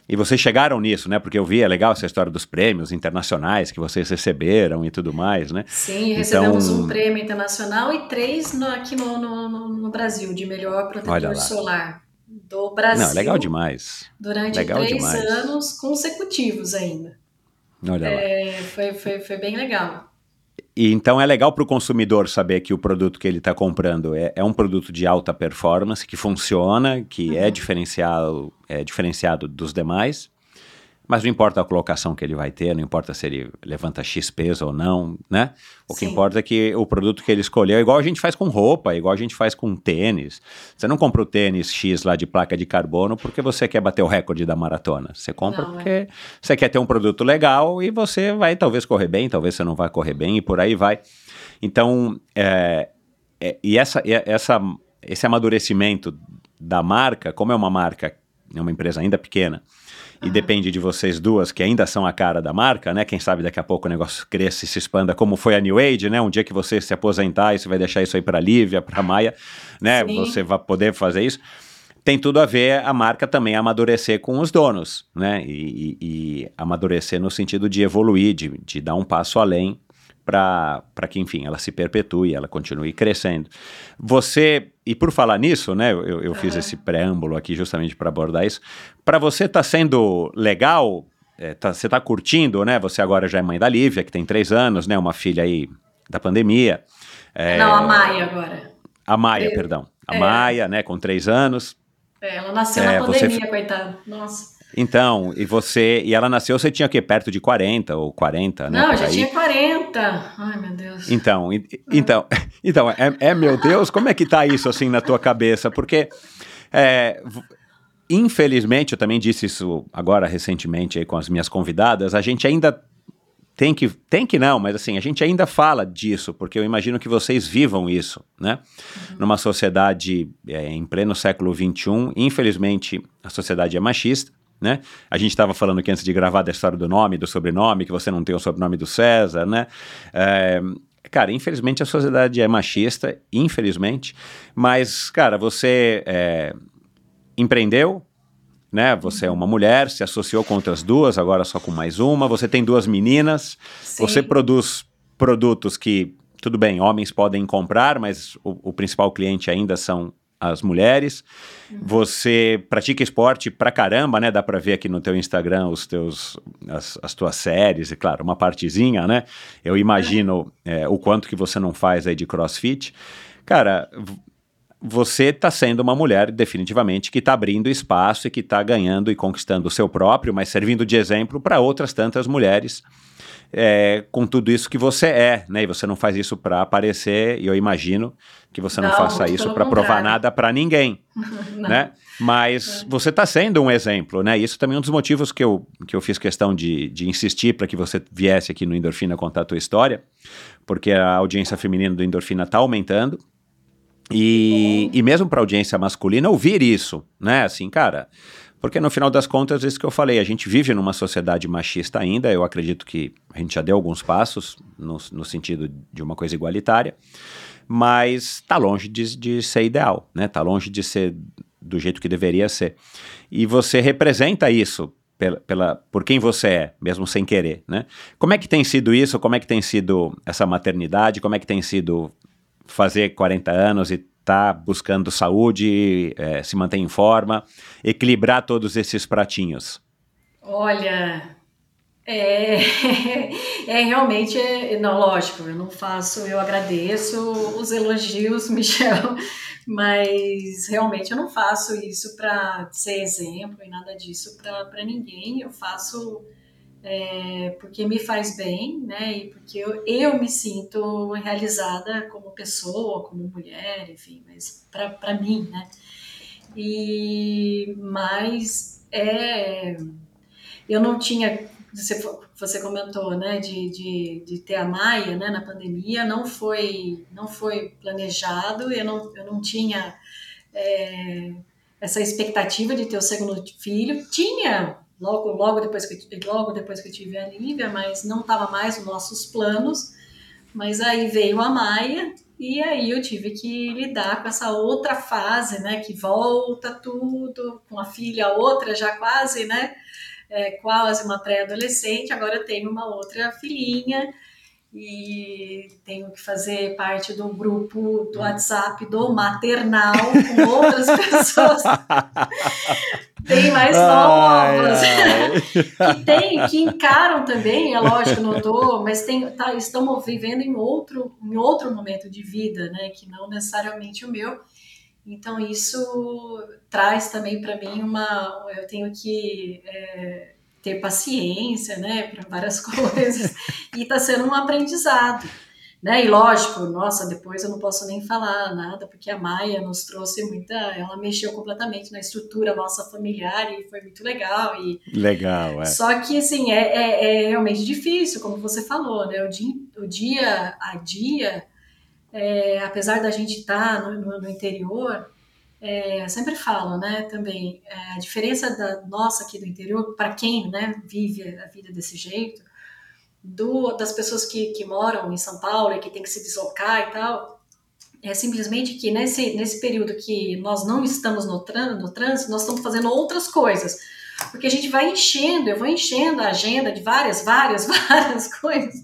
E 0.09 0.15
vocês 0.15 0.39
chegaram 0.39 0.79
nisso, 0.79 1.09
né? 1.09 1.19
Porque 1.19 1.37
eu 1.37 1.43
vi, 1.43 1.61
é 1.61 1.67
legal 1.67 1.91
essa 1.91 2.05
história 2.05 2.31
dos 2.31 2.45
prêmios 2.45 2.91
internacionais 2.91 3.71
que 3.71 3.79
vocês 3.79 4.09
receberam 4.09 4.85
e 4.85 4.89
tudo 4.89 5.11
mais, 5.11 5.51
né? 5.51 5.65
Sim, 5.67 6.13
recebemos 6.13 6.69
então... 6.69 6.83
um 6.83 6.87
prêmio 6.87 7.21
internacional 7.21 7.93
e 7.93 8.07
três 8.07 8.53
no, 8.53 8.67
aqui 8.67 8.95
no, 8.95 9.17
no, 9.17 9.67
no, 9.69 9.89
Brasil, 9.89 10.33
de 10.33 10.45
melhor 10.45 10.89
protetor 10.89 11.35
solar 11.35 12.03
do 12.25 12.73
Brasil. 12.73 13.05
Não, 13.05 13.13
legal 13.13 13.37
demais. 13.37 14.05
Durante 14.17 14.57
legal 14.57 14.79
três 14.79 14.95
demais. 14.95 15.25
anos 15.25 15.73
consecutivos 15.73 16.73
ainda. 16.73 17.17
Olha 17.87 18.07
é, 18.07 18.53
Foi, 18.73 18.93
foi, 18.93 19.19
foi 19.19 19.37
bem 19.37 19.57
legal. 19.57 20.06
E 20.79 20.93
então 20.93 21.19
é 21.19 21.25
legal 21.25 21.51
para 21.51 21.63
o 21.63 21.65
consumidor 21.65 22.29
saber 22.29 22.61
que 22.61 22.71
o 22.71 22.77
produto 22.77 23.19
que 23.19 23.27
ele 23.27 23.39
está 23.39 23.51
comprando 23.51 24.13
é, 24.13 24.31
é, 24.35 24.43
um 24.43 24.53
produto 24.53 24.91
de 24.91 25.07
alta 25.07 25.33
performance, 25.33 26.05
que 26.05 26.15
funciona, 26.15 27.03
que 27.03 27.35
é 27.35 27.41
uhum. 27.41 27.47
é, 27.47 27.51
diferenciado, 27.51 28.53
é 28.69 28.83
diferenciado 28.83 29.47
dos 29.47 29.73
demais. 29.73 30.29
Mas 31.07 31.23
não 31.23 31.29
importa 31.29 31.61
a 31.61 31.63
colocação 31.63 32.13
que 32.13 32.25
ele 32.25 32.35
vai 32.35 32.51
ter, 32.51 32.75
não 32.75 32.83
importa 32.83 33.13
se 33.13 33.25
ele 33.25 33.49
levanta 33.65 34.03
X 34.03 34.29
peso 34.29 34.65
ou 34.65 34.73
não, 34.73 35.17
né? 35.29 35.53
O 35.87 35.93
Sim. 35.93 35.99
que 35.99 36.11
importa 36.11 36.39
é 36.39 36.41
que 36.41 36.75
o 36.75 36.85
produto 36.85 37.23
que 37.23 37.31
ele 37.31 37.39
escolheu, 37.39 37.79
igual 37.79 37.97
a 37.97 38.01
gente 38.01 38.19
faz 38.19 38.35
com 38.35 38.49
roupa, 38.49 38.93
igual 38.93 39.13
a 39.13 39.17
gente 39.17 39.33
faz 39.33 39.55
com 39.55 39.75
tênis. 39.75 40.41
Você 40.75 40.87
não 40.87 40.97
compra 40.97 41.21
o 41.21 41.25
tênis 41.25 41.71
X 41.71 42.03
lá 42.03 42.15
de 42.17 42.27
placa 42.27 42.57
de 42.57 42.65
carbono 42.65 43.15
porque 43.15 43.41
você 43.41 43.67
quer 43.67 43.79
bater 43.79 44.01
o 44.01 44.07
recorde 44.07 44.45
da 44.45 44.55
maratona. 44.55 45.11
Você 45.13 45.31
compra 45.31 45.61
não, 45.61 45.73
porque 45.73 45.89
é. 45.89 46.07
você 46.41 46.57
quer 46.57 46.67
ter 46.67 46.77
um 46.77 46.85
produto 46.85 47.23
legal 47.23 47.81
e 47.81 47.89
você 47.89 48.33
vai 48.33 48.57
talvez 48.57 48.85
correr 48.85 49.07
bem, 49.07 49.29
talvez 49.29 49.55
você 49.55 49.63
não 49.63 49.75
vai 49.75 49.89
correr 49.89 50.13
bem 50.13 50.37
e 50.37 50.41
por 50.41 50.59
aí 50.59 50.75
vai. 50.75 50.99
Então, 51.61 52.19
é, 52.35 52.89
é, 53.39 53.57
e 53.63 53.77
essa, 53.77 54.01
essa, 54.05 54.59
esse 55.01 55.25
amadurecimento 55.25 56.17
da 56.59 56.83
marca, 56.83 57.31
como 57.31 57.51
é 57.51 57.55
uma 57.55 57.69
marca, 57.69 58.15
é 58.53 58.61
uma 58.61 58.71
empresa 58.71 59.01
ainda 59.01 59.17
pequena, 59.17 59.63
e 60.23 60.29
depende 60.29 60.71
de 60.71 60.79
vocês 60.79 61.19
duas, 61.19 61.51
que 61.51 61.61
ainda 61.61 61.85
são 61.85 62.05
a 62.05 62.11
cara 62.11 62.41
da 62.41 62.51
marca, 62.51 62.93
né? 62.93 63.05
Quem 63.05 63.19
sabe 63.19 63.43
daqui 63.43 63.59
a 63.59 63.63
pouco 63.63 63.87
o 63.87 63.89
negócio 63.89 64.25
cresça 64.29 64.65
e 64.65 64.67
se 64.67 64.79
expanda, 64.79 65.13
como 65.13 65.35
foi 65.35 65.55
a 65.55 65.59
New 65.59 65.77
Age, 65.77 66.09
né? 66.09 66.19
Um 66.19 66.29
dia 66.29 66.43
que 66.43 66.53
você 66.53 66.81
se 66.81 66.93
aposentar 66.93 67.53
e 67.53 67.59
você 67.59 67.69
vai 67.69 67.77
deixar 67.77 68.01
isso 68.01 68.15
aí 68.15 68.21
para 68.21 68.39
Lívia, 68.39 68.81
para 68.81 69.03
Maia, 69.03 69.33
né? 69.81 70.05
Sim. 70.05 70.15
Você 70.15 70.43
vai 70.43 70.59
poder 70.59 70.93
fazer 70.93 71.23
isso. 71.23 71.39
Tem 72.03 72.17
tudo 72.17 72.39
a 72.39 72.45
ver 72.45 72.85
a 72.85 72.93
marca 72.93 73.27
também 73.27 73.55
amadurecer 73.55 74.19
com 74.21 74.39
os 74.39 74.49
donos, 74.49 75.05
né? 75.15 75.43
E, 75.45 75.51
e, 75.51 75.97
e 76.01 76.51
amadurecer 76.57 77.19
no 77.19 77.29
sentido 77.29 77.69
de 77.69 77.81
evoluir, 77.81 78.33
de, 78.33 78.59
de 78.65 78.81
dar 78.81 78.95
um 78.95 79.03
passo 79.03 79.39
além 79.39 79.79
para 80.27 81.07
que, 81.09 81.21
enfim, 81.21 81.45
ela 81.45 81.57
se 81.57 81.71
perpetue, 81.71 82.35
ela 82.35 82.49
continue 82.49 82.91
crescendo. 82.91 83.49
Você, 83.97 84.67
e 84.85 84.93
por 84.93 85.09
falar 85.09 85.39
nisso, 85.39 85.73
né, 85.73 85.93
eu, 85.93 86.21
eu 86.21 86.35
fiz 86.35 86.53
esse 86.57 86.75
preâmbulo 86.75 87.37
aqui 87.37 87.55
justamente 87.55 87.95
para 87.95 88.09
abordar 88.09 88.45
isso. 88.45 88.59
Para 89.05 89.17
você 89.17 89.45
está 89.45 89.63
sendo 89.63 90.29
legal? 90.35 91.05
É, 91.39 91.53
tá, 91.53 91.73
você 91.73 91.87
está 91.87 92.01
curtindo, 92.01 92.65
né? 92.65 92.77
Você 92.79 93.01
agora 93.01 93.27
já 93.27 93.39
é 93.39 93.41
mãe 93.41 93.57
da 93.57 93.69
Lívia, 93.69 94.03
que 94.03 94.11
tem 94.11 94.25
três 94.25 94.51
anos, 94.51 94.85
né? 94.85 94.97
Uma 94.97 95.13
filha 95.13 95.43
aí 95.43 95.69
da 96.09 96.19
pandemia. 96.19 96.83
É, 97.33 97.57
Não, 97.57 97.73
a 97.73 97.81
Maia 97.83 98.23
agora. 98.25 98.71
A 99.05 99.15
Maia, 99.15 99.45
eu, 99.45 99.53
perdão. 99.53 99.87
A 100.05 100.15
é. 100.15 100.19
Maia, 100.19 100.67
né, 100.67 100.83
com 100.83 100.97
três 100.97 101.27
anos. 101.27 101.77
É, 102.19 102.37
ela 102.37 102.51
nasceu 102.51 102.83
na 102.83 102.93
é, 102.93 102.99
pandemia, 102.99 103.29
você... 103.29 103.47
coitada. 103.47 103.97
Nossa. 104.05 104.56
Então, 104.75 105.33
e 105.35 105.45
você. 105.45 106.01
E 106.03 106.13
ela 106.13 106.27
nasceu, 106.27 106.57
você 106.57 106.69
tinha 106.69 106.85
o 106.85 106.89
quê? 106.89 107.01
Perto 107.01 107.31
de 107.31 107.39
40 107.39 107.95
ou 107.95 108.11
40, 108.11 108.69
né? 108.69 108.81
Não, 108.81 108.97
já 108.97 109.05
aí? 109.05 109.11
tinha 109.11 109.27
40. 109.27 110.33
Ai, 110.37 110.59
meu 110.59 110.71
Deus. 110.71 111.09
Então, 111.09 111.53
e, 111.53 111.65
então, 111.91 112.25
então 112.63 112.89
é, 112.89 113.15
é, 113.19 113.35
meu 113.35 113.57
Deus, 113.57 113.89
como 113.89 114.09
é 114.09 114.13
que 114.13 114.25
tá 114.25 114.45
isso 114.45 114.67
assim 114.67 114.89
na 114.89 115.01
tua 115.01 115.19
cabeça? 115.19 115.71
Porque. 115.71 116.09
É, 116.71 117.23
infelizmente, 118.09 118.93
eu 118.93 118.97
também 118.97 119.19
disse 119.19 119.45
isso 119.45 119.85
agora 119.91 120.27
recentemente 120.27 120.99
aí 120.99 121.05
com 121.05 121.17
as 121.17 121.27
minhas 121.29 121.49
convidadas, 121.49 122.13
a 122.13 122.21
gente 122.21 122.47
ainda 122.47 122.81
tem 123.57 123.73
que, 123.73 123.89
tem 123.89 124.25
que 124.25 124.37
não, 124.37 124.59
mas 124.59 124.75
assim, 124.75 124.97
a 124.97 125.01
gente 125.01 125.23
ainda 125.23 125.47
fala 125.47 125.83
disso, 125.83 126.31
porque 126.31 126.59
eu 126.59 126.63
imagino 126.63 126.99
que 126.99 127.09
vocês 127.09 127.47
vivam 127.47 127.89
isso, 127.89 128.23
né? 128.39 128.59
Uhum. 129.09 129.17
Numa 129.19 129.35
sociedade 129.35 130.29
é, 130.47 130.67
em 130.67 130.85
pleno 130.85 131.15
século 131.15 131.53
XXI, 131.53 132.13
infelizmente 132.15 133.01
a 133.23 133.29
sociedade 133.29 133.75
é 133.75 133.79
machista, 133.79 134.31
né? 134.59 134.81
A 135.09 135.17
gente 135.17 135.31
estava 135.31 135.53
falando 135.53 135.79
aqui 135.79 135.91
antes 135.91 136.03
de 136.03 136.11
gravar 136.11 136.41
da 136.41 136.51
história 136.51 136.77
do 136.77 136.87
nome, 136.87 137.17
do 137.17 137.27
sobrenome, 137.27 137.85
que 137.85 137.91
você 137.91 138.09
não 138.09 138.23
tem 138.23 138.35
o 138.35 138.39
sobrenome 138.39 138.77
do 138.77 138.85
César, 138.85 139.45
né? 139.45 139.67
É, 140.13 140.61
cara, 141.11 141.31
infelizmente 141.31 141.83
a 141.83 141.85
sociedade 141.85 142.41
é 142.41 142.47
machista, 142.47 143.19
infelizmente, 143.31 144.15
mas, 144.55 145.09
cara, 145.09 145.37
você 145.37 146.03
é, 146.05 146.53
empreendeu, 147.37 148.01
né? 148.71 148.95
Você 148.97 149.27
é 149.27 149.31
uma 149.31 149.47
mulher, 149.47 149.89
se 149.89 150.03
associou 150.03 150.43
com 150.43 150.55
outras 150.55 150.83
duas, 150.83 151.17
agora 151.17 151.43
só 151.45 151.59
com 151.59 151.71
mais 151.71 151.99
uma, 151.99 152.27
você 152.27 152.47
tem 152.47 152.63
duas 152.63 152.87
meninas, 152.87 153.57
Sim. 153.81 154.03
você 154.03 154.21
produz 154.21 154.85
produtos 155.17 155.77
que, 155.77 156.15
tudo 156.41 156.57
bem, 156.57 156.81
homens 156.81 157.11
podem 157.11 157.45
comprar, 157.45 157.99
mas 157.99 158.35
o, 158.43 158.69
o 158.69 158.73
principal 158.73 159.11
cliente 159.11 159.49
ainda 159.49 159.77
são 159.77 160.13
as 160.39 160.61
mulheres. 160.61 161.23
Você 161.81 162.63
pratica 162.69 163.03
esporte 163.03 163.49
pra 163.51 163.71
caramba, 163.71 164.19
né? 164.19 164.31
Dá 164.31 164.41
pra 164.41 164.59
ver 164.59 164.73
aqui 164.73 164.87
no 164.87 165.01
teu 165.01 165.15
Instagram 165.15 165.67
os 165.67 165.85
teus, 165.85 166.37
as, 166.67 166.97
as 167.01 167.13
tuas 167.13 167.35
séries, 167.35 167.91
e 167.91 167.95
claro, 167.95 168.23
uma 168.23 168.35
partezinha, 168.35 169.07
né? 169.07 169.23
Eu 169.63 169.75
imagino 169.77 170.51
é, 170.63 170.87
o 170.87 170.97
quanto 170.97 171.27
que 171.27 171.35
você 171.35 171.59
não 171.59 171.73
faz 171.73 172.07
aí 172.07 172.15
de 172.15 172.25
crossfit. 172.25 172.93
Cara, 173.45 173.89
você 174.79 175.25
está 175.25 175.49
sendo 175.49 175.79
uma 175.79 175.95
mulher 175.95 176.31
definitivamente 176.31 177.09
que 177.09 177.19
está 177.19 177.33
abrindo 177.33 177.69
espaço 177.69 178.27
e 178.27 178.31
que 178.31 178.41
está 178.41 178.61
ganhando 178.61 179.11
e 179.11 179.15
conquistando 179.15 179.67
o 179.67 179.71
seu 179.71 179.89
próprio, 179.89 180.33
mas 180.33 180.49
servindo 180.49 180.85
de 180.85 180.95
exemplo 180.95 181.41
para 181.41 181.59
outras 181.59 181.93
tantas 181.93 182.27
mulheres 182.27 182.83
é, 183.51 184.05
com 184.11 184.27
tudo 184.27 184.51
isso 184.51 184.69
que 184.69 184.77
você 184.77 185.07
é, 185.07 185.45
né? 185.47 185.63
E 185.63 185.65
você 185.65 185.87
não 185.87 185.95
faz 185.95 186.15
isso 186.15 186.35
para 186.35 186.61
aparecer, 186.61 187.39
e 187.39 187.47
eu 187.47 187.55
imagino 187.55 188.13
que 188.51 188.61
você 188.61 188.81
não, 188.81 188.89
não 188.89 188.95
faça 188.95 189.29
isso 189.29 189.53
para 189.53 189.65
provar 189.65 190.03
nada 190.03 190.31
para 190.31 190.51
ninguém, 190.51 191.01
né? 191.55 191.91
Mas 192.19 192.83
é. 192.83 192.85
você 192.89 193.09
está 193.09 193.25
sendo 193.25 193.61
um 193.61 193.69
exemplo, 193.69 194.23
né? 194.23 194.37
Isso 194.37 194.57
também 194.57 194.75
é 194.75 194.77
um 194.77 194.81
dos 194.81 194.89
motivos 194.89 195.31
que 195.31 195.43
eu, 195.43 195.67
que 195.87 195.95
eu 195.95 196.01
fiz 196.01 196.17
questão 196.17 196.53
de, 196.53 196.89
de 196.89 197.07
insistir 197.07 197.53
para 197.53 197.67
que 197.67 197.75
você 197.75 198.01
viesse 198.11 198.51
aqui 198.51 198.65
no 198.65 198.75
Endorfina 198.75 199.15
contar 199.15 199.41
a 199.41 199.45
tua 199.45 199.57
história, 199.57 200.03
porque 200.65 200.91
a 200.91 201.15
audiência 201.15 201.55
feminina 201.55 201.95
do 201.95 202.03
Endorfina 202.03 202.43
está 202.43 202.57
aumentando, 202.57 203.19
E, 204.09 204.89
e 204.93 205.01
mesmo 205.03 205.27
para 205.27 205.41
audiência 205.41 205.77
masculina 205.77 206.29
ouvir 206.29 206.61
isso, 206.61 207.03
né? 207.19 207.43
Assim, 207.43 207.69
cara, 207.69 208.07
porque 208.59 208.79
no 208.79 208.89
final 208.89 209.09
das 209.09 209.27
contas, 209.27 209.63
isso 209.63 209.79
que 209.79 209.85
eu 209.85 209.91
falei, 209.91 210.19
a 210.19 210.23
gente 210.23 210.49
vive 210.49 210.73
numa 210.73 210.93
sociedade 210.93 211.47
machista 211.47 211.99
ainda, 211.99 212.31
eu 212.31 212.43
acredito 212.43 212.85
que 212.85 213.13
a 213.33 213.39
gente 213.39 213.53
já 213.53 213.61
deu 213.61 213.75
alguns 213.75 214.01
passos 214.01 214.57
no, 214.77 214.97
no 215.11 215.23
sentido 215.23 215.69
de 215.93 216.01
uma 216.01 216.15
coisa 216.15 216.33
igualitária, 216.33 216.95
mas 217.67 218.35
está 218.35 218.57
longe 218.57 218.87
de, 218.87 219.15
de 219.15 219.41
ser 219.41 219.63
ideal, 219.63 220.09
né? 220.13 220.25
Está 220.25 220.41
longe 220.41 220.69
de 220.69 220.81
ser 220.81 221.15
do 221.61 221.79
jeito 221.79 222.01
que 222.01 222.07
deveria 222.07 222.47
ser. 222.49 222.75
E 223.29 223.45
você 223.45 223.81
representa 223.81 224.49
isso 224.49 224.93
pela, 225.17 225.39
pela, 225.41 225.75
por 225.91 226.03
quem 226.03 226.17
você 226.17 226.47
é, 226.47 226.73
mesmo 226.81 227.05
sem 227.05 227.25
querer, 227.25 227.63
né? 227.67 227.85
Como 228.17 228.33
é 228.33 228.37
que 228.37 228.47
tem 228.47 228.63
sido 228.63 228.93
isso? 228.93 229.19
Como 229.19 229.35
é 229.35 229.39
que 229.39 229.47
tem 229.47 229.61
sido 229.61 230.17
essa 230.25 230.45
maternidade? 230.45 231.19
Como 231.19 231.35
é 231.35 231.39
que 231.39 231.47
tem 231.47 231.61
sido 231.61 232.11
fazer 232.65 233.09
40 233.09 233.51
anos 233.51 233.91
e 233.91 234.05
tá 234.27 234.51
buscando 234.51 235.09
saúde, 235.09 236.13
é, 236.17 236.43
se 236.43 236.53
manter 236.57 236.75
em 236.75 236.89
forma, 236.89 237.45
equilibrar 237.81 238.45
todos 238.45 238.75
esses 238.75 239.05
pratinhos? 239.05 239.81
Olha, 240.41 241.37
é, 242.05 242.57
é 243.67 243.83
realmente, 243.85 244.37
é, 244.37 244.77
não, 244.77 244.99
lógico, 244.99 245.43
eu 245.43 245.55
não 245.55 245.69
faço, 245.69 246.19
eu 246.27 246.41
agradeço 246.41 247.31
os 247.57 247.71
elogios, 247.71 248.49
Michel, 248.49 249.15
mas 249.65 250.67
realmente 250.67 251.11
eu 251.11 251.17
não 251.17 251.29
faço 251.29 251.73
isso 251.75 252.17
para 252.17 252.67
ser 252.73 253.01
exemplo 253.01 253.63
e 253.63 253.69
nada 253.69 253.95
disso 253.95 254.35
para 254.41 254.83
ninguém, 254.83 255.39
eu 255.39 255.51
faço 255.51 256.21
é, 256.89 257.49
porque 257.59 257.85
me 257.85 257.99
faz 257.99 258.37
bem, 258.37 258.79
né, 258.79 259.17
e 259.17 259.29
porque 259.29 259.59
eu, 259.59 259.83
eu 259.85 260.17
me 260.17 260.29
sinto 260.29 261.11
realizada 261.11 262.03
como 262.09 262.31
pessoa, 262.31 263.03
como 263.03 263.27
mulher, 263.27 263.89
enfim, 263.89 264.23
mas 264.25 264.65
para 264.71 265.19
mim, 265.19 265.49
né, 265.51 265.69
e, 266.55 267.75
mas 267.77 268.87
é, 268.89 269.75
eu 270.69 270.79
não 270.79 270.97
tinha 270.97 271.49
você, 271.73 272.01
você 272.39 272.61
comentou, 272.61 273.17
né, 273.17 273.39
de, 273.39 273.69
de, 273.69 274.23
de 274.25 274.39
ter 274.39 274.55
a 274.55 274.65
Maia, 274.65 275.17
né, 275.17 275.29
na 275.29 275.41
pandemia, 275.41 276.05
não 276.05 276.25
foi, 276.25 277.05
não 277.11 277.27
foi 277.27 277.75
planejado, 277.81 278.71
eu 278.71 278.85
não, 278.85 279.13
eu 279.13 279.25
não 279.25 279.41
tinha 279.41 279.93
é, 280.53 281.33
essa 281.81 281.99
expectativa 281.99 282.73
de 282.73 282.85
ter 282.85 282.95
o 282.97 283.01
segundo 283.01 283.43
filho, 283.59 284.09
tinha 284.09 284.86
logo, 284.99 285.31
logo 285.31 285.59
depois 285.59 285.85
que 285.85 286.25
logo 286.25 286.51
depois 286.51 286.81
que 286.81 286.89
eu 286.89 286.91
tive 286.91 287.17
a 287.17 287.27
Lívia, 287.27 287.69
mas 287.69 288.03
não 288.03 288.21
estava 288.21 288.51
mais 288.51 288.77
nos 288.77 288.85
nossos 288.85 289.25
planos, 289.25 289.93
mas 290.53 290.81
aí 290.81 291.07
veio 291.07 291.39
a 291.39 291.49
Maia, 291.49 292.13
e 292.39 292.61
aí 292.61 292.89
eu 292.89 293.01
tive 293.01 293.31
que 293.31 293.73
lidar 293.73 294.21
com 294.21 294.27
essa 294.27 294.51
outra 294.51 294.95
fase, 294.95 295.61
né, 295.61 295.81
que 295.81 295.93
volta 295.93 296.73
tudo, 296.73 297.61
com 297.69 297.79
a 297.79 297.85
filha 297.85 298.29
outra 298.29 298.75
já 298.75 298.95
quase, 298.97 299.45
né, 299.45 299.75
é, 300.29 300.51
quase 300.51 301.03
uma 301.05 301.19
pré-adolescente, 301.19 302.11
agora 302.13 302.35
eu 302.35 302.45
tenho 302.45 302.69
uma 302.69 302.85
outra 302.85 303.31
filhinha 303.31 304.13
e 304.73 305.67
tenho 305.85 306.11
que 306.11 306.21
fazer 306.21 306.75
parte 306.75 307.13
do 307.13 307.29
grupo 307.29 308.09
do 308.11 308.19
WhatsApp 308.19 308.85
do 308.85 309.13
maternal 309.13 309.93
com 310.35 310.49
outras 310.49 310.87
pessoas. 311.09 311.63
Bem 313.21 313.51
mais 313.51 313.75
novas. 313.75 314.79
que 315.95 316.03
tem 316.05 316.45
que 316.47 316.61
encaram 316.61 317.25
também, 317.25 317.73
é 317.73 317.79
lógico, 317.79 318.21
não 318.21 318.39
tô, 318.39 318.83
mas 318.83 319.03
tem, 319.03 319.29
tá, 319.31 319.53
estão 319.53 319.99
vivendo 319.99 320.41
em 320.41 320.55
outro 320.55 321.15
em 321.23 321.35
outro 321.35 321.73
momento 321.73 322.09
de 322.09 322.21
vida, 322.23 322.69
né, 322.69 322.89
que 322.89 323.09
não 323.09 323.27
necessariamente 323.29 324.05
o 324.05 324.11
meu. 324.11 324.39
Então 325.05 325.39
isso 325.39 326.45
traz 326.69 327.09
também 327.09 327.39
para 327.39 327.57
mim 327.57 327.81
uma. 327.81 328.45
Eu 328.55 328.67
tenho 328.67 328.91
que 328.91 329.61
é, 329.65 330.33
ter 330.67 330.81
paciência, 330.81 331.77
né, 331.77 332.03
para 332.03 332.27
várias 332.29 332.59
coisas 332.61 333.33
e 333.75 333.83
está 333.83 333.99
sendo 333.99 334.25
um 334.25 334.33
aprendizado. 334.33 335.27
Né? 335.81 336.05
E 336.05 336.07
lógico, 336.07 336.61
nossa, 336.61 337.07
depois 337.07 337.43
eu 337.43 337.51
não 337.51 337.59
posso 337.59 337.85
nem 337.85 338.01
falar 338.01 338.55
nada, 338.55 338.87
porque 338.87 339.11
a 339.11 339.17
Maia 339.17 339.61
nos 339.61 339.83
trouxe 339.83 340.23
muita. 340.23 340.55
Ela 340.55 340.97
mexeu 340.97 341.31
completamente 341.33 341.91
na 341.91 341.99
estrutura 341.99 342.55
nossa 342.55 342.89
familiar 342.89 343.53
e 343.53 343.69
foi 343.69 343.81
muito 343.81 344.03
legal. 344.03 344.59
E... 344.59 344.81
Legal, 344.91 345.61
é. 345.61 345.65
Só 345.65 346.01
que, 346.01 346.17
assim, 346.17 346.51
é, 346.51 346.75
é, 346.75 347.25
é 347.25 347.29
realmente 347.29 347.63
difícil, 347.63 348.21
como 348.21 348.37
você 348.37 348.63
falou, 348.63 349.05
né? 349.05 349.23
O 349.23 349.29
dia, 349.29 349.53
o 349.77 349.87
dia 349.87 350.57
a 350.59 350.77
dia 350.77 351.45
é, 352.11 352.59
apesar 352.59 353.01
da 353.01 353.11
gente 353.11 353.39
estar 353.39 353.81
tá 353.81 353.89
no, 353.89 354.01
no, 354.01 354.21
no, 354.21 354.29
interior, 354.29 355.11
é, 355.59 356.07
sempre 356.07 356.35
falo, 356.35 356.77
né, 356.77 357.03
também, 357.03 357.61
é, 357.65 357.93
a 357.93 357.99
diferença 357.99 358.55
da 358.55 358.81
nossa 358.85 359.23
aqui 359.23 359.39
do 359.39 359.47
interior, 359.47 359.95
para 359.95 360.13
quem, 360.13 360.49
né, 360.49 360.81
vive 360.85 361.37
a 361.39 361.47
vida 361.47 361.71
desse 361.71 361.97
jeito, 361.97 362.43
do, 363.23 363.71
das 363.73 363.91
pessoas 363.91 364.25
que, 364.25 364.53
que 364.53 364.63
moram 364.63 365.11
em 365.11 365.17
São 365.17 365.39
Paulo 365.39 365.73
e 365.73 365.79
que 365.79 365.89
tem 365.89 366.03
que 366.03 366.09
se 366.09 366.23
deslocar 366.23 366.87
e 366.87 366.91
tal, 366.91 367.41
é 368.01 368.13
simplesmente 368.13 368.75
que 368.75 368.91
nesse, 368.91 369.35
nesse 369.35 369.59
período 369.59 369.95
que 369.95 370.37
nós 370.37 370.65
não 370.65 370.83
estamos 370.83 371.25
no, 371.25 371.43
no 371.79 371.91
trânsito, 371.91 372.31
nós 372.31 372.41
estamos 372.41 372.61
fazendo 372.61 372.89
outras 372.89 373.27
coisas, 373.27 373.77
porque 374.31 374.47
a 374.47 374.51
gente 374.51 374.69
vai 374.69 374.91
enchendo, 374.91 375.49
eu 375.49 375.57
vou 375.57 375.67
enchendo 375.67 376.21
a 376.21 376.29
agenda 376.29 376.71
de 376.71 376.81
várias, 376.81 377.23
várias, 377.23 377.65
várias 377.89 378.33
coisas, 378.39 378.75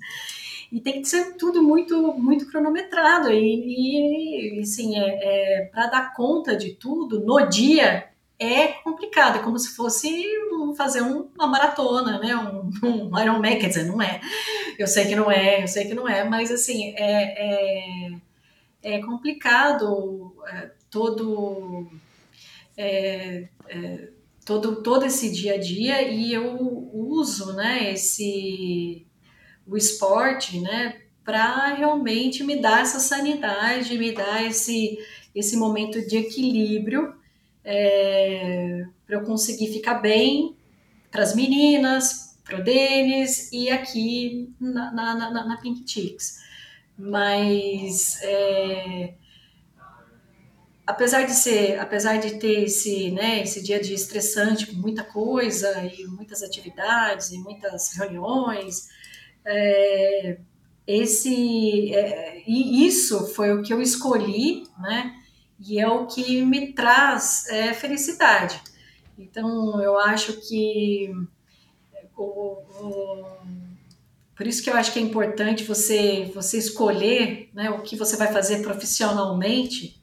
e 0.73 0.81
tem 0.81 1.03
que 1.03 1.07
ser 1.07 1.37
tudo 1.37 1.61
muito 1.61 2.13
muito 2.13 2.47
cronometrado 2.47 3.31
e, 3.31 4.57
e 4.57 4.59
assim 4.59 4.97
é, 4.97 5.61
é 5.61 5.65
para 5.65 5.85
dar 5.85 6.13
conta 6.15 6.57
de 6.57 6.71
tudo 6.71 7.19
no 7.19 7.47
dia 7.47 8.09
é 8.39 8.69
complicado, 8.83 9.37
é 9.37 9.43
como 9.43 9.57
se 9.59 9.75
fosse 9.75 10.25
fazer 10.75 11.01
uma 11.01 11.47
maratona, 11.47 12.19
né? 12.19 12.35
Um, 12.35 12.71
um 13.13 13.19
Ironman, 13.19 13.59
quer 13.59 13.67
dizer, 13.67 13.85
não 13.85 14.01
é. 14.01 14.19
Eu 14.77 14.87
sei 14.87 15.05
que 15.05 15.15
não 15.15 15.31
é, 15.31 15.63
eu 15.63 15.67
sei 15.67 15.85
que 15.85 15.93
não 15.93 16.09
é, 16.09 16.23
mas 16.23 16.51
assim 16.51 16.93
é, 16.97 18.09
é, 18.09 18.95
é 18.95 18.99
complicado 19.01 20.35
é, 20.47 20.71
todo 20.89 21.87
é, 22.75 23.47
é, 23.69 24.09
todo 24.43 24.81
todo 24.81 25.05
esse 25.05 25.31
dia 25.31 25.53
a 25.53 25.59
dia 25.59 26.01
e 26.01 26.33
eu 26.33 26.89
uso, 26.91 27.53
né? 27.53 27.93
Esse 27.93 29.05
o 29.67 29.77
esporte, 29.77 30.59
né, 30.59 31.01
para 31.23 31.73
realmente 31.73 32.43
me 32.43 32.61
dar 32.61 32.81
essa 32.81 32.99
sanidade, 32.99 33.97
me 33.97 34.11
dar 34.11 34.45
esse, 34.45 34.97
esse 35.33 35.55
momento 35.55 36.05
de 36.05 36.17
equilíbrio, 36.17 37.15
é, 37.63 38.85
para 39.05 39.15
eu 39.15 39.23
conseguir 39.23 39.71
ficar 39.71 39.95
bem 39.95 40.55
para 41.09 41.23
as 41.23 41.35
meninas, 41.35 42.37
para 42.43 42.59
o 42.59 42.63
Denis 42.63 43.51
e 43.51 43.69
aqui 43.69 44.53
na, 44.59 44.91
na, 44.91 45.15
na, 45.15 45.45
na 45.45 45.57
Pink 45.57 45.89
Chicks. 45.89 46.43
Mas 46.97 48.19
é, 48.21 49.13
apesar 50.85 51.23
de 51.23 51.31
ser, 51.31 51.79
apesar 51.79 52.17
de 52.17 52.37
ter 52.37 52.65
esse, 52.65 53.11
né, 53.11 53.41
esse 53.41 53.63
dia 53.63 53.79
dia 53.79 53.95
estressante 53.95 54.67
com 54.67 54.73
muita 54.73 55.03
coisa 55.03 55.85
e 55.85 56.05
muitas 56.05 56.43
atividades 56.43 57.31
e 57.31 57.37
muitas 57.37 57.93
reuniões, 57.93 58.89
é, 59.45 60.37
esse 60.85 61.93
é, 61.93 62.43
e 62.45 62.85
isso 62.85 63.27
foi 63.27 63.53
o 63.53 63.61
que 63.61 63.73
eu 63.73 63.81
escolhi, 63.81 64.63
né? 64.79 65.15
E 65.59 65.79
é 65.79 65.87
o 65.87 66.05
que 66.07 66.43
me 66.43 66.73
traz 66.73 67.47
é, 67.47 67.73
felicidade. 67.73 68.61
Então 69.17 69.81
eu 69.81 69.97
acho 69.97 70.33
que 70.47 71.13
o, 72.17 72.23
o, 72.23 73.25
por 74.35 74.45
isso 74.45 74.63
que 74.63 74.69
eu 74.69 74.75
acho 74.75 74.91
que 74.91 74.99
é 74.99 75.01
importante 75.01 75.63
você 75.63 76.29
você 76.33 76.57
escolher 76.57 77.49
né, 77.53 77.69
o 77.69 77.81
que 77.81 77.95
você 77.95 78.17
vai 78.17 78.31
fazer 78.33 78.61
profissionalmente 78.61 80.01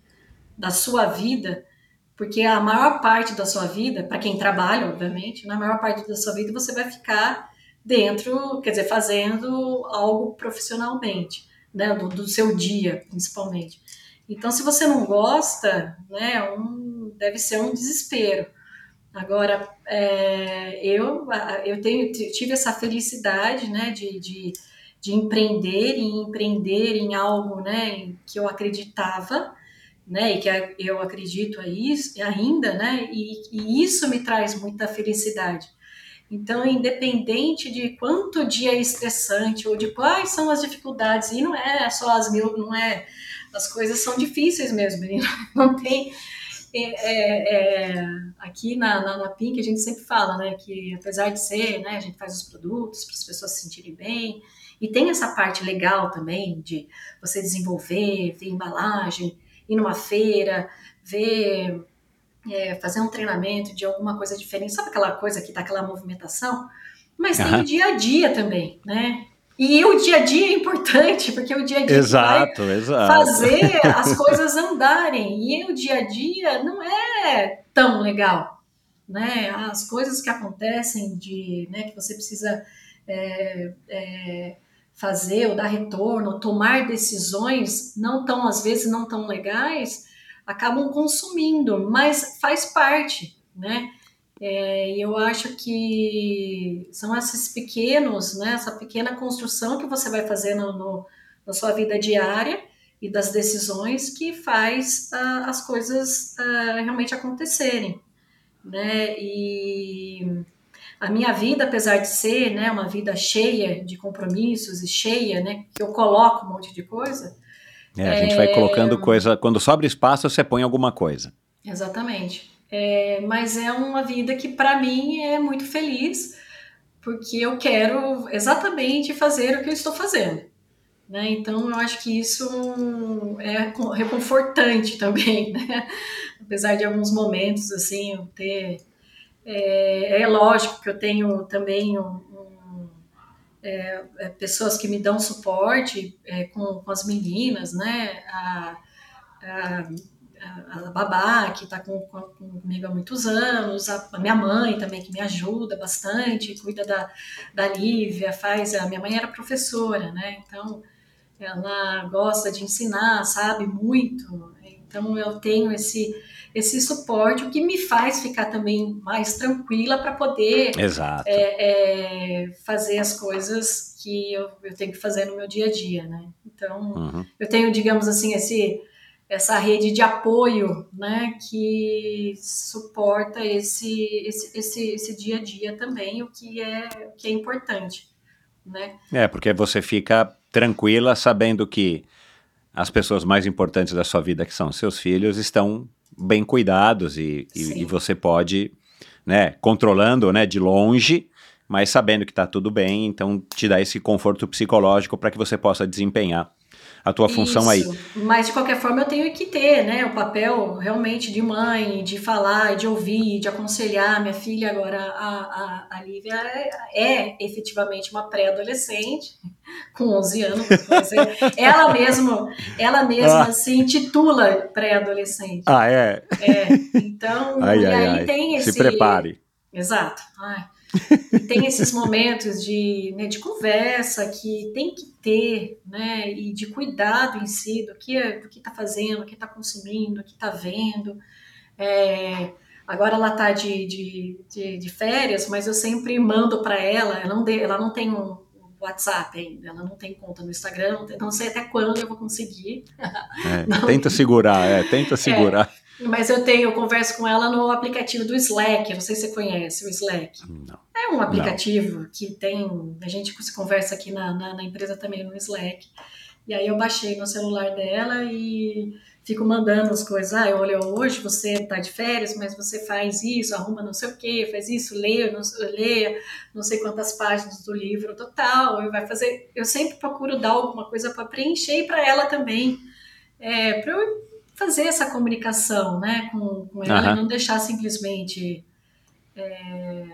da 0.56 0.70
sua 0.70 1.06
vida, 1.06 1.64
porque 2.16 2.42
a 2.42 2.60
maior 2.60 3.00
parte 3.00 3.34
da 3.34 3.46
sua 3.46 3.66
vida, 3.66 4.02
para 4.02 4.18
quem 4.18 4.38
trabalha, 4.38 4.88
obviamente, 4.88 5.46
na 5.46 5.58
maior 5.58 5.80
parte 5.80 6.06
da 6.06 6.16
sua 6.16 6.34
vida 6.34 6.52
você 6.52 6.72
vai 6.72 6.90
ficar 6.90 7.49
dentro, 7.84 8.60
quer 8.60 8.70
dizer, 8.70 8.84
fazendo 8.84 9.86
algo 9.86 10.34
profissionalmente, 10.34 11.48
né, 11.72 11.94
do, 11.94 12.08
do 12.08 12.28
seu 12.28 12.54
dia, 12.54 13.04
principalmente. 13.08 13.80
Então, 14.28 14.50
se 14.50 14.62
você 14.62 14.86
não 14.86 15.06
gosta, 15.06 15.96
né, 16.08 16.50
um, 16.52 17.12
deve 17.16 17.38
ser 17.38 17.60
um 17.60 17.72
desespero. 17.72 18.46
Agora, 19.12 19.68
é, 19.86 20.86
eu, 20.86 21.26
eu 21.64 21.80
tenho, 21.80 22.12
tive 22.12 22.52
essa 22.52 22.72
felicidade, 22.72 23.68
né, 23.68 23.90
de, 23.90 24.20
de, 24.20 24.52
de 25.00 25.12
empreender 25.12 25.96
e 25.96 26.04
empreender 26.04 26.96
em 26.96 27.14
algo, 27.14 27.60
né, 27.60 28.12
que 28.24 28.38
eu 28.38 28.48
acreditava, 28.48 29.52
né, 30.06 30.36
e 30.36 30.40
que 30.40 30.48
eu 30.78 31.00
acredito 31.00 31.60
ainda, 31.60 32.74
né, 32.74 33.08
e, 33.12 33.42
e 33.50 33.82
isso 33.82 34.08
me 34.08 34.20
traz 34.20 34.60
muita 34.60 34.86
felicidade. 34.86 35.68
Então, 36.30 36.64
independente 36.64 37.72
de 37.72 37.90
quanto 37.96 38.46
dia 38.46 38.72
é 38.72 38.80
estressante 38.80 39.66
ou 39.66 39.76
de 39.76 39.88
quais 39.88 40.30
são 40.30 40.48
as 40.48 40.60
dificuldades, 40.60 41.32
e 41.32 41.42
não 41.42 41.54
é 41.54 41.90
só 41.90 42.16
as 42.16 42.30
mil, 42.30 42.56
não 42.56 42.72
é 42.72 43.06
as 43.52 43.72
coisas 43.72 43.98
são 43.98 44.16
difíceis 44.16 44.72
mesmo, 44.72 45.02
não 45.54 45.74
tem. 45.74 46.12
É, 46.72 46.78
é, 46.82 47.94
é, 47.96 48.04
aqui 48.38 48.76
na, 48.76 49.02
na, 49.02 49.16
na 49.18 49.34
a 49.34 49.62
gente 49.62 49.80
sempre 49.80 50.04
fala, 50.04 50.36
né, 50.36 50.54
que 50.54 50.94
apesar 50.94 51.30
de 51.30 51.40
ser, 51.40 51.80
né, 51.80 51.96
a 51.96 52.00
gente 52.00 52.16
faz 52.16 52.36
os 52.36 52.48
produtos 52.48 53.04
para 53.04 53.14
as 53.14 53.24
pessoas 53.24 53.56
se 53.56 53.62
sentirem 53.62 53.92
bem, 53.92 54.40
e 54.80 54.86
tem 54.86 55.10
essa 55.10 55.34
parte 55.34 55.64
legal 55.64 56.12
também 56.12 56.60
de 56.60 56.88
você 57.20 57.42
desenvolver, 57.42 58.36
ver 58.38 58.48
embalagem, 58.48 59.36
ir 59.68 59.74
numa 59.74 59.94
feira, 59.94 60.70
ver, 61.02 61.84
é, 62.48 62.74
fazer 62.76 63.00
um 63.00 63.08
treinamento 63.08 63.74
de 63.74 63.84
alguma 63.84 64.16
coisa 64.16 64.36
diferente, 64.36 64.72
sabe 64.72 64.88
aquela 64.88 65.12
coisa 65.12 65.40
que 65.42 65.52
dá 65.52 65.60
aquela 65.60 65.82
movimentação? 65.82 66.68
Mas 67.18 67.38
uhum. 67.38 67.44
tem 67.44 67.60
o 67.60 67.64
dia 67.64 67.84
a 67.86 67.96
dia 67.96 68.32
também, 68.32 68.80
né? 68.84 69.26
E 69.58 69.84
o 69.84 69.98
dia 69.98 70.16
a 70.16 70.24
dia 70.24 70.46
é 70.46 70.52
importante, 70.54 71.32
porque 71.32 71.54
o 71.54 71.66
dia 71.66 71.80
a 71.80 71.86
dia 71.86 71.96
exato, 71.98 72.64
vai 72.64 72.76
exato. 72.76 73.12
fazer 73.12 73.80
as 73.94 74.16
coisas 74.16 74.56
andarem. 74.56 75.38
E 75.38 75.70
o 75.70 75.74
dia 75.74 75.98
a 75.98 76.06
dia 76.06 76.62
não 76.62 76.82
é 76.82 77.60
tão 77.74 78.00
legal. 78.00 78.62
Né? 79.06 79.50
As 79.54 79.86
coisas 79.86 80.22
que 80.22 80.30
acontecem 80.30 81.14
de 81.14 81.68
né, 81.70 81.82
que 81.82 81.94
você 81.94 82.14
precisa 82.14 82.64
é, 83.06 83.74
é, 83.86 84.56
fazer 84.94 85.48
ou 85.48 85.54
dar 85.54 85.66
retorno, 85.66 86.40
tomar 86.40 86.86
decisões 86.86 87.94
não 87.98 88.24
tão, 88.24 88.48
às 88.48 88.62
vezes, 88.62 88.90
não 88.90 89.06
tão 89.06 89.26
legais, 89.26 90.06
acabam 90.50 90.90
consumindo, 90.90 91.90
mas 91.90 92.38
faz 92.40 92.66
parte, 92.66 93.36
né? 93.54 93.90
É, 94.40 94.96
eu 94.96 95.16
acho 95.18 95.54
que 95.56 96.88
são 96.92 97.14
esses 97.14 97.48
pequenos, 97.48 98.38
né, 98.38 98.54
essa 98.54 98.72
pequena 98.72 99.14
construção 99.14 99.76
que 99.76 99.84
você 99.84 100.08
vai 100.08 100.26
fazendo 100.26 100.72
no, 100.72 101.06
na 101.46 101.52
sua 101.52 101.72
vida 101.72 101.98
diária 101.98 102.58
e 103.02 103.10
das 103.10 103.32
decisões 103.32 104.10
que 104.10 104.32
faz 104.32 105.10
uh, 105.12 105.48
as 105.48 105.66
coisas 105.66 106.34
uh, 106.38 106.82
realmente 106.82 107.14
acontecerem, 107.14 108.00
né? 108.64 109.14
E 109.18 110.44
a 110.98 111.10
minha 111.10 111.32
vida, 111.32 111.64
apesar 111.64 111.98
de 111.98 112.08
ser, 112.08 112.50
né, 112.50 112.70
uma 112.70 112.88
vida 112.88 113.16
cheia 113.16 113.82
de 113.82 113.96
compromissos 113.96 114.82
e 114.82 114.88
cheia, 114.88 115.42
né, 115.42 115.64
que 115.74 115.82
eu 115.82 115.92
coloco 115.92 116.44
um 116.44 116.50
monte 116.50 116.74
de 116.74 116.82
coisa. 116.82 117.36
É, 117.96 118.08
a 118.08 118.16
gente 118.16 118.34
é... 118.34 118.36
vai 118.36 118.48
colocando 118.48 118.98
coisa. 118.98 119.36
Quando 119.36 119.60
sobra 119.60 119.86
espaço, 119.86 120.28
você 120.28 120.44
põe 120.44 120.62
alguma 120.62 120.92
coisa. 120.92 121.32
Exatamente. 121.64 122.50
É, 122.70 123.20
mas 123.22 123.56
é 123.56 123.72
uma 123.72 124.02
vida 124.02 124.34
que 124.36 124.48
para 124.48 124.80
mim 124.80 125.20
é 125.22 125.38
muito 125.38 125.64
feliz, 125.64 126.38
porque 127.02 127.38
eu 127.38 127.58
quero 127.58 128.28
exatamente 128.30 129.12
fazer 129.12 129.58
o 129.58 129.62
que 129.62 129.70
eu 129.70 129.74
estou 129.74 129.92
fazendo. 129.92 130.42
Né? 131.08 131.30
Então 131.32 131.68
eu 131.68 131.76
acho 131.76 132.00
que 132.02 132.20
isso 132.20 133.36
é 133.40 133.72
reconfortante 133.96 134.96
também, 134.98 135.52
né? 135.52 135.88
apesar 136.40 136.76
de 136.76 136.84
alguns 136.84 137.12
momentos 137.12 137.72
assim 137.72 138.12
eu 138.12 138.26
ter 138.26 138.78
é, 139.44 140.22
é 140.22 140.26
lógico 140.28 140.80
que 140.80 140.88
eu 140.88 140.98
tenho 140.98 141.44
também 141.44 141.98
um, 141.98 142.20
é, 143.62 144.04
é 144.18 144.28
pessoas 144.28 144.76
que 144.76 144.88
me 144.88 144.98
dão 144.98 145.18
suporte 145.18 146.18
é, 146.24 146.44
com, 146.44 146.82
com, 146.82 146.90
as 146.90 147.04
meninas, 147.04 147.72
né? 147.72 148.24
A, 148.28 148.76
a, 149.42 149.88
a 150.70 150.90
babá, 150.90 151.50
que 151.50 151.64
está 151.64 151.78
com, 151.80 152.00
com, 152.00 152.20
comigo 152.60 152.86
há 152.86 152.90
muitos 152.90 153.26
anos, 153.26 153.88
a, 153.88 154.08
a, 154.12 154.18
minha 154.18 154.34
mãe 154.34 154.78
também, 154.78 155.02
que 155.02 155.12
me 155.12 155.20
ajuda 155.20 155.76
bastante, 155.76 156.58
cuida 156.60 156.84
da, 156.84 157.10
da 157.54 157.68
Lívia, 157.68 158.32
faz. 158.32 158.74
A 158.74 158.86
minha 158.86 159.00
mãe 159.00 159.16
era 159.16 159.28
professora, 159.28 160.10
né? 160.12 160.42
Então, 160.46 160.82
ela 161.38 162.04
gosta 162.06 162.50
de 162.50 162.64
ensinar, 162.64 163.24
sabe 163.24 163.66
muito. 163.66 164.54
Então, 164.62 165.16
eu 165.16 165.38
tenho 165.38 165.70
esse, 165.72 166.14
esse 166.54 166.80
suporte, 166.80 167.44
o 167.44 167.50
que 167.50 167.60
me 167.60 167.78
faz 167.78 168.20
ficar 168.20 168.46
também 168.46 168.94
mais 169.02 169.34
tranquila 169.34 169.98
para 169.98 170.12
poder 170.12 170.72
é, 171.26 172.42
é, 172.44 172.52
fazer 172.64 172.98
as 172.98 173.18
coisas 173.18 173.96
que 174.02 174.32
eu, 174.32 174.50
eu, 174.62 174.74
tenho 174.74 174.92
que 174.92 174.98
fazer 174.98 175.26
no 175.26 175.36
meu 175.36 175.46
dia 175.46 175.66
a 175.66 175.70
dia, 175.70 176.06
né? 176.06 176.28
Então, 176.44 176.92
uhum. 176.92 177.26
eu 177.38 177.48
tenho, 177.48 177.70
digamos 177.70 178.08
assim, 178.08 178.34
esse 178.34 178.80
essa 179.28 179.60
rede 179.60 179.92
de 179.92 180.02
apoio, 180.02 180.88
né, 180.92 181.38
que 181.48 182.34
suporta 182.36 183.44
esse, 183.44 184.04
esse, 184.26 184.58
esse, 184.58 184.90
esse 184.90 185.16
dia 185.16 185.36
a 185.36 185.40
dia 185.40 185.76
também, 185.76 186.20
o 186.20 186.26
que 186.26 186.60
é, 186.60 186.88
o 187.06 187.16
que 187.16 187.28
é 187.28 187.30
importante, 187.30 188.08
né. 188.66 188.96
É, 189.12 189.28
porque 189.28 189.52
você 189.52 189.80
fica 189.80 190.36
tranquila 190.50 191.14
sabendo 191.14 191.64
que 191.64 192.04
as 192.74 192.90
pessoas 192.90 193.24
mais 193.24 193.46
importantes 193.46 193.94
da 193.94 194.02
sua 194.02 194.20
vida, 194.20 194.44
que 194.44 194.52
são 194.52 194.72
seus 194.72 194.98
filhos, 194.98 195.36
estão 195.36 195.88
bem 196.20 196.44
cuidados 196.44 197.16
e, 197.18 197.48
e, 197.54 197.80
e 197.80 197.84
você 197.84 198.14
pode, 198.14 198.72
né, 199.24 199.54
controlando, 199.60 200.32
né, 200.32 200.46
de 200.46 200.58
longe, 200.58 201.28
mas 201.66 201.90
sabendo 201.90 202.26
que 202.26 202.32
está 202.32 202.46
tudo 202.46 202.70
bem, 202.70 203.06
então 203.06 203.42
te 203.54 203.68
dá 203.68 203.80
esse 203.80 203.98
conforto 204.00 204.46
psicológico 204.46 205.16
para 205.16 205.30
que 205.30 205.38
você 205.38 205.56
possa 205.56 205.86
desempenhar 205.86 206.52
a 207.04 207.12
tua 207.12 207.28
função 207.28 207.68
aí. 207.68 207.84
Mas 208.14 208.46
de 208.46 208.52
qualquer 208.52 208.78
forma 208.80 209.02
eu 209.02 209.06
tenho 209.06 209.32
que 209.32 209.46
ter, 209.46 209.84
né, 209.84 210.04
o 210.04 210.14
papel 210.14 210.74
realmente 210.74 211.32
de 211.32 211.40
mãe, 211.40 212.04
de 212.04 212.18
falar, 212.18 212.76
de 212.76 212.86
ouvir, 212.86 213.40
de 213.40 213.48
aconselhar. 213.48 214.20
Minha 214.20 214.34
filha 214.34 214.70
agora, 214.70 215.00
a, 215.00 215.86
a, 215.90 215.98
a 215.98 216.04
Lívia, 216.04 216.34
é, 216.94 217.30
é 217.30 217.36
efetivamente 217.40 218.10
uma 218.10 218.28
pré-adolescente, 218.28 219.38
com 219.94 220.04
11 220.18 220.42
anos. 220.42 220.66
ela 221.56 221.92
mesmo, 221.92 222.48
ela 222.78 223.04
mesma 223.04 223.42
ah. 223.42 223.52
se 223.52 223.74
intitula 223.74 224.68
pré-adolescente. 224.72 225.64
Ah, 225.66 225.90
é? 225.90 226.22
É, 226.40 226.68
então, 226.98 227.58
ai, 227.62 227.80
e 227.80 227.86
ai, 227.86 227.94
aí 227.94 228.06
ai. 228.06 228.24
tem 228.24 228.56
esse... 228.56 228.72
Se 228.72 228.78
prepare. 228.78 229.40
Exato. 229.72 230.22
Ai. 230.38 230.64
E 231.32 231.38
tem 231.40 231.66
esses 231.66 231.92
momentos 231.92 232.64
de, 232.64 233.14
né, 233.16 233.26
de 233.26 233.38
conversa 233.38 234.28
que 234.28 234.70
tem 234.74 234.94
que 234.94 235.06
ter, 235.22 235.80
né, 235.86 236.30
e 236.30 236.52
de 236.52 236.66
cuidado 236.66 237.38
em 237.38 237.46
si 237.46 237.86
do 237.86 237.94
que 237.94 238.20
do 238.38 238.48
que 238.48 238.58
está 238.58 238.72
fazendo, 238.72 239.20
do 239.20 239.26
que 239.26 239.34
está 239.34 239.46
consumindo, 239.46 240.16
do 240.16 240.24
que 240.24 240.32
está 240.32 240.50
vendo. 240.50 241.18
É, 241.78 242.52
agora 242.86 243.14
ela 243.14 243.28
está 243.28 243.52
de, 243.52 243.86
de, 243.86 244.40
de, 244.50 244.78
de, 244.78 244.90
férias, 244.90 245.48
mas 245.48 245.66
eu 245.66 245.74
sempre 245.74 246.18
mando 246.18 246.62
para 246.62 246.78
ela, 246.78 247.18
ela 247.18 247.34
não, 247.34 247.44
de, 247.44 247.58
ela 247.58 247.78
não 247.78 247.92
tem 247.92 248.10
um 248.10 248.36
WhatsApp 248.80 249.38
ainda, 249.38 249.68
ela 249.68 249.82
não 249.82 249.96
tem 249.96 250.14
conta 250.14 250.42
no 250.42 250.50
Instagram, 250.50 250.92
não, 250.92 251.06
tem, 251.06 251.18
não 251.18 251.30
sei 251.30 251.48
até 251.48 251.64
quando 251.64 251.98
eu 251.98 252.08
vou 252.08 252.16
conseguir. 252.16 252.84
É, 252.98 253.64
tenta 253.86 254.10
segurar, 254.10 254.66
é, 254.66 254.82
tenta 254.84 255.16
segurar. 255.16 255.72
Mas 256.02 256.30
eu 256.30 256.44
tenho, 256.44 256.62
eu 256.62 256.72
converso 256.72 257.16
com 257.16 257.26
ela 257.26 257.50
no 257.50 257.70
aplicativo 257.70 258.24
do 258.24 258.34
Slack. 258.34 258.92
Não 258.94 259.00
sei 259.00 259.14
se 259.14 259.22
você 259.22 259.34
conhece 259.34 259.84
o 259.84 259.88
Slack. 259.88 260.40
Não. 260.48 260.78
É 260.96 261.08
um 261.12 261.20
aplicativo 261.20 262.00
não. 262.00 262.10
que 262.10 262.32
tem. 262.34 262.96
A 263.02 263.08
gente 263.08 263.32
se 263.42 263.54
conversa 263.54 263.94
aqui 263.94 264.10
na, 264.10 264.32
na, 264.32 264.54
na, 264.54 264.62
empresa 264.62 264.96
também 264.96 265.24
no 265.24 265.36
Slack. 265.36 265.88
E 266.46 266.54
aí 266.54 266.66
eu 266.66 266.76
baixei 266.76 267.16
no 267.16 267.26
celular 267.26 267.74
dela 267.74 268.24
e 268.24 268.94
fico 269.24 269.44
mandando 269.44 269.92
as 269.92 270.06
coisas. 270.06 270.32
Ah, 270.32 270.56
olha, 270.56 270.80
hoje 270.84 271.20
você 271.20 271.64
tá 271.66 271.78
de 271.78 271.90
férias, 271.90 272.34
mas 272.36 272.56
você 272.56 272.84
faz 272.86 273.22
isso, 273.22 273.54
arruma 273.54 273.82
não 273.82 273.92
sei 273.92 274.08
o 274.08 274.16
quê, 274.16 274.48
faz 274.50 274.68
isso, 274.68 274.94
leia, 274.94 275.30
não, 275.30 275.40
leia 275.70 276.18
não 276.54 276.62
sei 276.62 276.78
quantas 276.78 277.12
páginas 277.12 277.62
do 277.64 277.74
livro 277.74 278.16
total. 278.16 278.82
Eu 278.82 278.90
vai 278.90 279.06
fazer. 279.06 279.50
Eu 279.54 279.64
sempre 279.64 279.96
procuro 279.96 280.40
dar 280.40 280.50
alguma 280.50 280.88
coisa 280.88 281.10
para 281.10 281.24
preencher 281.26 281.86
para 281.86 282.06
ela 282.06 282.26
também. 282.26 282.78
É, 283.38 283.80
para 283.80 283.92
eu 283.92 284.29
fazer 284.60 284.82
essa 284.82 285.10
comunicação 285.10 285.98
né, 285.98 286.28
com, 286.30 286.66
com 286.66 286.84
ela 286.84 287.06
uhum. 287.06 287.12
e 287.12 287.16
não 287.16 287.26
deixar 287.26 287.58
simplesmente 287.58 288.62
é, 289.34 290.06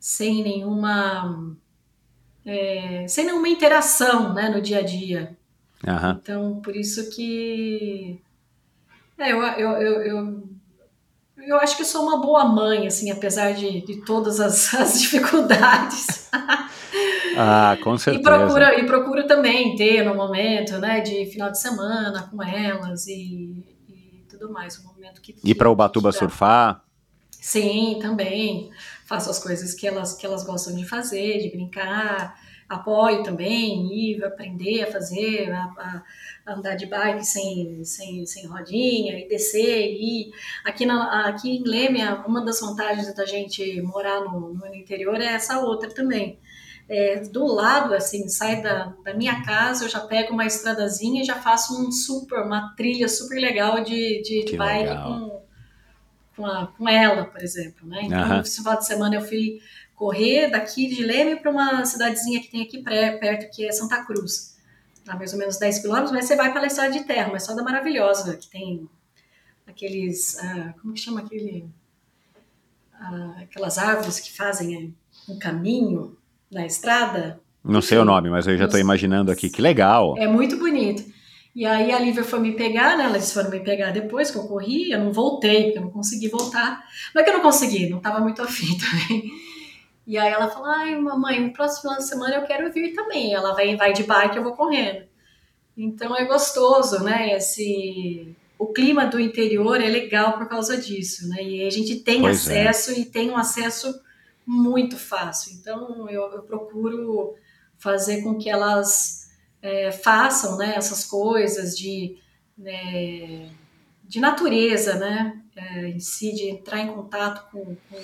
sem 0.00 0.42
nenhuma 0.42 1.56
é, 2.44 3.06
sem 3.06 3.24
nenhuma 3.24 3.48
interação 3.48 4.34
né, 4.34 4.48
no 4.48 4.60
dia 4.60 4.80
a 4.80 4.82
dia. 4.82 5.38
Uhum. 5.86 6.10
Então, 6.10 6.60
por 6.60 6.74
isso 6.74 7.08
que 7.10 8.20
é, 9.16 9.30
eu, 9.30 9.40
eu, 9.40 9.70
eu, 9.70 10.02
eu, 10.02 10.48
eu 11.36 11.56
acho 11.58 11.76
que 11.76 11.84
sou 11.84 12.02
uma 12.02 12.20
boa 12.20 12.44
mãe, 12.44 12.88
assim, 12.88 13.12
apesar 13.12 13.52
de, 13.52 13.80
de 13.82 14.04
todas 14.04 14.40
as, 14.40 14.74
as 14.74 15.00
dificuldades. 15.00 16.28
Ah, 17.36 17.76
com 17.82 17.96
certeza. 17.96 18.20
E 18.20 18.24
procuro, 18.24 18.64
e 18.64 18.86
procuro 18.86 19.26
também 19.26 19.76
ter 19.76 20.04
no 20.04 20.14
momento, 20.14 20.78
né, 20.78 21.00
de 21.00 21.26
final 21.26 21.50
de 21.50 21.60
semana 21.60 22.28
com 22.30 22.42
elas 22.42 23.06
e, 23.06 23.64
e 23.88 24.24
tudo 24.28 24.52
mais, 24.52 24.78
um 24.78 24.84
momento 24.84 25.20
que... 25.20 25.34
Ir 25.44 25.54
para 25.54 25.70
Ubatuba 25.70 26.12
surfar? 26.12 26.82
Sim, 27.30 27.98
também. 28.00 28.70
Faço 29.04 29.30
as 29.30 29.38
coisas 29.38 29.74
que 29.74 29.86
elas, 29.86 30.14
que 30.14 30.24
elas 30.24 30.44
gostam 30.44 30.74
de 30.76 30.86
fazer, 30.86 31.38
de 31.38 31.50
brincar, 31.50 32.34
apoio 32.68 33.22
também, 33.22 33.92
ir 33.92 34.24
aprender 34.24 34.82
a 34.82 34.90
fazer, 34.90 35.50
a, 35.52 36.02
a 36.46 36.52
andar 36.54 36.74
de 36.74 36.86
bike 36.86 37.24
sem, 37.24 37.84
sem, 37.84 38.24
sem 38.26 38.46
rodinha, 38.46 39.18
e 39.18 39.28
descer, 39.28 39.92
e 39.92 40.30
aqui, 40.64 40.86
na, 40.86 41.28
aqui 41.28 41.58
em 41.58 41.62
Lêmia, 41.62 42.22
uma 42.26 42.44
das 42.44 42.60
vantagens 42.60 43.14
da 43.14 43.26
gente 43.26 43.80
morar 43.82 44.20
no, 44.20 44.54
no 44.54 44.74
interior 44.74 45.20
é 45.20 45.26
essa 45.26 45.60
outra 45.60 45.90
também, 45.90 46.38
é, 46.88 47.20
do 47.20 47.46
lado, 47.46 47.94
assim, 47.94 48.28
sai 48.28 48.60
da, 48.60 48.92
da 49.04 49.14
minha 49.14 49.42
casa, 49.44 49.84
eu 49.84 49.88
já 49.88 50.00
pego 50.00 50.32
uma 50.32 50.46
estradazinha 50.46 51.22
e 51.22 51.24
já 51.24 51.36
faço 51.36 51.80
um 51.80 51.90
super, 51.90 52.40
uma 52.40 52.74
trilha 52.76 53.08
super 53.08 53.40
legal 53.40 53.82
de, 53.82 54.22
de, 54.22 54.44
de 54.44 54.56
bike 54.56 54.94
com, 55.02 55.42
com, 56.36 56.46
a, 56.46 56.66
com, 56.66 56.88
ela, 56.88 57.24
por 57.24 57.42
exemplo, 57.42 57.86
né? 57.88 58.02
Então, 58.02 58.30
uhum. 58.30 58.38
no 58.38 58.44
final 58.44 58.76
de 58.78 58.86
semana 58.86 59.14
eu 59.16 59.22
fui 59.22 59.60
correr 59.94 60.50
daqui 60.50 60.88
de 60.88 61.04
Leme 61.04 61.36
para 61.36 61.50
uma 61.50 61.84
cidadezinha 61.84 62.40
que 62.40 62.50
tem 62.50 62.62
aqui 62.62 62.82
pré, 62.82 63.12
perto, 63.18 63.54
que 63.54 63.66
é 63.66 63.72
Santa 63.72 64.04
Cruz. 64.04 64.58
Dá 65.04 65.16
mais 65.16 65.32
ou 65.32 65.38
menos 65.38 65.58
10 65.58 65.80
quilômetros, 65.80 66.12
mas 66.12 66.26
você 66.26 66.36
vai 66.36 66.52
pela 66.52 66.66
estrada 66.66 66.92
de 66.92 67.04
terra, 67.04 67.28
uma 67.28 67.36
estrada 67.36 67.62
maravilhosa, 67.62 68.36
que 68.36 68.48
tem 68.48 68.88
aqueles, 69.66 70.38
ah, 70.38 70.74
como 70.80 70.94
que 70.94 71.00
chama 71.00 71.20
aquele, 71.20 71.68
ah, 72.94 73.36
aquelas 73.42 73.78
árvores 73.78 74.20
que 74.20 74.32
fazem 74.32 74.94
um 75.28 75.38
caminho, 75.38 76.16
na 76.52 76.66
estrada. 76.66 77.40
Não 77.64 77.80
sei 77.80 77.98
o 77.98 78.04
nome, 78.04 78.28
mas 78.28 78.46
eu 78.46 78.56
já 78.56 78.66
estou 78.66 78.78
imaginando 78.78 79.30
aqui, 79.30 79.48
que 79.48 79.62
legal. 79.62 80.16
É 80.18 80.26
muito 80.26 80.56
bonito. 80.56 81.04
E 81.54 81.66
aí 81.66 81.92
a 81.92 81.98
Lívia 81.98 82.24
foi 82.24 82.40
me 82.40 82.52
pegar, 82.52 82.96
né? 82.96 83.04
Elas 83.04 83.32
foram 83.32 83.50
me 83.50 83.60
pegar 83.60 83.90
depois 83.90 84.30
que 84.30 84.38
eu 84.38 84.44
corri, 84.44 84.90
eu 84.90 84.98
não 84.98 85.12
voltei, 85.12 85.64
porque 85.64 85.78
eu 85.78 85.82
não 85.82 85.90
consegui 85.90 86.28
voltar. 86.28 86.82
Não 87.14 87.20
é 87.20 87.24
que 87.24 87.30
eu 87.30 87.34
não 87.34 87.42
consegui, 87.42 87.88
não 87.88 87.98
estava 87.98 88.20
muito 88.20 88.42
afim 88.42 88.76
também. 88.78 89.30
E 90.06 90.18
aí 90.18 90.32
ela 90.32 90.48
falou, 90.48 90.68
ai, 90.68 90.96
mamãe, 90.96 91.40
no 91.40 91.52
próximo 91.52 91.82
final 91.82 91.98
de 91.98 92.08
semana 92.08 92.34
eu 92.36 92.42
quero 92.42 92.72
vir 92.72 92.94
também. 92.94 93.32
Ela 93.32 93.52
vai, 93.54 93.76
vai 93.76 93.92
de 93.92 94.02
bike, 94.02 94.36
eu 94.36 94.42
vou 94.42 94.54
correndo. 94.54 95.04
Então 95.76 96.16
é 96.16 96.24
gostoso, 96.24 97.02
né? 97.04 97.36
Esse 97.36 98.34
o 98.58 98.72
clima 98.72 99.06
do 99.06 99.18
interior 99.18 99.80
é 99.80 99.88
legal 99.88 100.38
por 100.38 100.48
causa 100.48 100.76
disso, 100.76 101.28
né? 101.28 101.42
E 101.42 101.66
a 101.66 101.70
gente 101.70 101.96
tem 101.96 102.20
pois 102.20 102.48
é. 102.48 102.66
acesso 102.66 102.92
é. 102.92 103.00
e 103.00 103.04
tem 103.04 103.30
um 103.30 103.36
acesso 103.36 103.92
muito 104.46 104.96
fácil. 104.96 105.54
Então, 105.54 106.08
eu, 106.08 106.22
eu 106.32 106.42
procuro 106.42 107.34
fazer 107.78 108.22
com 108.22 108.38
que 108.38 108.48
elas 108.48 109.30
é, 109.60 109.90
façam 109.90 110.56
né, 110.56 110.74
essas 110.76 111.04
coisas 111.04 111.76
de, 111.76 112.16
né, 112.56 113.48
de 114.04 114.20
natureza, 114.20 114.94
né? 114.96 115.38
É, 115.54 115.86
em 115.86 116.00
si, 116.00 116.32
de 116.32 116.48
entrar 116.48 116.80
em 116.80 116.86
contato 116.86 117.50
com. 117.50 117.76
com 117.76 117.98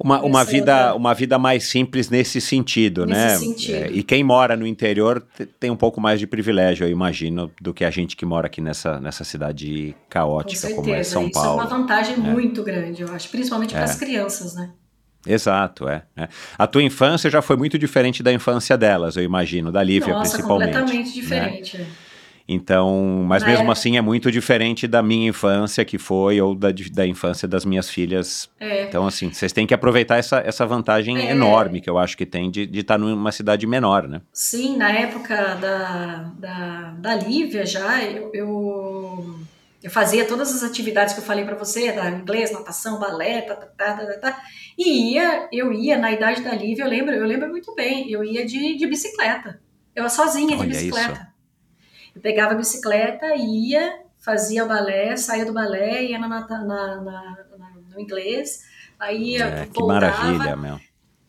uma, 0.00 0.20
uma, 0.20 0.44
vida, 0.44 0.92
uma 0.96 1.14
vida 1.14 1.38
mais 1.38 1.68
simples 1.68 2.10
nesse 2.10 2.40
sentido, 2.40 3.06
nesse 3.06 3.20
né? 3.20 3.36
Sentido. 3.36 3.74
É, 3.74 3.88
e 3.92 4.02
quem 4.02 4.24
mora 4.24 4.56
no 4.56 4.66
interior 4.66 5.24
tem 5.60 5.70
um 5.70 5.76
pouco 5.76 6.00
mais 6.00 6.18
de 6.18 6.26
privilégio, 6.26 6.84
eu 6.84 6.90
imagino, 6.90 7.52
do 7.60 7.72
que 7.72 7.84
a 7.84 7.90
gente 7.90 8.16
que 8.16 8.26
mora 8.26 8.48
aqui 8.48 8.60
nessa, 8.60 8.98
nessa 8.98 9.22
cidade 9.22 9.94
caótica 10.10 10.74
como 10.74 10.92
é 10.92 11.04
São 11.04 11.30
Paulo. 11.30 11.60
Isso 11.60 11.68
é 11.68 11.70
uma 11.70 11.78
vantagem 11.78 12.14
é. 12.14 12.18
muito 12.18 12.64
grande, 12.64 13.02
eu 13.02 13.12
acho, 13.12 13.28
principalmente 13.28 13.74
para 13.74 13.84
as 13.84 13.94
é. 13.94 14.04
crianças, 14.04 14.56
né? 14.56 14.72
Exato, 15.26 15.88
é, 15.88 16.02
é, 16.16 16.28
A 16.56 16.66
tua 16.66 16.82
infância 16.82 17.28
já 17.28 17.42
foi 17.42 17.56
muito 17.56 17.78
diferente 17.78 18.22
da 18.22 18.32
infância 18.32 18.76
delas, 18.76 19.16
eu 19.16 19.22
imagino, 19.22 19.72
da 19.72 19.82
Lívia 19.82 20.14
Nossa, 20.14 20.36
principalmente. 20.36 20.72
completamente 20.72 21.08
né? 21.08 21.12
diferente. 21.14 21.78
Né? 21.78 21.86
Então, 22.50 23.24
mas 23.26 23.42
Na 23.42 23.48
mesmo 23.48 23.64
época... 23.64 23.72
assim 23.72 23.98
é 23.98 24.00
muito 24.00 24.32
diferente 24.32 24.88
da 24.88 25.02
minha 25.02 25.28
infância 25.28 25.84
que 25.84 25.98
foi 25.98 26.40
ou 26.40 26.54
da, 26.54 26.68
da 26.92 27.06
infância 27.06 27.46
das 27.46 27.62
minhas 27.62 27.90
filhas. 27.90 28.48
É. 28.58 28.84
Então, 28.84 29.06
assim, 29.06 29.30
vocês 29.30 29.52
têm 29.52 29.66
que 29.66 29.74
aproveitar 29.74 30.16
essa, 30.16 30.38
essa 30.38 30.64
vantagem 30.64 31.18
é. 31.18 31.30
enorme 31.30 31.82
que 31.82 31.90
eu 31.90 31.98
acho 31.98 32.16
que 32.16 32.24
tem 32.24 32.50
de, 32.50 32.64
de 32.64 32.78
estar 32.78 32.96
numa 32.96 33.30
cidade 33.32 33.66
menor, 33.66 34.08
né? 34.08 34.22
Sim, 34.32 34.78
na 34.78 34.90
época 34.90 35.36
da, 35.56 36.32
da, 36.38 36.94
da 36.98 37.14
Lívia 37.16 37.66
já, 37.66 38.02
eu, 38.02 38.30
eu 38.32 39.38
eu 39.82 39.90
fazia 39.90 40.24
todas 40.24 40.52
as 40.54 40.68
atividades 40.68 41.14
que 41.14 41.20
eu 41.20 41.24
falei 41.24 41.44
para 41.44 41.54
você, 41.54 41.92
da 41.92 42.10
inglês, 42.10 42.50
natação, 42.50 42.98
balé, 42.98 43.42
tá, 43.42 43.54
tá, 43.54 43.66
tá, 43.66 43.94
tá, 43.94 44.18
tá, 44.18 44.42
e 44.78 45.14
ia, 45.14 45.48
eu 45.50 45.72
ia 45.72 45.98
na 45.98 46.12
idade 46.12 46.40
da 46.40 46.54
Lívia, 46.54 46.84
eu 46.84 46.88
lembro, 46.88 47.12
eu 47.12 47.26
lembro 47.26 47.48
muito 47.48 47.74
bem, 47.74 48.08
eu 48.08 48.22
ia 48.22 48.46
de, 48.46 48.76
de 48.76 48.86
bicicleta. 48.86 49.60
Eu 49.92 50.04
ia 50.04 50.08
sozinha 50.08 50.56
de 50.56 50.62
Olha 50.62 50.68
bicicleta. 50.68 51.12
Isso. 51.12 52.14
Eu 52.14 52.22
pegava 52.22 52.52
a 52.52 52.56
bicicleta, 52.56 53.34
ia, 53.34 54.04
fazia 54.18 54.64
balé, 54.64 55.16
saía 55.16 55.44
do 55.44 55.52
balé, 55.52 56.04
ia 56.04 56.18
na, 56.20 56.28
na, 56.28 56.46
na, 56.46 57.00
na 57.00 57.36
no 57.92 58.00
inglês, 58.00 58.60
aí 59.00 59.36
é, 59.42 59.66
que 59.66 59.82
maravilha, 59.82 60.54
meu. 60.54 60.78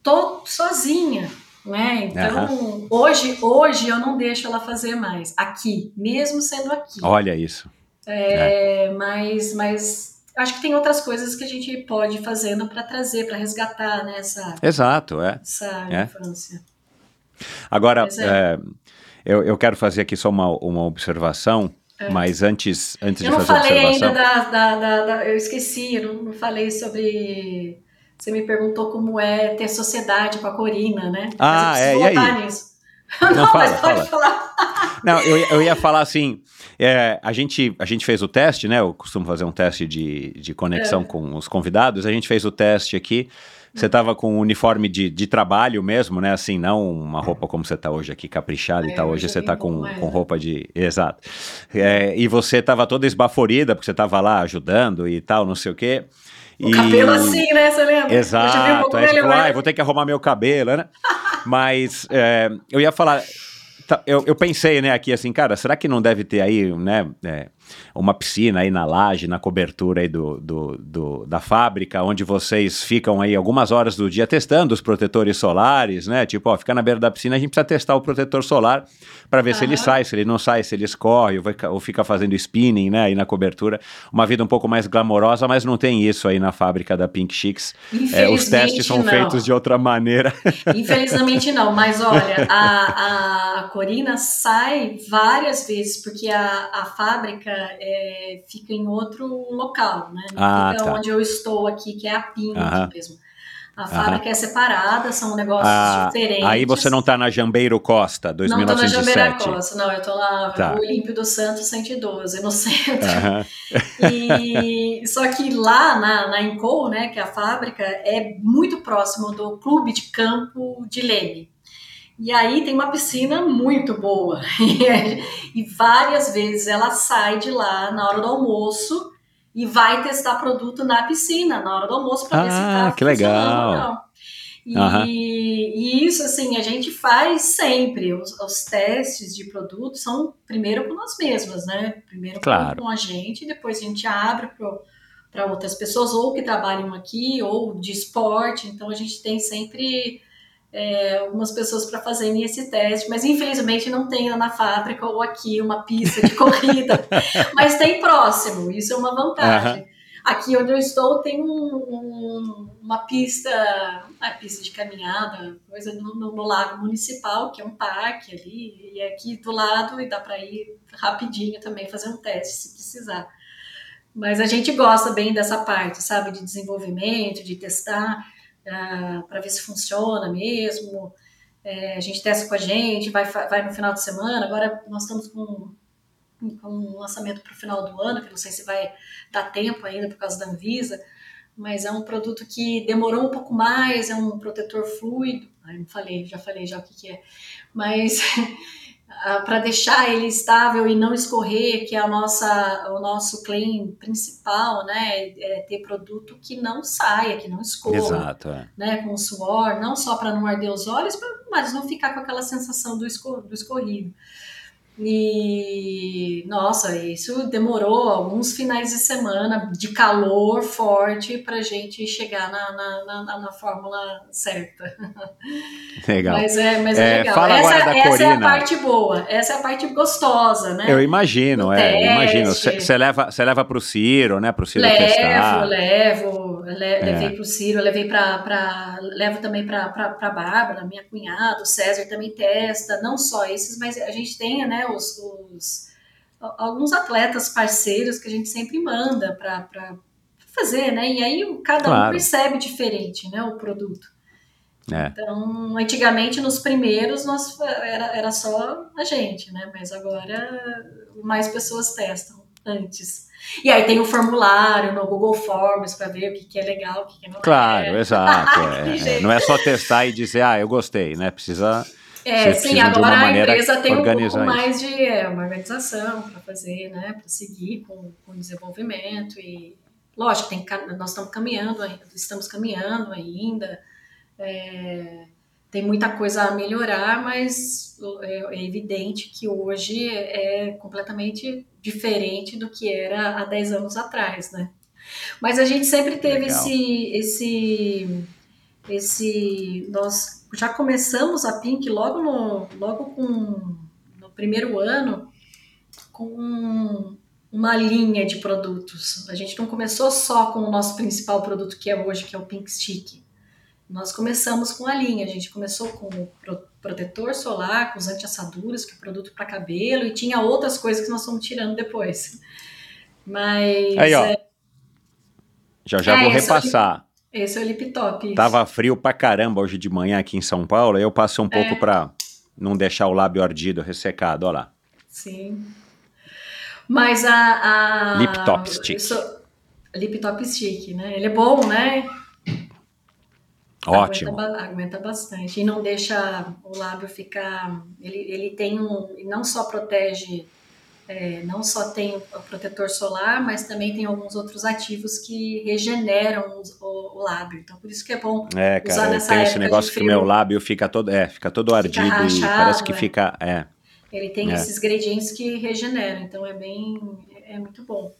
Tô 0.03 0.45
sozinha, 0.45 1.29
né? 1.65 2.05
Então, 2.05 2.53
uhum. 2.53 2.87
hoje, 2.87 3.39
hoje 3.41 3.89
eu 3.89 3.97
não 3.97 4.15
deixo 4.15 4.45
ela 4.45 4.59
fazer 4.59 4.95
mais, 4.95 5.33
aqui, 5.35 5.91
mesmo 5.97 6.39
sendo 6.39 6.71
aqui. 6.71 6.99
Olha 7.01 7.35
isso. 7.35 7.67
É, 8.05 8.85
é. 8.85 8.93
Mas, 8.93 9.55
mas 9.55 10.18
acho 10.39 10.55
que 10.55 10.61
tem 10.61 10.73
outras 10.73 11.01
coisas 11.01 11.35
que 11.35 11.43
a 11.43 11.47
gente 11.47 11.75
pode 11.83 12.17
ir 12.17 12.23
fazendo 12.23 12.67
para 12.67 12.83
trazer, 12.83 13.25
para 13.25 13.37
resgatar 13.37 14.03
né, 14.05 14.15
essa, 14.17 14.55
Exato, 14.61 15.21
é. 15.21 15.39
essa 15.41 15.87
é. 15.89 16.03
infância. 16.03 16.61
Agora, 17.69 18.07
é. 18.17 18.23
é. 18.23 18.59
eu, 19.25 19.43
eu 19.43 19.57
quero 19.57 19.75
fazer 19.75 20.01
aqui 20.01 20.15
só 20.15 20.29
uma, 20.29 20.49
uma 20.57 20.83
observação. 20.85 21.73
É. 21.99 22.09
Mas 22.09 22.41
antes, 22.41 22.97
antes 23.01 23.23
eu 23.23 23.31
de 23.31 23.45
fazer 23.45 23.51
a 23.51 23.57
observação... 23.57 24.07
Eu 24.07 24.13
não 24.13 24.23
falei 24.23 24.33
ainda 24.33 24.49
da, 24.49 24.49
da, 24.49 24.75
da, 24.75 25.05
da, 25.05 25.25
Eu 25.25 25.35
esqueci, 25.35 25.95
eu 25.95 26.13
não, 26.13 26.23
não 26.23 26.33
falei 26.33 26.71
sobre... 26.71 27.83
Você 28.17 28.31
me 28.31 28.41
perguntou 28.41 28.91
como 28.91 29.19
é 29.19 29.55
ter 29.55 29.67
sociedade 29.67 30.39
com 30.39 30.47
a 30.47 30.55
Corina, 30.55 31.09
né? 31.09 31.29
Ah, 31.37 31.79
é, 31.79 31.97
e 31.97 32.03
aí? 32.03 32.43
Nisso. 32.43 32.68
Não, 33.21 33.33
não 33.33 33.47
fala, 33.47 33.71
mas 33.71 33.81
pode 33.81 34.09
fala. 34.09 34.23
falar. 34.23 34.99
Não, 35.03 35.19
eu, 35.21 35.37
eu 35.37 35.61
ia 35.61 35.75
falar 35.75 36.01
assim, 36.01 36.41
é, 36.77 37.19
a, 37.23 37.33
gente, 37.33 37.75
a 37.79 37.85
gente 37.85 38.05
fez 38.05 38.21
o 38.21 38.27
teste, 38.27 38.67
né? 38.67 38.79
Eu 38.79 38.93
costumo 38.93 39.25
fazer 39.25 39.43
um 39.43 39.51
teste 39.51 39.87
de, 39.87 40.31
de 40.33 40.53
conexão 40.53 41.01
é. 41.01 41.03
com 41.03 41.35
os 41.35 41.47
convidados. 41.47 42.05
A 42.05 42.11
gente 42.11 42.27
fez 42.27 42.45
o 42.45 42.51
teste 42.51 42.95
aqui. 42.95 43.29
Você 43.73 43.85
estava 43.85 44.15
com 44.15 44.35
um 44.35 44.39
uniforme 44.39 44.89
de, 44.89 45.09
de 45.09 45.27
trabalho 45.27 45.83
mesmo, 45.83 46.19
né? 46.19 46.33
Assim, 46.33 46.57
não 46.57 46.91
uma 46.91 47.21
roupa 47.21 47.47
como 47.47 47.63
você 47.63 47.75
está 47.75 47.91
hoje 47.91 48.11
aqui, 48.11 48.27
caprichada 48.27 48.87
é, 48.87 48.91
e 48.91 48.95
tal. 48.95 49.09
Hoje 49.09 49.29
você 49.29 49.39
está 49.39 49.55
com, 49.55 49.83
com 49.99 50.07
roupa 50.07 50.39
de. 50.39 50.67
Exato. 50.73 51.29
É, 51.73 52.13
e 52.17 52.27
você 52.27 52.57
estava 52.57 52.87
toda 52.87 53.05
esbaforida, 53.05 53.75
porque 53.75 53.85
você 53.85 53.91
estava 53.91 54.19
lá 54.21 54.41
ajudando 54.41 55.07
e 55.07 55.21
tal, 55.21 55.45
não 55.45 55.55
sei 55.55 55.71
o 55.71 55.75
quê. 55.75 56.05
O 56.61 56.69
e... 56.69 56.73
cabelo 56.73 57.11
assim, 57.11 57.53
né? 57.53 57.69
Você 57.71 57.85
lembra? 57.85 58.13
Exato. 58.13 58.97
Aí 58.97 59.07
você 59.07 59.21
falou, 59.21 59.35
ah, 59.35 59.51
vou 59.51 59.63
ter 59.63 59.73
que 59.73 59.81
arrumar 59.81 60.05
meu 60.05 60.19
cabelo, 60.19 60.75
né? 60.75 60.85
Mas 61.45 62.07
é, 62.09 62.49
eu 62.71 62.79
ia 62.79 62.91
falar 62.91 63.23
Tá, 63.89 64.03
eu, 64.05 64.23
eu, 64.27 64.35
pensei, 64.35 64.83
né, 64.83 64.91
aqui 64.91 65.11
assim, 65.11 65.33
cara, 65.33 65.55
será 65.55 65.75
que 65.75 65.87
não 65.87 65.99
deve 65.99 66.23
ter 66.23 66.41
aí, 66.41 66.71
né, 66.77 67.09
é, 67.23 67.49
uma 67.93 68.13
piscina 68.13 68.61
aí 68.61 68.71
na 68.71 68.85
laje, 68.85 69.27
na 69.27 69.39
cobertura 69.39 70.01
aí 70.01 70.07
do, 70.07 70.39
do, 70.39 70.77
do, 70.77 71.25
da 71.25 71.39
fábrica, 71.39 72.03
onde 72.03 72.23
vocês 72.23 72.83
ficam 72.83 73.21
aí 73.21 73.35
algumas 73.35 73.71
horas 73.71 73.95
do 73.95 74.09
dia 74.09 74.27
testando 74.27 74.73
os 74.73 74.81
protetores 74.81 75.37
solares, 75.37 76.07
né? 76.07 76.25
Tipo, 76.25 76.49
ó, 76.49 76.57
fica 76.57 76.73
na 76.73 76.81
beira 76.81 76.99
da 76.99 77.11
piscina, 77.11 77.35
a 77.35 77.39
gente 77.39 77.49
precisa 77.49 77.65
testar 77.65 77.95
o 77.95 78.01
protetor 78.01 78.43
solar 78.43 78.85
para 79.29 79.41
ver 79.41 79.51
uhum. 79.51 79.55
se 79.55 79.63
ele 79.65 79.77
sai, 79.77 80.03
se 80.03 80.15
ele 80.15 80.25
não 80.25 80.37
sai, 80.39 80.63
se 80.63 80.75
ele 80.75 80.85
escorre 80.85 81.39
ou 81.69 81.79
fica 81.79 82.03
fazendo 82.03 82.33
spinning, 82.35 82.89
né, 82.89 83.03
aí 83.03 83.15
na 83.15 83.25
cobertura. 83.25 83.79
Uma 84.11 84.25
vida 84.25 84.43
um 84.43 84.47
pouco 84.47 84.67
mais 84.67 84.87
glamourosa, 84.87 85.47
mas 85.47 85.63
não 85.63 85.77
tem 85.77 86.07
isso 86.07 86.27
aí 86.27 86.39
na 86.39 86.51
fábrica 86.51 86.97
da 86.97 87.07
Pink 87.07 87.33
Chicks. 87.33 87.73
É, 88.13 88.29
os 88.29 88.45
testes 88.49 88.85
são 88.85 88.97
não. 88.97 89.05
feitos 89.05 89.45
de 89.45 89.51
outra 89.51 89.77
maneira. 89.77 90.33
Infelizmente 90.75 91.51
não, 91.51 91.73
mas 91.73 92.01
olha, 92.01 92.47
a, 92.49 93.59
a 93.59 93.63
Corina 93.69 94.17
sai 94.17 94.97
várias 95.09 95.67
vezes, 95.67 96.01
porque 96.01 96.27
a, 96.29 96.69
a 96.73 96.85
fábrica 96.85 97.51
é, 97.79 98.43
fica 98.47 98.73
em 98.73 98.87
outro 98.87 99.25
local, 99.51 100.11
né? 100.13 100.23
Não 100.33 100.43
ah, 100.43 100.71
fica 100.71 100.85
tá. 100.85 100.93
onde 100.93 101.09
eu 101.09 101.21
estou 101.21 101.67
aqui, 101.67 101.93
que 101.93 102.07
é 102.07 102.15
a 102.15 102.21
Pink 102.21 102.59
mesmo. 102.93 103.17
A 103.79 103.87
fábrica 103.87 104.27
é 104.27 104.33
separada, 104.33 105.09
são 105.13 105.37
negócios 105.37 105.65
ah, 105.65 106.07
diferentes. 106.07 106.43
Aí 106.43 106.65
você 106.65 106.89
não 106.89 106.99
está 106.99 107.17
na 107.17 107.29
Jambeiro 107.29 107.79
Costa, 107.79 108.33
2907. 108.33 108.67
Não 108.67 108.97
estou 108.97 109.07
na 109.07 109.15
Jambeiro 109.15 109.55
Costa, 109.55 109.75
não, 109.77 109.91
eu 109.93 109.99
estou 109.99 110.15
lá 110.15 110.49
tá. 110.49 110.75
no 110.75 110.81
Olímpio 110.81 111.13
do 111.15 111.23
Santos 111.23 111.65
112, 111.67 112.43
no 112.43 112.51
centro. 112.51 113.07
e, 114.11 115.01
só 115.07 115.25
que 115.31 115.53
lá 115.53 115.97
na, 115.97 116.27
na 116.27 116.41
Encol, 116.41 116.89
né, 116.89 117.07
que 117.07 117.19
é 117.19 117.21
a 117.21 117.27
fábrica, 117.27 117.83
é 117.83 118.35
muito 118.43 118.81
próximo 118.81 119.31
do 119.31 119.57
Clube 119.57 119.93
de 119.93 120.11
Campo 120.11 120.85
de 120.89 121.01
Leme. 121.01 121.49
E 122.19 122.33
aí 122.33 122.65
tem 122.65 122.73
uma 122.73 122.91
piscina 122.91 123.41
muito 123.41 123.99
boa. 123.99 124.41
e 125.55 125.63
várias 125.63 126.33
vezes 126.33 126.67
ela 126.67 126.91
sai 126.91 127.39
de 127.39 127.49
lá 127.49 127.91
na 127.91 128.09
hora 128.09 128.21
do 128.21 128.27
almoço 128.27 129.11
e 129.55 129.65
vai 129.65 130.03
testar 130.03 130.35
produto 130.35 130.83
na 130.83 131.03
piscina 131.03 131.61
na 131.61 131.77
hora 131.77 131.87
do 131.87 131.93
almoço 131.93 132.27
para 132.27 132.41
ah, 132.41 132.43
ver 132.43 132.51
se 132.51 132.57
tá 132.57 132.87
ah, 132.87 132.91
que 132.91 133.03
legal. 133.05 133.69
ou 133.69 133.77
não. 133.77 134.09
E, 134.65 134.77
uhum. 134.77 135.05
e, 135.05 136.05
isso, 136.05 136.21
assim, 136.21 136.57
a 136.57 136.61
gente 136.61 136.91
faz 136.91 137.41
sempre. 137.41 138.13
Os, 138.13 138.37
os, 138.39 138.65
testes 138.65 139.35
de 139.35 139.45
produto 139.45 139.97
são 139.97 140.33
primeiro 140.45 140.87
com 140.87 140.93
nós 140.93 141.17
mesmas, 141.17 141.65
né? 141.65 142.03
Primeiro 142.05 142.39
claro. 142.39 142.81
com 142.81 142.87
a 142.87 142.95
gente, 142.95 143.47
depois 143.47 143.77
a 143.77 143.81
gente 143.81 144.05
abre 144.05 144.51
para 145.31 145.45
outras 145.45 145.73
pessoas, 145.73 146.13
ou 146.13 146.33
que 146.33 146.43
trabalham 146.43 146.93
aqui, 146.93 147.41
ou 147.41 147.79
de 147.79 147.91
esporte. 147.91 148.67
Então, 148.67 148.89
a 148.89 148.93
gente 148.93 149.23
tem 149.23 149.39
sempre 149.39 150.21
é, 150.71 151.17
algumas 151.17 151.51
pessoas 151.51 151.85
para 151.85 152.01
fazerem 152.01 152.43
esse 152.43 152.69
teste, 152.69 153.09
mas 153.09 153.23
infelizmente 153.23 153.89
não 153.89 154.07
tem 154.07 154.29
na 154.29 154.49
fábrica 154.49 155.05
ou 155.05 155.21
aqui 155.21 155.61
uma 155.61 155.83
pista 155.83 156.25
de 156.25 156.35
corrida, 156.35 157.07
mas 157.55 157.77
tem 157.77 157.99
próximo, 157.99 158.71
isso 158.71 158.93
é 158.93 158.97
uma 158.97 159.15
vantagem. 159.15 159.83
Uhum. 159.83 159.89
Aqui 160.23 160.55
onde 160.57 160.71
eu 160.71 160.77
estou 160.77 161.21
tem 161.21 161.41
um, 161.41 161.47
um, 161.47 162.69
uma 162.83 162.99
pista, 162.99 164.05
uma 164.19 164.31
pista 164.31 164.61
de 164.61 164.71
caminhada, 164.71 165.57
coisa 165.67 165.93
no, 165.93 166.13
no, 166.13 166.35
no, 166.35 166.43
lago 166.43 166.77
municipal, 166.77 167.51
que 167.51 167.61
é 167.61 167.65
um 167.65 167.71
parque 167.71 168.35
ali, 168.35 168.91
e 168.93 168.99
é 168.99 169.13
aqui 169.13 169.37
do 169.37 169.51
lado, 169.51 169.99
e 169.99 170.07
dá 170.07 170.19
para 170.19 170.37
ir 170.37 170.77
rapidinho 170.93 171.59
também 171.59 171.89
fazer 171.89 172.09
um 172.09 172.17
teste 172.17 172.53
se 172.53 172.73
precisar. 172.73 173.27
Mas 174.13 174.39
a 174.39 174.45
gente 174.45 174.71
gosta 174.73 175.11
bem 175.13 175.33
dessa 175.33 175.59
parte, 175.59 176.03
sabe, 176.03 176.31
de 176.31 176.43
desenvolvimento, 176.43 177.43
de 177.43 177.55
testar 177.55 178.17
ah, 178.17 178.38
para 179.27 179.41
ver 179.41 179.49
se 179.49 179.61
funciona 179.61 180.31
mesmo. 180.31 181.13
É, 181.63 181.97
a 181.97 181.99
gente 181.99 182.21
testa 182.21 182.47
com 182.47 182.55
a 182.55 182.57
gente, 182.57 183.09
vai, 183.09 183.25
vai 183.25 183.65
no 183.65 183.73
final 183.73 183.93
de 183.93 184.01
semana. 184.01 184.45
Agora 184.45 184.83
nós 184.87 185.03
estamos 185.03 185.27
com, 185.27 185.73
com 186.61 186.69
um 186.69 186.97
lançamento 186.99 187.41
para 187.41 187.51
o 187.51 187.55
final 187.55 187.85
do 187.85 188.01
ano, 188.01 188.21
que 188.21 188.29
não 188.29 188.37
sei 188.37 188.51
se 188.51 188.63
vai 188.63 188.93
dar 189.31 189.51
tempo 189.51 189.85
ainda 189.85 190.07
por 190.07 190.17
causa 190.17 190.39
da 190.39 190.51
Anvisa, 190.51 191.03
mas 191.55 191.83
é 191.83 191.91
um 191.91 192.03
produto 192.03 192.45
que 192.45 192.85
demorou 192.85 193.25
um 193.25 193.31
pouco 193.31 193.53
mais, 193.53 194.09
é 194.09 194.15
um 194.15 194.39
protetor 194.39 194.85
fluido. 194.85 195.49
Ai, 195.63 195.77
não 195.77 195.85
falei, 195.85 196.25
já 196.25 196.39
falei 196.39 196.65
já 196.65 196.79
o 196.79 196.83
que, 196.83 196.95
que 196.95 197.11
é. 197.11 197.21
Mas 197.73 198.21
para 199.45 199.59
deixar 199.59 200.09
ele 200.09 200.27
estável 200.27 200.87
e 200.87 200.95
não 200.95 201.13
escorrer, 201.13 201.87
que 201.87 201.95
é 201.95 201.99
a 201.99 202.07
nossa, 202.07 202.89
o 202.91 202.99
nosso 202.99 203.43
claim 203.43 203.95
principal, 203.99 204.85
né? 204.85 205.29
É 205.37 205.65
ter 205.67 205.79
produto 205.79 206.37
que 206.41 206.61
não 206.61 206.83
saia, 206.83 207.37
que 207.37 207.47
não 207.47 207.59
escorra. 207.59 207.97
Exato. 207.97 208.49
É. 208.49 208.69
Né, 208.77 208.97
com 209.03 209.17
suor, 209.17 209.79
não 209.79 209.95
só 209.95 210.15
para 210.15 210.33
não 210.33 210.47
arder 210.47 210.71
os 210.71 210.87
olhos, 210.87 211.19
mas 211.49 211.73
não 211.73 211.87
ficar 211.87 212.13
com 212.13 212.21
aquela 212.21 212.41
sensação 212.41 212.97
do, 212.97 213.05
escor 213.05 213.41
do 213.41 213.53
escorrido. 213.53 214.13
E 215.01 216.43
nossa, 216.45 216.97
isso 216.97 217.49
demorou 217.49 218.09
alguns 218.09 218.53
finais 218.53 218.89
de 218.89 218.97
semana 218.97 219.71
de 219.71 219.89
calor 219.89 220.61
forte 220.61 221.37
para 221.37 221.61
gente 221.61 222.05
chegar 222.05 222.51
na, 222.51 222.71
na, 222.73 223.05
na, 223.23 223.39
na, 223.39 223.51
fórmula 223.51 223.97
certa. 224.29 224.93
Legal. 226.05 226.37
Mas 226.37 226.57
é, 226.57 226.79
mas 226.79 226.99
é, 226.99 227.13
é 227.13 227.17
legal. 227.19 227.35
Fala 227.35 227.59
essa, 227.59 227.75
agora 227.75 227.85
da 227.85 227.97
essa 227.97 228.09
Corina. 228.09 228.29
é 228.29 228.35
a 228.35 228.39
parte 228.39 228.75
boa, 228.75 229.25
essa 229.29 229.53
é 229.53 229.55
a 229.55 229.59
parte 229.59 229.87
gostosa, 229.87 230.73
né? 230.73 230.85
Eu 230.89 231.01
imagino, 231.01 231.71
é, 231.71 232.13
imagino. 232.15 232.47
Você 232.53 232.97
leva, 232.97 233.31
você 233.31 233.45
leva 233.45 233.63
para 233.63 233.77
o 233.77 233.81
Ciro, 233.81 234.39
né? 234.41 234.51
Para 234.51 234.63
o 234.63 234.67
Ciro 234.67 234.83
levo, 234.83 234.97
testar. 234.97 235.63
Levo, 235.63 236.58
le, 236.73 236.85
é. 236.85 237.05
levei 237.05 237.29
para 237.31 237.41
o 237.41 237.45
Ciro, 237.45 237.81
levei 237.81 238.07
para, 238.07 238.99
levo 239.01 239.41
também 239.41 239.65
para 239.65 239.85
a 239.85 240.29
Bárbara, 240.29 240.85
minha 240.85 241.03
cunhada, 241.03 241.61
o 241.61 241.65
César 241.65 242.05
também 242.07 242.31
testa, 242.31 243.01
não 243.01 243.17
só 243.17 243.45
esses, 243.45 243.77
mas 243.77 243.97
a 243.97 244.11
gente 244.11 244.37
tem, 244.37 244.67
né? 244.67 244.85
os, 244.87 245.17
os 245.51 245.89
alguns 246.39 246.93
atletas 246.93 247.49
parceiros 247.49 248.17
que 248.17 248.27
a 248.27 248.31
gente 248.31 248.47
sempre 248.47 248.79
manda 248.79 249.35
para 249.35 249.97
fazer, 250.55 250.91
né? 250.91 251.11
E 251.11 251.23
aí 251.23 251.61
cada 251.63 251.85
claro. 251.85 252.07
um 252.07 252.11
percebe 252.11 252.57
diferente, 252.57 253.29
né? 253.29 253.43
O 253.43 253.57
produto. 253.57 254.07
É. 254.91 255.07
Então, 255.07 255.77
antigamente, 255.77 256.41
nos 256.41 256.59
primeiros, 256.59 257.25
nós, 257.25 257.59
era, 257.59 258.17
era 258.17 258.31
só 258.31 258.89
a 258.97 259.03
gente, 259.03 259.51
né? 259.51 259.69
Mas 259.73 259.91
agora 259.91 260.49
mais 261.21 261.49
pessoas 261.49 261.93
testam 261.93 262.43
antes. 262.65 263.28
E 263.63 263.69
aí 263.69 263.83
tem 263.83 263.99
o 263.99 264.05
formulário 264.05 264.93
no 264.93 265.05
Google 265.07 265.33
Forms 265.33 265.95
para 265.95 266.07
ver 266.07 266.31
o 266.31 266.33
que, 266.33 266.45
que 266.45 266.59
é 266.59 266.63
legal, 266.63 267.03
o 267.03 267.05
que, 267.07 267.19
que 267.19 267.29
não 267.29 267.41
claro, 267.41 267.81
é. 267.81 267.85
Claro, 267.85 267.99
exato. 267.99 268.59
é, 269.07 269.17
é. 269.17 269.19
Não 269.19 269.31
é 269.31 269.39
só 269.39 269.57
testar 269.57 270.05
e 270.05 270.11
dizer, 270.11 270.41
ah, 270.41 270.59
eu 270.59 270.67
gostei, 270.67 271.15
né? 271.15 271.31
Precisa 271.31 271.85
é, 272.25 272.53
sim, 272.53 272.79
agora 272.79 273.17
a 273.17 273.31
empresa 273.31 273.77
tem 273.77 273.93
um 273.93 274.03
pouco 274.03 274.37
mais 274.39 274.79
de 274.79 275.03
é, 275.03 275.27
uma 275.27 275.43
organização 275.43 276.21
para 276.23 276.41
fazer, 276.41 276.89
né, 276.89 277.13
para 277.13 277.27
seguir 277.27 277.85
com, 277.87 278.11
com 278.25 278.33
o 278.33 278.37
desenvolvimento 278.37 279.39
e 279.39 279.77
lógico, 280.17 280.49
tem, 280.49 280.65
nós 280.97 281.11
estamos 281.11 281.31
caminhando, 281.31 281.79
estamos 282.13 282.47
caminhando 282.47 283.13
ainda, 283.13 283.81
é, 284.37 285.25
tem 285.71 285.81
muita 285.81 286.09
coisa 286.09 286.43
a 286.43 286.51
melhorar, 286.51 287.23
mas 287.23 287.97
é, 288.21 288.55
é, 288.55 288.65
evidente 288.65 289.29
que 289.29 289.47
hoje 289.47 290.09
é 290.09 290.71
completamente 290.79 291.65
diferente 291.81 292.57
do 292.57 292.69
que 292.69 292.91
era 292.91 293.39
há 293.39 293.45
10 293.45 293.73
anos 293.73 293.97
atrás, 293.97 294.51
né? 294.51 294.69
Mas 295.41 295.57
a 295.57 295.65
gente 295.65 295.85
sempre 295.85 296.17
teve 296.17 296.45
esse, 296.47 297.11
esse, 297.13 298.25
esse, 298.87 299.87
nós 299.89 300.45
já 300.53 300.69
começamos 300.69 301.45
a 301.45 301.59
Pink 301.59 301.89
logo 301.89 302.21
no, 302.21 302.67
logo 302.77 303.05
com, 303.11 303.77
no 304.19 304.29
primeiro 304.35 304.79
ano 304.79 305.31
com 306.11 307.17
uma 307.51 307.75
linha 307.75 308.25
de 308.25 308.37
produtos. 308.37 309.27
A 309.29 309.35
gente 309.35 309.57
não 309.57 309.65
começou 309.65 310.11
só 310.11 310.51
com 310.51 310.59
o 310.59 310.71
nosso 310.71 310.95
principal 310.95 311.41
produto 311.41 311.79
que 311.79 311.89
é 311.89 312.05
hoje, 312.05 312.25
que 312.25 312.35
é 312.35 312.39
o 312.39 312.45
Pink 312.45 312.69
Stick. 312.71 313.23
Nós 313.89 314.11
começamos 314.11 314.71
com 314.71 314.85
a 314.85 314.93
linha. 314.93 315.25
A 315.25 315.27
gente 315.27 315.49
começou 315.49 315.89
com 315.89 316.07
o 316.07 316.31
protetor 316.79 317.33
solar, 317.33 317.91
com 317.91 317.97
os 317.97 318.07
anti-assaduras, 318.07 318.85
que 318.85 318.93
é 318.93 318.95
produto 318.95 319.31
para 319.33 319.45
cabelo, 319.45 320.05
e 320.05 320.13
tinha 320.13 320.39
outras 320.39 320.77
coisas 320.77 321.03
que 321.03 321.09
nós 321.09 321.25
fomos 321.25 321.43
tirando 321.43 321.75
depois. 321.75 322.39
Mas. 323.25 323.97
Aí, 323.97 324.13
ó. 324.13 324.25
É... 324.25 324.37
Já 325.85 326.03
já 326.03 326.19
é, 326.19 326.23
vou 326.23 326.31
repassar. 326.31 327.05
Esse 327.33 327.57
é 327.57 327.61
o 327.61 327.65
lip 327.65 327.91
top. 327.91 328.35
Tava 328.35 328.63
frio 328.65 328.95
pra 328.95 329.11
caramba 329.11 329.61
hoje 329.61 329.77
de 329.77 329.89
manhã 329.89 330.19
aqui 330.19 330.37
em 330.37 330.41
São 330.41 330.67
Paulo, 330.67 330.97
aí 330.97 331.03
eu 331.03 331.11
passo 331.11 331.41
um 331.41 331.45
é. 331.45 331.49
pouco 331.49 331.79
pra 331.79 332.11
não 332.55 332.77
deixar 332.77 333.07
o 333.07 333.13
lábio 333.13 333.41
ardido, 333.41 333.81
ressecado, 333.81 334.45
olha 334.45 334.59
lá. 334.59 334.73
Sim. 335.07 335.65
Mas 336.87 337.25
a... 337.25 338.13
a 338.13 338.15
lip 338.15 338.45
top 338.45 338.69
stick. 338.69 338.99
Lip 339.95 340.19
top 340.19 340.47
stick, 340.47 340.95
né? 340.95 341.15
Ele 341.15 341.25
é 341.25 341.29
bom, 341.29 341.65
né? 341.65 342.07
Ótimo. 343.85 344.39
Aguenta, 344.39 344.61
aguenta, 344.61 344.99
bastante. 344.99 345.59
E 345.59 345.63
não 345.63 345.81
deixa 345.81 346.53
o 346.63 346.77
lábio 346.77 347.07
ficar... 347.07 347.83
Ele, 348.01 348.17
ele 348.17 348.49
tem 348.51 348.79
um... 348.79 349.07
Não 349.25 349.43
só 349.43 349.65
protege 349.65 350.45
é, 351.09 351.41
não 351.43 351.63
só 351.63 351.89
tem 351.89 352.15
o 352.15 352.21
protetor 352.47 352.87
solar, 352.87 353.43
mas 353.43 353.63
também 353.63 353.95
tem 353.95 354.05
alguns 354.05 354.35
outros 354.35 354.63
ativos 354.63 355.17
que 355.17 355.63
regeneram 355.63 356.61
o, 356.79 357.17
o 357.17 357.23
lábio. 357.23 357.59
Então, 357.59 357.77
por 357.77 357.89
isso 357.89 358.05
que 358.05 358.13
é 358.13 358.19
bom 358.19 358.47
é, 358.55 358.79
cara, 358.79 358.93
usar 358.93 359.09
nessa 359.09 359.33
tem 359.33 359.41
esse 359.41 359.57
negócio 359.57 359.91
que 359.91 359.99
o 360.01 360.05
meu 360.05 360.23
lábio 360.23 360.61
fica 360.61 360.87
todo, 360.87 361.09
é, 361.09 361.27
fica 361.27 361.49
todo 361.49 361.73
ardido 361.73 362.07
rachado, 362.07 362.37
e 362.37 362.41
parece 362.41 362.83
que 362.83 362.91
é. 362.91 362.95
fica, 362.95 363.35
é. 363.39 363.65
Ele 364.13 364.29
tem 364.29 364.51
é. 364.51 364.53
esses 364.53 364.77
ingredientes 364.77 365.31
que 365.31 365.57
regeneram, 365.57 366.21
então 366.21 366.45
é 366.45 366.53
bem, 366.53 366.99
é 367.47 367.57
muito 367.57 367.83
bom. 367.83 368.13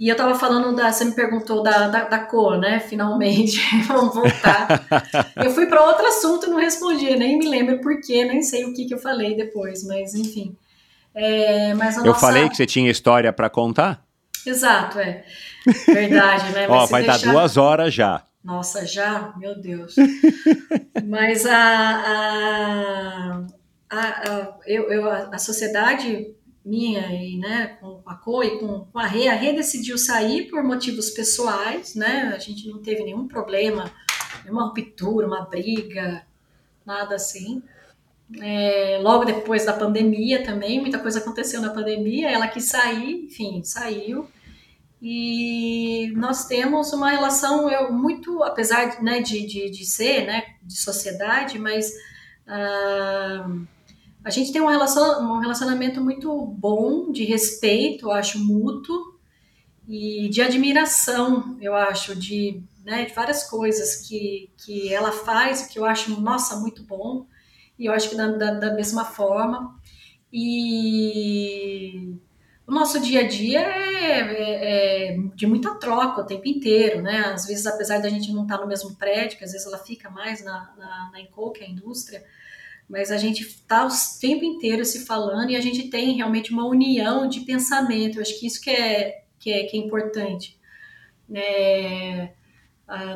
E 0.00 0.08
eu 0.08 0.16
tava 0.16 0.34
falando 0.34 0.74
da, 0.74 0.90
você 0.90 1.04
me 1.04 1.12
perguntou 1.12 1.62
da, 1.62 1.86
da, 1.88 2.04
da 2.04 2.18
cor, 2.20 2.56
né? 2.56 2.80
Finalmente, 2.80 3.60
vamos 3.86 4.14
voltar. 4.14 4.86
eu 5.36 5.50
fui 5.50 5.66
para 5.66 5.84
outro 5.84 6.06
assunto 6.06 6.46
e 6.46 6.48
não 6.48 6.56
respondi, 6.56 7.14
nem 7.16 7.38
me 7.38 7.46
lembro 7.46 7.82
por 7.82 8.00
quê, 8.00 8.24
nem 8.24 8.40
sei 8.40 8.64
o 8.64 8.72
que, 8.72 8.86
que 8.86 8.94
eu 8.94 8.98
falei 8.98 9.36
depois, 9.36 9.86
mas 9.86 10.14
enfim. 10.14 10.56
É, 11.14 11.74
mas 11.74 11.98
eu 11.98 12.04
nossa... 12.04 12.18
falei 12.18 12.48
que 12.48 12.56
você 12.56 12.64
tinha 12.64 12.90
história 12.90 13.30
para 13.30 13.50
contar? 13.50 14.02
Exato, 14.46 14.98
é. 14.98 15.22
Verdade, 15.86 16.50
né? 16.52 16.66
Ó, 16.66 16.86
vai 16.86 17.02
deixar... 17.02 17.18
dar 17.18 17.32
duas 17.32 17.58
horas 17.58 17.92
já. 17.92 18.24
Nossa, 18.42 18.86
já? 18.86 19.34
Meu 19.36 19.60
Deus. 19.60 19.96
mas 21.04 21.44
a, 21.44 21.58
a, 21.58 23.44
a, 23.90 24.00
a, 24.00 24.54
eu, 24.66 24.90
eu, 24.90 25.10
a 25.10 25.36
sociedade 25.36 26.34
minha 26.64 27.06
e 27.14 27.38
né, 27.38 27.78
com 27.80 28.02
a 28.04 28.14
Co 28.14 28.42
e 28.44 28.58
com, 28.58 28.86
a 28.94 29.06
Rê, 29.06 29.28
a 29.28 29.34
Rê 29.34 29.52
decidiu 29.52 29.96
sair 29.96 30.48
por 30.48 30.62
motivos 30.62 31.10
pessoais, 31.10 31.94
né? 31.94 32.32
A 32.34 32.38
gente 32.38 32.68
não 32.68 32.82
teve 32.82 33.02
nenhum 33.02 33.26
problema, 33.26 33.90
nenhuma 34.44 34.66
ruptura, 34.66 35.26
uma 35.26 35.46
briga, 35.46 36.24
nada 36.84 37.14
assim. 37.14 37.62
É, 38.40 38.98
logo 39.02 39.24
depois 39.24 39.64
da 39.64 39.72
pandemia 39.72 40.44
também, 40.44 40.80
muita 40.80 40.98
coisa 40.98 41.18
aconteceu 41.18 41.60
na 41.60 41.70
pandemia, 41.70 42.30
ela 42.30 42.46
quis 42.46 42.66
sair, 42.66 43.24
enfim, 43.24 43.62
saiu. 43.64 44.28
E 45.02 46.12
nós 46.14 46.46
temos 46.46 46.92
uma 46.92 47.10
relação 47.10 47.70
eu, 47.70 47.90
muito, 47.90 48.42
apesar 48.42 49.02
né, 49.02 49.20
de, 49.20 49.46
de, 49.46 49.70
de 49.70 49.84
ser 49.84 50.26
né, 50.26 50.44
de 50.62 50.76
sociedade, 50.76 51.58
mas 51.58 51.90
uh, 52.46 53.66
a 54.24 54.30
gente 54.30 54.52
tem 54.52 54.60
um 54.60 55.38
relacionamento 55.38 56.00
muito 56.00 56.46
bom, 56.46 57.10
de 57.10 57.24
respeito, 57.24 58.06
eu 58.06 58.12
acho, 58.12 58.38
mútuo, 58.38 59.18
e 59.88 60.28
de 60.28 60.40
admiração, 60.40 61.56
eu 61.60 61.74
acho, 61.74 62.14
de, 62.14 62.62
né, 62.84 63.06
de 63.06 63.14
várias 63.14 63.48
coisas 63.48 64.06
que, 64.06 64.50
que 64.56 64.92
ela 64.92 65.10
faz, 65.10 65.66
que 65.66 65.78
eu 65.78 65.84
acho, 65.84 66.20
nossa, 66.20 66.56
muito 66.56 66.82
bom 66.84 67.26
e 67.80 67.86
eu 67.86 67.94
acho 67.94 68.10
que 68.10 68.16
da, 68.16 68.28
da, 68.28 68.52
da 68.52 68.74
mesma 68.74 69.06
forma. 69.06 69.74
E 70.30 72.14
o 72.66 72.70
nosso 72.70 73.00
dia 73.00 73.20
a 73.20 73.26
dia 73.26 73.58
é, 73.58 74.20
é, 74.20 75.14
é, 75.14 75.18
de 75.34 75.46
muita 75.46 75.74
troca 75.76 76.20
o 76.20 76.26
tempo 76.26 76.46
inteiro, 76.46 77.00
né? 77.00 77.32
Às 77.34 77.46
vezes, 77.46 77.66
apesar 77.66 77.98
da 77.98 78.10
gente 78.10 78.30
não 78.32 78.42
estar 78.42 78.58
no 78.58 78.66
mesmo 78.66 78.94
prédio, 78.96 79.38
que 79.38 79.44
às 79.44 79.52
vezes 79.52 79.66
ela 79.66 79.78
fica 79.78 80.10
mais 80.10 80.44
na, 80.44 80.72
na, 80.76 81.10
na 81.10 81.20
Enco, 81.20 81.52
que 81.52 81.64
é 81.64 81.66
a 81.66 81.70
indústria, 81.70 82.22
mas 82.90 83.12
a 83.12 83.16
gente 83.16 83.42
está 83.44 83.86
o 83.86 83.90
tempo 84.20 84.44
inteiro 84.44 84.84
se 84.84 85.06
falando 85.06 85.50
e 85.50 85.56
a 85.56 85.60
gente 85.60 85.88
tem 85.88 86.16
realmente 86.16 86.52
uma 86.52 86.66
união 86.66 87.28
de 87.28 87.40
pensamento. 87.40 88.16
Eu 88.16 88.22
acho 88.22 88.38
que 88.38 88.44
isso 88.48 88.60
que 88.60 88.68
é, 88.68 89.22
que 89.38 89.52
é, 89.52 89.62
que 89.62 89.76
é 89.76 89.80
importante. 89.80 90.58
é, 91.32 92.30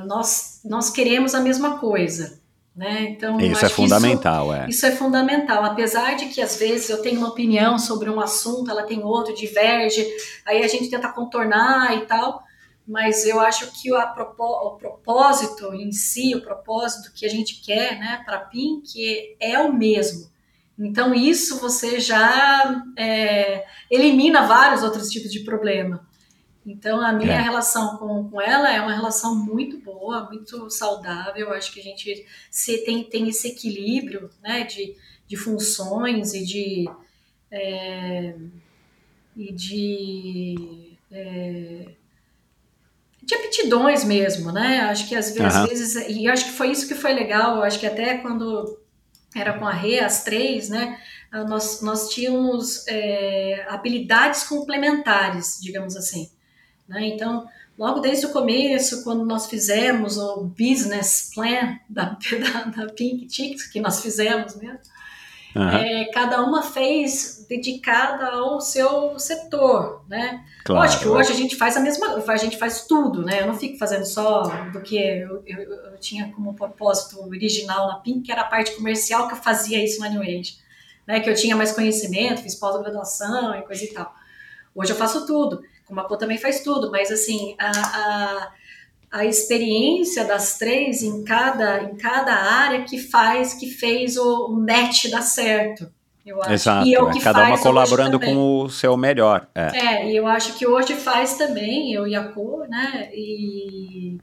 nós, 0.06 0.60
nós 0.64 0.90
queremos 0.90 1.34
a 1.34 1.40
mesma 1.40 1.78
coisa. 1.78 2.40
Né? 2.74 3.08
Então, 3.10 3.40
isso 3.40 3.66
é 3.66 3.68
fundamental, 3.68 4.46
isso, 4.46 4.54
é. 4.54 4.68
Isso 4.68 4.86
é 4.86 4.92
fundamental, 4.92 5.64
apesar 5.64 6.16
de 6.16 6.26
que 6.26 6.40
às 6.40 6.56
vezes 6.56 6.88
eu 6.90 7.02
tenho 7.02 7.18
uma 7.18 7.28
opinião 7.28 7.78
sobre 7.78 8.10
um 8.10 8.20
assunto, 8.20 8.70
ela 8.70 8.82
tem 8.82 9.02
outro, 9.02 9.34
diverge, 9.34 10.04
aí 10.44 10.62
a 10.62 10.66
gente 10.66 10.90
tenta 10.90 11.12
contornar 11.12 11.96
e 11.96 12.06
tal, 12.06 12.42
mas 12.86 13.24
eu 13.24 13.40
acho 13.40 13.70
que 13.80 13.92
a, 13.94 14.12
o 14.12 14.76
propósito 14.76 15.72
em 15.74 15.90
si, 15.90 16.34
o 16.34 16.42
propósito 16.42 17.12
que 17.14 17.24
a 17.24 17.28
gente 17.28 17.62
quer 17.62 17.98
né, 17.98 18.22
para 18.24 18.36
a 18.36 18.44
Pink 18.44 19.36
é 19.40 19.58
o 19.58 19.72
mesmo. 19.72 20.30
Então, 20.78 21.14
isso 21.14 21.58
você 21.60 22.00
já 22.00 22.84
é, 22.96 23.64
elimina 23.90 24.46
vários 24.46 24.82
outros 24.82 25.08
tipos 25.08 25.30
de 25.30 25.40
problema. 25.40 26.06
Então, 26.66 27.00
a 27.00 27.12
minha 27.12 27.34
é. 27.34 27.40
relação 27.40 27.96
com, 27.96 28.28
com 28.28 28.40
ela 28.40 28.72
é 28.72 28.80
uma 28.80 28.94
relação 28.94 29.36
muito 29.36 29.78
boa, 29.78 30.24
muito 30.24 30.68
saudável. 30.70 31.48
Eu 31.48 31.52
acho 31.52 31.72
que 31.72 31.80
a 31.80 31.82
gente 31.82 32.26
se, 32.50 32.78
tem, 32.84 33.04
tem 33.04 33.28
esse 33.28 33.48
equilíbrio 33.48 34.30
né, 34.42 34.64
de, 34.64 34.96
de 35.26 35.36
funções 35.36 36.34
e 36.34 36.44
de. 36.44 36.90
É, 37.50 38.34
e 39.36 39.52
de. 39.52 40.98
De 43.24 43.34
aptidões 43.34 44.04
mesmo, 44.04 44.52
né? 44.52 44.80
Acho 44.82 45.08
que 45.08 45.14
às 45.14 45.30
vezes, 45.30 45.56
uhum. 45.56 45.66
vezes, 45.66 46.08
e 46.08 46.28
acho 46.28 46.46
que 46.46 46.52
foi 46.52 46.70
isso 46.70 46.86
que 46.86 46.94
foi 46.94 47.12
legal. 47.12 47.62
Acho 47.62 47.78
que 47.78 47.86
até 47.86 48.18
quando 48.18 48.78
era 49.34 49.58
com 49.58 49.66
a 49.66 49.72
Rê, 49.72 50.00
as 50.00 50.22
três, 50.24 50.68
né? 50.68 50.98
Nós, 51.48 51.80
nós 51.80 52.10
tínhamos 52.10 52.86
é, 52.86 53.66
habilidades 53.68 54.44
complementares, 54.44 55.58
digamos 55.60 55.96
assim. 55.96 56.30
Né? 56.88 57.08
Então, 57.08 57.48
logo 57.76 57.98
desde 57.98 58.26
o 58.26 58.32
começo, 58.32 59.02
quando 59.02 59.24
nós 59.24 59.46
fizemos 59.46 60.16
o 60.16 60.44
business 60.44 61.30
plan 61.34 61.76
da, 61.88 62.16
da, 62.52 62.64
da 62.64 62.92
Pink 62.92 63.28
Chicks, 63.28 63.66
que 63.66 63.80
nós 63.80 64.00
fizemos 64.00 64.54
mesmo, 64.54 64.78
uhum. 65.54 65.68
é, 65.68 66.04
cada 66.06 66.42
uma 66.42 66.62
fez 66.62 67.44
dedicada 67.48 68.26
ao 68.28 68.60
seu 68.60 69.18
setor, 69.18 70.04
né? 70.08 70.44
Claro. 70.64 70.82
Lógico 70.82 71.02
que 71.02 71.08
hoje 71.08 71.32
a 71.32 71.36
gente 71.36 71.56
faz 71.56 71.76
a 71.76 71.80
mesma, 71.80 72.22
a 72.26 72.36
gente 72.36 72.58
faz 72.58 72.86
tudo, 72.86 73.22
né? 73.22 73.42
Eu 73.42 73.46
não 73.46 73.54
fico 73.54 73.78
fazendo 73.78 74.04
só 74.04 74.42
do 74.72 74.80
que 74.80 74.96
eu, 74.96 75.42
eu, 75.46 75.60
eu 75.60 75.98
tinha 75.98 76.32
como 76.32 76.54
propósito 76.54 77.20
original 77.26 77.88
na 77.88 77.96
Pink, 77.96 78.22
que 78.22 78.32
era 78.32 78.42
a 78.42 78.48
parte 78.48 78.72
comercial 78.72 79.28
que 79.28 79.34
eu 79.34 79.38
fazia 79.38 79.82
isso 79.82 80.00
na 80.00 80.08
New 80.08 80.22
Age, 80.22 80.58
né? 81.06 81.20
Que 81.20 81.30
eu 81.30 81.34
tinha 81.34 81.54
mais 81.54 81.72
conhecimento, 81.72 82.42
fiz 82.42 82.54
pós-graduação 82.54 83.54
e 83.54 83.62
coisa 83.62 83.84
e 83.84 83.88
tal. 83.88 84.14
Hoje 84.74 84.92
eu 84.92 84.96
faço 84.96 85.26
tudo. 85.26 85.62
Como 85.86 86.00
a 86.00 86.04
Pô 86.04 86.16
também 86.16 86.38
faz 86.38 86.60
tudo, 86.60 86.90
mas 86.90 87.10
assim, 87.10 87.54
a, 87.58 87.70
a, 87.70 88.52
a, 89.14 89.24
experiência 89.24 90.24
das 90.24 90.58
três 90.58 91.02
em 91.02 91.22
cada, 91.24 91.82
em 91.82 91.96
cada 91.96 92.32
área 92.32 92.84
que 92.84 92.98
faz, 92.98 93.54
que 93.54 93.70
fez 93.70 94.16
o, 94.16 94.46
o 94.46 94.52
match 94.56 95.06
dar 95.10 95.22
certo. 95.22 95.90
Eu 96.24 96.42
acho. 96.42 96.52
Exato, 96.52 96.86
e 96.86 96.94
é 96.94 97.02
o 97.02 97.10
que 97.10 97.20
cada 97.20 97.46
uma 97.46 97.58
colaborando 97.58 98.18
com 98.18 98.62
o 98.62 98.70
seu 98.70 98.96
melhor. 98.96 99.46
É. 99.54 99.78
é, 99.78 100.10
e 100.10 100.16
eu 100.16 100.26
acho 100.26 100.54
que 100.54 100.66
hoje 100.66 100.94
faz 100.94 101.36
também, 101.36 101.92
eu 101.92 102.06
e 102.06 102.14
a 102.14 102.24
Pô, 102.24 102.64
né? 102.66 103.10
E 103.12 104.18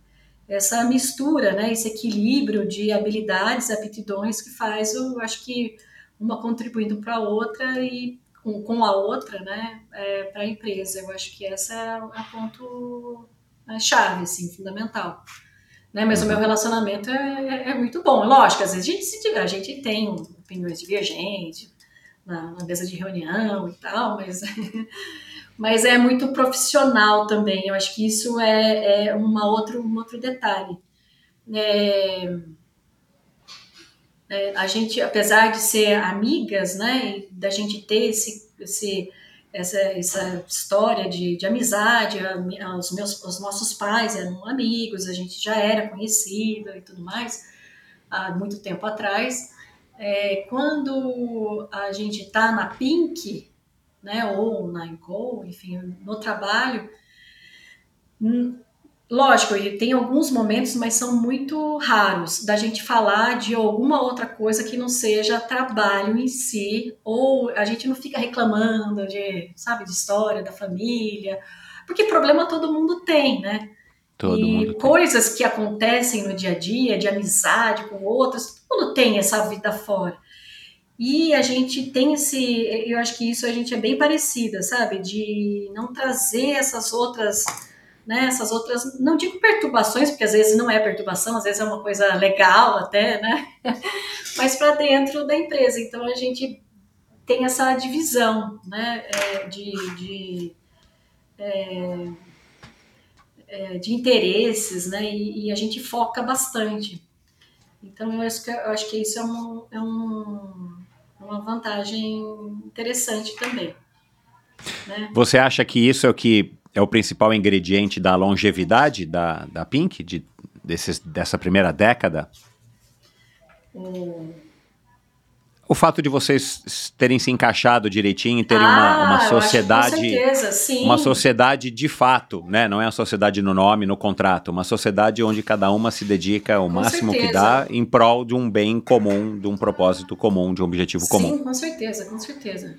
essa 0.47 0.83
mistura, 0.83 1.53
né, 1.53 1.71
esse 1.71 1.87
equilíbrio 1.87 2.67
de 2.67 2.91
habilidades, 2.91 3.71
aptidões 3.71 4.41
que 4.41 4.49
faz, 4.49 4.93
eu 4.93 5.21
acho 5.21 5.45
que 5.45 5.77
uma 6.19 6.41
contribuindo 6.41 6.97
para 6.97 7.15
a 7.15 7.19
outra 7.19 7.79
e 7.79 8.19
com, 8.43 8.61
com 8.61 8.83
a 8.83 8.93
outra, 8.93 9.39
né, 9.39 9.81
é, 9.93 10.23
para 10.23 10.41
a 10.41 10.45
empresa. 10.45 10.99
Eu 10.99 11.11
acho 11.11 11.37
que 11.37 11.45
essa 11.45 11.73
é 11.73 12.19
a 12.19 12.27
ponto 12.31 13.29
a 13.75 13.79
chave, 13.79 14.23
assim, 14.23 14.51
fundamental. 14.53 15.23
Né? 15.93 16.05
Mas 16.05 16.19
uhum. 16.19 16.25
o 16.25 16.27
meu 16.29 16.37
uhum. 16.37 16.41
relacionamento 16.41 17.09
é, 17.09 17.47
é, 17.47 17.69
é, 17.71 17.73
muito 17.73 18.01
bom. 18.03 18.25
Lógico, 18.25 18.63
às 18.63 18.73
vezes 18.73 18.87
a 18.87 18.91
gente, 18.91 19.03
se, 19.03 19.27
a 19.29 19.47
gente 19.47 19.81
tem 19.81 20.09
opiniões 20.09 20.79
divergentes 20.79 21.73
na, 22.25 22.51
na 22.51 22.65
mesa 22.65 22.85
de 22.85 22.95
reunião 22.95 23.67
e 23.67 23.73
tal, 23.73 24.17
mas, 24.17 24.41
mas 25.57 25.85
é 25.85 25.97
muito 25.97 26.31
profissional 26.33 27.27
também. 27.27 27.67
Eu 27.67 27.75
acho 27.75 27.95
que 27.95 28.05
isso 28.05 28.39
é, 28.39 29.07
é 29.07 29.15
uma 29.15 29.45
outro, 29.45 29.81
um 29.81 29.95
outro 29.97 30.19
detalhe. 30.19 30.77
É, 31.53 32.37
é, 34.31 34.55
a 34.55 34.65
gente, 34.65 35.01
apesar 35.01 35.51
de 35.51 35.57
ser 35.57 35.95
amigas, 35.95 36.77
né, 36.77 37.23
da 37.31 37.49
gente 37.49 37.81
ter 37.81 38.05
esse, 38.05 38.49
esse, 38.61 39.11
essa, 39.53 39.77
essa 39.79 40.45
história 40.47 41.09
de, 41.09 41.35
de 41.35 41.45
amizade, 41.45 42.19
a, 42.19 42.37
os, 42.77 42.91
meus, 42.91 43.23
os 43.23 43.39
nossos 43.39 43.73
pais 43.73 44.15
eram 44.15 44.47
amigos, 44.47 45.07
a 45.07 45.13
gente 45.13 45.41
já 45.41 45.55
era 45.55 45.89
conhecido 45.89 46.69
e 46.69 46.81
tudo 46.81 47.01
mais, 47.01 47.51
há 48.09 48.31
muito 48.31 48.59
tempo 48.59 48.85
atrás. 48.85 49.53
É, 49.97 50.47
quando 50.49 51.67
a 51.71 51.91
gente 51.91 52.23
está 52.23 52.51
na 52.51 52.67
Pink, 52.67 53.51
né, 54.01 54.25
ou 54.25 54.71
na 54.71 54.87
Encol, 54.87 55.45
enfim, 55.45 55.77
no 56.01 56.19
trabalho, 56.19 56.89
Lógico, 59.11 59.55
tem 59.77 59.91
alguns 59.91 60.31
momentos, 60.31 60.73
mas 60.73 60.93
são 60.93 61.21
muito 61.21 61.75
raros 61.79 62.45
da 62.45 62.55
gente 62.55 62.81
falar 62.81 63.37
de 63.37 63.53
alguma 63.53 64.01
outra 64.01 64.25
coisa 64.25 64.63
que 64.63 64.77
não 64.77 64.87
seja 64.87 65.37
trabalho 65.37 66.17
em 66.17 66.29
si, 66.29 66.95
ou 67.03 67.49
a 67.49 67.65
gente 67.65 67.89
não 67.89 67.95
fica 67.95 68.17
reclamando 68.17 69.05
de, 69.05 69.51
sabe, 69.53 69.83
de 69.83 69.91
história 69.91 70.41
da 70.41 70.53
família, 70.53 71.37
porque 71.85 72.05
problema 72.05 72.47
todo 72.47 72.71
mundo 72.71 73.01
tem, 73.01 73.41
né? 73.41 73.71
Todo 74.17 74.39
e 74.39 74.45
mundo 74.45 74.75
coisas 74.75 75.27
tem. 75.27 75.37
que 75.39 75.43
acontecem 75.43 76.25
no 76.25 76.33
dia 76.33 76.51
a 76.51 76.57
dia, 76.57 76.97
de 76.97 77.09
amizade 77.09 77.89
com 77.89 78.05
outras, 78.05 78.63
todo 78.65 78.79
mundo 78.79 78.93
tem 78.93 79.19
essa 79.19 79.45
vida 79.49 79.73
fora. 79.73 80.17
E 80.97 81.33
a 81.33 81.41
gente 81.41 81.91
tem 81.91 82.13
esse, 82.13 82.63
eu 82.89 82.97
acho 82.97 83.17
que 83.17 83.29
isso 83.29 83.45
a 83.45 83.51
gente 83.51 83.73
é 83.73 83.77
bem 83.77 83.97
parecida, 83.97 84.61
sabe? 84.61 84.99
De 84.99 85.69
não 85.73 85.91
trazer 85.91 86.51
essas 86.51 86.93
outras 86.93 87.43
né, 88.05 88.25
essas 88.25 88.51
outras, 88.51 88.99
não 88.99 89.15
digo 89.15 89.39
perturbações, 89.39 90.09
porque 90.09 90.23
às 90.23 90.33
vezes 90.33 90.57
não 90.57 90.69
é 90.69 90.79
perturbação, 90.79 91.37
às 91.37 91.43
vezes 91.43 91.61
é 91.61 91.63
uma 91.63 91.81
coisa 91.81 92.15
legal 92.15 92.77
até, 92.77 93.21
né, 93.21 93.47
mas 94.37 94.55
para 94.55 94.75
dentro 94.75 95.25
da 95.25 95.35
empresa. 95.35 95.79
Então 95.79 96.03
a 96.03 96.15
gente 96.15 96.61
tem 97.25 97.45
essa 97.45 97.73
divisão, 97.75 98.59
né, 98.65 99.03
é, 99.13 99.47
de, 99.47 99.95
de, 99.95 100.51
é, 101.37 102.07
é, 103.47 103.77
de 103.77 103.93
interesses, 103.93 104.89
né, 104.89 105.03
e, 105.03 105.45
e, 105.47 105.51
a 105.51 105.55
gente 105.55 105.79
foca 105.79 106.23
bastante. 106.23 107.01
Então 107.83 108.13
eu 108.13 108.21
acho 108.21 108.43
que, 108.43 108.51
eu 108.51 108.71
acho 108.71 108.89
que 108.89 109.01
isso 109.01 109.19
é, 109.19 109.23
um, 109.23 109.65
é 109.71 109.79
um, 109.79 110.75
uma 111.19 111.39
vantagem 111.41 112.21
interessante 112.65 113.35
também. 113.35 113.75
Né? 114.87 115.09
Você 115.13 115.37
acha 115.37 115.63
que 115.65 115.79
isso 115.79 116.05
é 116.05 116.09
o 116.09 116.13
que 116.13 116.53
é 116.73 116.81
o 116.81 116.87
principal 116.87 117.33
ingrediente 117.33 117.99
da 117.99 118.15
longevidade 118.15 119.05
da, 119.05 119.45
da 119.51 119.65
Pink, 119.65 120.03
de, 120.03 120.25
desses, 120.63 120.99
dessa 120.99 121.37
primeira 121.37 121.71
década? 121.71 122.29
Hum. 123.75 124.29
O 125.71 125.73
fato 125.73 126.01
de 126.01 126.09
vocês 126.09 126.93
terem 126.97 127.17
se 127.17 127.31
encaixado 127.31 127.89
direitinho, 127.89 128.43
terem 128.43 128.65
ah, 128.65 128.69
uma, 128.69 129.05
uma 129.05 129.29
sociedade. 129.29 129.95
com 129.95 130.01
certeza, 130.01 130.51
sim. 130.51 130.83
Uma 130.83 130.97
sociedade 130.97 131.71
de 131.71 131.87
fato, 131.87 132.43
né? 132.45 132.67
Não 132.67 132.81
é 132.81 132.87
a 132.87 132.91
sociedade 132.91 133.41
no 133.41 133.53
nome, 133.53 133.85
no 133.85 133.95
contrato. 133.95 134.51
Uma 134.51 134.65
sociedade 134.65 135.23
onde 135.23 135.41
cada 135.41 135.71
uma 135.71 135.89
se 135.89 136.03
dedica 136.03 136.59
o 136.59 136.63
com 136.63 136.69
máximo 136.69 137.13
certeza. 137.13 137.27
que 137.27 137.33
dá 137.33 137.67
em 137.69 137.85
prol 137.85 138.25
de 138.25 138.35
um 138.35 138.51
bem 138.51 138.81
comum, 138.81 139.39
de 139.39 139.47
um 139.47 139.55
propósito 139.55 140.13
comum, 140.13 140.53
de 140.53 140.61
um 140.61 140.65
objetivo 140.65 141.07
comum. 141.07 141.37
Sim, 141.37 141.43
com 141.45 141.53
certeza, 141.53 142.03
com 142.03 142.19
certeza. 142.19 142.75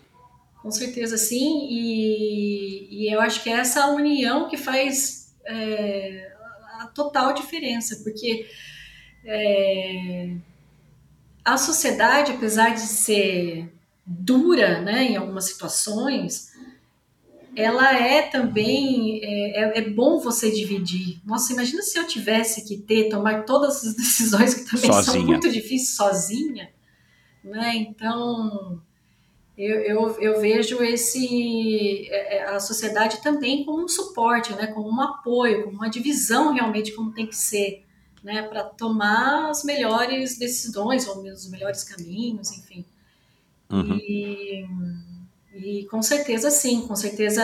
Com 0.63 0.71
certeza 0.71 1.19
sim, 1.19 1.67
e, 1.69 2.87
e 2.89 3.13
eu 3.13 3.21
acho 3.21 3.43
que 3.43 3.51
é 3.51 3.55
essa 3.55 3.89
união 3.89 4.49
que 4.49 4.57
faz 4.57 5.35
é, 5.45 6.33
a 6.79 6.87
total 6.87 7.35
diferença, 7.35 8.01
porque 8.05 8.47
é, 9.25 10.37
a 11.45 11.57
sociedade, 11.57 12.31
apesar 12.31 12.75
de 12.75 12.81
ser 12.83 13.73
dura 14.07 14.81
né, 14.81 15.03
em 15.03 15.17
algumas 15.17 15.47
situações, 15.47 16.53
ela 17.57 17.99
é 17.99 18.23
também 18.23 19.21
é, 19.21 19.65
é, 19.65 19.79
é, 19.79 19.91
bom 19.91 20.21
você 20.21 20.49
dividir. 20.49 21.21
Nossa, 21.25 21.53
imagina 21.53 21.83
se 21.83 21.99
eu 21.99 22.07
tivesse 22.07 22.65
que 22.67 22.77
ter 22.77 23.09
tomar 23.09 23.45
todas 23.45 23.85
as 23.85 23.95
decisões 23.99 24.55
que 24.55 24.65
também 24.65 24.93
sozinha. 24.93 25.03
são 25.03 25.25
muito 25.25 25.51
difíceis 25.51 25.97
sozinha, 25.97 26.71
né? 27.43 27.75
Então 27.75 28.81
eu, 29.63 29.81
eu, 29.81 30.21
eu 30.21 30.41
vejo 30.41 30.83
esse 30.83 32.09
é, 32.11 32.39
é, 32.39 32.45
a 32.45 32.61
sociedade 32.61 33.23
também 33.23 33.65
como 33.65 33.85
um 33.85 33.89
suporte, 33.89 34.53
né, 34.55 34.67
como 34.69 34.89
um 34.91 35.01
apoio, 35.01 35.65
como 35.65 35.77
uma 35.77 35.91
divisão 35.91 36.53
realmente 36.53 36.93
como 36.93 37.13
tem 37.13 37.27
que 37.27 37.37
ser, 37.37 37.85
né, 38.23 38.43
para 38.43 38.65
tomar 38.65 39.51
as 39.51 39.65
melhores 39.65 40.39
decisões 40.39 41.07
ou 41.09 41.23
os 41.23 41.49
melhores 41.51 41.85
caminhos, 41.85 42.51
enfim. 42.59 42.85
Uhum. 43.71 43.97
E, 43.97 44.67
E 45.55 45.85
com 45.91 46.03
certeza 46.03 46.51
sim, 46.51 46.87
com 46.87 46.97
certeza 46.97 47.43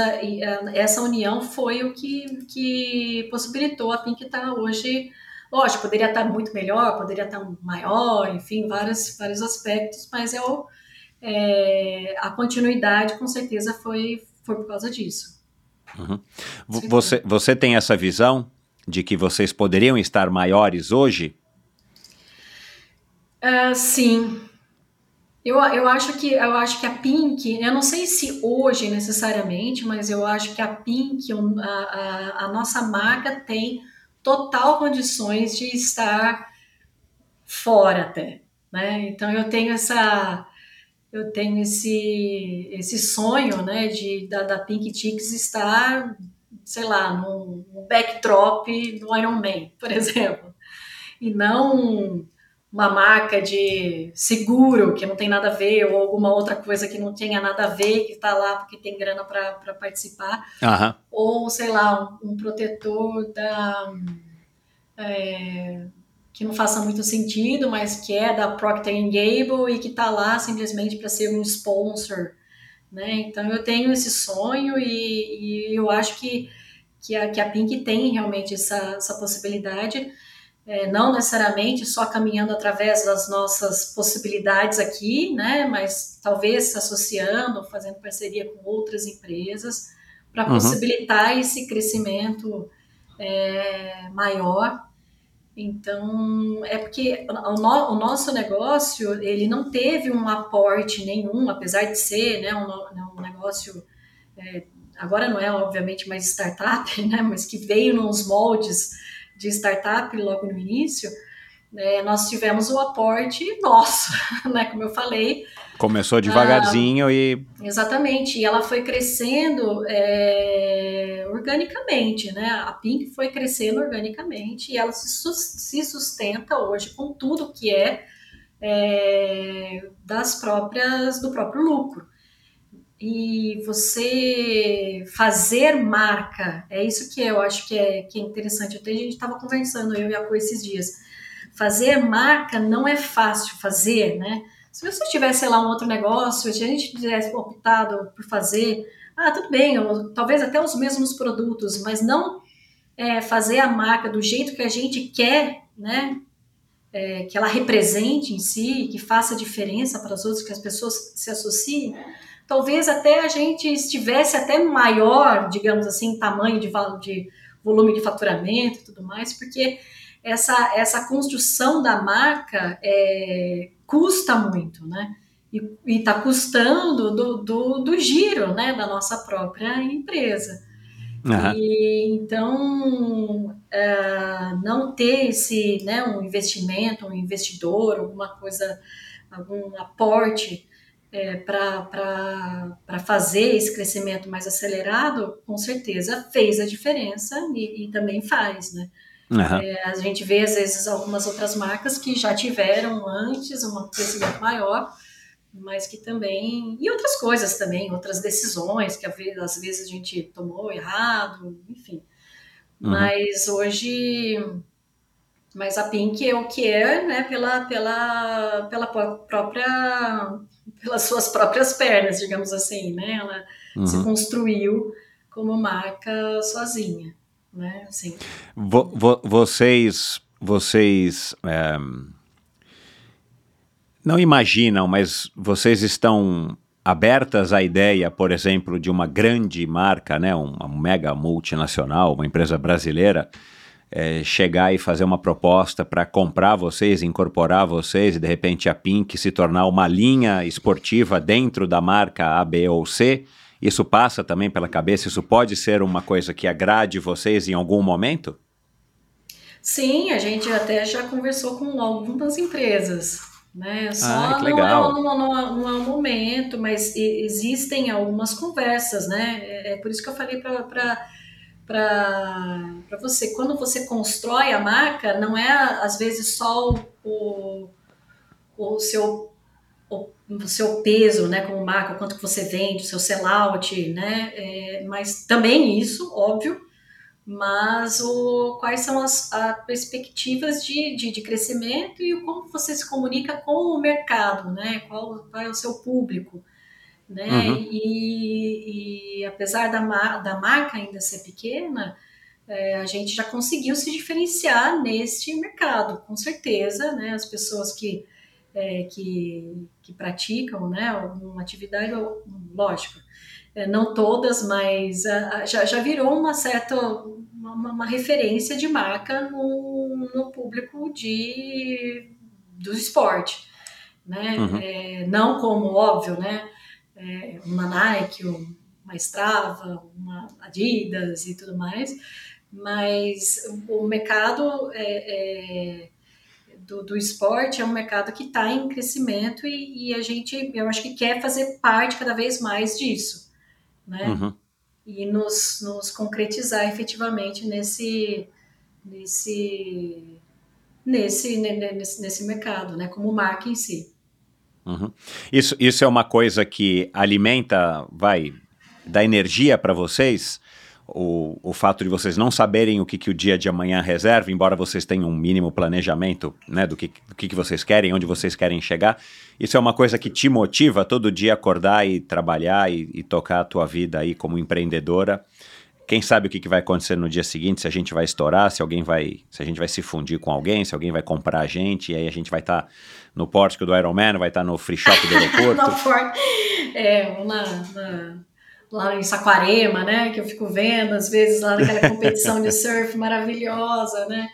essa 0.74 1.02
união 1.02 1.42
foi 1.42 1.84
o 1.84 1.92
que, 1.92 2.46
que 2.46 3.28
possibilitou 3.30 3.92
a 3.92 3.98
Pink 3.98 4.24
estar 4.24 4.52
hoje. 4.54 5.10
Lógico, 5.52 5.82
poderia 5.82 6.08
estar 6.08 6.24
muito 6.24 6.52
melhor, 6.54 6.96
poderia 6.98 7.24
estar 7.24 7.40
maior, 7.62 8.34
enfim, 8.34 8.66
vários, 8.68 9.16
vários 9.18 9.42
aspectos, 9.42 10.08
mas 10.12 10.32
é, 10.34 10.40
o, 10.40 10.66
é 11.20 12.14
a 12.18 12.30
continuidade 12.30 13.18
com 13.18 13.26
certeza 13.26 13.74
foi, 13.74 14.22
foi 14.44 14.56
por 14.56 14.66
causa 14.66 14.90
disso. 14.90 15.38
Uhum. 15.98 16.20
Você, 16.68 17.22
você 17.24 17.56
tem 17.56 17.76
essa 17.76 17.96
visão 17.96 18.50
de 18.86 19.02
que 19.02 19.16
vocês 19.16 19.52
poderiam 19.52 19.96
estar 19.96 20.30
maiores 20.30 20.92
hoje? 20.92 21.36
Uh, 23.42 23.74
sim, 23.74 24.40
eu, 25.44 25.56
eu, 25.56 25.88
acho 25.88 26.14
que, 26.14 26.32
eu 26.32 26.56
acho 26.56 26.80
que 26.80 26.86
a 26.86 26.90
Pink, 26.90 27.60
eu 27.62 27.72
não 27.72 27.80
sei 27.80 28.06
se 28.06 28.40
hoje 28.42 28.90
necessariamente, 28.90 29.86
mas 29.86 30.10
eu 30.10 30.26
acho 30.26 30.54
que 30.54 30.60
a 30.60 30.68
Pink, 30.68 31.32
a, 31.32 31.66
a, 31.66 32.44
a 32.44 32.48
nossa 32.52 32.82
marca 32.82 33.40
tem 33.40 33.82
total 34.22 34.78
condições 34.78 35.56
de 35.56 35.74
estar 35.74 36.48
fora 37.46 38.02
até, 38.02 38.42
né? 38.70 39.08
Então 39.08 39.30
eu 39.30 39.48
tenho 39.48 39.72
essa 39.72 40.46
eu 41.12 41.32
tenho 41.32 41.60
esse 41.62 42.68
esse 42.72 42.98
sonho, 42.98 43.62
né, 43.62 43.88
de 43.88 44.26
da, 44.28 44.42
da 44.42 44.58
Pink 44.58 44.94
Chicks 44.94 45.32
estar, 45.32 46.16
sei 46.64 46.84
lá, 46.84 47.14
no, 47.14 47.64
no 47.72 47.86
backdrop 47.88 48.66
do 48.98 49.16
Iron 49.16 49.32
Man, 49.32 49.70
por 49.78 49.90
exemplo, 49.92 50.54
e 51.20 51.32
não 51.32 52.26
uma 52.70 52.90
marca 52.90 53.40
de 53.40 54.10
seguro 54.14 54.94
que 54.94 55.06
não 55.06 55.16
tem 55.16 55.28
nada 55.28 55.48
a 55.48 55.54
ver, 55.54 55.86
ou 55.86 55.96
alguma 55.96 56.32
outra 56.32 56.54
coisa 56.54 56.86
que 56.86 56.98
não 56.98 57.14
tenha 57.14 57.40
nada 57.40 57.64
a 57.64 57.68
ver, 57.68 58.04
que 58.04 58.12
está 58.12 58.34
lá 58.34 58.56
porque 58.56 58.76
tem 58.76 58.98
grana 58.98 59.24
para 59.24 59.74
participar, 59.74 60.44
uhum. 60.62 60.94
ou 61.10 61.50
sei 61.50 61.68
lá, 61.68 62.18
um, 62.22 62.32
um 62.32 62.36
protetor 62.36 63.32
da. 63.32 63.92
É, 64.98 65.86
que 66.38 66.44
não 66.44 66.54
faça 66.54 66.80
muito 66.82 67.02
sentido, 67.02 67.68
mas 67.68 67.96
que 67.96 68.16
é 68.16 68.32
da 68.32 68.52
Procter 68.52 68.94
Gamble 69.06 69.74
e 69.74 69.80
que 69.80 69.88
está 69.88 70.08
lá 70.08 70.38
simplesmente 70.38 70.94
para 70.94 71.08
ser 71.08 71.36
um 71.36 71.42
sponsor. 71.42 72.30
Né? 72.92 73.10
Então 73.22 73.50
eu 73.50 73.64
tenho 73.64 73.92
esse 73.92 74.08
sonho 74.08 74.78
e, 74.78 75.72
e 75.72 75.76
eu 75.76 75.90
acho 75.90 76.16
que, 76.20 76.48
que, 77.02 77.16
a, 77.16 77.28
que 77.28 77.40
a 77.40 77.50
Pink 77.50 77.78
tem 77.78 78.12
realmente 78.12 78.54
essa, 78.54 78.76
essa 78.76 79.14
possibilidade 79.14 80.12
é, 80.64 80.88
não 80.88 81.12
necessariamente 81.12 81.84
só 81.84 82.06
caminhando 82.06 82.52
através 82.52 83.04
das 83.04 83.28
nossas 83.28 83.92
possibilidades 83.92 84.78
aqui, 84.78 85.34
né, 85.34 85.66
mas 85.66 86.20
talvez 86.22 86.66
se 86.66 86.78
associando, 86.78 87.64
fazendo 87.64 87.96
parceria 87.96 88.48
com 88.48 88.60
outras 88.64 89.08
empresas 89.08 89.88
para 90.32 90.44
uhum. 90.44 90.50
possibilitar 90.50 91.36
esse 91.36 91.66
crescimento 91.66 92.70
é, 93.18 94.08
maior. 94.10 94.87
Então, 95.60 96.64
é 96.66 96.78
porque 96.78 97.26
o, 97.28 97.32
no, 97.32 97.90
o, 97.90 97.94
nosso 97.96 98.32
negócio, 98.32 99.20
ele 99.20 99.48
não 99.48 99.72
teve 99.72 100.08
um 100.08 100.28
aporte 100.28 101.04
nenhum, 101.04 101.50
apesar 101.50 101.82
de 101.82 101.96
ser 101.96 102.40
né, 102.40 102.54
um, 102.54 103.18
um 103.18 103.20
negócio, 103.20 103.82
é, 104.36 104.62
agora 104.96 105.28
não 105.28 105.40
é 105.40 105.50
obviamente 105.50 106.08
mais 106.08 106.26
startup, 106.26 106.88
né, 107.02 107.22
mas 107.22 107.44
que 107.44 107.58
veio 107.58 107.96
nos 107.96 108.24
moldes 108.28 108.90
de 109.36 109.48
startup 109.48 110.16
logo 110.16 110.46
no 110.46 110.56
início, 110.56 111.10
né, 111.72 112.02
nós 112.02 112.28
tivemos 112.28 112.70
o 112.70 112.78
aporte 112.78 113.44
nosso, 113.60 114.12
né, 114.54 114.66
como 114.66 114.84
eu 114.84 114.94
falei. 114.94 115.44
Começou 115.76 116.20
devagarzinho 116.20 117.08
ah, 117.08 117.12
e. 117.12 117.44
Exatamente, 117.60 118.38
e 118.38 118.44
ela 118.44 118.62
foi 118.62 118.82
crescendo 118.84 119.84
é, 119.88 120.87
organicamente, 121.32 122.32
né? 122.32 122.48
A 122.66 122.72
Pink 122.72 123.10
foi 123.10 123.30
crescendo 123.30 123.80
organicamente 123.80 124.72
e 124.72 124.76
ela 124.76 124.92
se 124.92 125.84
sustenta 125.84 126.58
hoje 126.58 126.90
com 126.90 127.12
tudo 127.12 127.52
que 127.52 127.74
é, 127.74 128.06
é 128.60 129.90
das 130.04 130.36
próprias 130.40 131.20
do 131.20 131.30
próprio 131.30 131.62
lucro 131.62 132.06
e 133.00 133.62
você 133.64 135.04
fazer 135.16 135.74
marca, 135.74 136.64
é 136.68 136.82
isso 136.82 137.14
que 137.14 137.20
eu 137.20 137.40
acho 137.40 137.68
que 137.68 137.78
é, 137.78 138.02
que 138.02 138.18
é 138.18 138.22
interessante. 138.22 138.76
Até 138.76 138.90
a 138.90 138.94
gente 138.94 139.10
estava 139.10 139.38
conversando, 139.38 139.94
eu 139.94 140.10
e 140.10 140.16
a 140.16 140.24
Co, 140.24 140.34
esses 140.34 140.64
dias. 140.64 141.06
Fazer 141.56 141.98
marca 141.98 142.58
não 142.58 142.88
é 142.88 142.96
fácil 142.96 143.56
fazer, 143.58 144.18
né? 144.18 144.42
Se 144.72 144.84
você 144.84 145.04
tivesse, 145.10 145.40
sei 145.40 145.48
lá, 145.48 145.60
um 145.60 145.68
outro 145.68 145.86
negócio, 145.86 146.52
se 146.52 146.62
a 146.62 146.66
gente 146.66 146.92
tivesse 146.92 147.34
optado 147.34 148.10
por 148.16 148.24
fazer, 148.24 148.84
ah, 149.18 149.30
tudo 149.32 149.50
bem, 149.50 149.78
ou, 149.78 150.10
talvez 150.10 150.42
até 150.42 150.62
os 150.62 150.74
mesmos 150.76 151.12
produtos, 151.12 151.82
mas 151.82 152.00
não 152.00 152.40
é, 152.96 153.20
fazer 153.20 153.58
a 153.58 153.68
marca 153.68 154.08
do 154.08 154.22
jeito 154.22 154.54
que 154.54 154.62
a 154.62 154.68
gente 154.68 155.00
quer, 155.08 155.64
né? 155.76 156.20
É, 156.90 157.24
que 157.24 157.36
ela 157.36 157.46
represente 157.46 158.32
em 158.32 158.38
si, 158.38 158.88
que 158.90 158.98
faça 158.98 159.36
diferença 159.36 159.98
para 159.98 160.14
as 160.14 160.24
outras, 160.24 160.42
que 160.42 160.52
as 160.52 160.58
pessoas 160.58 161.12
se 161.14 161.30
associem 161.30 161.94
talvez 162.48 162.88
até 162.88 163.20
a 163.20 163.28
gente 163.28 163.68
estivesse 163.68 164.34
até 164.34 164.64
maior, 164.64 165.50
digamos 165.50 165.86
assim, 165.86 166.18
tamanho 166.18 166.58
de, 166.58 166.72
de 167.00 167.30
volume 167.62 167.92
de 167.92 168.00
faturamento 168.00 168.80
e 168.80 168.84
tudo 168.84 169.02
mais, 169.02 169.34
porque 169.34 169.78
essa, 170.24 170.72
essa 170.74 171.06
construção 171.06 171.82
da 171.82 172.02
marca 172.02 172.78
é, 172.82 173.70
custa 173.86 174.34
muito, 174.36 174.86
né? 174.86 175.14
E 175.52 175.76
está 175.86 176.20
custando 176.20 177.14
do, 177.14 177.36
do, 177.38 177.78
do, 177.78 177.98
giro 177.98 178.52
né, 178.54 178.74
da 178.74 178.86
nossa 178.86 179.16
própria 179.18 179.82
empresa. 179.82 180.62
Uhum. 181.24 181.52
E, 181.54 182.18
então, 182.20 183.56
é, 183.70 184.54
não 184.62 184.94
ter 184.94 185.30
esse 185.30 185.82
né, 185.84 186.04
um 186.04 186.22
investimento, 186.22 187.06
um 187.06 187.14
investidor, 187.14 187.98
alguma 187.98 188.28
coisa, 188.28 188.78
algum 189.30 189.74
aporte 189.78 190.68
é, 191.10 191.36
para 191.36 192.78
fazer 193.04 193.56
esse 193.56 193.74
crescimento 193.74 194.28
mais 194.28 194.46
acelerado, 194.46 195.38
com 195.46 195.56
certeza 195.56 196.28
fez 196.30 196.60
a 196.60 196.66
diferença 196.66 197.36
e, 197.54 197.86
e 197.86 197.90
também 197.90 198.20
faz, 198.20 198.74
né? 198.74 198.90
Uhum. 199.30 199.40
É, 199.40 199.82
a 199.84 199.94
gente 199.96 200.24
vê, 200.24 200.40
às 200.40 200.54
vezes, 200.54 200.86
algumas 200.86 201.26
outras 201.26 201.54
marcas 201.54 201.98
que 201.98 202.14
já 202.14 202.34
tiveram 202.34 203.06
antes 203.06 203.62
um 203.62 203.88
crescimento 203.88 204.40
maior, 204.40 204.90
mas 205.52 205.86
que 205.86 205.96
também. 205.98 206.76
E 206.80 206.90
outras 206.90 207.16
coisas 207.20 207.56
também, 207.58 207.92
outras 207.92 208.20
decisões 208.20 208.96
que 208.96 209.06
às 209.06 209.60
vezes 209.60 209.86
a 209.86 209.90
gente 209.90 210.22
tomou 210.22 210.72
errado, 210.72 211.58
enfim. 211.68 212.02
Uhum. 212.80 212.90
Mas 212.90 213.48
hoje. 213.48 214.36
Mas 215.54 215.78
a 215.78 215.88
Pink 215.88 216.28
é 216.28 216.34
o 216.34 216.46
que 216.46 216.66
é, 216.66 217.04
né, 217.06 217.22
pela, 217.24 217.64
pela, 217.64 218.68
pela 218.70 218.86
própria 218.86 220.38
pelas 220.80 221.02
suas 221.02 221.28
próprias 221.28 221.72
pernas, 221.72 222.18
digamos 222.18 222.52
assim, 222.52 222.92
né? 222.92 223.12
Ela 223.20 223.44
uhum. 223.76 223.86
se 223.86 224.02
construiu 224.04 224.92
como 225.30 225.56
marca 225.56 226.42
sozinha, 226.42 227.14
né? 227.52 227.86
Assim. 227.88 228.16
Vo, 228.54 228.84
vo, 228.94 229.20
vocês, 229.24 230.20
vocês 230.40 231.34
é, 231.44 231.76
não 234.08 234.18
imaginam, 234.18 234.88
mas 234.88 235.30
vocês 235.36 235.82
estão 235.82 236.56
abertas 236.82 237.52
à 237.52 237.62
ideia, 237.62 238.10
por 238.10 238.32
exemplo, 238.32 238.80
de 238.80 238.90
uma 238.90 239.06
grande 239.06 239.66
marca, 239.66 240.18
né? 240.18 240.34
Uma 240.34 240.66
mega 240.66 241.14
multinacional, 241.14 242.14
uma 242.14 242.24
empresa 242.24 242.56
brasileira 242.56 243.28
é, 243.90 244.24
chegar 244.24 244.72
e 244.72 244.78
fazer 244.78 245.04
uma 245.04 245.18
proposta 245.18 245.84
para 245.84 246.06
comprar 246.06 246.56
vocês, 246.56 247.02
incorporar 247.02 247.66
vocês 247.66 248.16
e 248.16 248.18
de 248.18 248.26
repente 248.26 248.66
a 248.70 248.74
Pink 248.74 249.18
se 249.18 249.30
tornar 249.30 249.66
uma 249.66 249.86
linha 249.86 250.42
esportiva 250.42 251.20
dentro 251.20 251.68
da 251.68 251.78
marca 251.78 252.40
A, 252.40 252.44
B 252.46 252.66
ou 252.66 252.86
C? 252.86 253.26
Isso 253.60 253.84
passa 253.84 254.24
também 254.24 254.48
pela 254.48 254.68
cabeça? 254.68 255.08
Isso 255.08 255.22
pode 255.22 255.54
ser 255.54 255.82
uma 255.82 256.00
coisa 256.00 256.32
que 256.32 256.46
agrade 256.46 256.98
vocês 256.98 257.46
em 257.46 257.52
algum 257.52 257.82
momento? 257.82 258.38
Sim, 259.60 260.12
a 260.12 260.18
gente 260.18 260.50
até 260.50 260.82
já 260.86 261.02
conversou 261.02 261.58
com 261.58 261.78
algumas 261.78 262.38
empresas, 262.38 263.36
né? 263.58 263.90
Só 263.92 264.06
ah, 264.06 264.34
que 264.38 264.44
legal. 264.44 264.92
Não, 264.92 265.02
não, 265.02 265.18
não, 265.18 265.56
não, 265.56 265.68
é 265.68 265.72
o 265.72 265.82
momento, 265.82 266.56
mas 266.56 266.94
existem 266.94 267.90
algumas 267.90 268.32
conversas, 268.32 269.08
né? 269.08 269.40
É, 269.42 269.72
é 269.72 269.76
por 269.78 269.90
isso 269.90 270.02
que 270.02 270.08
eu 270.08 270.14
falei 270.14 270.40
para 270.40 270.62
para 271.66 272.98
você. 272.98 273.34
Quando 273.34 273.58
você 273.58 273.84
constrói 273.84 274.52
a 274.52 274.60
marca, 274.60 275.18
não 275.18 275.36
é 275.36 275.50
às 275.82 275.98
vezes 275.98 276.36
só 276.36 276.72
o, 277.04 277.68
o, 278.56 278.78
seu 278.78 279.30
o, 279.90 280.06
o, 280.30 280.48
seu 280.48 280.80
peso, 280.82 281.28
né, 281.28 281.42
como 281.42 281.62
marca, 281.66 281.92
o 281.92 281.98
quanto 281.98 282.16
que 282.16 282.22
você 282.22 282.44
vende, 282.44 282.84
o 282.84 282.86
seu 282.86 282.98
sellout, 282.98 283.88
né, 283.90 284.32
é, 284.34 284.84
mas 284.86 285.26
também 285.26 285.78
isso, 285.78 286.10
óbvio, 286.14 286.58
mas 287.30 288.00
o, 288.00 288.56
quais 288.58 288.80
são 288.80 288.98
as, 288.98 289.30
as 289.30 289.66
perspectivas 289.66 290.64
de, 290.64 290.96
de, 290.96 291.10
de, 291.10 291.20
crescimento 291.20 292.02
e 292.02 292.18
como 292.22 292.48
você 292.48 292.74
se 292.74 292.88
comunica 292.88 293.36
com 293.36 293.76
o 293.76 293.80
mercado, 293.82 294.50
né, 294.50 294.80
qual, 294.88 295.26
qual 295.30 295.42
é 295.42 295.48
o 295.50 295.54
seu 295.54 295.74
público. 295.74 296.42
né? 297.06 297.28
Uhum. 297.28 297.68
E, 297.70 299.20
e, 299.20 299.26
apesar 299.26 299.70
da, 299.70 299.78
da 300.20 300.40
marca 300.40 300.78
ainda 300.78 301.00
ser 301.00 301.18
pequena, 301.18 301.98
é, 302.48 302.76
a 302.76 302.86
gente 302.86 303.14
já 303.14 303.24
conseguiu 303.24 303.76
se 303.76 303.90
diferenciar 303.92 304.82
neste 304.82 305.34
mercado, 305.34 306.00
com 306.06 306.16
certeza, 306.16 306.92
né? 306.92 307.10
As 307.10 307.26
pessoas 307.26 307.74
que, 307.74 308.06
é, 308.54 308.84
que, 308.84 309.68
que, 309.82 309.92
praticam, 309.92 310.70
né, 310.70 310.88
alguma 310.88 311.42
atividade, 311.42 311.92
lógico, 312.54 313.00
não 313.66 313.94
todas, 313.94 314.46
mas 314.46 315.04
a, 315.06 315.38
a, 315.38 315.46
já, 315.46 315.64
já 315.64 315.82
virou 315.82 316.18
uma 316.18 316.34
certa 316.34 316.76
uma, 316.76 317.72
uma, 317.72 317.86
referência 317.86 318.56
de 318.56 318.68
marca 318.68 319.28
no, 319.30 320.10
no 320.14 320.30
público 320.30 320.92
de, 320.92 322.12
do 322.52 322.72
esporte, 322.72 323.48
né? 324.06 324.36
Uhum. 324.38 324.58
É, 324.58 325.06
não 325.06 325.40
como 325.40 325.74
óbvio, 325.74 326.18
né? 326.18 326.48
é, 326.98 327.40
uma 327.44 327.66
Nike, 327.66 328.24
uma 328.26 328.96
Strava, 328.96 329.82
uma 329.96 330.28
Adidas 330.40 331.26
e 331.26 331.36
tudo 331.36 331.56
mais, 331.56 331.94
mas 332.52 333.42
o 333.68 333.86
mercado 333.86 334.70
é, 334.72 335.84
é, 335.84 335.88
do, 336.58 336.82
do, 336.82 336.96
esporte 336.96 337.60
é 337.60 337.64
um 337.64 337.72
mercado 337.72 338.12
que 338.12 338.24
está 338.24 338.50
em 338.50 338.68
crescimento 338.68 339.46
e, 339.46 339.90
e, 339.90 339.94
a 339.94 340.02
gente, 340.02 340.50
eu 340.54 340.68
acho 340.68 340.82
que 340.82 340.94
quer 340.94 341.20
fazer 341.22 341.58
parte 341.60 341.96
cada 341.96 342.14
vez 342.14 342.40
mais 342.40 342.78
disso, 342.78 343.27
né? 343.88 344.08
Uhum. 344.08 344.32
E 344.86 345.06
nos, 345.06 345.60
nos 345.62 345.90
concretizar 345.90 346.68
efetivamente 346.68 347.46
nesse, 347.46 348.28
nesse, 348.84 350.20
nesse, 350.84 351.40
nesse, 351.40 352.00
nesse 352.00 352.26
mercado, 352.26 352.76
né? 352.76 352.88
Como 352.88 353.12
marca 353.12 353.48
em 353.48 353.54
si. 353.54 353.92
Uhum. 354.64 354.92
Isso, 355.32 355.56
isso 355.58 355.82
é 355.82 355.86
uma 355.86 356.04
coisa 356.04 356.44
que 356.44 356.90
alimenta, 356.92 357.86
vai, 357.90 358.34
dá 358.84 359.02
energia 359.02 359.56
para 359.56 359.72
vocês? 359.72 360.40
O, 360.90 361.38
o 361.42 361.52
fato 361.52 361.84
de 361.84 361.90
vocês 361.90 362.16
não 362.16 362.30
saberem 362.30 362.80
o 362.80 362.86
que, 362.86 362.96
que 362.96 363.10
o 363.10 363.14
dia 363.14 363.36
de 363.36 363.46
amanhã 363.46 363.82
reserva, 363.82 364.32
embora 364.32 364.56
vocês 364.56 364.86
tenham 364.86 365.10
um 365.10 365.14
mínimo 365.14 365.52
planejamento 365.52 366.34
né, 366.48 366.66
do, 366.66 366.74
que, 366.76 366.90
do 367.06 367.14
que, 367.14 367.28
que 367.28 367.34
vocês 367.34 367.62
querem, 367.62 367.92
onde 367.92 368.06
vocês 368.06 368.34
querem 368.34 368.58
chegar, 368.58 368.96
isso 369.38 369.54
é 369.54 369.60
uma 369.60 369.74
coisa 369.74 369.98
que 369.98 370.08
te 370.08 370.30
motiva 370.30 370.86
todo 370.86 371.12
dia 371.12 371.34
acordar 371.34 371.86
e 371.86 372.00
trabalhar 372.00 372.72
e, 372.72 372.88
e 372.94 373.02
tocar 373.02 373.40
a 373.40 373.44
tua 373.44 373.66
vida 373.66 373.98
aí 373.98 374.14
como 374.14 374.38
empreendedora. 374.38 375.22
Quem 375.86 376.02
sabe 376.02 376.26
o 376.26 376.30
que, 376.30 376.40
que 376.40 376.48
vai 376.48 376.58
acontecer 376.58 376.96
no 376.96 377.08
dia 377.08 377.24
seguinte, 377.24 377.62
se 377.62 377.66
a 377.66 377.70
gente 377.70 377.94
vai 377.94 378.04
estourar, 378.04 378.50
se 378.50 378.60
alguém 378.60 378.82
vai, 378.82 379.20
se 379.30 379.42
a 379.42 379.46
gente 379.46 379.58
vai 379.58 379.68
se 379.68 379.80
fundir 379.80 380.18
com 380.18 380.30
alguém, 380.30 380.64
se 380.64 380.74
alguém 380.74 380.92
vai 380.92 381.02
comprar 381.02 381.40
a 381.40 381.46
gente, 381.46 381.92
e 381.92 381.94
aí 381.94 382.06
a 382.06 382.12
gente 382.12 382.30
vai 382.30 382.40
estar 382.40 382.62
tá 382.62 382.68
no 383.14 383.26
pórtico 383.26 383.64
do 383.64 383.74
Ironman, 383.74 384.18
vai 384.18 384.28
estar 384.28 384.44
no 384.44 384.58
free 384.58 384.76
shop 384.76 385.06
do 385.06 385.14
aeroporto. 385.16 385.62
é, 386.74 387.24
na, 387.24 387.42
na, 387.74 388.18
lá 388.70 388.94
em 388.94 389.02
Saquarema, 389.02 389.84
né, 389.84 390.10
que 390.10 390.20
eu 390.20 390.24
fico 390.24 390.46
vendo 390.46 390.94
às 390.94 391.08
vezes 391.08 391.40
lá 391.40 391.56
naquela 391.56 391.88
competição 391.88 392.42
de 392.42 392.52
surf 392.52 392.96
maravilhosa, 392.96 394.06
né, 394.06 394.28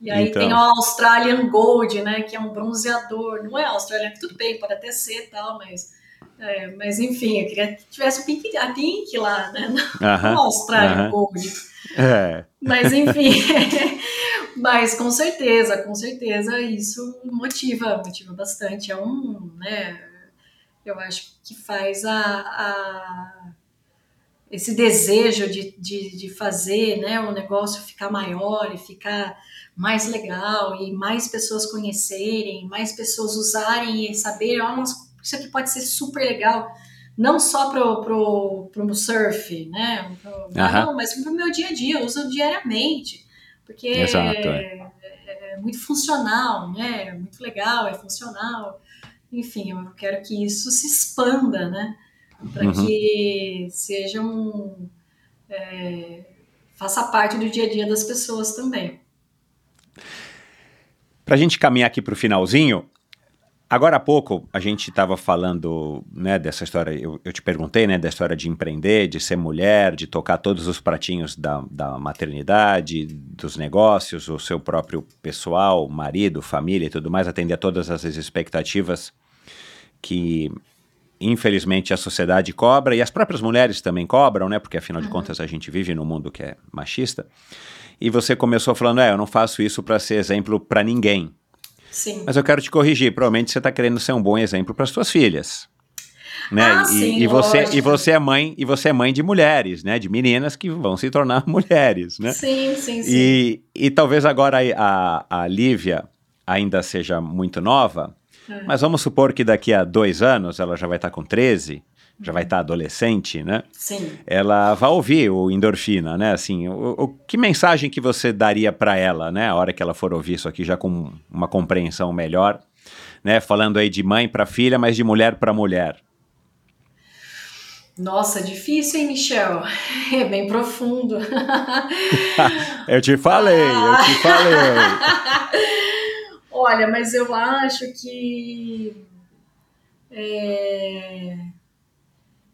e 0.00 0.10
aí 0.10 0.28
então. 0.28 0.42
tem 0.42 0.52
o 0.52 0.56
Australian 0.56 1.48
Gold, 1.48 2.02
né, 2.02 2.22
que 2.22 2.36
é 2.36 2.40
um 2.40 2.52
bronzeador, 2.52 3.42
não 3.44 3.58
é 3.58 3.64
Australian, 3.64 4.12
tudo 4.20 4.34
bem, 4.34 4.58
pode 4.58 4.72
até 4.72 4.92
ser 4.92 5.28
tal, 5.30 5.58
mas... 5.58 6.00
É, 6.38 6.68
mas 6.72 6.98
enfim, 6.98 7.40
eu 7.40 7.46
queria 7.46 7.76
que 7.76 7.84
tivesse 7.88 8.22
o 8.22 8.24
Pink, 8.24 8.56
a 8.56 8.72
Pink 8.72 9.16
lá, 9.16 9.52
né? 9.52 9.68
Não 10.00 10.14
uh 10.16 10.20
-huh, 10.20 10.36
Australian 10.38 11.02
uh 11.02 11.06
-huh. 11.06 11.10
Gold. 11.10 11.52
É. 11.96 12.44
Mas 12.60 12.92
enfim, 12.92 13.30
Mas 14.56 14.94
com 14.94 15.10
certeza, 15.10 15.82
com 15.82 15.94
certeza 15.94 16.60
isso 16.60 17.20
motiva, 17.24 17.96
motiva 17.96 18.32
bastante. 18.32 18.92
É 18.92 18.96
um, 18.96 19.50
né? 19.56 20.08
Eu 20.84 20.98
acho 21.00 21.36
que 21.42 21.54
faz 21.54 22.04
a, 22.04 22.14
a 22.14 23.41
esse 24.52 24.76
desejo 24.76 25.50
de, 25.50 25.74
de, 25.78 26.16
de, 26.16 26.28
fazer 26.28 26.98
né, 26.98 27.18
o 27.18 27.32
negócio 27.32 27.82
ficar 27.82 28.10
maior 28.10 28.70
e 28.72 28.78
ficar 28.78 29.36
mais 29.74 30.06
legal 30.06 30.80
e 30.80 30.92
mais 30.92 31.26
pessoas 31.26 31.66
conhecerem, 31.66 32.68
mais 32.68 32.92
pessoas 32.92 33.34
usarem 33.34 34.10
e 34.10 34.14
saber, 34.14 34.60
oh, 34.60 34.82
isso 35.22 35.36
aqui 35.36 35.48
pode 35.48 35.70
ser 35.70 35.80
super 35.80 36.20
legal, 36.20 36.70
não 37.16 37.40
só 37.40 37.70
pro, 37.70 38.02
pro, 38.02 38.70
pro 38.72 38.94
surf, 38.94 39.66
né? 39.70 40.16
Pro, 40.22 40.30
uhum. 40.30 40.50
Não, 40.52 40.94
mas 40.94 41.14
pro 41.14 41.32
meu 41.32 41.50
dia 41.50 41.68
a 41.68 41.72
dia, 41.72 41.98
eu 41.98 42.04
uso 42.04 42.28
diariamente 42.28 43.22
porque 43.72 43.88
Exato, 43.88 44.48
é. 44.48 44.90
É, 45.02 45.54
é. 45.54 45.56
muito 45.56 45.78
funcional, 45.78 46.72
né? 46.72 47.08
É 47.08 47.14
muito 47.14 47.40
legal, 47.42 47.86
é 47.86 47.94
funcional. 47.94 48.80
Enfim, 49.32 49.70
eu 49.70 49.90
quero 49.92 50.22
que 50.22 50.44
isso 50.44 50.70
se 50.70 50.86
expanda, 50.86 51.70
né? 51.70 51.96
Para 52.52 52.66
uhum. 52.66 52.86
que 52.86 53.68
seja 53.70 54.20
um. 54.20 54.88
É, 55.48 56.24
faça 56.74 57.04
parte 57.04 57.36
do 57.36 57.48
dia 57.50 57.66
a 57.66 57.68
dia 57.68 57.86
das 57.86 58.04
pessoas 58.04 58.54
também. 58.54 59.00
Para 61.24 61.34
a 61.34 61.38
gente 61.38 61.58
caminhar 61.58 61.86
aqui 61.86 62.02
para 62.02 62.14
o 62.14 62.16
finalzinho, 62.16 62.90
Agora 63.72 63.96
há 63.96 64.00
pouco 64.00 64.46
a 64.52 64.60
gente 64.60 64.90
estava 64.90 65.16
falando 65.16 66.04
né, 66.12 66.38
dessa 66.38 66.62
história, 66.62 66.90
eu, 66.90 67.18
eu, 67.24 67.32
te 67.32 67.40
perguntei 67.40 67.86
né, 67.86 67.96
da 67.96 68.06
história 68.06 68.36
de 68.36 68.46
empreender, 68.46 69.08
de 69.08 69.18
ser 69.18 69.34
mulher, 69.34 69.96
de 69.96 70.06
tocar 70.06 70.36
todos 70.36 70.66
os 70.66 70.78
pratinhos 70.78 71.34
da, 71.34 71.64
da 71.70 71.98
maternidade, 71.98 73.06
dos 73.06 73.56
negócios, 73.56 74.28
o 74.28 74.38
seu 74.38 74.60
próprio 74.60 75.00
pessoal, 75.22 75.88
marido, 75.88 76.42
família 76.42 76.84
e 76.84 76.90
tudo 76.90 77.10
mais, 77.10 77.26
atender 77.26 77.54
a 77.54 77.56
todas 77.56 77.90
as 77.90 78.04
expectativas 78.04 79.10
que 80.02 80.52
infelizmente 81.22 81.92
a 81.92 81.96
sociedade 81.96 82.52
cobra 82.52 82.94
e 82.94 83.02
as 83.02 83.10
próprias 83.10 83.40
mulheres 83.40 83.80
também 83.80 84.06
cobram, 84.06 84.48
né? 84.48 84.58
Porque 84.58 84.76
afinal 84.76 85.00
de 85.00 85.08
uhum. 85.08 85.12
contas 85.12 85.40
a 85.40 85.46
gente 85.46 85.70
vive 85.70 85.94
num 85.94 86.04
mundo 86.04 86.30
que 86.30 86.42
é 86.42 86.56
machista. 86.70 87.26
E 88.00 88.10
você 88.10 88.34
começou 88.34 88.74
falando, 88.74 89.00
é, 89.00 89.12
eu 89.12 89.16
não 89.16 89.26
faço 89.26 89.62
isso 89.62 89.82
para 89.82 89.98
ser 89.98 90.16
exemplo 90.16 90.58
para 90.58 90.82
ninguém. 90.82 91.32
Sim. 91.90 92.22
Mas 92.26 92.36
eu 92.36 92.42
quero 92.42 92.60
te 92.60 92.70
corrigir. 92.70 93.14
Provavelmente 93.14 93.52
você 93.52 93.58
está 93.58 93.70
querendo 93.70 94.00
ser 94.00 94.12
um 94.12 94.22
bom 94.22 94.36
exemplo 94.36 94.74
para 94.74 94.84
as 94.84 94.90
suas 94.90 95.10
filhas. 95.10 95.68
Né? 96.50 96.62
Ah, 96.64 96.82
e, 96.82 96.86
sim, 96.86 97.18
e 97.18 97.26
você 97.26 97.64
e 97.72 97.80
você 97.80 98.10
é 98.10 98.18
mãe 98.18 98.54
e 98.58 98.64
você 98.64 98.88
é 98.88 98.92
mãe 98.92 99.12
de 99.12 99.22
mulheres, 99.22 99.84
né? 99.84 99.98
De 99.98 100.08
meninas 100.08 100.56
que 100.56 100.68
vão 100.68 100.96
se 100.96 101.08
tornar 101.10 101.44
mulheres, 101.48 102.18
né? 102.18 102.32
Sim, 102.32 102.74
sim, 102.76 103.02
sim. 103.02 103.10
E, 103.10 103.62
e 103.74 103.90
talvez 103.90 104.24
agora 104.24 104.58
a, 104.76 105.24
a 105.30 105.46
Lívia 105.46 106.04
ainda 106.46 106.82
seja 106.82 107.20
muito 107.20 107.60
nova, 107.60 108.14
é. 108.48 108.62
mas 108.64 108.80
vamos 108.80 109.00
supor 109.02 109.32
que 109.32 109.44
daqui 109.44 109.72
a 109.72 109.84
dois 109.84 110.22
anos 110.22 110.60
ela 110.60 110.76
já 110.76 110.86
vai 110.86 110.96
estar 110.96 111.10
tá 111.10 111.14
com 111.14 111.24
13 111.24 111.82
já 112.22 112.32
vai 112.32 112.44
estar 112.44 112.56
tá 112.56 112.60
adolescente, 112.60 113.42
né? 113.42 113.64
Sim. 113.72 114.12
Ela 114.26 114.74
vai 114.74 114.90
ouvir 114.90 115.28
o 115.30 115.50
endorfina, 115.50 116.16
né? 116.16 116.32
Assim, 116.32 116.68
o, 116.68 116.94
o 116.96 117.08
que 117.08 117.36
mensagem 117.36 117.90
que 117.90 118.00
você 118.00 118.32
daria 118.32 118.72
para 118.72 118.96
ela, 118.96 119.32
né? 119.32 119.48
A 119.48 119.54
hora 119.54 119.72
que 119.72 119.82
ela 119.82 119.92
for 119.92 120.14
ouvir 120.14 120.34
isso 120.34 120.48
aqui 120.48 120.62
já 120.62 120.76
com 120.76 121.12
uma 121.30 121.48
compreensão 121.48 122.12
melhor, 122.12 122.60
né? 123.24 123.40
Falando 123.40 123.78
aí 123.78 123.88
de 123.88 124.02
mãe 124.02 124.28
para 124.28 124.46
filha, 124.46 124.78
mas 124.78 124.94
de 124.94 125.02
mulher 125.02 125.36
para 125.36 125.52
mulher. 125.52 125.96
Nossa, 127.98 128.42
difícil, 128.42 129.00
hein, 129.00 129.08
Michel? 129.08 129.62
É 130.12 130.24
bem 130.24 130.46
profundo. 130.46 131.16
eu 132.86 133.00
te 133.00 133.16
falei, 133.16 133.60
eu 133.60 133.96
te 133.96 134.14
falei. 134.22 135.31
Olha, 136.62 136.88
mas 136.88 137.14
eu 137.14 137.34
acho 137.34 137.92
que 137.92 139.06
é, 140.10 141.52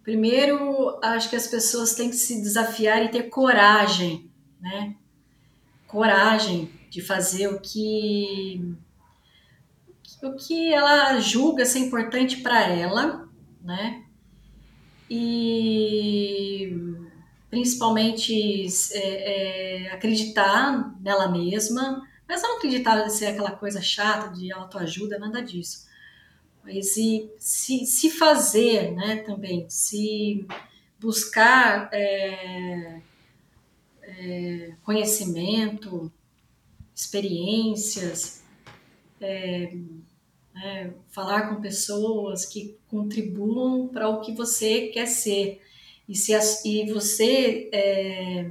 Primeiro, 0.09 0.99
acho 1.03 1.29
que 1.29 1.37
as 1.37 1.47
pessoas 1.47 1.95
têm 1.95 2.09
que 2.09 2.17
se 2.17 2.41
desafiar 2.41 3.05
e 3.05 3.11
ter 3.11 3.25
coragem, 3.25 4.31
né? 4.59 4.97
Coragem 5.87 6.71
de 6.89 7.03
fazer 7.03 7.49
o 7.49 7.61
que 7.61 8.75
o 10.23 10.35
que 10.35 10.73
ela 10.73 11.21
julga 11.21 11.67
ser 11.67 11.81
importante 11.81 12.39
para 12.39 12.69
ela, 12.69 13.29
né? 13.63 14.03
E 15.11 16.75
principalmente 17.51 18.67
é, 18.95 19.89
é, 19.89 19.93
acreditar 19.93 20.99
nela 21.03 21.29
mesma, 21.29 22.03
mas 22.29 22.43
não 22.43 22.59
acreditar 22.59 23.03
de 23.03 23.13
ser 23.13 23.27
aquela 23.27 23.53
coisa 23.53 23.81
chata 23.81 24.33
de 24.35 24.53
autoajuda, 24.53 25.19
nada 25.19 25.43
disso 25.43 25.89
mas 26.69 26.93
se, 26.93 27.31
se, 27.39 27.87
se 27.87 28.11
fazer 28.11 28.93
né, 28.93 29.17
também, 29.17 29.69
se 29.71 30.47
buscar 31.01 31.89
é, 31.93 33.01
é, 34.03 34.75
conhecimento, 34.83 36.13
experiências, 36.95 38.45
é, 39.19 39.73
né, 40.55 40.93
falar 41.09 41.49
com 41.49 41.63
pessoas 41.63 42.45
que 42.45 42.77
contribuam 42.87 43.89
para 43.89 44.11
o 44.11 44.21
que 44.21 44.33
você 44.33 44.89
quer 44.89 45.07
ser. 45.07 45.63
E, 46.07 46.15
se, 46.15 46.33
e 46.67 46.93
você 46.93 47.71
é, 47.73 48.51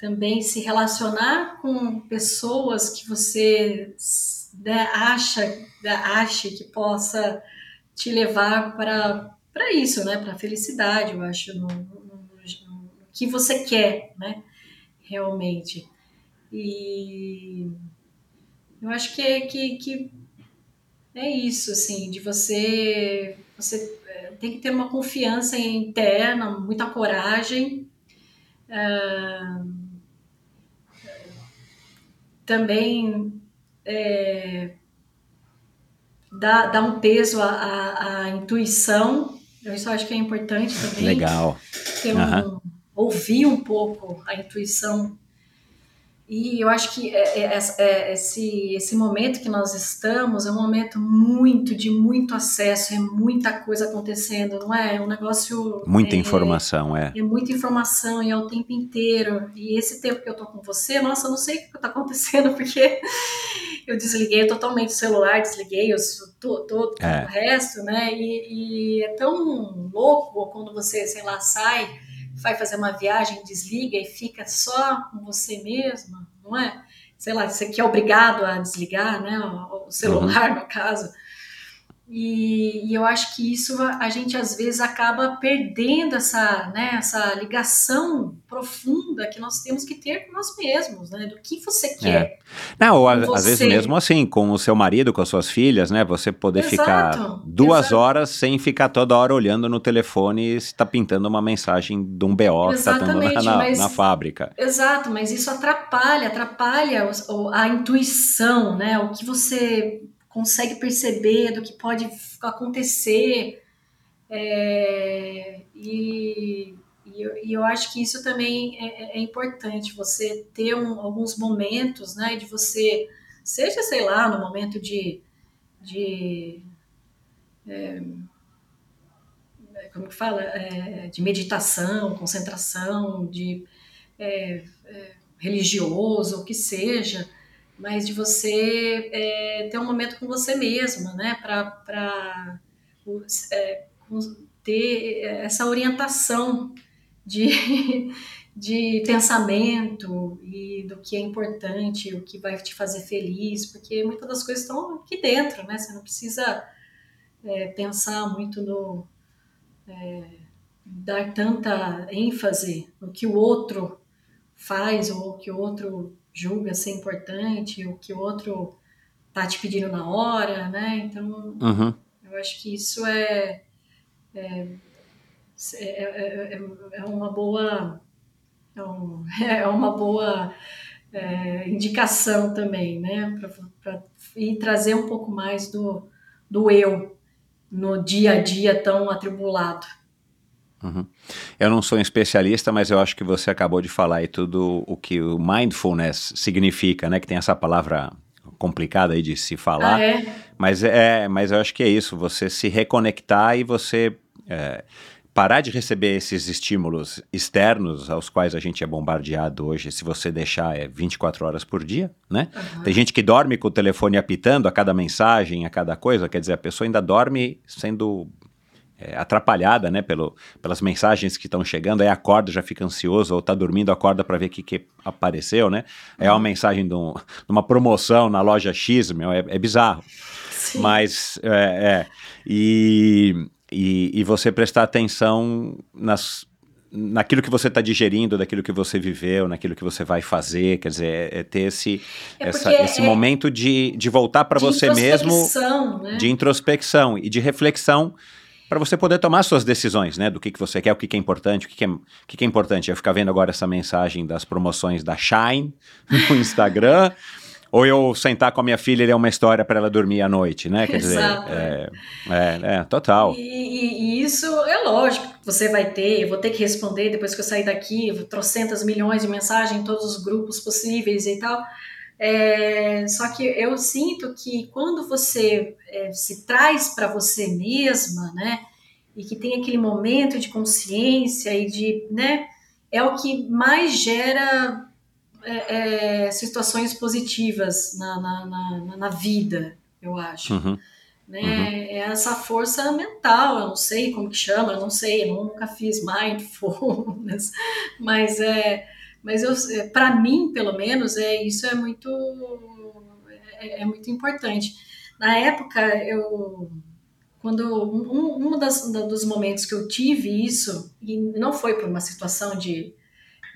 também 0.00 0.40
se 0.40 0.60
relacionar 0.60 1.60
com 1.60 2.00
pessoas 2.00 2.88
que 2.90 3.06
você 3.06 3.94
né, 4.54 4.88
acha, 4.94 5.66
ache 5.84 6.50
que 6.52 6.64
possa 6.64 7.42
te 7.94 8.10
levar 8.10 8.76
para 8.76 9.36
para 9.52 9.72
isso, 9.72 10.04
né? 10.04 10.16
Para 10.16 10.38
felicidade, 10.38 11.12
eu 11.12 11.20
acho, 11.22 11.52
no, 11.58 11.66
no, 11.66 12.00
no, 12.04 12.28
no, 12.66 12.90
que 13.12 13.26
você 13.26 13.64
quer, 13.64 14.14
né? 14.16 14.42
Realmente. 15.00 15.86
E 16.52 17.68
eu 18.80 18.88
acho 18.90 19.14
que, 19.14 19.20
é, 19.20 19.40
que, 19.42 19.76
que 19.76 20.10
é 21.14 21.28
isso, 21.28 21.72
assim, 21.72 22.10
de 22.10 22.20
você, 22.20 23.36
você 23.56 23.98
é, 24.06 24.26
tem 24.40 24.52
que 24.52 24.58
ter 24.58 24.70
uma 24.70 24.88
confiança 24.88 25.58
interna, 25.58 26.58
muita 26.58 26.86
coragem. 26.86 27.88
Uh, 28.68 29.79
também 32.50 33.32
é, 33.84 34.72
dá, 36.32 36.66
dá 36.66 36.82
um 36.82 36.98
peso 36.98 37.40
à, 37.40 38.24
à, 38.24 38.30
intuição. 38.30 39.38
Eu 39.64 39.72
isso 39.72 39.88
acho 39.88 40.04
que 40.08 40.14
é 40.14 40.16
importante 40.16 40.74
também. 40.74 41.04
Legal. 41.04 41.56
Um, 42.04 42.08
uhum. 42.08 42.60
Ouvir 42.92 43.46
um 43.46 43.58
pouco 43.58 44.20
a 44.26 44.34
intuição 44.34 45.16
e 46.30 46.60
eu 46.60 46.68
acho 46.68 46.94
que 46.94 47.12
é, 47.12 47.40
é, 47.40 47.58
é, 47.78 48.12
esse, 48.12 48.76
esse 48.76 48.94
momento 48.94 49.40
que 49.40 49.48
nós 49.48 49.74
estamos 49.74 50.46
é 50.46 50.52
um 50.52 50.54
momento 50.54 50.96
muito 51.00 51.74
de 51.74 51.90
muito 51.90 52.36
acesso, 52.36 52.94
é 52.94 53.00
muita 53.00 53.52
coisa 53.52 53.86
acontecendo, 53.86 54.60
não 54.60 54.72
é? 54.72 54.94
É 54.94 55.00
um 55.00 55.08
negócio. 55.08 55.82
Muita 55.84 56.14
é, 56.14 56.20
informação, 56.20 56.96
é. 56.96 57.12
É 57.16 57.20
muita 57.20 57.50
informação 57.50 58.22
e 58.22 58.30
é 58.30 58.36
o 58.36 58.46
tempo 58.46 58.72
inteiro. 58.72 59.50
E 59.56 59.76
esse 59.76 60.00
tempo 60.00 60.22
que 60.22 60.30
eu 60.30 60.36
tô 60.36 60.46
com 60.46 60.62
você, 60.62 61.00
nossa, 61.00 61.26
eu 61.26 61.30
não 61.32 61.36
sei 61.36 61.56
o 61.56 61.72
que 61.72 61.78
tá 61.80 61.88
acontecendo, 61.88 62.54
porque 62.54 63.00
eu 63.84 63.98
desliguei 63.98 64.46
totalmente 64.46 64.90
o 64.90 64.92
celular, 64.92 65.42
desliguei 65.42 65.92
os, 65.92 66.32
todo, 66.38 66.94
é. 67.00 67.24
o 67.24 67.26
resto, 67.26 67.82
né? 67.82 68.14
E, 68.14 68.98
e 69.00 69.04
é 69.04 69.16
tão 69.16 69.90
louco 69.92 70.46
quando 70.52 70.72
você, 70.72 71.08
sei 71.08 71.24
lá, 71.24 71.40
sai 71.40 71.90
vai 72.42 72.56
fazer 72.56 72.76
uma 72.76 72.92
viagem, 72.92 73.42
desliga 73.44 73.96
e 73.96 74.04
fica 74.04 74.46
só 74.46 75.02
com 75.10 75.24
você 75.24 75.62
mesma, 75.62 76.26
não 76.42 76.56
é? 76.56 76.84
Sei 77.18 77.32
lá, 77.32 77.48
você 77.48 77.68
que 77.68 77.80
é 77.80 77.84
obrigado 77.84 78.44
a 78.44 78.58
desligar, 78.58 79.22
né, 79.22 79.38
o 79.38 79.90
celular, 79.90 80.50
uhum. 80.50 80.60
no 80.60 80.66
caso. 80.66 81.12
E, 82.12 82.90
e, 82.90 82.94
eu 82.94 83.04
acho 83.04 83.36
que 83.36 83.52
isso 83.52 83.80
a, 83.80 83.98
a, 83.98 84.10
gente 84.10 84.36
às 84.36 84.56
vezes 84.56 84.80
acaba 84.80 85.36
perdendo 85.36 86.16
essa, 86.16 86.68
né, 86.74 86.96
essa 86.98 87.34
ligação 87.34 88.34
profunda 88.48 89.28
que 89.28 89.38
nós 89.38 89.60
temos 89.60 89.84
que 89.84 89.94
ter 89.94 90.26
com 90.26 90.32
nós 90.32 90.56
mesmos, 90.58 91.10
né? 91.10 91.26
Do 91.26 91.36
que 91.40 91.64
você 91.64 91.86
é. 91.86 91.94
quer. 91.94 92.22
É. 92.22 92.38
Não, 92.80 92.96
ou 92.96 93.08
às 93.08 93.44
vezes 93.44 93.60
mesmo 93.60 93.94
assim, 93.94 94.26
com 94.26 94.50
o 94.50 94.58
seu 94.58 94.74
marido, 94.74 95.12
com 95.12 95.22
as 95.22 95.28
suas 95.28 95.48
filhas, 95.48 95.88
né? 95.88 96.04
Você 96.04 96.32
poder 96.32 96.64
exato, 96.64 96.70
ficar 96.70 97.40
duas 97.44 97.86
exato. 97.86 97.96
horas 97.96 98.30
sem 98.30 98.58
ficar 98.58 98.88
toda 98.88 99.16
hora 99.16 99.32
olhando 99.32 99.68
no 99.68 99.78
telefone 99.78 100.60
se 100.60 100.66
está 100.66 100.84
pintando 100.84 101.28
uma 101.28 101.40
mensagem 101.40 102.04
de 102.04 102.24
um 102.24 102.34
BO 102.34 102.70
que 102.70 102.74
está 102.74 102.98
tendo 102.98 103.20
na, 103.20 103.32
na, 103.40 103.56
mas, 103.56 103.78
na, 103.78 103.88
fábrica. 103.88 104.52
Exato, 104.58 105.10
mas 105.10 105.30
isso 105.30 105.48
atrapalha, 105.48 106.26
atrapalha 106.26 107.08
a 107.52 107.68
intuição, 107.68 108.76
né? 108.76 108.98
O 108.98 109.10
que 109.10 109.24
você 109.24 110.00
consegue 110.30 110.76
perceber 110.76 111.52
do 111.52 111.60
que 111.60 111.74
pode 111.74 112.08
acontecer. 112.40 113.62
É, 114.30 115.60
e, 115.74 116.74
e, 117.04 117.22
eu, 117.22 117.36
e, 117.44 117.52
eu, 117.52 117.64
acho 117.64 117.92
que 117.92 118.00
isso 118.00 118.22
também 118.22 118.78
é, 118.78 119.02
é, 119.02 119.16
é 119.16 119.20
importante, 119.20 119.94
você 119.94 120.46
ter 120.54 120.74
um, 120.74 121.00
alguns 121.00 121.36
momentos, 121.36 122.14
né, 122.14 122.36
de 122.36 122.46
você, 122.46 123.08
seja, 123.42 123.82
sei 123.82 124.04
lá, 124.04 124.28
no 124.28 124.38
momento 124.38 124.80
de, 124.80 125.20
de 125.82 126.62
é, 127.66 128.00
como 129.92 130.06
que 130.06 130.14
fala, 130.14 130.42
é, 130.42 131.08
de 131.08 131.20
meditação, 131.20 132.14
concentração, 132.14 133.26
de 133.26 133.64
é, 134.16 134.64
religioso, 135.38 136.40
o 136.40 136.44
que 136.44 136.54
seja, 136.54 137.28
mas 137.80 138.06
de 138.06 138.12
você 138.12 139.10
é, 139.12 139.68
ter 139.70 139.78
um 139.78 139.84
momento 139.84 140.18
com 140.18 140.26
você 140.26 140.54
mesma, 140.54 141.14
né? 141.14 141.36
Para 141.40 142.60
é, 143.52 143.86
ter 144.62 145.24
essa 145.24 145.66
orientação 145.66 146.74
de, 147.24 147.48
de 148.54 149.02
pensamento 149.06 150.38
e 150.42 150.84
do 150.86 150.98
que 150.98 151.16
é 151.16 151.20
importante, 151.20 152.14
o 152.14 152.22
que 152.22 152.38
vai 152.38 152.56
te 152.58 152.74
fazer 152.74 153.00
feliz, 153.00 153.66
porque 153.66 154.04
muitas 154.04 154.28
das 154.28 154.42
coisas 154.44 154.64
estão 154.64 154.96
aqui 154.96 155.20
dentro, 155.20 155.66
né? 155.66 155.78
Você 155.78 155.92
não 155.94 156.02
precisa 156.02 156.62
é, 157.42 157.68
pensar 157.68 158.28
muito 158.28 158.62
no. 158.62 159.06
É, 159.88 160.40
dar 160.84 161.32
tanta 161.32 162.08
ênfase 162.10 162.92
no 163.00 163.12
que 163.12 163.26
o 163.26 163.34
outro 163.34 164.00
faz 164.56 165.08
ou 165.08 165.30
o 165.30 165.38
que 165.38 165.50
o 165.50 165.58
outro 165.58 166.18
julga 166.32 166.74
ser 166.74 166.90
importante, 166.92 167.86
o 167.86 167.96
que 167.96 168.12
o 168.12 168.18
outro 168.18 168.78
tá 169.32 169.46
te 169.46 169.58
pedindo 169.58 169.90
na 169.90 170.08
hora, 170.08 170.68
né? 170.68 170.98
Então, 171.04 171.56
uhum. 171.60 171.94
eu 172.24 172.38
acho 172.38 172.60
que 172.62 172.74
isso 172.74 173.04
é, 173.06 173.62
é, 174.34 174.66
é, 175.74 176.60
é 176.92 177.04
uma 177.04 177.30
boa 177.32 178.00
é, 178.74 178.82
um, 178.82 179.24
é 179.42 179.66
uma 179.66 179.96
boa 179.96 180.54
é, 181.12 181.68
indicação 181.68 182.54
também, 182.54 183.00
né? 183.00 183.38
Para 183.82 184.02
ir 184.36 184.56
trazer 184.58 184.94
um 184.94 185.06
pouco 185.06 185.30
mais 185.30 185.70
do, 185.70 186.08
do 186.50 186.70
eu 186.70 187.16
no 187.70 188.02
dia 188.02 188.32
a 188.32 188.42
dia 188.42 188.80
tão 188.82 189.08
atribulado. 189.10 189.86
Uhum. 190.82 191.06
Eu 191.60 191.68
não 191.68 191.82
sou 191.82 191.98
um 191.98 192.00
especialista, 192.00 192.72
mas 192.72 192.90
eu 192.90 192.98
acho 192.98 193.14
que 193.14 193.22
você 193.22 193.50
acabou 193.50 193.82
de 193.82 193.88
falar 193.88 194.16
aí 194.16 194.26
tudo 194.26 194.82
o 194.86 194.96
que 194.96 195.20
o 195.20 195.38
mindfulness 195.38 196.32
significa, 196.34 197.10
né? 197.10 197.20
Que 197.20 197.26
tem 197.26 197.36
essa 197.36 197.54
palavra 197.54 198.10
complicada 198.58 199.12
aí 199.12 199.20
de 199.20 199.36
se 199.36 199.58
falar. 199.58 199.96
Ah, 199.96 200.02
é? 200.02 200.34
Mas 200.56 200.82
é, 200.82 201.28
mas 201.28 201.52
eu 201.52 201.60
acho 201.60 201.74
que 201.74 201.82
é 201.82 201.88
isso, 201.88 202.16
você 202.16 202.48
se 202.48 202.68
reconectar 202.68 203.58
e 203.58 203.62
você 203.62 204.16
é, 204.48 204.84
parar 205.34 205.60
de 205.60 205.70
receber 205.70 206.16
esses 206.16 206.48
estímulos 206.48 207.22
externos 207.32 208.10
aos 208.10 208.28
quais 208.28 208.54
a 208.54 208.58
gente 208.58 208.82
é 208.82 208.86
bombardeado 208.86 209.66
hoje, 209.66 209.92
se 209.92 210.02
você 210.02 210.32
deixar 210.32 210.76
é 210.76 210.88
24 210.88 211.44
horas 211.46 211.62
por 211.62 211.84
dia, 211.84 212.10
né? 212.28 212.48
Uhum. 212.54 212.82
Tem 212.84 212.92
gente 212.92 213.12
que 213.12 213.22
dorme 213.22 213.56
com 213.56 213.68
o 213.68 213.70
telefone 213.70 214.16
apitando 214.16 214.66
a 214.66 214.72
cada 214.72 214.92
mensagem, 214.94 215.66
a 215.66 215.70
cada 215.70 215.94
coisa, 215.94 216.28
quer 216.28 216.40
dizer, 216.40 216.54
a 216.54 216.58
pessoa 216.58 216.86
ainda 216.86 217.00
dorme 217.00 217.60
sendo 217.66 218.28
é, 219.00 219.16
atrapalhada, 219.16 219.90
né, 219.90 220.02
pelo, 220.02 220.36
pelas 220.60 220.80
mensagens 220.82 221.36
que 221.36 221.46
estão 221.46 221.64
chegando, 221.64 222.02
aí 222.02 222.08
acorda, 222.08 222.52
já 222.52 222.62
fica 222.62 222.84
ansioso, 222.84 223.34
ou 223.34 223.40
tá 223.40 223.54
dormindo, 223.54 223.90
acorda 223.90 224.22
para 224.22 224.36
ver 224.36 224.46
o 224.46 224.50
que, 224.50 224.62
que 224.62 224.86
apareceu, 225.04 225.70
né? 225.70 225.84
É 226.18 226.28
uma 226.28 226.34
uhum. 226.36 226.40
mensagem 226.40 226.86
de, 226.86 226.94
um, 226.94 227.14
de, 227.14 227.50
uma 227.50 227.62
promoção 227.62 228.28
na 228.28 228.42
loja 228.42 228.72
X, 228.74 229.10
meu, 229.12 229.32
é, 229.32 229.44
é 229.48 229.58
bizarro. 229.58 230.04
Sim. 230.50 230.80
Mas, 230.80 231.38
é, 231.42 231.48
é 231.50 232.06
e, 232.46 233.48
e, 233.72 234.10
e, 234.20 234.24
você 234.24 234.52
prestar 234.52 234.82
atenção 234.82 235.78
nas, 235.94 236.46
naquilo 236.92 237.40
que 237.40 237.50
você 237.50 237.68
está 237.68 237.80
digerindo, 237.80 238.36
daquilo 238.36 238.62
que 238.62 238.72
você 238.72 238.98
viveu, 238.98 239.48
naquilo 239.48 239.74
que 239.74 239.82
você 239.82 240.04
vai 240.04 240.20
fazer, 240.20 240.78
quer 240.78 240.88
dizer, 240.88 241.06
é, 241.06 241.38
é 241.38 241.42
ter 241.42 241.60
esse, 241.60 242.02
é 242.38 242.48
essa, 242.48 242.72
esse 242.82 243.00
é 243.00 243.04
momento 243.04 243.50
de, 243.50 243.92
de 243.96 244.10
voltar 244.10 244.44
para 244.44 244.60
você 244.60 244.92
mesmo, 244.92 245.32
né? 246.02 246.16
de 246.18 246.28
introspecção 246.28 247.16
e 247.16 247.30
de 247.30 247.40
reflexão 247.40 248.14
para 248.70 248.78
você 248.78 248.96
poder 248.96 249.18
tomar 249.18 249.42
suas 249.42 249.64
decisões, 249.64 250.16
né? 250.16 250.30
Do 250.30 250.38
que, 250.38 250.48
que 250.48 250.58
você 250.58 250.80
quer, 250.80 250.92
o 250.92 250.96
que, 250.96 251.08
que 251.08 251.16
é 251.16 251.18
importante, 251.18 251.66
o 251.66 251.68
que, 251.68 251.74
que, 251.74 251.84
é, 251.84 251.88
o 251.88 252.00
que, 252.24 252.36
que 252.36 252.44
é 252.44 252.46
importante. 252.46 252.88
Eu 252.88 252.94
ficar 252.94 253.12
vendo 253.12 253.28
agora 253.28 253.50
essa 253.50 253.66
mensagem 253.66 254.24
das 254.24 254.44
promoções 254.44 255.02
da 255.02 255.16
Shine 255.16 255.74
no 256.30 256.36
Instagram. 256.36 257.10
ou 257.72 257.84
eu 257.84 258.14
sentar 258.14 258.52
com 258.52 258.60
a 258.60 258.64
minha 258.64 258.78
filha 258.78 259.02
e 259.02 259.06
ler 259.06 259.16
uma 259.16 259.28
história 259.28 259.64
para 259.64 259.80
ela 259.80 259.90
dormir 259.90 260.22
à 260.22 260.28
noite, 260.28 260.68
né? 260.68 260.86
Quer 260.86 260.98
dizer, 260.98 261.18
é, 261.48 261.90
é, 262.30 262.60
é 262.76 262.84
total. 262.84 263.34
E, 263.36 263.40
e, 263.40 264.22
isso 264.22 264.46
é 264.46 264.84
lógico, 264.84 265.26
você 265.44 265.68
vai 265.68 265.90
ter, 265.90 266.20
eu 266.20 266.28
vou 266.28 266.38
ter 266.38 266.50
que 266.50 266.58
responder 266.60 267.10
depois 267.10 267.34
que 267.34 267.40
eu 267.40 267.44
sair 267.44 267.64
daqui, 267.64 268.24
trocentas 268.30 268.84
milhões 268.84 269.22
de 269.22 269.28
mensagens 269.28 269.80
em 269.80 269.82
todos 269.82 270.04
os 270.04 270.22
grupos 270.22 270.60
possíveis 270.60 271.26
e 271.26 271.40
tal. 271.40 271.60
É, 272.22 273.08
só 273.08 273.28
que 273.28 273.42
eu 273.44 273.78
sinto 273.78 274.34
que 274.34 274.66
quando 274.66 275.08
você 275.08 275.74
é, 275.88 276.12
se 276.12 276.44
traz 276.44 276.94
para 276.94 277.10
você 277.10 277.48
mesma, 277.48 278.30
né, 278.34 278.66
e 279.16 279.24
que 279.24 279.34
tem 279.34 279.58
aquele 279.58 279.78
momento 279.78 280.38
de 280.38 280.50
consciência 280.50 281.54
e 281.54 281.64
de, 281.64 282.06
né, 282.10 282.46
é 282.92 283.02
o 283.02 283.16
que 283.16 283.48
mais 283.48 283.98
gera 283.98 284.86
é, 285.42 286.26
é 286.26 286.30
situações 286.30 286.92
positivas 286.92 287.96
na, 287.98 288.20
na, 288.20 288.46
na, 288.46 288.96
na, 288.98 289.08
vida, 289.08 289.78
eu 290.02 290.18
acho. 290.18 290.52
Uhum. 290.52 290.78
Né? 291.26 291.40
Uhum. 291.40 291.48
É 291.48 291.98
essa 292.00 292.34
força 292.34 292.92
mental, 292.92 293.60
eu 293.60 293.68
não 293.68 293.76
sei 293.76 294.12
como 294.12 294.28
que 294.28 294.36
chama, 294.36 294.74
eu 294.74 294.80
não 294.80 294.90
sei, 294.90 295.30
eu 295.30 295.34
nunca 295.34 295.66
fiz 295.66 296.04
mindfulness, 296.04 297.50
mas 297.98 298.38
é 298.40 298.86
mas 299.22 299.42
eu, 299.42 299.52
é, 299.78 299.88
para 299.88 300.16
mim, 300.16 300.52
pelo 300.52 300.76
menos, 300.76 301.16
é 301.16 301.42
isso 301.42 301.66
é 301.66 301.74
muito 301.74 302.08
é, 303.58 303.82
é, 303.82 303.84
muito 303.84 304.10
importante. 304.10 304.74
Na 305.18 305.36
época 305.36 305.80
eu 306.04 306.70
quando 307.40 307.90
um, 307.90 308.54
um 308.54 308.58
das, 308.58 308.92
dos 308.92 309.24
momentos 309.24 309.64
que 309.64 309.74
eu 309.74 309.88
tive 309.88 310.44
isso, 310.44 310.94
e 311.00 311.16
não 311.16 311.52
foi 311.54 311.74
por 311.74 311.88
uma 311.88 312.00
situação 312.00 312.56
de, 312.58 312.94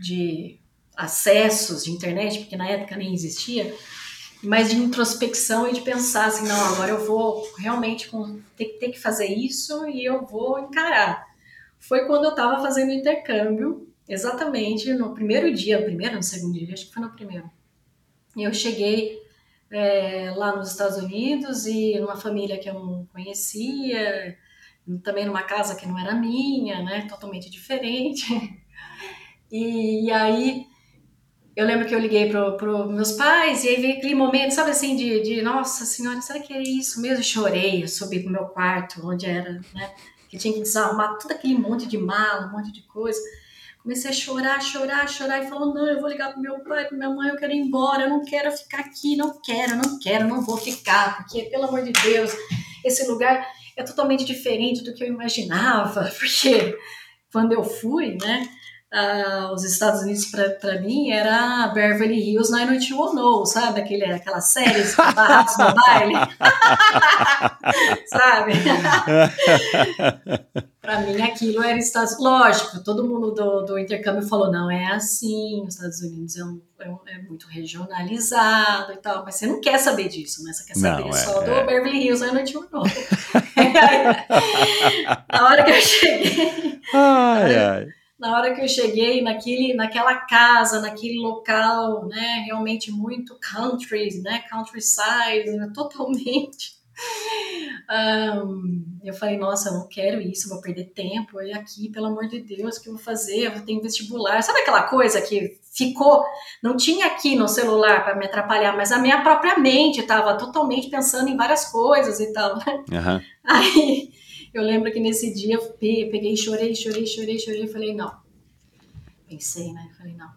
de 0.01 0.59
acessos 0.97 1.85
de 1.85 1.91
internet, 1.91 2.41
porque 2.41 2.57
na 2.57 2.67
época 2.67 2.97
nem 2.97 3.13
existia, 3.13 3.75
mas 4.43 4.71
de 4.71 4.77
introspecção 4.77 5.69
e 5.69 5.75
de 5.75 5.83
pensar 5.83 6.27
assim, 6.27 6.47
não, 6.47 6.75
agora 6.75 6.93
eu 6.93 7.07
vou 7.07 7.47
realmente 7.59 8.11
ter, 8.57 8.79
ter 8.79 8.89
que 8.91 9.01
fazer 9.01 9.27
isso 9.27 9.87
e 9.87 10.05
eu 10.05 10.25
vou 10.25 10.59
encarar. 10.59 11.27
Foi 11.79 12.07
quando 12.07 12.25
eu 12.25 12.31
estava 12.31 12.63
fazendo 12.63 12.93
intercâmbio, 12.93 13.84
exatamente 14.09 14.93
no 14.93 15.15
primeiro 15.15 15.53
dia, 15.53 15.83
primeiro 15.83 16.13
ou 16.13 16.19
no 16.19 16.23
segundo 16.23 16.59
dia, 16.59 16.75
acho 16.75 16.87
que 16.87 16.95
foi 16.95 17.03
no 17.03 17.11
primeiro. 17.11 17.51
Eu 18.37 18.53
cheguei 18.53 19.23
é, 19.71 20.33
lá 20.37 20.57
nos 20.57 20.71
Estados 20.71 20.99
Unidos 20.99 21.67
e 21.67 21.99
numa 21.99 22.17
família 22.17 22.59
que 22.59 22.69
eu 22.69 22.75
não 22.75 23.07
conhecia, 23.13 24.37
também 25.03 25.25
numa 25.25 25.43
casa 25.43 25.75
que 25.75 25.87
não 25.87 25.99
era 25.99 26.15
minha, 26.15 26.83
né, 26.83 27.07
totalmente 27.09 27.51
diferente. 27.51 28.27
E, 29.53 30.07
e 30.07 30.11
aí 30.11 30.67
eu 31.55 31.65
lembro 31.65 31.87
que 31.87 31.95
eu 31.95 31.99
liguei 32.01 32.29
para 32.29 32.53
pro 32.53 32.91
meus 32.91 33.13
pais 33.13 33.63
e 33.63 33.69
aí 33.69 33.81
veio 33.81 33.99
aquele 33.99 34.15
momento, 34.15 34.53
sabe 34.53 34.71
assim, 34.71 34.97
de, 34.97 35.23
de 35.23 35.43
nossa 35.43 35.85
senhora, 35.85 36.21
será 36.21 36.41
que 36.41 36.53
é 36.53 36.61
isso 36.61 37.01
mesmo? 37.01 37.19
Eu 37.19 37.23
chorei, 37.23 37.83
eu 37.83 37.87
subi 37.87 38.21
pro 38.21 38.33
meu 38.33 38.47
quarto, 38.47 39.07
onde 39.07 39.27
era, 39.27 39.61
né, 39.73 39.95
que 40.29 40.37
tinha 40.37 40.53
que 40.53 40.61
desarrumar 40.61 41.17
todo 41.19 41.31
aquele 41.31 41.57
monte 41.57 41.87
de 41.87 41.97
mala, 41.97 42.49
um 42.49 42.53
monte 42.53 42.73
de 42.73 42.83
coisa. 42.83 43.21
Comecei 43.85 44.11
a 44.11 44.15
chorar, 44.15 44.63
chorar, 44.63 45.07
chorar 45.07 45.45
e 45.45 45.47
falou: 45.47 45.75
não, 45.75 45.87
eu 45.87 46.01
vou 46.01 46.09
ligar 46.09 46.33
pro 46.33 46.41
meu 46.41 46.59
pai, 46.61 46.87
pra 46.87 46.97
minha 46.97 47.11
mãe, 47.11 47.29
eu 47.29 47.37
quero 47.37 47.53
ir 47.53 47.59
embora, 47.59 48.05
eu 48.05 48.09
não 48.09 48.25
quero 48.25 48.51
ficar 48.51 48.79
aqui, 48.79 49.15
não 49.15 49.39
quero, 49.43 49.77
não 49.77 49.99
quero, 49.99 50.27
não 50.27 50.41
vou 50.41 50.57
ficar, 50.57 51.19
porque, 51.19 51.43
pelo 51.51 51.65
amor 51.65 51.83
de 51.83 51.93
Deus, 51.93 52.33
esse 52.83 53.07
lugar 53.07 53.47
é 53.77 53.83
totalmente 53.83 54.25
diferente 54.25 54.83
do 54.83 54.95
que 54.95 55.05
eu 55.05 55.09
imaginava, 55.09 56.11
porque 56.19 56.75
quando 57.31 57.53
eu 57.53 57.63
fui, 57.63 58.17
né, 58.23 58.49
uh, 58.95 59.53
os 59.53 59.65
Estados 59.65 60.03
Unidos 60.03 60.27
para 60.27 60.81
mim 60.81 61.11
era 61.11 61.67
Beverly 61.69 62.21
Hills 62.21 62.51
90210, 62.51 63.51
sabe? 63.51 63.81
Aquele, 63.81 64.05
aquela 64.05 64.41
série, 64.41 64.85
Barracos 65.15 65.59
no 65.59 65.75
Baile. 65.75 66.15
sabe? 68.07 68.53
para 70.81 71.01
mim 71.01 71.21
aquilo 71.23 71.63
era 71.63 71.79
Estados 71.79 72.19
Lógico, 72.19 72.85
todo 72.85 73.09
mundo 73.09 73.33
do, 73.33 73.63
do 73.63 73.79
intercâmbio 73.79 74.23
falou, 74.23 74.53
não, 74.53 74.71
é 74.71 74.87
assim, 74.87 75.65
os 75.67 75.75
Estados 75.75 76.01
Unidos 76.03 76.37
é, 76.37 76.45
um, 76.45 76.61
é, 76.79 76.89
um, 76.89 76.99
é, 77.07 77.19
muito 77.19 77.49
regionalizado 77.49 78.93
e 78.93 78.99
tal, 78.99 79.25
mas 79.25 79.35
você 79.35 79.47
não 79.47 79.61
quer 79.61 79.79
saber 79.79 80.09
disso, 80.09 80.45
né? 80.45 80.53
Você 80.53 80.65
quer 80.65 80.77
saber 80.77 81.03
não, 81.03 81.09
é, 81.09 81.13
só 81.13 81.41
do 81.41 81.51
é. 81.51 81.65
Beverly 81.65 82.07
Hills 82.07 82.25
90210. 82.25 83.09
Na 85.33 85.49
hora 85.49 85.65
que 85.65 85.71
eu 85.71 85.81
cheguei... 85.81 86.81
Ai, 86.93 87.57
ai 87.57 88.04
na 88.25 88.39
hora 88.39 88.55
que 88.55 88.63
eu 88.63 88.69
cheguei 88.69 89.21
naquele, 89.21 89.75
naquela 89.75 90.17
casa, 90.17 90.81
naquele 90.81 91.19
local, 91.19 92.07
né, 92.07 92.43
realmente 92.47 92.91
muito 92.91 93.39
country, 93.39 94.23
né, 94.23 94.43
countryside, 94.51 95.51
né, 95.51 95.71
totalmente. 95.77 96.83
Um, 97.91 98.99
eu 99.05 99.13
falei, 99.13 99.37
nossa, 99.37 99.69
eu 99.69 99.75
não 99.75 99.89
quero 99.89 100.23
isso, 100.23 100.49
vou 100.49 100.63
perder 100.63 100.85
tempo. 100.95 101.43
E 101.43 101.53
aqui, 101.53 101.91
pelo 101.91 102.07
amor 102.07 102.27
de 102.27 102.41
Deus, 102.41 102.77
o 102.77 102.83
que 102.83 102.89
eu 102.89 102.95
vou 102.95 103.03
fazer? 103.03 103.41
Eu 103.41 103.53
vou 103.53 103.61
ter 103.61 103.79
vestibular. 103.81 104.43
Sabe 104.43 104.61
aquela 104.61 104.85
coisa 104.85 105.21
que 105.21 105.59
ficou, 105.71 106.25
não 106.63 106.77
tinha 106.77 107.07
aqui 107.07 107.37
no 107.37 107.47
celular 107.47 108.05
para 108.05 108.17
me 108.17 108.25
atrapalhar, 108.25 108.75
mas 108.75 108.91
a 108.91 108.99
minha 108.99 109.23
própria 109.23 109.59
mente 109.59 110.01
estava 110.01 110.39
totalmente 110.39 110.89
pensando 110.89 111.29
em 111.29 111.37
várias 111.37 111.67
coisas 111.67 112.21
e 112.21 112.33
tal. 112.33 112.57
Né? 112.57 112.85
Uhum. 112.91 113.21
Aí 113.45 114.14
eu 114.59 114.63
lembro 114.63 114.93
que 114.93 115.01
nesse 115.01 115.35
dia 115.35 115.59
peguei, 115.79 116.37
chorei, 116.37 116.75
chorei, 116.75 117.07
chorei, 117.07 117.39
chorei 117.39 117.67
falei, 117.67 117.95
não. 117.95 118.15
Pensei, 119.29 119.73
né? 119.73 119.91
Falei, 119.99 120.15
não. 120.15 120.31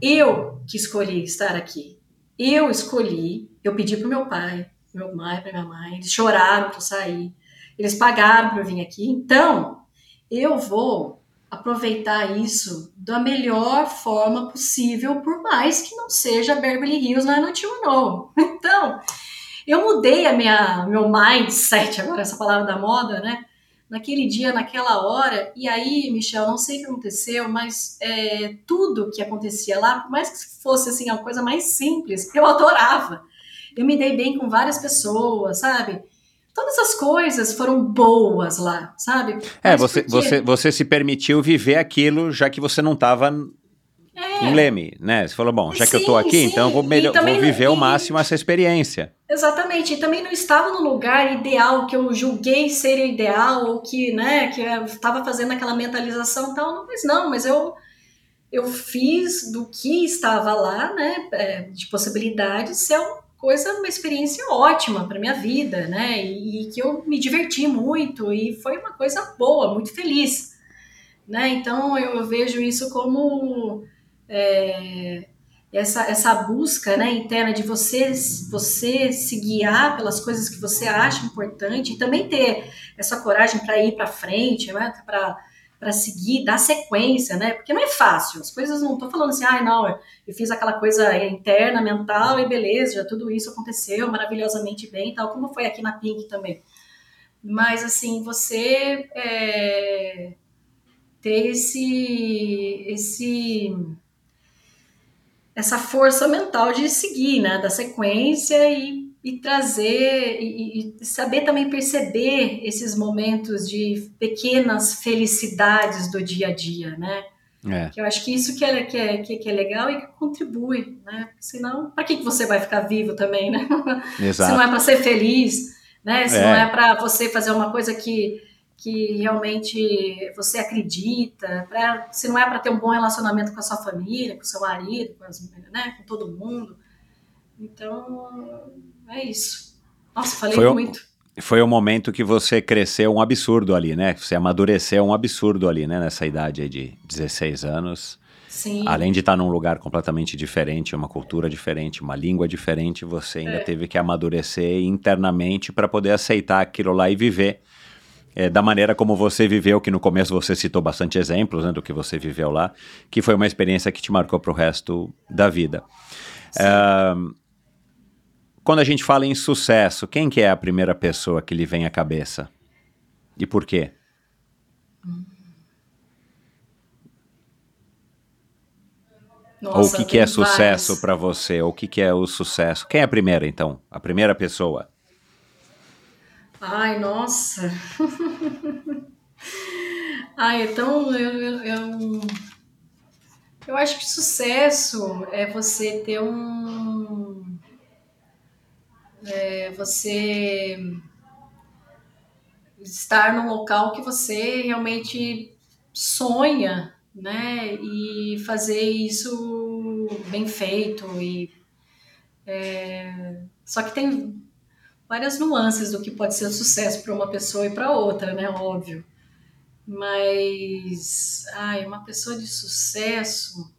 Eu 0.00 0.60
que 0.66 0.76
escolhi 0.76 1.22
estar 1.22 1.54
aqui. 1.54 1.98
Eu 2.38 2.70
escolhi, 2.70 3.50
eu 3.62 3.74
pedi 3.74 3.96
pro 3.96 4.08
meu 4.08 4.26
pai, 4.26 4.68
meu 4.92 5.16
pai, 5.16 5.40
pra 5.40 5.52
minha 5.52 5.64
mãe, 5.64 5.94
eles 5.94 6.10
choraram 6.10 6.70
para 6.70 6.80
sair. 6.80 7.32
Eles 7.78 7.94
pagaram 7.94 8.50
para 8.50 8.60
eu 8.60 8.64
vir 8.64 8.80
aqui. 8.80 9.08
Então, 9.08 9.82
eu 10.30 10.58
vou 10.58 11.22
aproveitar 11.50 12.36
isso 12.36 12.92
da 12.96 13.18
melhor 13.18 13.86
forma 13.86 14.50
possível, 14.50 15.20
por 15.20 15.42
mais 15.42 15.82
que 15.82 15.94
não 15.94 16.10
seja 16.10 16.56
Beverly 16.56 16.96
Hills 16.96 17.26
na 17.26 17.40
Noite 17.40 17.66
Novo. 17.82 18.32
Então, 18.36 19.00
eu 19.70 19.82
mudei 19.82 20.26
a 20.26 20.32
minha 20.32 20.86
meu 20.86 21.08
mindset, 21.08 22.00
agora 22.00 22.22
essa 22.22 22.36
palavra 22.36 22.66
da 22.66 22.78
moda, 22.78 23.20
né? 23.20 23.44
Naquele 23.88 24.26
dia, 24.26 24.52
naquela 24.52 25.06
hora, 25.06 25.52
e 25.54 25.68
aí, 25.68 26.10
Michel, 26.10 26.46
não 26.46 26.56
sei 26.56 26.78
o 26.78 26.80
que 26.80 26.86
aconteceu, 26.86 27.48
mas 27.48 27.98
é, 28.00 28.56
tudo 28.66 29.10
que 29.10 29.22
acontecia 29.22 29.78
lá, 29.78 30.00
por 30.00 30.10
mais 30.10 30.30
que 30.30 30.62
fosse 30.62 30.88
assim 30.88 31.10
a 31.10 31.18
coisa 31.18 31.42
mais 31.42 31.64
simples, 31.64 32.34
eu 32.34 32.44
adorava. 32.46 33.22
Eu 33.76 33.84
me 33.84 33.96
dei 33.96 34.16
bem 34.16 34.38
com 34.38 34.48
várias 34.48 34.78
pessoas, 34.78 35.60
sabe? 35.60 36.02
Todas 36.54 36.78
as 36.78 36.94
coisas 36.94 37.52
foram 37.54 37.84
boas 37.84 38.58
lá, 38.58 38.94
sabe? 38.96 39.38
É, 39.62 39.76
você, 39.76 40.02
porque... 40.02 40.16
você, 40.16 40.40
você 40.40 40.72
se 40.72 40.84
permitiu 40.84 41.42
viver 41.42 41.76
aquilo 41.76 42.30
já 42.30 42.48
que 42.48 42.60
você 42.60 42.80
não 42.80 42.92
estava 42.92 43.32
é. 44.14 44.44
em 44.44 44.54
Leme, 44.54 44.96
né? 45.00 45.26
Você 45.26 45.34
falou, 45.34 45.52
bom, 45.52 45.72
já 45.72 45.84
sim, 45.84 45.90
que 45.90 45.96
eu 45.96 46.04
tô 46.06 46.16
aqui, 46.16 46.38
sim. 46.38 46.44
então 46.44 46.68
eu 46.68 46.72
vou, 46.72 46.82
melhor, 46.82 47.12
vou 47.12 47.40
viver 47.40 47.66
ao 47.66 47.76
máximo 47.76 48.18
essa 48.18 48.34
experiência. 48.34 49.13
Exatamente, 49.28 49.94
e 49.94 49.96
também 49.96 50.22
não 50.22 50.30
estava 50.30 50.70
no 50.70 50.82
lugar 50.82 51.32
ideal 51.32 51.86
que 51.86 51.96
eu 51.96 52.12
julguei 52.12 52.68
ser 52.68 53.06
ideal, 53.06 53.64
ou 53.66 53.80
que, 53.80 54.12
né, 54.12 54.48
que 54.48 54.60
eu 54.60 54.84
estava 54.84 55.24
fazendo 55.24 55.52
aquela 55.52 55.74
mentalização 55.74 56.52
e 56.52 56.54
tal, 56.54 56.86
mas 56.86 57.02
não, 57.04 57.30
mas 57.30 57.46
eu 57.46 57.74
eu 58.52 58.68
fiz 58.68 59.50
do 59.50 59.66
que 59.68 60.04
estava 60.04 60.52
lá, 60.54 60.94
né, 60.94 61.28
é, 61.32 61.62
de 61.62 61.88
possibilidades, 61.88 62.78
ser 62.78 62.98
uma 62.98 63.24
coisa, 63.36 63.72
uma 63.74 63.88
experiência 63.88 64.44
ótima 64.48 65.08
para 65.08 65.18
minha 65.18 65.34
vida, 65.34 65.88
né, 65.88 66.24
e, 66.24 66.62
e 66.62 66.70
que 66.70 66.80
eu 66.80 67.02
me 67.04 67.18
diverti 67.18 67.66
muito, 67.66 68.32
e 68.32 68.54
foi 68.62 68.78
uma 68.78 68.92
coisa 68.92 69.34
boa, 69.38 69.74
muito 69.74 69.92
feliz, 69.92 70.56
né, 71.26 71.48
então 71.48 71.98
eu, 71.98 72.24
vejo 72.26 72.60
isso 72.60 72.90
como 72.90 73.84
é, 74.28 75.26
essa, 75.76 76.08
essa 76.08 76.32
busca 76.34 76.96
né, 76.96 77.12
interna 77.12 77.52
de 77.52 77.64
você, 77.64 78.12
você 78.48 79.10
se 79.12 79.40
guiar 79.40 79.96
pelas 79.96 80.20
coisas 80.20 80.48
que 80.48 80.60
você 80.60 80.86
acha 80.86 81.26
importante 81.26 81.92
e 81.92 81.98
também 81.98 82.28
ter 82.28 82.72
essa 82.96 83.20
coragem 83.20 83.58
para 83.66 83.82
ir 83.82 83.96
para 83.96 84.06
frente, 84.06 84.72
né, 84.72 84.92
para 85.04 85.92
seguir, 85.92 86.44
dar 86.44 86.58
sequência, 86.58 87.36
né? 87.36 87.54
Porque 87.54 87.74
não 87.74 87.82
é 87.82 87.88
fácil, 87.88 88.40
as 88.40 88.52
coisas 88.52 88.80
não 88.80 88.94
estou 88.94 89.10
falando 89.10 89.30
assim, 89.30 89.44
ah, 89.44 89.62
não, 89.62 89.88
eu 90.26 90.32
fiz 90.32 90.50
aquela 90.50 90.74
coisa 90.74 91.12
interna, 91.24 91.82
mental 91.82 92.38
e 92.38 92.48
beleza, 92.48 92.94
já 92.94 93.04
tudo 93.04 93.30
isso 93.30 93.50
aconteceu 93.50 94.10
maravilhosamente 94.10 94.88
bem, 94.88 95.12
tal, 95.12 95.32
como 95.32 95.52
foi 95.52 95.66
aqui 95.66 95.82
na 95.82 95.92
Pink 95.92 96.28
também. 96.28 96.62
Mas 97.42 97.82
assim, 97.84 98.22
você 98.22 99.10
é, 99.14 100.34
ter 101.20 101.48
esse, 101.48 102.84
esse 102.86 103.74
essa 105.54 105.78
força 105.78 106.26
mental 106.26 106.72
de 106.72 106.88
seguir, 106.88 107.40
né, 107.40 107.58
da 107.58 107.70
sequência 107.70 108.70
e, 108.70 109.10
e 109.22 109.38
trazer 109.38 110.38
e, 110.40 110.94
e, 111.00 111.04
saber 111.04 111.42
também 111.42 111.70
perceber 111.70 112.60
esses 112.64 112.96
momentos 112.96 113.68
de 113.68 114.10
pequenas 114.18 114.94
felicidades 115.02 116.10
do 116.10 116.22
dia 116.22 116.48
a 116.48 116.54
dia, 116.54 116.96
né? 116.98 117.24
É. 117.66 117.88
Que 117.88 118.00
eu 118.00 118.04
acho 118.04 118.22
que 118.24 118.34
isso 118.34 118.54
que 118.56 118.64
é, 118.64 118.82
que 118.82 118.96
é, 118.98 119.16
que 119.22 119.48
é 119.48 119.52
legal 119.52 119.90
e 119.90 120.00
que 120.00 120.06
contribui, 120.18 120.98
né? 121.04 121.30
Senão, 121.40 121.90
para 121.90 122.04
que, 122.04 122.18
que 122.18 122.24
você 122.24 122.44
vai 122.44 122.60
ficar 122.60 122.80
vivo 122.80 123.16
também, 123.16 123.50
né? 123.50 123.66
Exato. 124.20 124.50
Se 124.52 124.56
não 124.56 124.62
é 124.62 124.68
para 124.68 124.80
ser 124.80 124.98
feliz, 124.98 125.74
né? 126.04 126.28
Se 126.28 126.36
é. 126.36 126.42
não 126.42 126.54
é 126.54 126.66
para 126.66 126.94
você 126.96 127.30
fazer 127.30 127.52
uma 127.52 127.72
coisa 127.72 127.94
que 127.94 128.42
que 128.76 129.16
realmente 129.16 130.32
você 130.36 130.58
acredita, 130.58 131.66
pra, 131.68 132.08
se 132.12 132.28
não 132.28 132.38
é 132.38 132.44
para 132.44 132.58
ter 132.58 132.70
um 132.70 132.78
bom 132.78 132.90
relacionamento 132.90 133.52
com 133.52 133.60
a 133.60 133.62
sua 133.62 133.78
família, 133.78 134.36
com 134.36 134.42
o 134.42 134.46
seu 134.46 134.60
marido, 134.60 135.14
com, 135.14 135.24
as, 135.24 135.50
né, 135.72 135.94
com 135.96 136.04
todo 136.04 136.30
mundo. 136.30 136.76
Então, 137.58 138.72
é 139.08 139.24
isso. 139.24 139.80
Nossa, 140.14 140.36
falei 140.36 140.54
foi 140.54 140.72
muito. 140.72 140.98
O, 141.36 141.42
foi 141.42 141.62
o 141.62 141.66
momento 141.66 142.12
que 142.12 142.22
você 142.22 142.60
cresceu 142.60 143.14
um 143.14 143.20
absurdo 143.20 143.74
ali, 143.74 143.96
né? 143.96 144.14
Você 144.14 144.34
amadureceu 144.34 145.04
um 145.04 145.14
absurdo 145.14 145.68
ali, 145.68 145.86
né? 145.86 145.98
Nessa 145.98 146.26
idade 146.26 146.68
de 146.68 146.96
16 147.08 147.64
anos. 147.64 148.18
Sim. 148.48 148.84
Além 148.86 149.10
de 149.10 149.18
estar 149.18 149.36
num 149.36 149.48
lugar 149.48 149.78
completamente 149.78 150.36
diferente, 150.36 150.94
uma 150.94 151.08
cultura 151.08 151.50
diferente, 151.50 152.02
uma 152.02 152.14
língua 152.14 152.46
diferente, 152.46 153.04
você 153.04 153.40
ainda 153.40 153.56
é. 153.56 153.60
teve 153.60 153.88
que 153.88 153.98
amadurecer 153.98 154.80
internamente 154.82 155.72
para 155.72 155.88
poder 155.88 156.12
aceitar 156.12 156.60
aquilo 156.60 156.92
lá 156.92 157.10
e 157.10 157.16
viver 157.16 157.62
é, 158.34 158.50
da 158.50 158.60
maneira 158.60 158.94
como 158.94 159.16
você 159.16 159.46
viveu, 159.46 159.80
que 159.80 159.90
no 159.90 160.00
começo 160.00 160.34
você 160.34 160.56
citou 160.56 160.82
bastante 160.82 161.18
exemplos 161.18 161.64
né, 161.64 161.72
do 161.72 161.82
que 161.82 161.92
você 161.92 162.18
viveu 162.18 162.50
lá, 162.50 162.72
que 163.10 163.22
foi 163.22 163.34
uma 163.34 163.46
experiência 163.46 163.92
que 163.92 164.02
te 164.02 164.10
marcou 164.10 164.40
para 164.40 164.50
o 164.50 164.54
resto 164.54 165.12
da 165.30 165.48
vida. 165.48 165.82
É, 166.58 167.14
quando 168.64 168.78
a 168.78 168.84
gente 168.84 169.04
fala 169.04 169.26
em 169.26 169.34
sucesso, 169.34 170.06
quem 170.08 170.30
que 170.30 170.40
é 170.40 170.50
a 170.50 170.56
primeira 170.56 170.94
pessoa 170.94 171.42
que 171.42 171.54
lhe 171.54 171.66
vem 171.66 171.84
à 171.84 171.90
cabeça? 171.90 172.48
E 173.36 173.46
por 173.46 173.66
quê? 173.66 173.92
Nossa, 179.60 179.78
Ou 179.78 179.86
o 179.86 179.92
que, 179.92 180.04
que 180.04 180.18
é 180.18 180.26
sucesso 180.26 181.00
para 181.00 181.14
você? 181.14 181.62
Ou 181.62 181.70
o 181.70 181.72
que, 181.72 181.86
que 181.86 182.00
é 182.00 182.12
o 182.12 182.26
sucesso? 182.26 182.86
Quem 182.86 183.00
é 183.00 183.04
a 183.04 183.08
primeira, 183.08 183.46
então? 183.46 183.80
A 183.90 183.98
primeira 183.98 184.34
pessoa? 184.34 184.88
Ai, 186.66 186.98
nossa. 186.98 187.70
Ai, 190.34 190.62
então 190.62 191.14
eu, 191.14 191.38
eu, 191.38 191.62
eu, 191.62 192.20
eu 193.68 193.76
acho 193.76 193.98
que 193.98 194.06
sucesso 194.06 195.26
é 195.30 195.44
você 195.44 196.00
ter 196.00 196.22
um. 196.22 197.58
É 199.26 199.72
você 199.72 200.78
estar 202.80 203.34
num 203.34 203.50
local 203.50 203.92
que 203.92 204.00
você 204.00 204.62
realmente 204.62 205.54
sonha, 205.92 206.94
né? 207.14 207.74
E 207.74 208.38
fazer 208.38 208.80
isso 208.80 210.08
bem 210.28 210.48
feito 210.48 211.04
e 211.20 211.52
é, 212.46 213.42
só 213.66 213.82
que 213.82 213.94
tem 213.94 214.43
várias 215.08 215.38
nuances 215.38 215.92
do 215.92 216.00
que 216.00 216.10
pode 216.10 216.34
ser 216.34 216.46
o 216.46 216.52
sucesso 216.52 217.02
para 217.02 217.14
uma 217.14 217.30
pessoa 217.30 217.66
e 217.66 217.70
para 217.70 217.92
outra, 217.92 218.32
né? 218.32 218.48
Óbvio. 218.48 219.04
Mas, 219.86 221.44
ai, 221.54 221.84
uma 221.84 222.04
pessoa 222.04 222.38
de 222.38 222.46
sucesso. 222.46 223.72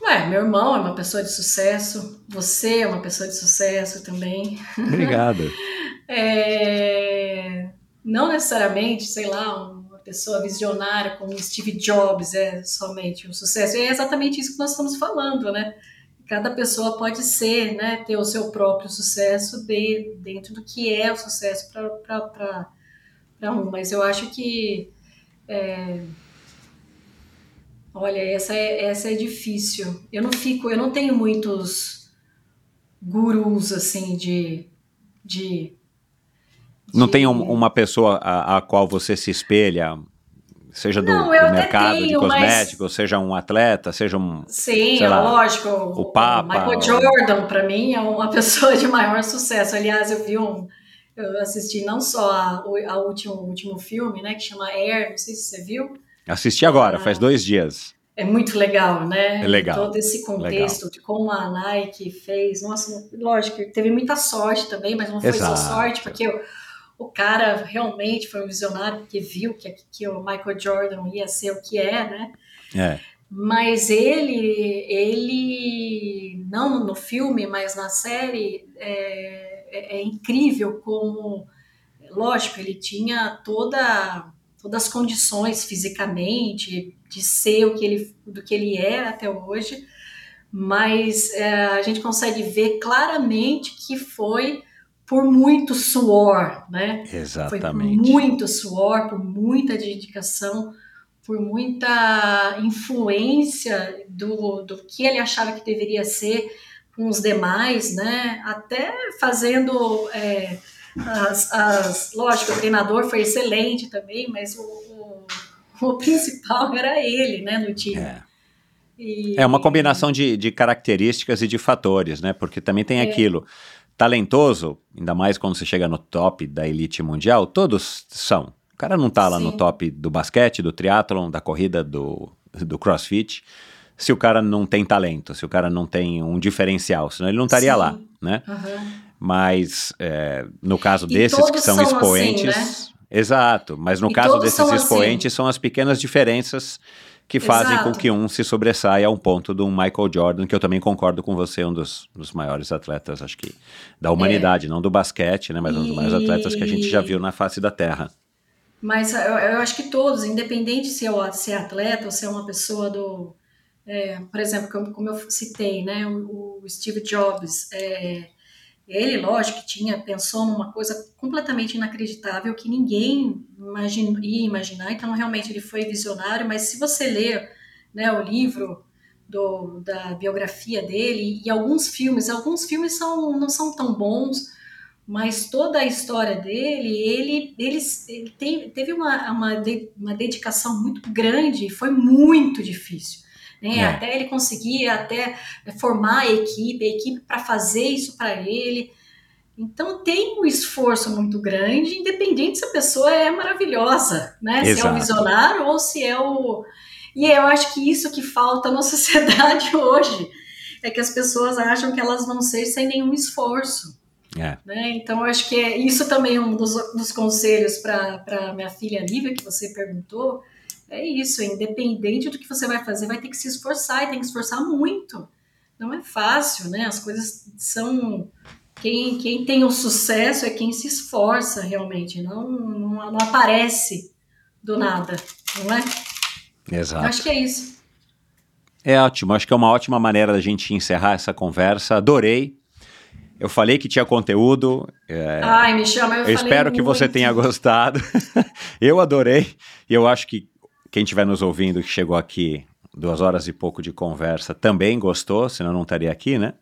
Ué, 0.00 0.26
meu 0.28 0.42
irmão 0.42 0.76
é 0.76 0.80
uma 0.80 0.94
pessoa 0.94 1.22
de 1.22 1.32
sucesso, 1.32 2.24
você 2.28 2.82
é 2.82 2.86
uma 2.86 3.02
pessoa 3.02 3.28
de 3.28 3.34
sucesso 3.34 4.04
também. 4.04 4.60
Obrigado. 4.78 5.50
é, 6.06 7.70
não 8.04 8.28
necessariamente, 8.28 9.04
sei 9.04 9.26
lá, 9.26 9.68
uma 9.72 9.98
pessoa 9.98 10.40
visionária 10.40 11.16
como 11.16 11.36
Steve 11.42 11.72
Jobs 11.72 12.34
é 12.34 12.62
somente 12.62 13.26
um 13.26 13.32
sucesso. 13.32 13.76
É 13.76 13.88
exatamente 13.88 14.40
isso 14.40 14.52
que 14.52 14.58
nós 14.60 14.70
estamos 14.70 14.96
falando, 14.96 15.50
né? 15.50 15.74
Cada 16.26 16.50
pessoa 16.50 16.98
pode 16.98 17.22
ser, 17.22 17.74
né, 17.74 18.04
ter 18.06 18.16
o 18.16 18.24
seu 18.24 18.50
próprio 18.50 18.90
sucesso 18.90 19.64
de, 19.66 20.16
dentro 20.18 20.54
do 20.54 20.62
que 20.62 20.92
é 20.92 21.12
o 21.12 21.16
sucesso 21.16 21.70
para 21.72 23.52
um. 23.52 23.70
Mas 23.70 23.92
eu 23.92 24.02
acho 24.02 24.30
que, 24.30 24.90
é, 25.46 26.02
olha, 27.94 28.18
essa 28.18 28.54
é, 28.54 28.84
essa 28.84 29.10
é 29.10 29.14
difícil. 29.14 30.02
Eu 30.12 30.22
não 30.22 30.32
fico, 30.32 30.70
eu 30.70 30.76
não 30.76 30.90
tenho 30.90 31.16
muitos 31.16 32.10
gurus 33.00 33.72
assim 33.72 34.16
de, 34.16 34.66
de 35.24 35.76
não 36.92 37.08
tem 37.08 37.26
um, 37.26 37.42
uma 37.42 37.68
pessoa 37.68 38.16
a, 38.16 38.56
a, 38.56 38.60
qual 38.62 38.88
você 38.88 39.16
se 39.16 39.30
espelha, 39.30 39.98
seja 40.76 41.00
do, 41.00 41.10
não, 41.10 41.24
do 41.24 41.30
mercado 41.30 41.94
tenho, 41.96 42.06
de 42.08 42.14
cosméticos, 42.14 42.80
mas... 42.80 42.92
seja 42.92 43.18
um 43.18 43.34
atleta, 43.34 43.92
seja 43.92 44.18
um. 44.18 44.44
Sim, 44.46 45.02
é 45.02 45.08
lá, 45.08 45.22
lógico. 45.22 45.68
O 45.68 46.04
Papa. 46.12 46.60
Michael 46.60 46.82
Jordan, 46.82 47.46
para 47.46 47.62
mim, 47.64 47.94
é 47.94 48.00
uma 48.00 48.28
pessoa 48.30 48.76
de 48.76 48.86
maior 48.86 49.24
sucesso. 49.24 49.74
Aliás, 49.74 50.10
eu 50.10 50.24
vi 50.24 50.38
um. 50.38 50.68
Eu 51.16 51.40
assisti 51.40 51.82
não 51.84 51.98
só 51.98 52.30
a, 52.30 52.64
a 52.88 52.98
último, 52.98 53.34
o 53.34 53.48
último 53.48 53.78
filme, 53.78 54.20
né, 54.20 54.34
que 54.34 54.40
chama 54.40 54.68
Air, 54.68 55.10
não 55.10 55.18
sei 55.18 55.34
se 55.34 55.44
você 55.44 55.64
viu. 55.64 55.94
Assisti 56.28 56.66
agora, 56.66 56.98
ah, 56.98 57.00
faz 57.00 57.18
dois 57.18 57.42
dias. 57.42 57.94
É 58.14 58.24
muito 58.24 58.58
legal, 58.58 59.06
né? 59.06 59.42
É 59.42 59.46
legal. 59.46 59.76
Todo 59.76 59.96
esse 59.96 60.24
contexto 60.24 60.84
legal. 60.84 60.90
de 60.90 61.00
como 61.00 61.30
a 61.30 61.50
Nike 61.50 62.10
fez. 62.10 62.62
Nossa, 62.62 63.08
lógico, 63.12 63.58
teve 63.72 63.90
muita 63.90 64.16
sorte 64.16 64.68
também, 64.68 64.94
mas 64.94 65.10
não 65.10 65.20
foi 65.20 65.30
Exato. 65.30 65.56
só 65.56 65.74
sorte, 65.74 66.02
porque 66.02 66.26
o 66.98 67.08
cara 67.08 67.56
realmente 67.56 68.28
foi 68.28 68.42
um 68.42 68.46
visionário 68.46 69.00
porque 69.00 69.20
viu 69.20 69.54
que, 69.54 69.74
que 69.90 70.08
o 70.08 70.22
Michael 70.22 70.58
Jordan 70.58 71.08
ia 71.12 71.28
ser 71.28 71.50
o 71.50 71.60
que 71.60 71.78
é, 71.78 72.08
né? 72.08 72.32
É. 72.74 73.00
Mas 73.30 73.90
ele, 73.90 74.86
ele 74.88 76.44
não 76.48 76.84
no 76.84 76.94
filme, 76.94 77.46
mas 77.46 77.74
na 77.74 77.88
série, 77.88 78.68
é, 78.76 79.66
é, 79.70 79.96
é 79.98 80.02
incrível 80.02 80.80
como, 80.80 81.46
lógico, 82.10 82.60
ele 82.60 82.74
tinha 82.74 83.40
toda, 83.44 84.32
todas 84.62 84.84
as 84.84 84.92
condições 84.92 85.64
fisicamente 85.64 86.96
de 87.10 87.22
ser 87.22 87.66
o 87.66 87.74
que 87.74 87.84
ele, 87.84 88.16
do 88.26 88.42
que 88.42 88.54
ele 88.54 88.76
é 88.76 89.00
até 89.00 89.28
hoje, 89.28 89.86
mas 90.50 91.32
é, 91.34 91.66
a 91.66 91.82
gente 91.82 92.00
consegue 92.00 92.42
ver 92.44 92.78
claramente 92.78 93.76
que 93.86 93.98
foi 93.98 94.62
por 95.06 95.24
muito 95.24 95.74
suor, 95.74 96.64
né? 96.68 97.04
Exatamente. 97.12 97.50
Foi 97.50 97.60
por 97.60 98.12
muito 98.12 98.48
suor, 98.48 99.08
por 99.08 99.22
muita 99.22 99.76
dedicação, 99.76 100.74
por 101.24 101.40
muita 101.40 102.58
influência 102.60 104.04
do, 104.08 104.62
do 104.62 104.78
que 104.84 105.06
ele 105.06 105.18
achava 105.18 105.52
que 105.52 105.64
deveria 105.64 106.04
ser 106.04 106.48
com 106.94 107.08
os 107.08 107.20
demais, 107.20 107.94
né? 107.94 108.42
Até 108.44 108.92
fazendo 109.20 110.08
é, 110.12 110.58
as, 110.98 111.52
as, 111.52 112.12
lógico, 112.14 112.52
o 112.52 112.56
treinador 112.56 113.08
foi 113.08 113.20
excelente 113.20 113.88
também, 113.88 114.28
mas 114.28 114.56
o, 114.56 114.62
o, 114.62 115.26
o 115.82 115.98
principal 115.98 116.72
era 116.74 116.98
ele, 116.98 117.42
né, 117.42 117.58
no 117.58 117.72
time. 117.74 118.00
É. 118.00 118.22
E... 118.98 119.34
É 119.38 119.44
uma 119.44 119.60
combinação 119.60 120.10
de, 120.10 120.36
de 120.38 120.50
características 120.50 121.42
e 121.42 121.48
de 121.48 121.58
fatores, 121.58 122.20
né? 122.20 122.32
Porque 122.32 122.62
também 122.62 122.82
tem 122.82 123.00
é. 123.00 123.02
aquilo 123.02 123.46
talentoso, 123.96 124.78
ainda 124.96 125.14
mais 125.14 125.38
quando 125.38 125.56
você 125.56 125.64
chega 125.64 125.88
no 125.88 125.98
top 125.98 126.46
da 126.46 126.68
elite 126.68 127.02
mundial, 127.02 127.46
todos 127.46 128.04
são. 128.08 128.52
O 128.74 128.76
cara 128.76 128.96
não 128.96 129.08
tá 129.08 129.28
lá 129.28 129.38
Sim. 129.38 129.44
no 129.44 129.52
top 129.52 129.90
do 129.90 130.10
basquete, 130.10 130.60
do 130.60 130.70
triatlon, 130.70 131.30
da 131.30 131.40
corrida, 131.40 131.82
do, 131.82 132.30
do 132.52 132.78
crossfit, 132.78 133.42
se 133.96 134.12
o 134.12 134.16
cara 134.16 134.42
não 134.42 134.66
tem 134.66 134.84
talento, 134.84 135.34
se 135.34 135.44
o 135.46 135.48
cara 135.48 135.70
não 135.70 135.86
tem 135.86 136.22
um 136.22 136.38
diferencial, 136.38 137.10
senão 137.10 137.30
ele 137.30 137.38
não 137.38 137.46
estaria 137.46 137.72
Sim. 137.72 137.78
lá, 137.78 137.98
né? 138.20 138.42
Uhum. 138.46 138.92
Mas 139.18 139.94
é, 139.98 140.46
no 140.62 140.78
caso 140.78 141.06
desses 141.06 141.50
que 141.50 141.58
são, 141.58 141.76
são 141.76 141.84
expoentes... 141.84 142.54
Assim, 142.54 142.90
né? 142.90 142.96
Exato, 143.08 143.78
mas 143.78 144.00
no 144.00 144.10
e 144.10 144.12
caso 144.12 144.38
desses 144.40 144.58
assim. 144.58 144.74
expoentes 144.74 145.32
assim. 145.32 145.36
são 145.36 145.46
as 145.46 145.56
pequenas 145.56 146.00
diferenças 146.00 146.80
que 147.28 147.40
fazem 147.40 147.74
Exato. 147.74 147.90
com 147.90 147.98
que 147.98 148.10
um 148.10 148.28
se 148.28 148.44
sobressaia 148.44 149.06
a 149.06 149.10
um 149.10 149.16
ponto 149.16 149.52
do 149.52 149.68
Michael 149.68 150.10
Jordan, 150.12 150.46
que 150.46 150.54
eu 150.54 150.60
também 150.60 150.78
concordo 150.78 151.22
com 151.22 151.34
você, 151.34 151.64
um 151.64 151.72
dos, 151.72 152.08
dos 152.14 152.32
maiores 152.32 152.70
atletas, 152.70 153.20
acho 153.20 153.36
que, 153.36 153.52
da 154.00 154.12
humanidade, 154.12 154.66
é. 154.66 154.68
não 154.68 154.80
do 154.80 154.88
basquete, 154.88 155.52
né, 155.52 155.60
mas 155.60 155.74
e... 155.74 155.78
um 155.78 155.86
dos 155.86 155.96
maiores 155.96 156.14
atletas 156.14 156.54
que 156.54 156.62
a 156.62 156.66
gente 156.66 156.88
já 156.88 157.00
viu 157.00 157.18
na 157.18 157.32
face 157.32 157.60
da 157.60 157.70
Terra. 157.70 158.10
Mas 158.80 159.12
eu, 159.12 159.18
eu 159.18 159.58
acho 159.58 159.74
que 159.74 159.90
todos, 159.90 160.22
independente 160.22 160.86
se 160.88 161.06
é, 161.06 161.32
se 161.32 161.50
é 161.50 161.56
atleta 161.56 162.04
ou 162.04 162.10
se 162.10 162.24
é 162.24 162.28
uma 162.28 162.46
pessoa 162.46 162.88
do... 162.88 163.34
É, 163.84 164.20
por 164.30 164.40
exemplo, 164.40 164.68
como, 164.70 164.92
como, 164.92 165.08
eu 165.08 165.30
citei, 165.30 165.84
né, 165.84 166.06
o, 166.06 166.60
o 166.62 166.68
Steve 166.68 167.02
Jobs, 167.02 167.68
é, 167.72 168.30
ele, 168.86 169.16
lógico, 169.16 169.66
tinha, 169.66 169.98
pensou 169.98 170.46
numa 170.46 170.72
coisa 170.72 171.12
completamente 171.16 171.76
inacreditável 171.76 172.54
que 172.54 172.68
ninguém 172.68 173.44
imagina, 173.58 174.18
ia 174.22 174.46
imaginar, 174.46 174.92
então 174.92 175.12
realmente 175.12 175.50
ele 175.50 175.60
foi 175.60 175.84
visionário, 175.84 176.46
mas 176.46 176.62
se 176.62 176.78
você 176.78 177.06
ler 177.08 177.50
né, 177.92 178.12
o 178.12 178.22
livro 178.22 178.84
do, 179.28 179.80
da 179.80 180.14
biografia 180.14 180.82
dele 180.82 181.42
e 181.44 181.50
alguns 181.50 181.88
filmes, 181.88 182.30
alguns 182.30 182.64
filmes 182.64 182.96
são, 182.96 183.36
não 183.36 183.48
são 183.48 183.74
tão 183.74 183.92
bons, 183.94 184.54
mas 185.04 185.50
toda 185.50 185.80
a 185.80 185.86
história 185.86 186.40
dele, 186.40 186.88
ele, 186.88 187.54
ele, 187.58 187.78
ele 188.08 188.30
tem, 188.30 188.70
teve 188.70 188.92
uma, 188.92 189.32
uma, 189.32 189.62
uma 189.96 190.14
dedicação 190.14 190.80
muito 190.80 191.10
grande, 191.10 191.70
foi 191.70 191.90
muito 191.90 192.62
difícil 192.62 193.25
né? 193.62 193.78
É. 193.78 193.84
Até 193.84 194.14
ele 194.14 194.26
conseguir 194.26 194.88
até 194.88 195.38
formar 195.78 196.20
a 196.20 196.32
equipe, 196.32 196.84
a 196.84 196.96
equipe 196.96 197.20
para 197.20 197.38
fazer 197.38 197.86
isso 197.86 198.16
para 198.16 198.40
ele. 198.42 198.92
Então 199.58 200.02
tem 200.04 200.38
um 200.38 200.44
esforço 200.44 201.10
muito 201.10 201.40
grande, 201.40 201.98
independente 201.98 202.58
se 202.58 202.64
a 202.64 202.70
pessoa 202.70 203.10
é 203.10 203.30
maravilhosa, 203.30 204.36
né? 204.40 204.62
Exato. 204.62 204.80
Se 204.80 204.86
é 204.86 204.90
o 204.90 204.94
visionário 204.94 205.66
ou 205.66 205.78
se 205.78 206.04
é 206.04 206.18
o. 206.18 206.64
E 207.14 207.24
eu 207.24 207.42
acho 207.42 207.72
que 207.72 207.90
isso 207.90 208.12
que 208.12 208.20
falta 208.20 208.70
na 208.70 208.82
sociedade 208.82 209.74
hoje 209.74 210.30
é 210.82 210.90
que 210.90 211.00
as 211.00 211.10
pessoas 211.10 211.56
acham 211.58 211.92
que 211.92 212.00
elas 212.00 212.26
vão 212.26 212.42
ser 212.42 212.66
sem 212.66 212.86
nenhum 212.86 213.12
esforço. 213.14 213.98
É. 214.38 214.58
Né? 214.66 214.90
Então, 214.90 215.24
acho 215.24 215.48
que 215.48 215.58
é, 215.58 215.78
isso 215.78 216.08
também 216.08 216.36
é 216.36 216.40
um 216.40 216.54
dos, 216.54 216.74
dos 216.92 217.10
conselhos 217.10 217.78
para 217.78 218.52
minha 218.54 218.68
filha 218.68 219.04
Lívia, 219.08 219.34
que 219.34 219.42
você 219.42 219.70
perguntou, 219.70 220.42
é 220.88 221.04
isso, 221.04 221.42
independente 221.42 222.30
do 222.30 222.38
que 222.38 222.48
você 222.48 222.66
vai 222.66 222.84
fazer, 222.84 223.06
vai 223.06 223.20
ter 223.20 223.28
que 223.28 223.36
se 223.36 223.48
esforçar 223.48 224.04
e 224.04 224.10
tem 224.10 224.20
que 224.20 224.26
esforçar 224.26 224.60
muito. 224.60 225.28
Não 225.78 225.92
é 225.92 226.02
fácil, 226.02 226.70
né? 226.70 226.86
As 226.86 226.98
coisas 226.98 227.50
são. 227.56 228.30
Quem, 228.76 229.18
quem 229.18 229.44
tem 229.44 229.64
o 229.64 229.70
sucesso 229.70 230.44
é 230.44 230.50
quem 230.50 230.72
se 230.72 230.86
esforça 230.86 231.62
realmente, 231.62 232.22
não, 232.22 232.50
não, 232.50 233.10
não 233.10 233.18
aparece 233.22 234.14
do 234.62 234.78
nada, 234.78 235.16
não 235.64 235.74
é? 235.74 235.82
Exato. 236.70 237.04
Eu 237.04 237.08
acho 237.08 237.22
que 237.22 237.28
é 237.30 237.40
isso. 237.40 237.76
É 238.84 239.00
ótimo, 239.00 239.32
acho 239.32 239.46
que 239.46 239.52
é 239.52 239.56
uma 239.56 239.70
ótima 239.70 239.98
maneira 239.98 240.32
da 240.32 240.40
gente 240.40 240.74
encerrar 240.74 241.14
essa 241.14 241.32
conversa. 241.32 241.96
Adorei. 241.96 242.54
Eu 243.38 243.48
falei 243.48 243.78
que 243.78 243.88
tinha 243.88 244.04
conteúdo. 244.04 244.88
É, 245.08 245.40
Ai, 245.42 245.74
me 245.74 245.84
chama, 245.84 246.16
eu, 246.16 246.24
eu 246.24 246.34
espero 246.34 246.72
que 246.72 246.80
você 246.80 247.08
tenha 247.08 247.32
gostado. 247.32 248.00
eu 248.80 249.00
adorei. 249.00 249.56
E 249.88 249.94
eu 249.94 250.06
acho 250.06 250.26
que 250.26 250.48
quem 250.90 251.02
estiver 251.02 251.26
nos 251.26 251.42
ouvindo 251.42 251.82
que 251.82 251.88
chegou 251.88 252.16
aqui 252.16 252.64
duas 252.96 253.20
horas 253.20 253.46
e 253.46 253.52
pouco 253.52 253.82
de 253.82 253.92
conversa 253.92 254.54
também 254.54 254.98
gostou, 254.98 255.48
senão 255.48 255.72
não 255.72 255.82
estaria 255.82 256.10
aqui, 256.10 256.38
né? 256.38 256.54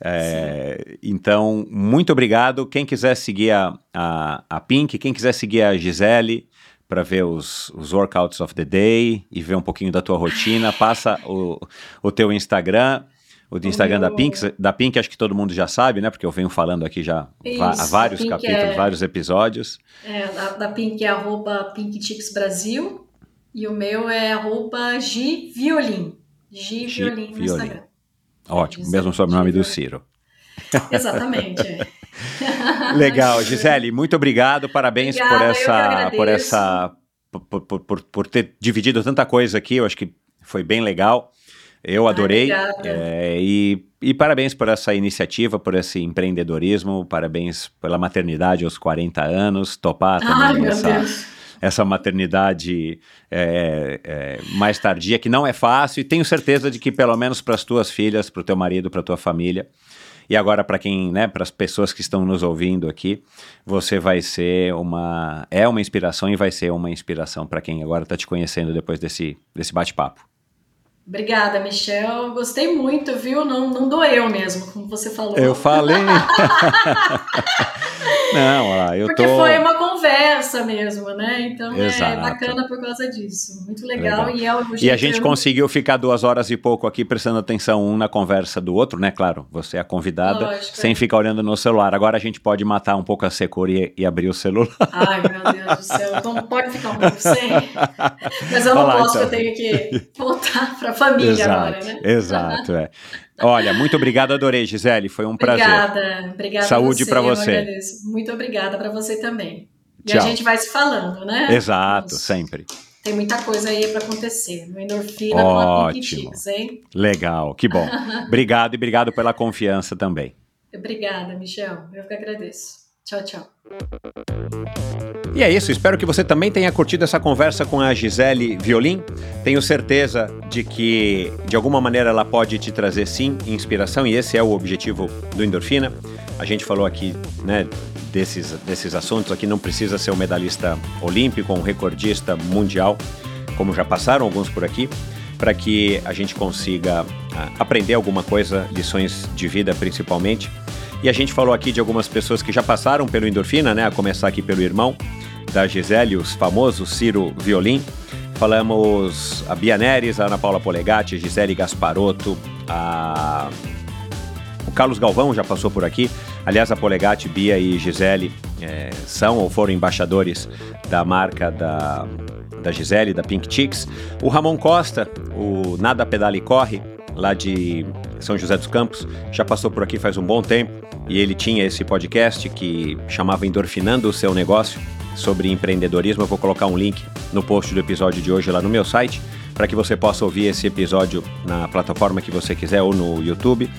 É, 0.00 0.98
então, 1.02 1.66
muito 1.70 2.12
obrigado. 2.12 2.66
Quem 2.66 2.84
quiser 2.84 3.14
seguir 3.14 3.52
a, 3.52 3.78
a, 3.92 4.44
a 4.50 4.60
Pink, 4.60 4.98
quem 4.98 5.12
quiser 5.12 5.32
seguir 5.32 5.62
a 5.62 5.76
Gisele 5.76 6.48
para 6.86 7.02
ver 7.02 7.24
os, 7.24 7.70
os 7.70 7.92
workouts 7.92 8.40
of 8.40 8.54
the 8.54 8.64
day 8.64 9.24
e 9.30 9.42
ver 9.42 9.56
um 9.56 9.62
pouquinho 9.62 9.90
da 9.90 10.02
tua 10.02 10.18
rotina, 10.18 10.72
passa 10.72 11.18
o, 11.24 11.58
o 12.02 12.12
teu 12.12 12.32
Instagram. 12.32 13.04
O 13.50 13.58
do 13.58 13.68
Instagram 13.68 14.00
da 14.00 14.10
Pink, 14.10 14.52
da 14.58 14.72
Pink 14.72 14.98
acho 14.98 15.08
que 15.08 15.16
todo 15.16 15.34
mundo 15.34 15.54
já 15.54 15.68
sabe, 15.68 16.00
né? 16.00 16.10
Porque 16.10 16.26
eu 16.26 16.30
venho 16.30 16.48
falando 16.48 16.84
aqui 16.84 17.04
já 17.04 17.28
há 17.60 17.86
vários 17.86 18.24
capítulos, 18.24 18.64
é... 18.64 18.74
vários 18.74 19.00
episódios. 19.00 19.78
É, 20.04 20.26
da, 20.26 20.48
da 20.50 20.68
Pink 20.68 21.04
é 21.04 21.08
arroba 21.08 21.72
Brasil 22.32 23.03
e 23.54 23.68
o 23.68 23.72
meu 23.72 24.08
é 24.08 24.32
arroba 24.32 24.98
Giviolin. 24.98 26.18
Giviolin 26.50 27.30
no 27.30 27.44
Instagram. 27.44 27.82
Ótimo, 28.48 28.90
mesmo 28.90 29.12
sobrenome 29.12 29.52
do 29.52 29.62
Ciro. 29.62 30.02
Exatamente. 30.90 31.62
Legal, 32.96 33.42
Gisele, 33.42 33.90
muito 33.90 34.14
obrigado, 34.16 34.68
parabéns 34.68 35.16
Obrigada, 35.16 35.38
por 35.38 35.50
essa, 35.50 36.10
por 36.10 36.28
essa, 36.28 36.96
por, 37.30 37.60
por, 37.60 37.80
por, 37.80 38.02
por, 38.02 38.26
ter 38.26 38.54
dividido 38.60 39.02
tanta 39.02 39.24
coisa 39.24 39.58
aqui, 39.58 39.76
eu 39.76 39.84
acho 39.84 39.96
que 39.96 40.12
foi 40.42 40.62
bem 40.62 40.80
legal. 40.80 41.32
Eu 41.82 42.08
adorei 42.08 42.50
é, 42.82 43.36
e, 43.38 43.84
e 44.00 44.14
parabéns 44.14 44.54
por 44.54 44.68
essa 44.68 44.94
iniciativa, 44.94 45.58
por 45.58 45.74
esse 45.74 46.00
empreendedorismo, 46.00 47.04
parabéns 47.04 47.68
pela 47.80 47.98
maternidade 47.98 48.64
aos 48.64 48.78
40 48.78 49.22
anos, 49.22 49.76
topar 49.76 50.20
também 50.20 50.64
Ai, 50.64 50.68
essa, 50.68 51.04
essa 51.64 51.82
maternidade 51.82 52.98
é, 53.30 54.00
é, 54.04 54.40
mais 54.56 54.78
tardia, 54.78 55.18
que 55.18 55.30
não 55.30 55.46
é 55.46 55.52
fácil, 55.52 56.02
e 56.02 56.04
tenho 56.04 56.24
certeza 56.24 56.70
de 56.70 56.78
que 56.78 56.92
pelo 56.92 57.16
menos 57.16 57.40
para 57.40 57.54
as 57.54 57.64
tuas 57.64 57.90
filhas, 57.90 58.28
para 58.28 58.40
o 58.40 58.44
teu 58.44 58.54
marido, 58.54 58.90
para 58.90 59.00
a 59.00 59.02
tua 59.02 59.16
família, 59.16 59.66
e 60.28 60.36
agora 60.36 60.62
para 60.62 60.78
quem, 60.78 61.10
né, 61.10 61.26
para 61.26 61.42
as 61.42 61.50
pessoas 61.50 61.90
que 61.90 62.02
estão 62.02 62.24
nos 62.24 62.42
ouvindo 62.42 62.86
aqui, 62.88 63.22
você 63.64 63.98
vai 63.98 64.20
ser 64.20 64.74
uma 64.74 65.46
é 65.50 65.66
uma 65.66 65.80
inspiração 65.80 66.28
e 66.28 66.36
vai 66.36 66.50
ser 66.50 66.70
uma 66.70 66.90
inspiração 66.90 67.46
para 67.46 67.62
quem 67.62 67.82
agora 67.82 68.02
está 68.04 68.16
te 68.16 68.26
conhecendo 68.26 68.72
depois 68.72 68.98
desse 68.98 69.36
desse 69.54 69.72
bate-papo. 69.72 70.33
Obrigada, 71.06 71.60
Michel. 71.60 72.32
Gostei 72.32 72.74
muito, 72.74 73.14
viu? 73.16 73.44
Não, 73.44 73.68
não 73.68 73.90
doeu 73.90 74.30
mesmo, 74.30 74.72
como 74.72 74.86
você 74.86 75.10
falou. 75.10 75.36
Eu 75.36 75.54
falei. 75.54 75.98
não, 78.32 78.94
eu 78.94 79.08
Porque 79.08 79.26
tô... 79.26 79.36
foi 79.36 79.58
uma 79.58 79.74
conversa 79.74 80.64
mesmo, 80.64 81.10
né? 81.10 81.50
Então 81.52 81.74
é 81.74 81.86
Exato. 81.86 82.12
é 82.12 82.16
bacana 82.16 82.66
por 82.66 82.80
causa 82.80 83.10
disso. 83.10 83.64
Muito 83.66 83.86
legal. 83.86 84.24
legal. 84.26 84.36
E, 84.36 84.46
é 84.46 84.54
o 84.54 84.64
e 84.80 84.90
a 84.90 84.96
gente 84.96 85.20
conseguiu 85.20 85.68
ficar 85.68 85.98
duas 85.98 86.24
horas 86.24 86.50
e 86.50 86.56
pouco 86.56 86.86
aqui 86.86 87.04
prestando 87.04 87.38
atenção 87.38 87.84
um 87.84 87.98
na 87.98 88.08
conversa 88.08 88.58
do 88.60 88.74
outro, 88.74 88.98
né? 88.98 89.10
Claro, 89.10 89.46
você 89.50 89.76
é 89.76 89.80
a 89.80 89.84
convidada, 89.84 90.46
Lógico, 90.46 90.76
sem 90.76 90.92
é. 90.92 90.94
ficar 90.94 91.18
olhando 91.18 91.42
no 91.42 91.54
celular. 91.54 91.94
Agora 91.94 92.16
a 92.16 92.20
gente 92.20 92.40
pode 92.40 92.64
matar 92.64 92.96
um 92.96 93.04
pouco 93.04 93.26
a 93.26 93.30
secura 93.30 93.70
e, 93.70 93.92
e 93.98 94.06
abrir 94.06 94.28
o 94.28 94.34
celular. 94.34 94.74
Ai, 94.90 95.20
meu 95.20 95.52
Deus 95.52 95.78
do 95.78 95.82
céu. 95.82 96.22
Não 96.24 96.42
pode 96.42 96.70
ficar 96.70 96.92
um 96.92 96.96
pouco 96.96 97.20
sem. 97.20 97.34
Mas 98.50 98.64
eu 98.64 98.74
não 98.74 98.84
Olá, 98.84 98.98
posso, 98.98 99.18
então. 99.18 99.22
eu 99.22 99.30
tenho 99.30 99.54
que 99.54 100.08
voltar 100.16 100.78
para 100.78 100.93
família 100.94 101.30
exato, 101.32 101.50
agora, 101.50 101.84
né? 101.84 102.00
Exato, 102.04 102.74
é. 102.74 102.90
Olha, 103.40 103.74
muito 103.74 103.96
obrigado, 103.96 104.32
adorei, 104.32 104.64
Gisele. 104.64 105.08
Foi 105.08 105.26
um 105.26 105.34
obrigada, 105.34 105.58
prazer. 105.58 105.90
Obrigada, 105.90 106.32
obrigada. 106.32 106.66
Saúde 106.66 107.04
para 107.04 107.20
você. 107.20 107.78
Muito 108.04 108.32
obrigada 108.32 108.78
para 108.78 108.90
você 108.90 109.20
também. 109.20 109.68
E 110.04 110.08
Tchau. 110.08 110.20
a 110.20 110.20
gente 110.20 110.42
vai 110.42 110.56
se 110.56 110.70
falando, 110.70 111.24
né? 111.24 111.48
Exato, 111.50 112.10
Vamos... 112.10 112.22
sempre. 112.22 112.66
Tem 113.02 113.14
muita 113.14 113.42
coisa 113.42 113.68
aí 113.68 113.88
para 113.88 114.02
acontecer. 114.02 114.66
No 114.66 114.80
endorfina 114.80 115.44
Ótimo. 115.44 116.30
com 116.30 116.48
a 116.48 116.52
hein? 116.52 116.82
Legal, 116.94 117.54
que 117.54 117.68
bom. 117.68 117.86
obrigado 118.26 118.74
e 118.74 118.76
obrigado 118.76 119.12
pela 119.12 119.34
confiança 119.34 119.94
também. 119.94 120.34
Obrigada, 120.74 121.34
Michel. 121.34 121.84
Eu 121.92 122.04
que 122.04 122.14
agradeço. 122.14 122.84
Tchau, 123.04 123.22
tchau. 123.22 123.50
E 125.34 125.42
é 125.42 125.50
isso, 125.50 125.72
espero 125.72 125.98
que 125.98 126.06
você 126.06 126.22
também 126.22 126.48
tenha 126.48 126.70
curtido 126.70 127.02
essa 127.02 127.18
conversa 127.18 127.66
com 127.66 127.80
a 127.80 127.92
Gisele 127.92 128.56
Violim. 128.56 129.02
Tenho 129.42 129.60
certeza 129.60 130.32
de 130.48 130.62
que, 130.62 131.32
de 131.48 131.56
alguma 131.56 131.80
maneira, 131.80 132.10
ela 132.10 132.24
pode 132.24 132.56
te 132.56 132.70
trazer, 132.70 133.04
sim, 133.04 133.36
inspiração, 133.44 134.06
e 134.06 134.14
esse 134.14 134.38
é 134.38 134.42
o 134.42 134.52
objetivo 134.52 135.10
do 135.34 135.42
Endorfina. 135.42 135.92
A 136.38 136.44
gente 136.44 136.64
falou 136.64 136.86
aqui, 136.86 137.16
né, 137.44 137.66
desses, 138.12 138.52
desses 138.64 138.94
assuntos 138.94 139.32
aqui, 139.32 139.44
não 139.44 139.58
precisa 139.58 139.98
ser 139.98 140.12
um 140.12 140.16
medalhista 140.16 140.78
olímpico, 141.02 141.52
um 141.52 141.62
recordista 141.62 142.36
mundial, 142.36 142.96
como 143.56 143.74
já 143.74 143.84
passaram 143.84 144.24
alguns 144.24 144.48
por 144.48 144.64
aqui, 144.64 144.88
para 145.36 145.52
que 145.52 146.00
a 146.04 146.12
gente 146.12 146.32
consiga 146.32 147.02
uh, 147.02 147.06
aprender 147.58 147.94
alguma 147.94 148.22
coisa, 148.22 148.68
lições 148.70 149.28
de 149.34 149.48
vida 149.48 149.74
principalmente. 149.74 150.48
E 151.04 151.08
a 151.10 151.12
gente 151.12 151.34
falou 151.34 151.52
aqui 151.52 151.70
de 151.70 151.78
algumas 151.78 152.08
pessoas 152.08 152.40
que 152.40 152.50
já 152.50 152.62
passaram 152.62 153.04
pelo 153.04 153.28
endorfina, 153.28 153.74
né? 153.74 153.86
A 153.86 153.90
começar 153.90 154.26
aqui 154.26 154.40
pelo 154.40 154.62
irmão 154.62 154.96
da 155.52 155.66
Gisele, 155.66 156.16
os 156.16 156.32
famosos 156.32 156.88
Ciro 156.88 157.34
Violim. 157.36 157.84
Falamos 158.36 159.44
a 159.46 159.54
Bia 159.54 159.76
Neres, 159.76 160.18
a 160.18 160.24
Ana 160.24 160.38
Paula 160.38 160.58
Polegatti, 160.58 161.18
Gisele 161.18 161.54
Gasparotto, 161.54 162.38
a... 162.66 163.50
o 164.66 164.72
Carlos 164.72 164.98
Galvão 164.98 165.34
já 165.34 165.44
passou 165.44 165.70
por 165.70 165.84
aqui. 165.84 166.10
Aliás, 166.46 166.72
a 166.72 166.76
Polegatti, 166.76 167.28
Bia 167.28 167.58
e 167.58 167.78
Gisele 167.78 168.32
é, 168.62 168.88
são 169.06 169.36
ou 169.36 169.50
foram 169.50 169.74
embaixadores 169.74 170.48
da 170.88 171.04
marca 171.04 171.50
da, 171.50 172.06
da 172.62 172.72
Gisele, 172.72 173.12
da 173.12 173.22
Pink 173.22 173.46
Chicks. 173.54 173.86
O 174.22 174.30
Ramon 174.30 174.56
Costa, 174.56 175.06
o 175.36 175.76
Nada 175.78 176.06
Pedala 176.06 176.38
e 176.38 176.40
Corre, 176.40 176.80
lá 177.14 177.34
de 177.34 177.86
São 178.20 178.36
José 178.36 178.56
dos 178.56 178.66
Campos, 178.66 179.06
já 179.32 179.44
passou 179.44 179.70
por 179.70 179.82
aqui 179.82 179.98
faz 179.98 180.16
um 180.16 180.22
bom 180.22 180.42
tempo 180.42 180.72
e 181.08 181.18
ele 181.18 181.34
tinha 181.34 181.64
esse 181.64 181.84
podcast 181.84 182.48
que 182.48 182.96
chamava 183.08 183.46
Endorfinando 183.46 184.08
o 184.08 184.12
Seu 184.12 184.34
Negócio 184.34 184.80
sobre 185.14 185.50
empreendedorismo. 185.50 186.22
Eu 186.22 186.26
vou 186.26 186.38
colocar 186.38 186.66
um 186.66 186.76
link 186.76 187.02
no 187.32 187.42
post 187.42 187.72
do 187.74 187.80
episódio 187.80 188.22
de 188.22 188.32
hoje 188.32 188.50
lá 188.50 188.60
no 188.60 188.68
meu 188.68 188.84
site, 188.84 189.20
para 189.54 189.66
que 189.66 189.74
você 189.74 189.96
possa 189.96 190.24
ouvir 190.24 190.46
esse 190.46 190.66
episódio 190.66 191.22
na 191.46 191.68
plataforma 191.68 192.20
que 192.20 192.30
você 192.30 192.54
quiser 192.54 192.82
ou 192.82 192.92
no 192.92 193.22
YouTube. 193.22 193.70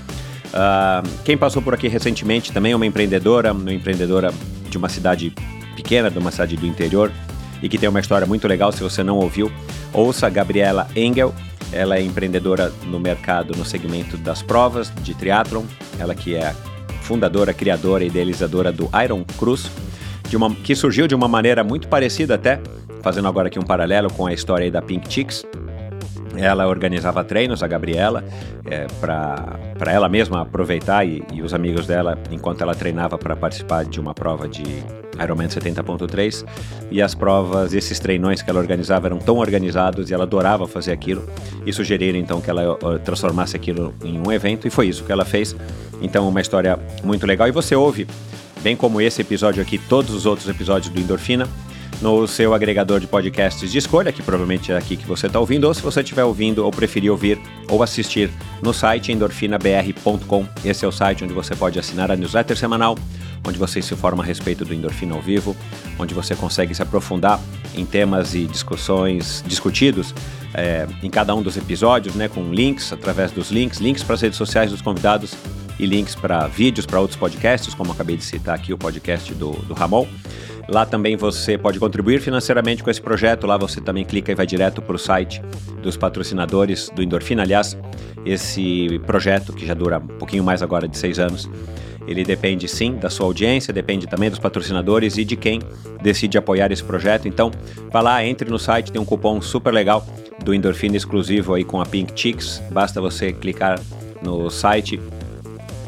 Uh, 0.46 1.08
quem 1.26 1.38
passou 1.38 1.62
por 1.62 1.74
aqui 1.74 1.88
recentemente 1.88 2.52
também 2.52 2.72
é 2.72 2.76
uma 2.76 2.86
empreendedora, 2.86 3.52
uma 3.52 3.74
empreendedora 3.74 4.34
de 4.70 4.78
uma 4.78 4.88
cidade 4.88 5.34
pequena, 5.76 6.10
de 6.10 6.18
uma 6.18 6.32
cidade 6.32 6.56
do 6.56 6.66
interior, 6.66 7.12
e 7.62 7.68
que 7.68 7.78
tem 7.78 7.90
uma 7.90 8.00
história 8.00 8.26
muito 8.26 8.48
legal. 8.48 8.72
Se 8.72 8.82
você 8.82 9.04
não 9.04 9.18
ouviu, 9.18 9.52
ouça 9.92 10.30
Gabriela 10.30 10.88
Engel. 10.96 11.34
Ela 11.72 11.98
é 11.98 12.02
empreendedora 12.02 12.72
no 12.86 13.00
mercado, 13.00 13.56
no 13.56 13.66
segmento 13.66 14.18
das 14.18 14.42
provas 14.42 14.94
de 15.02 15.14
triatlon. 15.14 15.64
Ela 16.00 16.16
que 16.16 16.36
é 16.36 16.54
fundadora, 17.02 17.54
criadora 17.54 18.04
e 18.04 18.08
idealizadora 18.08 18.72
do 18.72 18.90
Iron 19.04 19.24
Cruz, 19.38 19.70
uma, 20.36 20.54
que 20.54 20.76
surgiu 20.76 21.08
de 21.08 21.16
uma 21.16 21.28
maneira 21.28 21.64
muito 21.64 21.88
parecida 21.88 22.36
até, 22.36 22.60
fazendo 23.02 23.28
agora 23.28 23.48
aqui 23.48 23.60
um 23.60 23.64
paralelo 23.64 24.12
com 24.12 24.26
a 24.26 24.34
história 24.34 24.70
da 24.72 24.82
Pink 24.82 25.12
Chicks. 25.12 25.46
Ela 26.36 26.68
organizava 26.68 27.24
treinos, 27.24 27.64
a 27.64 27.68
Gabriela, 27.68 28.24
é, 28.66 28.88
para 29.00 29.92
ela 29.92 30.10
mesma 30.10 30.42
aproveitar 30.42 31.06
e, 31.06 31.24
e, 31.32 31.42
os 31.42 31.54
amigos 31.54 31.88
dela, 31.88 32.18
enquanto 32.30 32.62
ela 32.62 32.76
treinava 32.76 33.18
para 33.18 33.36
participar 33.36 33.86
de 33.86 34.00
uma 34.00 34.14
prova 34.14 34.48
de 34.48 34.84
Ironman 35.22 35.48
70.3. 35.48 36.46
E 36.92 37.02
as 37.02 37.16
provas, 37.16 37.74
esses 37.74 38.00
treinões 38.00 38.42
que 38.42 38.50
ela 38.50 38.60
organizava 38.60 39.08
eram 39.08 39.18
tão 39.18 39.38
organizados 39.38 40.10
e 40.10 40.14
ela 40.14 40.24
adorava 40.24 40.68
fazer 40.68 40.92
aquilo. 40.92 41.28
E 41.66 41.74
sugeriram 41.74 42.18
então 42.18 42.42
que 42.42 42.50
ela 42.50 42.74
uh, 42.74 43.00
transformasse 43.00 43.56
aquilo 43.56 43.94
em 44.04 44.20
um 44.20 44.32
evento, 44.32 44.68
e 44.68 44.70
foi 44.70 44.88
isso 44.88 45.04
que 45.04 45.12
ela 45.12 45.26
fez. 45.26 45.56
Então, 46.02 46.28
uma 46.28 46.42
história 46.42 46.78
muito 47.04 47.26
legal. 47.26 47.48
E 47.48 47.52
você 47.52 47.76
ouve 47.76 48.08
bem 48.62 48.76
como 48.76 49.00
esse 49.00 49.22
episódio 49.22 49.62
aqui, 49.62 49.78
todos 49.78 50.14
os 50.14 50.26
outros 50.26 50.50
episódios 50.50 50.92
do 50.92 51.00
Endorfina, 51.00 51.48
no 52.02 52.28
seu 52.28 52.54
agregador 52.54 53.00
de 53.00 53.08
podcasts 53.08 53.72
de 53.72 53.78
escolha, 53.78 54.12
que 54.12 54.22
provavelmente 54.22 54.72
é 54.72 54.78
aqui 54.78 54.98
que 54.98 55.06
você 55.06 55.28
está 55.28 55.40
ouvindo, 55.40 55.66
ou 55.66 55.74
se 55.74 55.82
você 55.82 56.02
estiver 56.02 56.24
ouvindo 56.24 56.64
ou 56.64 56.72
preferir 56.72 57.12
ouvir 57.12 57.40
ou 57.70 57.82
assistir 57.82 58.30
no 58.62 58.74
site 58.74 59.12
endorfinabr.com. 59.12 60.46
Esse 60.64 60.86
é 60.86 60.88
o 60.88 60.92
site 60.92 61.24
onde 61.24 61.34
você 61.34 61.56
pode 61.56 61.80
assinar 61.80 62.12
a 62.12 62.16
newsletter 62.16 62.58
semanal, 62.58 62.98
onde 63.48 63.58
você 63.58 63.82
se 63.82 63.94
informa 63.94 64.24
a 64.24 64.26
respeito 64.26 64.66
do 64.66 64.74
Endorfina 64.74 65.16
ao 65.16 65.22
vivo, 65.22 65.56
onde 66.00 66.14
você 66.14 66.36
consegue 66.36 66.74
se 66.74 66.82
aprofundar 66.82 67.40
em 67.76 67.86
temas 67.86 68.34
e 68.34 68.46
discussões 68.46 69.44
discutidos 69.46 70.14
é, 70.54 70.88
em 71.04 71.10
cada 71.10 71.36
um 71.36 71.42
dos 71.42 71.58
episódios, 71.58 72.16
né, 72.16 72.28
com 72.28 72.52
links 72.52 72.92
através 72.92 73.32
dos 73.32 73.52
links, 73.52 73.80
links 73.80 74.04
para 74.04 74.16
as 74.16 74.22
redes 74.22 74.38
sociais 74.38 74.72
dos 74.72 74.82
convidados 74.82 75.36
e 75.78 75.86
links 75.86 76.16
para 76.16 76.48
vídeos 76.48 76.86
para 76.86 77.00
outros 77.00 77.20
podcasts, 77.20 77.74
como 77.74 77.92
acabei 77.92 78.16
de 78.16 78.24
citar 78.24 78.56
aqui 78.56 78.74
o 78.74 78.78
podcast 78.78 79.34
do, 79.34 79.52
do 79.52 79.74
Ramon. 79.74 80.08
Lá 80.68 80.86
também 80.86 81.16
você 81.16 81.58
pode 81.58 81.80
contribuir 81.80 82.20
financeiramente 82.20 82.84
com 82.84 82.90
esse 82.90 83.02
projeto. 83.02 83.46
Lá 83.46 83.58
você 83.58 83.80
também 83.80 84.04
clica 84.04 84.32
e 84.32 84.36
vai 84.36 84.46
direto 84.46 84.82
para 84.82 84.96
o 84.96 85.00
site 85.00 85.42
dos 85.82 85.96
patrocinadores 85.96 86.90
do 86.96 87.04
Endorfina. 87.04 87.44
Aliás, 87.44 87.78
esse 88.26 89.00
projeto, 89.06 89.54
que 89.54 89.66
já 89.66 89.74
dura 89.74 90.00
um 90.00 90.08
pouquinho 90.08 90.44
mais 90.44 90.64
agora 90.64 90.88
de 90.88 90.98
seis 90.98 91.20
anos, 91.20 91.48
ele 92.08 92.24
depende 92.24 92.68
sim 92.68 92.96
da 92.96 93.10
sua 93.10 93.26
audiência, 93.26 93.74
depende 93.74 94.08
também 94.08 94.30
dos 94.30 94.40
patrocinadores 94.40 95.18
e 95.18 95.26
de 95.26 95.36
quem 95.36 95.62
decide 96.02 96.38
apoiar 96.38 96.72
esse 96.72 96.84
projeto. 96.84 97.28
Então, 97.28 97.52
vá 97.92 98.02
lá, 98.02 98.26
entre 98.26 98.50
no 98.50 98.60
site, 98.60 98.92
tem 98.92 99.02
um 99.02 99.06
cupom 99.06 99.42
super 99.42 99.74
legal 99.74 100.06
do 100.44 100.54
Endorfina 100.54 100.98
exclusivo 100.98 101.54
aí 101.54 101.64
com 101.64 101.80
a 101.80 101.86
Pink 101.86 102.20
Chicks. 102.20 102.62
Basta 102.72 103.00
você 103.00 103.32
clicar 103.32 103.80
no 104.22 104.50
site 104.50 105.00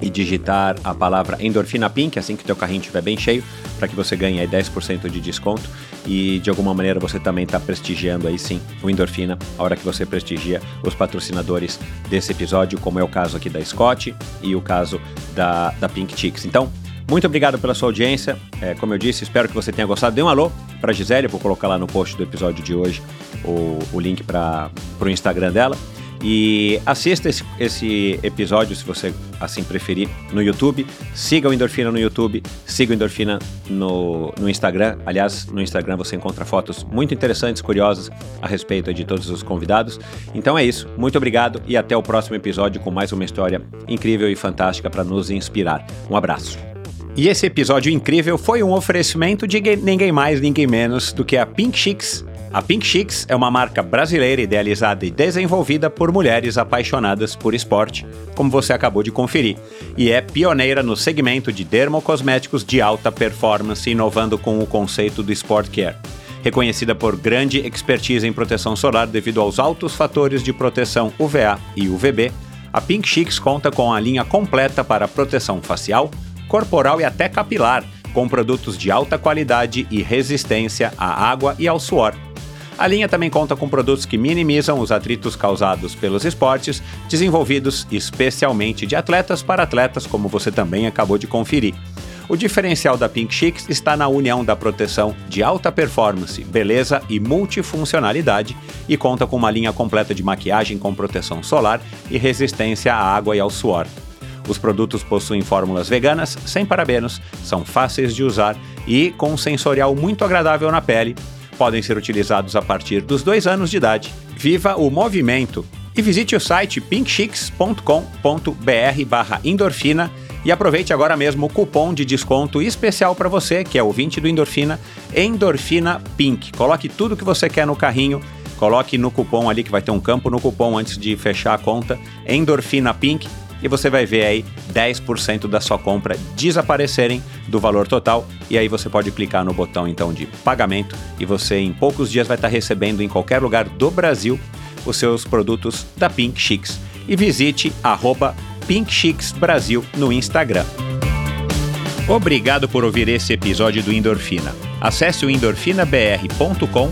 e 0.01 0.09
digitar 0.09 0.75
a 0.83 0.93
palavra 0.93 1.37
Endorfina 1.39 1.89
Pink 1.89 2.17
assim 2.17 2.35
que 2.35 2.43
teu 2.43 2.55
carrinho 2.55 2.81
estiver 2.81 3.01
bem 3.01 3.17
cheio, 3.17 3.43
para 3.77 3.87
que 3.87 3.95
você 3.95 4.15
ganhe 4.15 4.39
aí 4.39 4.47
10% 4.47 5.09
de 5.09 5.19
desconto 5.19 5.69
e 6.05 6.39
de 6.39 6.49
alguma 6.49 6.73
maneira 6.73 6.99
você 6.99 7.19
também 7.19 7.43
está 7.43 7.59
prestigiando 7.59 8.27
aí 8.27 8.39
sim 8.39 8.61
o 8.81 8.89
Endorfina, 8.89 9.37
a 9.57 9.63
hora 9.63 9.75
que 9.75 9.83
você 9.83 10.05
prestigia 10.05 10.61
os 10.83 10.95
patrocinadores 10.95 11.79
desse 12.09 12.31
episódio, 12.31 12.79
como 12.79 12.99
é 12.99 13.03
o 13.03 13.07
caso 13.07 13.37
aqui 13.37 13.49
da 13.49 13.63
Scott 13.63 14.15
e 14.41 14.55
o 14.55 14.61
caso 14.61 15.01
da, 15.35 15.71
da 15.71 15.89
Pink 15.89 16.17
Chicks. 16.17 16.45
Então, 16.45 16.71
muito 17.09 17.25
obrigado 17.25 17.57
pela 17.57 17.73
sua 17.73 17.87
audiência. 17.87 18.37
É, 18.61 18.73
como 18.73 18.93
eu 18.93 18.97
disse, 18.97 19.23
espero 19.23 19.47
que 19.47 19.55
você 19.55 19.71
tenha 19.71 19.87
gostado. 19.87 20.13
Dê 20.13 20.21
um 20.21 20.27
alô 20.27 20.51
para 20.81 20.91
Gisele, 20.91 21.27
vou 21.27 21.39
colocar 21.39 21.67
lá 21.67 21.77
no 21.77 21.87
post 21.87 22.17
do 22.17 22.23
episódio 22.23 22.63
de 22.63 22.75
hoje 22.75 23.01
o, 23.45 23.79
o 23.93 23.99
link 23.99 24.23
para 24.23 24.69
o 24.99 25.07
Instagram 25.07 25.51
dela. 25.51 25.77
E 26.23 26.81
assista 26.85 27.29
esse, 27.29 27.43
esse, 27.59 28.19
episódio, 28.23 28.75
se 28.75 28.83
você 28.83 29.13
assim 29.39 29.63
preferir, 29.63 30.09
no 30.33 30.41
YouTube. 30.41 30.85
Siga 31.13 31.49
o 31.49 31.53
Endorfina 31.53 31.91
no 31.91 31.99
YouTube, 31.99 32.41
siga 32.65 32.91
o 32.91 32.95
Endorfina 32.95 33.39
no, 33.69 34.33
no 34.39 34.49
Instagram. 34.49 34.97
Aliás, 35.05 35.45
no 35.47 35.61
Instagram 35.61 35.95
você 35.95 36.15
encontra 36.15 36.43
fotos 36.43 36.83
muito 36.83 37.13
interessantes, 37.13 37.61
curiosas 37.61 38.09
a 38.41 38.47
respeito 38.47 38.93
de 38.93 39.05
todos 39.05 39.29
os 39.29 39.43
convidados. 39.43 39.99
Então 40.33 40.57
é 40.57 40.65
isso. 40.65 40.87
Muito 40.97 41.17
obrigado 41.17 41.61
e 41.67 41.77
até 41.77 41.95
o 41.95 42.01
próximo 42.01 42.35
episódio 42.35 42.81
com 42.81 42.89
mais 42.89 43.11
uma 43.11 43.23
história 43.23 43.61
incrível 43.87 44.29
e 44.29 44.35
fantástica 44.35 44.89
para 44.89 45.03
nos 45.03 45.29
inspirar. 45.29 45.85
Um 46.09 46.15
abraço. 46.15 46.57
E 47.15 47.29
esse 47.29 47.47
episódio 47.47 47.91
incrível 47.91 48.37
foi 48.37 48.61
um 48.61 48.71
oferecimento 48.71 49.47
de 49.47 49.59
ninguém 49.77 50.11
mais, 50.11 50.39
ninguém 50.39 50.67
menos 50.67 51.11
do 51.11 51.25
que 51.25 51.35
a 51.35 51.47
Pink 51.47 51.75
Chicks 51.75 52.23
a 52.51 52.61
Pink 52.61 52.85
Chicks 52.85 53.25
é 53.27 53.35
uma 53.35 53.51
marca 53.51 53.83
brasileira 53.83 54.41
idealizada 54.41 55.05
e 55.05 55.11
desenvolvida 55.11 55.89
por 55.89 56.11
mulheres 56.11 56.57
apaixonadas 56.57 57.35
por 57.35 57.53
esporte, 57.53 58.05
como 58.35 58.49
você 58.49 58.73
acabou 58.73 59.03
de 59.03 59.11
conferir, 59.11 59.57
e 59.97 60.09
é 60.11 60.21
pioneira 60.21 60.81
no 60.81 60.95
segmento 60.95 61.51
de 61.51 61.63
dermocosméticos 61.63 62.63
de 62.63 62.81
alta 62.81 63.11
performance, 63.11 63.89
inovando 63.89 64.37
com 64.37 64.59
o 64.59 64.65
conceito 64.65 65.21
do 65.21 65.31
Sport 65.33 65.69
Care. 65.69 65.97
Reconhecida 66.43 66.95
por 66.95 67.17
grande 67.17 67.59
expertise 67.59 68.25
em 68.25 68.31
proteção 68.31 68.75
solar 68.75 69.07
devido 69.07 69.41
aos 69.41 69.59
altos 69.59 69.93
fatores 69.93 70.41
de 70.41 70.53
proteção 70.53 71.11
UVA 71.19 71.59
e 71.75 71.89
UVB, 71.89 72.31
a 72.71 72.79
Pink 72.79 73.07
Chicks 73.07 73.39
conta 73.39 73.71
com 73.71 73.91
a 73.91 73.99
linha 73.99 74.23
completa 74.23 74.83
para 74.83 75.07
proteção 75.07 75.61
facial, 75.61 76.09
corporal 76.47 77.01
e 77.01 77.03
até 77.03 77.27
capilar, 77.27 77.83
com 78.13 78.27
produtos 78.27 78.77
de 78.77 78.89
alta 78.89 79.17
qualidade 79.17 79.85
e 79.91 80.01
resistência 80.01 80.93
à 80.97 81.29
água 81.29 81.55
e 81.59 81.67
ao 81.67 81.79
suor 81.79 82.15
a 82.77 82.87
linha 82.87 83.09
também 83.09 83.29
conta 83.29 83.55
com 83.55 83.67
produtos 83.67 84.05
que 84.05 84.17
minimizam 84.17 84.79
os 84.79 84.91
atritos 84.91 85.35
causados 85.35 85.95
pelos 85.95 86.23
esportes, 86.23 86.81
desenvolvidos 87.09 87.87
especialmente 87.91 88.85
de 88.85 88.95
atletas 88.95 89.41
para 89.41 89.63
atletas, 89.63 90.05
como 90.05 90.27
você 90.27 90.51
também 90.51 90.85
acabou 90.85 91.17
de 91.17 91.25
conferir. 91.25 91.73
O 92.29 92.35
diferencial 92.35 92.97
da 92.97 93.07
Pink 93.07 93.33
Chicks 93.33 93.69
está 93.69 93.95
na 93.95 94.07
união 94.07 94.43
da 94.43 94.55
proteção 94.55 95.15
de 95.29 95.41
alta 95.41 95.71
performance, 95.71 96.43
beleza 96.43 97.01
e 97.09 97.21
multifuncionalidade 97.21 98.55
e 98.87 98.97
conta 98.97 99.25
com 99.25 99.37
uma 99.37 99.49
linha 99.49 99.71
completa 99.71 100.13
de 100.13 100.21
maquiagem 100.21 100.77
com 100.77 100.93
proteção 100.93 101.41
solar 101.41 101.81
e 102.11 102.17
resistência 102.17 102.93
à 102.93 102.97
água 102.97 103.35
e 103.35 103.39
ao 103.39 103.49
suor. 103.49 103.87
Os 104.47 104.57
produtos 104.57 105.03
possuem 105.03 105.41
fórmulas 105.41 105.89
veganas, 105.89 106.37
sem 106.45 106.65
parabenos, 106.65 107.21
são 107.43 107.65
fáceis 107.65 108.13
de 108.13 108.23
usar 108.23 108.57
e 108.85 109.11
com 109.11 109.31
um 109.31 109.37
sensorial 109.37 109.95
muito 109.95 110.23
agradável 110.23 110.71
na 110.71 110.81
pele, 110.81 111.15
podem 111.57 111.81
ser 111.81 111.97
utilizados 111.97 112.55
a 112.55 112.61
partir 112.61 113.01
dos 113.01 113.23
dois 113.23 113.47
anos 113.47 113.69
de 113.69 113.77
idade. 113.77 114.13
Viva 114.35 114.75
o 114.75 114.89
movimento! 114.89 115.65
E 115.95 116.01
visite 116.01 116.35
o 116.35 116.39
site 116.39 116.79
pinkchicks.com.br 116.79 119.05
barra 119.07 119.41
endorfina 119.43 120.11
e 120.45 120.51
aproveite 120.51 120.93
agora 120.93 121.17
mesmo 121.17 121.47
o 121.47 121.49
cupom 121.49 121.93
de 121.93 122.05
desconto 122.05 122.61
especial 122.61 123.15
para 123.15 123.27
você, 123.27 123.63
que 123.63 123.77
é 123.77 123.83
ouvinte 123.83 124.21
do 124.21 124.27
Endorfina, 124.27 124.79
Endorfina 125.13 126.01
Pink. 126.15 126.51
Coloque 126.53 126.87
tudo 126.87 127.17
que 127.17 127.23
você 127.23 127.49
quer 127.49 127.65
no 127.65 127.75
carrinho, 127.75 128.21
coloque 128.57 128.97
no 128.97 129.09
cupom 129.09 129.49
ali 129.49 129.63
que 129.63 129.71
vai 129.71 129.81
ter 129.81 129.91
um 129.91 129.99
campo 129.99 130.29
no 130.29 130.39
cupom 130.39 130.77
antes 130.77 130.97
de 130.97 131.17
fechar 131.17 131.55
a 131.55 131.57
conta, 131.57 131.99
Endorfina 132.27 132.93
Pink 132.93 133.27
e 133.61 133.67
você 133.67 133.89
vai 133.89 134.05
ver 134.05 134.25
aí 134.25 134.45
10% 134.73 135.47
da 135.47 135.59
sua 135.59 135.77
compra 135.77 136.17
desaparecerem 136.35 137.21
do 137.47 137.59
valor 137.59 137.87
total 137.87 138.27
e 138.49 138.57
aí 138.57 138.67
você 138.67 138.89
pode 138.89 139.11
clicar 139.11 139.43
no 139.43 139.53
botão 139.53 139.87
então 139.87 140.13
de 140.13 140.25
pagamento 140.43 140.95
e 141.19 141.25
você 141.25 141.57
em 141.57 141.73
poucos 141.73 142.11
dias 142.11 142.27
vai 142.27 142.35
estar 142.35 142.47
recebendo 142.47 143.01
em 143.01 143.09
qualquer 143.09 143.41
lugar 143.41 143.65
do 143.65 143.89
Brasil 143.89 144.39
os 144.85 144.97
seus 144.97 145.25
produtos 145.25 145.85
da 145.95 146.09
Pink 146.09 146.39
Chicks 146.39 146.79
e 147.07 147.15
visite 147.15 147.71
arroba 147.83 148.35
Pink 148.67 148.91
Chicks 148.91 149.31
Brasil 149.31 149.83
no 149.95 150.11
Instagram. 150.11 150.65
Obrigado 152.07 152.69
por 152.69 152.85
ouvir 152.85 153.09
esse 153.09 153.33
episódio 153.33 153.83
do 153.83 153.91
Endorfina. 153.91 154.55
Acesse 154.79 155.25
o 155.25 155.29
endorfinabr.com 155.29 156.91